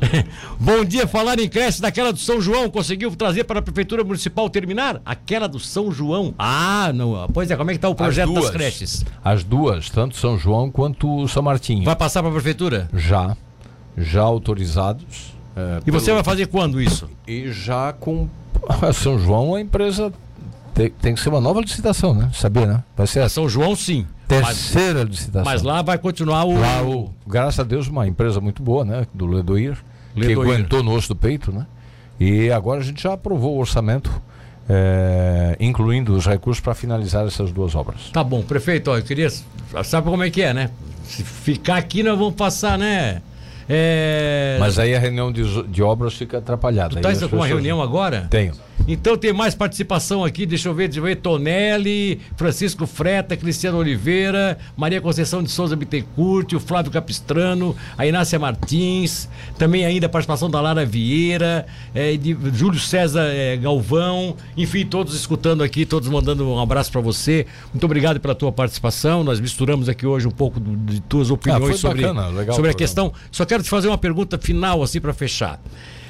Bom 0.58 0.82
dia, 0.82 1.06
falar 1.06 1.38
em 1.38 1.46
creche 1.46 1.82
daquela 1.82 2.14
do 2.14 2.18
São 2.18 2.40
João, 2.40 2.70
conseguiu 2.70 3.14
trazer 3.14 3.44
para 3.44 3.58
a 3.58 3.62
prefeitura 3.62 4.02
municipal 4.02 4.48
terminar? 4.48 4.98
Aquela 5.04 5.46
do 5.46 5.60
São 5.60 5.92
João. 5.92 6.34
Ah, 6.38 6.90
não, 6.94 7.28
pois 7.34 7.50
é, 7.50 7.56
como 7.56 7.70
é 7.70 7.74
que 7.74 7.76
está 7.76 7.90
o 7.90 7.94
projeto 7.94 8.32
das 8.32 8.48
creches? 8.48 9.04
As 9.22 9.44
duas, 9.44 9.90
tanto 9.90 10.16
São 10.16 10.38
João 10.38 10.70
quanto 10.70 11.28
São 11.28 11.42
Martinho. 11.42 11.84
Vai 11.84 11.96
passar 11.96 12.22
para 12.22 12.30
a 12.30 12.32
prefeitura? 12.32 12.88
Já, 12.94 13.36
já 13.94 14.22
autorizados. 14.22 15.34
É, 15.54 15.80
e 15.86 15.90
você 15.90 16.14
vai 16.14 16.24
fazer 16.24 16.46
quando 16.46 16.80
isso? 16.80 17.10
E 17.28 17.52
já 17.52 17.92
com 17.92 18.26
São 18.94 19.18
João, 19.18 19.54
a 19.54 19.60
empresa 19.60 20.10
tem, 20.76 20.90
tem, 20.90 21.14
que 21.14 21.20
ser 21.20 21.30
uma 21.30 21.40
nova 21.40 21.58
licitação, 21.58 22.12
né? 22.12 22.28
Sabia, 22.34 22.66
né? 22.66 22.84
Vai 22.94 23.06
ser 23.06 23.20
a 23.20 23.30
São 23.30 23.48
João, 23.48 23.74
sim. 23.74 24.06
Terceira 24.28 25.00
mas, 25.00 25.08
licitação. 25.08 25.44
Mas 25.50 25.62
lá 25.62 25.80
vai 25.80 25.96
continuar 25.96 26.44
o... 26.44 26.60
Lá, 26.60 26.82
o. 26.82 27.10
Graças 27.26 27.58
a 27.58 27.62
Deus, 27.62 27.88
uma 27.88 28.06
empresa 28.06 28.42
muito 28.42 28.62
boa, 28.62 28.84
né? 28.84 29.06
Do 29.14 29.26
Ledoir. 29.26 29.78
Ledoir. 30.14 30.36
Que 30.36 30.52
aguentou 30.52 30.82
no 30.82 30.92
osso 30.92 31.08
do 31.08 31.16
peito, 31.16 31.50
né? 31.50 31.66
E 32.20 32.50
agora 32.50 32.80
a 32.80 32.84
gente 32.84 33.02
já 33.02 33.14
aprovou 33.14 33.56
o 33.56 33.58
orçamento, 33.58 34.10
é, 34.68 35.56
incluindo 35.58 36.14
os 36.14 36.26
recursos 36.26 36.60
para 36.60 36.74
finalizar 36.74 37.26
essas 37.26 37.50
duas 37.50 37.74
obras. 37.74 38.10
Tá 38.12 38.22
bom, 38.22 38.42
prefeito, 38.42 38.90
ó, 38.90 38.98
eu 38.98 39.02
queria. 39.02 39.30
Sabe 39.82 40.10
como 40.10 40.22
é 40.22 40.28
que 40.28 40.42
é, 40.42 40.52
né? 40.52 40.70
Se 41.04 41.22
ficar 41.22 41.78
aqui, 41.78 42.02
nós 42.02 42.18
vamos 42.18 42.34
passar, 42.34 42.76
né? 42.76 43.22
É... 43.66 44.58
Mas 44.60 44.78
aí 44.78 44.94
a 44.94 44.98
reunião 44.98 45.32
de, 45.32 45.62
de 45.64 45.82
obras 45.82 46.14
fica 46.14 46.36
atrapalhada. 46.36 46.96
Tu 46.96 47.00
tá 47.00 47.28
com 47.28 47.36
uma 47.36 47.46
reunião 47.46 47.80
agora? 47.80 48.26
Tenho. 48.28 48.52
Então 48.88 49.16
tem 49.16 49.32
mais 49.32 49.54
participação 49.54 50.24
aqui, 50.24 50.46
deixa 50.46 50.68
eu 50.68 50.74
ver, 50.74 50.88
deixa 50.88 51.00
eu 51.00 51.04
ver, 51.04 51.16
Tonelli, 51.16 52.20
Francisco 52.36 52.86
Freta, 52.86 53.36
Cristiano 53.36 53.78
Oliveira, 53.78 54.58
Maria 54.76 55.00
Conceição 55.00 55.42
de 55.42 55.50
Souza 55.50 55.74
Bittencourt, 55.74 56.52
o 56.52 56.60
Flávio 56.60 56.92
Capistrano, 56.92 57.74
a 57.98 58.06
Inácia 58.06 58.38
Martins, 58.38 59.28
também 59.58 59.84
ainda 59.84 60.06
a 60.06 60.08
participação 60.08 60.48
da 60.48 60.60
Lara 60.60 60.84
Vieira, 60.84 61.66
é, 61.94 62.16
de 62.16 62.36
Júlio 62.52 62.78
César 62.78 63.24
é, 63.24 63.56
Galvão, 63.56 64.36
enfim, 64.56 64.86
todos 64.86 65.14
escutando 65.14 65.62
aqui, 65.62 65.84
todos 65.84 66.08
mandando 66.08 66.48
um 66.48 66.60
abraço 66.60 66.92
para 66.92 67.00
você. 67.00 67.46
Muito 67.72 67.84
obrigado 67.84 68.20
pela 68.20 68.34
tua 68.34 68.52
participação. 68.52 69.24
Nós 69.24 69.40
misturamos 69.40 69.88
aqui 69.88 70.06
hoje 70.06 70.28
um 70.28 70.32
pouco 70.32 70.60
de 70.60 71.00
tuas 71.00 71.30
opiniões 71.30 71.74
ah, 71.74 71.78
sobre, 71.78 72.02
bacana, 72.02 72.52
sobre 72.52 72.70
a 72.70 72.74
questão. 72.74 73.12
Só 73.32 73.44
quero 73.44 73.62
te 73.62 73.70
fazer 73.70 73.88
uma 73.88 73.98
pergunta 73.98 74.38
final 74.38 74.82
assim 74.82 75.00
para 75.00 75.12
fechar. 75.12 75.60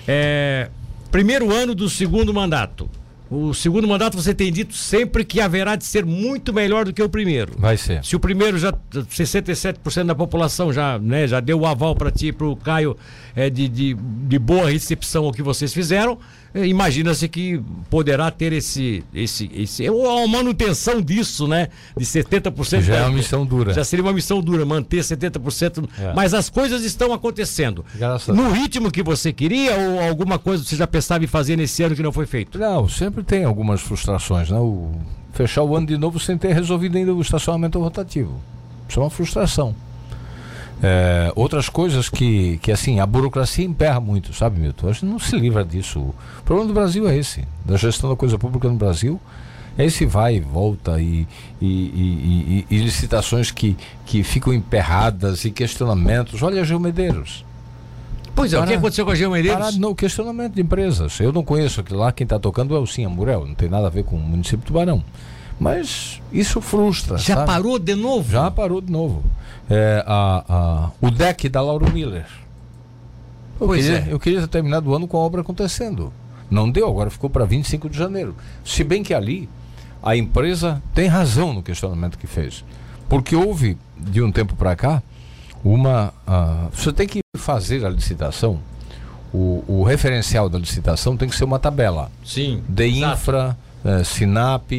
É, 0.06 0.68
Primeiro 1.10 1.52
ano 1.52 1.74
do 1.74 1.88
segundo 1.88 2.32
mandato. 2.32 2.88
O 3.28 3.52
segundo 3.52 3.88
mandato 3.88 4.16
você 4.16 4.32
tem 4.32 4.52
dito 4.52 4.72
sempre 4.72 5.24
que 5.24 5.40
haverá 5.40 5.74
de 5.74 5.84
ser 5.84 6.06
muito 6.06 6.52
melhor 6.52 6.84
do 6.84 6.92
que 6.92 7.02
o 7.02 7.08
primeiro. 7.08 7.54
Vai 7.58 7.76
ser. 7.76 8.04
Se 8.04 8.14
o 8.14 8.20
primeiro 8.20 8.56
já 8.56 8.72
67% 8.92 10.04
da 10.04 10.14
população 10.14 10.72
já, 10.72 10.96
né, 10.96 11.26
já 11.26 11.40
deu 11.40 11.58
o 11.58 11.66
aval 11.66 11.96
para 11.96 12.12
ti, 12.12 12.30
para 12.30 12.46
o 12.46 12.54
Caio, 12.54 12.96
é, 13.34 13.50
de, 13.50 13.66
de, 13.66 13.94
de 13.94 14.38
boa 14.38 14.70
recepção 14.70 15.24
ao 15.24 15.32
que 15.32 15.42
vocês 15.42 15.74
fizeram, 15.74 16.18
imagina-se 16.64 17.28
que 17.28 17.60
poderá 17.90 18.30
ter 18.30 18.52
esse, 18.52 19.04
esse, 19.12 19.50
esse 19.54 19.84
é 19.84 19.90
uma 19.90 20.26
manutenção 20.26 21.00
disso, 21.00 21.46
né? 21.46 21.68
De 21.96 22.04
70%. 22.04 22.82
Já 22.82 22.96
é 22.96 23.02
uma 23.02 23.10
missão 23.10 23.44
dura. 23.44 23.72
Já 23.72 23.84
seria 23.84 24.04
uma 24.04 24.12
missão 24.12 24.40
dura, 24.40 24.64
manter 24.64 25.00
70%. 25.00 25.88
É. 25.98 26.12
Mas 26.14 26.32
as 26.34 26.48
coisas 26.48 26.84
estão 26.84 27.12
acontecendo. 27.12 27.84
Graças 27.94 28.34
no 28.34 28.50
ritmo 28.50 28.90
que 28.90 29.02
você 29.02 29.32
queria 29.32 29.76
ou 29.76 30.00
alguma 30.00 30.38
coisa 30.38 30.64
você 30.64 30.76
já 30.76 30.86
pensava 30.86 31.24
em 31.24 31.26
fazer 31.26 31.56
nesse 31.56 31.82
ano 31.82 31.94
que 31.94 32.02
não 32.02 32.12
foi 32.12 32.26
feito? 32.26 32.58
Não, 32.58 32.88
sempre 32.88 33.22
tem 33.22 33.44
algumas 33.44 33.80
frustrações, 33.80 34.50
né? 34.50 34.58
O, 34.58 34.92
fechar 35.32 35.62
o 35.62 35.76
ano 35.76 35.86
de 35.86 35.96
novo 35.96 36.18
sem 36.18 36.36
ter 36.38 36.52
resolvido 36.52 36.96
ainda 36.96 37.14
o 37.14 37.20
estacionamento 37.20 37.78
rotativo. 37.78 38.40
Isso 38.88 39.00
é 39.00 39.02
uma 39.02 39.10
frustração. 39.10 39.74
É, 40.82 41.32
outras 41.34 41.68
coisas 41.68 42.08
que, 42.08 42.58
que, 42.58 42.70
assim, 42.70 43.00
a 43.00 43.06
burocracia 43.06 43.64
emperra 43.64 43.98
muito, 43.98 44.32
sabe, 44.34 44.60
Milton? 44.60 44.88
A 44.88 44.92
gente 44.92 45.06
não 45.06 45.18
se 45.18 45.36
livra 45.36 45.64
disso. 45.64 46.00
O 46.00 46.14
problema 46.44 46.68
do 46.68 46.74
Brasil 46.74 47.08
é 47.08 47.16
esse, 47.16 47.44
da 47.64 47.76
gestão 47.76 48.10
da 48.10 48.16
coisa 48.16 48.38
pública 48.38 48.68
no 48.68 48.76
Brasil. 48.76 49.20
É 49.78 49.84
esse 49.84 50.06
vai 50.06 50.36
e 50.36 50.40
volta 50.40 51.00
e, 51.00 51.26
e, 51.60 51.66
e, 51.66 52.66
e, 52.70 52.78
licitações 52.78 53.50
que, 53.50 53.76
que 54.06 54.22
ficam 54.22 54.52
emperradas 54.52 55.44
e 55.44 55.50
questionamentos. 55.50 56.42
Olha, 56.42 56.64
Gil 56.64 56.80
Medeiros. 56.80 57.44
Pois 58.34 58.52
é, 58.52 58.56
para, 58.56 58.64
o 58.64 58.68
que 58.68 58.74
aconteceu 58.74 59.04
com 59.04 59.10
a 59.10 59.14
Gil 59.14 59.30
Medeiros? 59.30 59.58
Para, 59.58 59.72
no 59.72 59.94
questionamento 59.94 60.54
de 60.54 60.62
empresas. 60.62 61.20
Eu 61.20 61.32
não 61.32 61.42
conheço 61.42 61.80
aquilo 61.80 62.00
lá, 62.00 62.10
quem 62.10 62.24
está 62.24 62.38
tocando 62.38 62.74
é 62.74 62.78
o 62.78 62.86
Sim 62.86 63.04
Amurel, 63.04 63.46
não 63.46 63.54
tem 63.54 63.68
nada 63.68 63.86
a 63.86 63.90
ver 63.90 64.04
com 64.04 64.16
o 64.16 64.20
município 64.20 64.58
de 64.58 64.66
Tubarão. 64.66 65.02
Mas 65.58 66.20
isso 66.32 66.60
frustra. 66.60 67.16
Já 67.18 67.36
sabe? 67.36 67.46
parou 67.46 67.78
de 67.78 67.94
novo? 67.94 68.30
Já 68.30 68.50
parou 68.50 68.80
de 68.80 68.92
novo 68.92 69.22
é, 69.68 70.04
a, 70.06 70.44
a, 70.48 70.90
o 71.00 71.10
deck 71.10 71.48
da 71.48 71.60
Lauro 71.60 71.90
Miller. 71.92 72.26
Eu 73.60 73.66
pois 73.66 73.84
queria, 73.84 73.98
é. 73.98 74.12
Eu 74.12 74.20
queria 74.20 74.40
ter 74.42 74.48
terminado 74.48 74.90
o 74.90 74.94
ano 74.94 75.08
com 75.08 75.16
a 75.16 75.20
obra 75.20 75.40
acontecendo. 75.40 76.12
Não 76.50 76.70
deu, 76.70 76.88
agora 76.88 77.10
ficou 77.10 77.28
para 77.28 77.44
25 77.44 77.88
de 77.88 77.98
janeiro. 77.98 78.36
Se 78.64 78.84
bem 78.84 79.02
que 79.02 79.12
ali 79.12 79.48
a 80.02 80.16
empresa 80.16 80.80
tem 80.94 81.08
razão 81.08 81.52
no 81.52 81.62
questionamento 81.62 82.18
que 82.18 82.26
fez. 82.26 82.64
Porque 83.08 83.34
houve, 83.34 83.76
de 83.96 84.22
um 84.22 84.30
tempo 84.30 84.54
para 84.54 84.76
cá, 84.76 85.02
uma. 85.64 86.12
Uh, 86.26 86.70
você 86.72 86.92
tem 86.92 87.08
que 87.08 87.20
fazer 87.36 87.84
a 87.84 87.88
licitação. 87.88 88.60
O, 89.32 89.64
o, 89.66 89.82
referencial 89.82 90.48
da 90.48 90.58
licitação 90.58 91.16
tem 91.16 91.28
que 91.28 91.36
ser 91.36 91.44
uma 91.44 91.58
tabela. 91.58 92.10
Sim. 92.24 92.62
De 92.68 92.86
infra, 92.86 93.56
uh, 93.84 94.04
Sinap, 94.04 94.70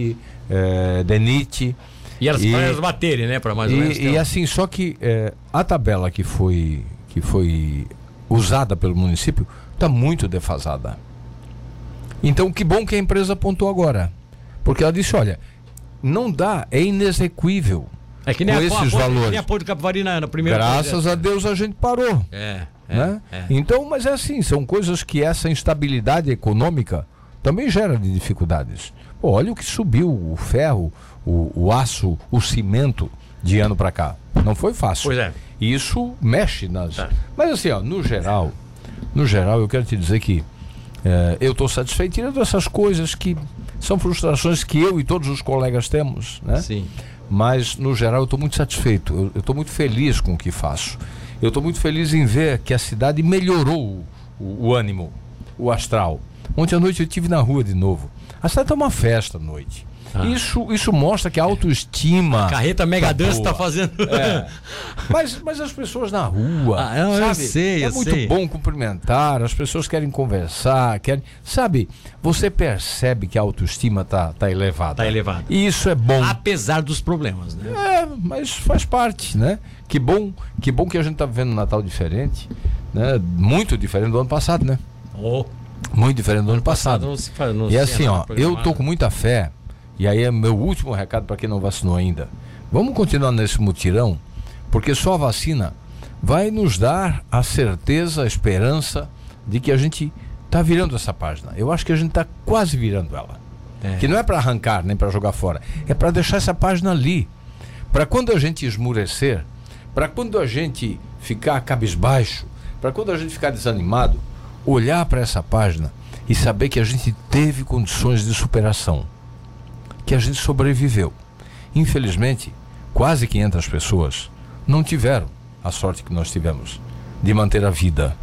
uh, 0.49 1.03
DENIT. 1.03 1.76
E 2.19 2.28
elas 2.28 2.44
e, 2.44 2.82
baterem, 2.82 3.28
né? 3.28 3.40
Para 3.40 3.53
mais 3.53 3.72
ou 3.72 3.78
menos. 3.78 3.98
E, 3.98 4.10
e 4.10 4.18
assim, 4.18 4.45
só 4.45 4.65
que 4.65 4.98
é, 4.99 5.34
a 5.53 5.64
tabela 5.64 6.10
que 6.10 6.24
foi, 6.24 6.84
que 7.10 7.22
foi 7.22 7.86
usada 8.30 8.76
pelo 8.76 8.95
município 8.95 9.45
está 9.74 9.88
muito 9.88 10.28
defasada. 10.28 10.98
Então, 12.24 12.52
que 12.52 12.64
bom 12.64 12.86
que 12.86 12.95
a 12.95 12.98
empresa 12.98 13.34
apontou 13.34 13.69
agora. 13.69 14.11
Porque 14.64 14.84
ela 14.84 14.91
disse: 14.91 15.15
olha, 15.15 15.40
não 16.02 16.32
dá, 16.32 16.68
é 16.72 16.82
inexequível. 16.82 17.88
É 18.26 18.34
que 18.34 18.44
nem 18.44 18.56
com 18.56 18.61
a, 18.61 18.65
esses 18.65 18.94
a, 18.94 18.98
valores. 18.98 19.30
nem 19.30 19.40
a 19.40 19.44
Porto 19.44 19.65
Capivari 19.65 20.03
na, 20.03 20.19
na 20.19 20.28
primeira 20.28 20.57
Graças 20.57 21.07
a 21.07 21.15
Deus 21.15 21.45
a 21.45 21.56
gente 21.56 21.76
parou. 21.76 22.26
É, 22.32 22.64
é, 22.90 22.95
né? 22.98 23.22
é. 23.32 23.45
Então, 23.49 23.86
mas 23.90 24.06
é 24.06 24.11
assim, 24.11 24.41
são 24.41 24.65
coisas 24.65 25.02
que 25.03 25.24
essa 25.24 25.49
instabilidade 25.49 26.30
econômica 26.30 27.07
também 27.48 27.69
gera 27.69 27.95
de 27.98 28.11
dificuldades. 28.11 28.91
Pô, 29.22 29.32
olha 29.32 29.53
o 29.53 29.56
que 29.56 29.64
subiu 29.64 30.10
o 30.10 30.36
ferro, 30.36 30.91
o, 31.26 31.49
o 31.56 31.72
aço, 31.72 32.19
o 32.30 32.41
cimento 32.41 33.10
de 33.41 33.57
ano 33.61 33.74
para 33.74 33.90
cá. 33.90 34.18
Não 34.44 34.53
foi 34.53 34.74
fácil. 34.74 35.06
Pois 35.06 35.18
é. 35.18 35.32
Isso 35.60 36.14
mexe 36.22 36.68
nas. 36.68 36.98
Tá. 36.98 37.10
Mas 37.38 37.52
assim, 37.52 37.69
ó, 37.69 37.80
no 37.80 38.03
geral, 38.03 38.52
no 39.15 39.26
geral, 39.26 39.61
eu 39.61 39.68
quero 39.69 39.86
te 39.86 39.95
dizer 39.95 40.19
que 40.19 40.44
é, 41.06 41.38
eu 41.40 41.53
estou 41.53 41.69
satisfeito 41.69 42.15
tirando 42.15 42.41
essas 42.41 42.68
coisas 42.68 43.15
que 43.15 43.38
são 43.80 43.98
frustrações 43.98 44.65
que 44.65 44.82
eu 44.82 44.99
e 44.99 45.06
todos 45.06 45.30
os 45.30 45.41
colegas 45.41 45.88
temos, 45.88 46.41
né? 46.45 46.60
Sim. 46.60 46.86
Mas 47.30 47.78
no 47.78 47.95
geral 47.95 48.19
eu 48.19 48.26
estou 48.26 48.38
muito 48.38 48.57
satisfeito. 48.57 49.32
Eu 49.34 49.40
estou 49.40 49.56
muito 49.56 49.72
feliz 49.72 50.19
com 50.19 50.34
o 50.34 50.38
que 50.38 50.52
faço. 50.52 50.99
Eu 51.41 51.48
estou 51.48 51.64
muito 51.64 51.80
feliz 51.80 52.14
em 52.14 52.26
ver 52.26 52.60
que 52.60 52.74
a 52.74 52.78
cidade 52.78 53.24
melhorou 53.24 54.03
o, 54.38 54.68
o 54.68 54.76
ânimo, 54.76 55.14
o 55.57 55.72
astral. 55.72 56.19
Ontem 56.56 56.76
à 56.76 56.80
noite 56.80 57.02
eu 57.02 57.06
estive 57.06 57.28
na 57.28 57.40
rua 57.40 57.64
de 57.64 57.74
novo. 57.74 58.10
A 58.41 58.49
cidade 58.49 58.65
está 58.65 58.76
uma 58.76 58.90
festa 58.90 59.38
à 59.38 59.41
noite. 59.41 59.86
Ah. 60.14 60.26
Isso, 60.26 60.72
isso 60.72 60.91
mostra 60.91 61.30
que 61.30 61.40
a 61.40 61.44
autoestima. 61.44 62.48
A 62.48 62.49
carreta 62.49 62.86
Mega 62.86 63.07
tá 63.07 63.14
Dance 63.14 63.38
está 63.38 63.53
fazendo. 63.53 63.91
É. 64.03 64.48
Mas, 65.10 65.40
mas 65.44 65.61
as 65.61 65.72
pessoas 65.72 66.11
na 66.11 66.24
rua. 66.26 66.78
Ah, 66.80 66.98
eu, 66.98 67.11
sabe? 67.11 67.30
eu 67.30 67.36
sei, 67.36 67.84
é 67.84 67.88
eu 67.88 67.94
muito 67.94 68.11
sei. 68.11 68.28
bom 68.28 68.48
cumprimentar, 68.48 69.41
as 69.41 69.53
pessoas 69.53 69.88
querem 69.88 70.10
conversar, 70.10 70.99
querem. 70.99 71.24
Sabe, 71.44 71.88
você 72.22 72.49
percebe 72.49 73.28
que 73.28 73.38
a 73.38 73.41
autoestima 73.41 74.02
está 74.02 74.34
tá 74.34 74.49
elevada. 74.49 74.91
Está 74.94 75.07
elevada. 75.07 75.45
E 75.49 75.65
isso 75.65 75.90
é 75.90 75.95
bom. 75.95 76.24
Apesar 76.24 76.82
dos 76.82 76.99
problemas, 76.99 77.56
né? 77.56 77.72
É, 77.72 78.07
mas 78.22 78.52
faz 78.52 78.86
parte, 78.86 79.38
né? 79.38 79.60
Que 79.88 79.99
bom, 79.99 80.34
que 80.61 80.72
bom 80.72 80.88
que 80.88 80.98
a 80.98 81.03
gente 81.03 81.14
está 81.14 81.26
vivendo 81.26 81.52
um 81.52 81.56
Natal 81.56 81.82
diferente, 81.82 82.49
né? 82.94 83.19
Muito 83.22 83.78
diferente 83.78 84.11
do 84.11 84.19
ano 84.19 84.30
passado, 84.30 84.65
né? 84.65 84.80
Oh. 85.15 85.45
Muito 85.93 86.17
diferente 86.17 86.45
do 86.45 86.51
ano 86.51 86.61
passado. 86.61 87.05
Não 87.05 87.17
se 87.17 87.31
faz, 87.31 87.55
não 87.55 87.69
e 87.69 87.77
assim, 87.77 88.07
ó, 88.07 88.25
eu 88.29 88.55
tô 88.57 88.73
com 88.73 88.83
muita 88.83 89.09
fé, 89.09 89.51
e 89.97 90.07
aí 90.07 90.23
é 90.23 90.31
meu 90.31 90.55
último 90.55 90.91
recado 90.91 91.25
para 91.25 91.37
quem 91.37 91.49
não 91.49 91.59
vacinou 91.59 91.95
ainda. 91.95 92.29
Vamos 92.71 92.93
continuar 92.93 93.31
nesse 93.31 93.59
mutirão, 93.61 94.17
porque 94.69 94.93
só 94.93 95.13
a 95.13 95.17
vacina 95.17 95.73
vai 96.21 96.51
nos 96.51 96.77
dar 96.77 97.23
a 97.31 97.41
certeza, 97.41 98.23
a 98.23 98.27
esperança 98.27 99.09
de 99.47 99.59
que 99.59 99.71
a 99.71 99.77
gente 99.77 100.11
está 100.45 100.61
virando 100.61 100.95
essa 100.95 101.13
página. 101.13 101.53
Eu 101.55 101.71
acho 101.71 101.85
que 101.85 101.91
a 101.91 101.95
gente 101.95 102.09
está 102.09 102.25
quase 102.45 102.75
virando 102.77 103.15
ela. 103.15 103.39
É. 103.83 103.97
Que 103.97 104.07
não 104.07 104.17
é 104.17 104.23
para 104.23 104.37
arrancar 104.37 104.83
nem 104.83 104.97
para 104.97 105.09
jogar 105.09 105.31
fora, 105.31 105.61
é 105.87 105.93
para 105.93 106.11
deixar 106.11 106.37
essa 106.37 106.53
página 106.53 106.91
ali. 106.91 107.27
Para 107.91 108.05
quando 108.05 108.31
a 108.31 108.39
gente 108.39 108.65
esmurecer, 108.65 109.45
para 109.93 110.07
quando 110.07 110.37
a 110.37 110.45
gente 110.45 110.99
ficar 111.19 111.59
cabisbaixo, 111.61 112.45
para 112.81 112.91
quando 112.91 113.11
a 113.11 113.17
gente 113.17 113.33
ficar 113.33 113.49
desanimado, 113.49 114.19
olhar 114.68 115.06
para 115.06 115.22
essa 115.22 115.41
página 115.41 115.94
e 116.27 116.35
saber 116.35 116.68
que 116.68 116.80
a 116.80 116.84
gente 116.84 117.15
teve 117.31 117.64
condições 117.64 118.26
de 118.26 118.34
superação, 118.34 119.06
que 120.06 120.14
a 120.14 120.19
gente 120.19 120.38
sobreviveu. 120.38 121.14
Infelizmente, 121.73 122.53
quase 122.94 123.26
500 123.26 123.68
pessoas 123.69 124.30
não 124.68 124.84
tiveram 124.84 125.27
a 125.64 125.72
sorte 125.72 126.03
que 126.03 126.14
nós 126.14 126.30
tivemos 126.30 126.81
de 127.23 127.34
manter 127.34 127.64
a 127.64 127.69
vida. 127.69 128.15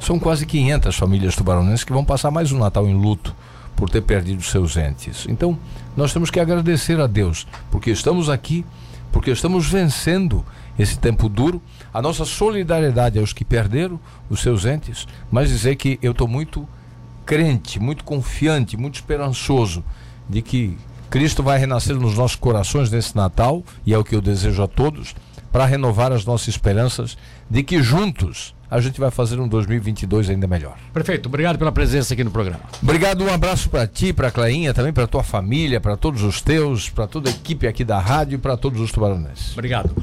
São 0.00 0.18
quase 0.18 0.44
500 0.44 0.96
famílias 0.96 1.36
tubaronenses 1.36 1.84
que 1.84 1.92
vão 1.92 2.04
passar 2.04 2.32
mais 2.32 2.50
um 2.50 2.58
Natal 2.58 2.88
em 2.88 2.94
luto 2.94 3.34
por 3.76 3.88
ter 3.88 4.02
perdido 4.02 4.42
seus 4.42 4.76
entes. 4.76 5.26
Então, 5.28 5.56
nós 5.96 6.12
temos 6.12 6.28
que 6.28 6.40
agradecer 6.40 7.00
a 7.00 7.06
Deus, 7.06 7.46
porque 7.70 7.90
estamos 7.90 8.28
aqui, 8.28 8.66
porque 9.12 9.30
estamos 9.30 9.68
vencendo 9.68 10.44
esse 10.76 10.98
tempo 10.98 11.28
duro, 11.28 11.62
a 11.94 12.02
nossa 12.02 12.24
solidariedade 12.24 13.20
aos 13.20 13.32
que 13.32 13.44
perderam 13.44 14.00
os 14.28 14.42
seus 14.42 14.66
entes, 14.66 15.06
mas 15.30 15.48
dizer 15.48 15.76
que 15.76 15.96
eu 16.02 16.10
estou 16.10 16.26
muito 16.26 16.68
crente, 17.24 17.78
muito 17.78 18.02
confiante, 18.02 18.76
muito 18.76 18.96
esperançoso 18.96 19.84
de 20.28 20.42
que 20.42 20.76
Cristo 21.08 21.40
vai 21.40 21.56
renascer 21.56 21.94
nos 21.94 22.16
nossos 22.16 22.34
corações 22.34 22.90
nesse 22.90 23.14
Natal, 23.14 23.62
e 23.86 23.94
é 23.94 23.98
o 23.98 24.02
que 24.02 24.16
eu 24.16 24.20
desejo 24.20 24.60
a 24.60 24.66
todos, 24.66 25.14
para 25.52 25.64
renovar 25.64 26.10
as 26.10 26.24
nossas 26.24 26.48
esperanças 26.48 27.16
de 27.48 27.62
que 27.62 27.80
juntos 27.80 28.52
a 28.68 28.80
gente 28.80 28.98
vai 28.98 29.12
fazer 29.12 29.38
um 29.38 29.46
2022 29.46 30.30
ainda 30.30 30.48
melhor. 30.48 30.76
Prefeito, 30.92 31.28
obrigado 31.28 31.56
pela 31.56 31.70
presença 31.70 32.12
aqui 32.12 32.24
no 32.24 32.30
programa. 32.32 32.58
Obrigado, 32.82 33.22
um 33.22 33.32
abraço 33.32 33.70
para 33.70 33.86
ti, 33.86 34.12
para 34.12 34.28
a 34.28 34.30
Clainha, 34.32 34.74
também 34.74 34.92
para 34.92 35.06
tua 35.06 35.22
família, 35.22 35.80
para 35.80 35.96
todos 35.96 36.22
os 36.22 36.40
teus, 36.40 36.90
para 36.90 37.06
toda 37.06 37.30
a 37.30 37.32
equipe 37.32 37.68
aqui 37.68 37.84
da 37.84 38.00
rádio 38.00 38.34
e 38.34 38.38
para 38.38 38.56
todos 38.56 38.80
os 38.80 38.90
tubaronenses. 38.90 39.52
Obrigado. 39.52 39.94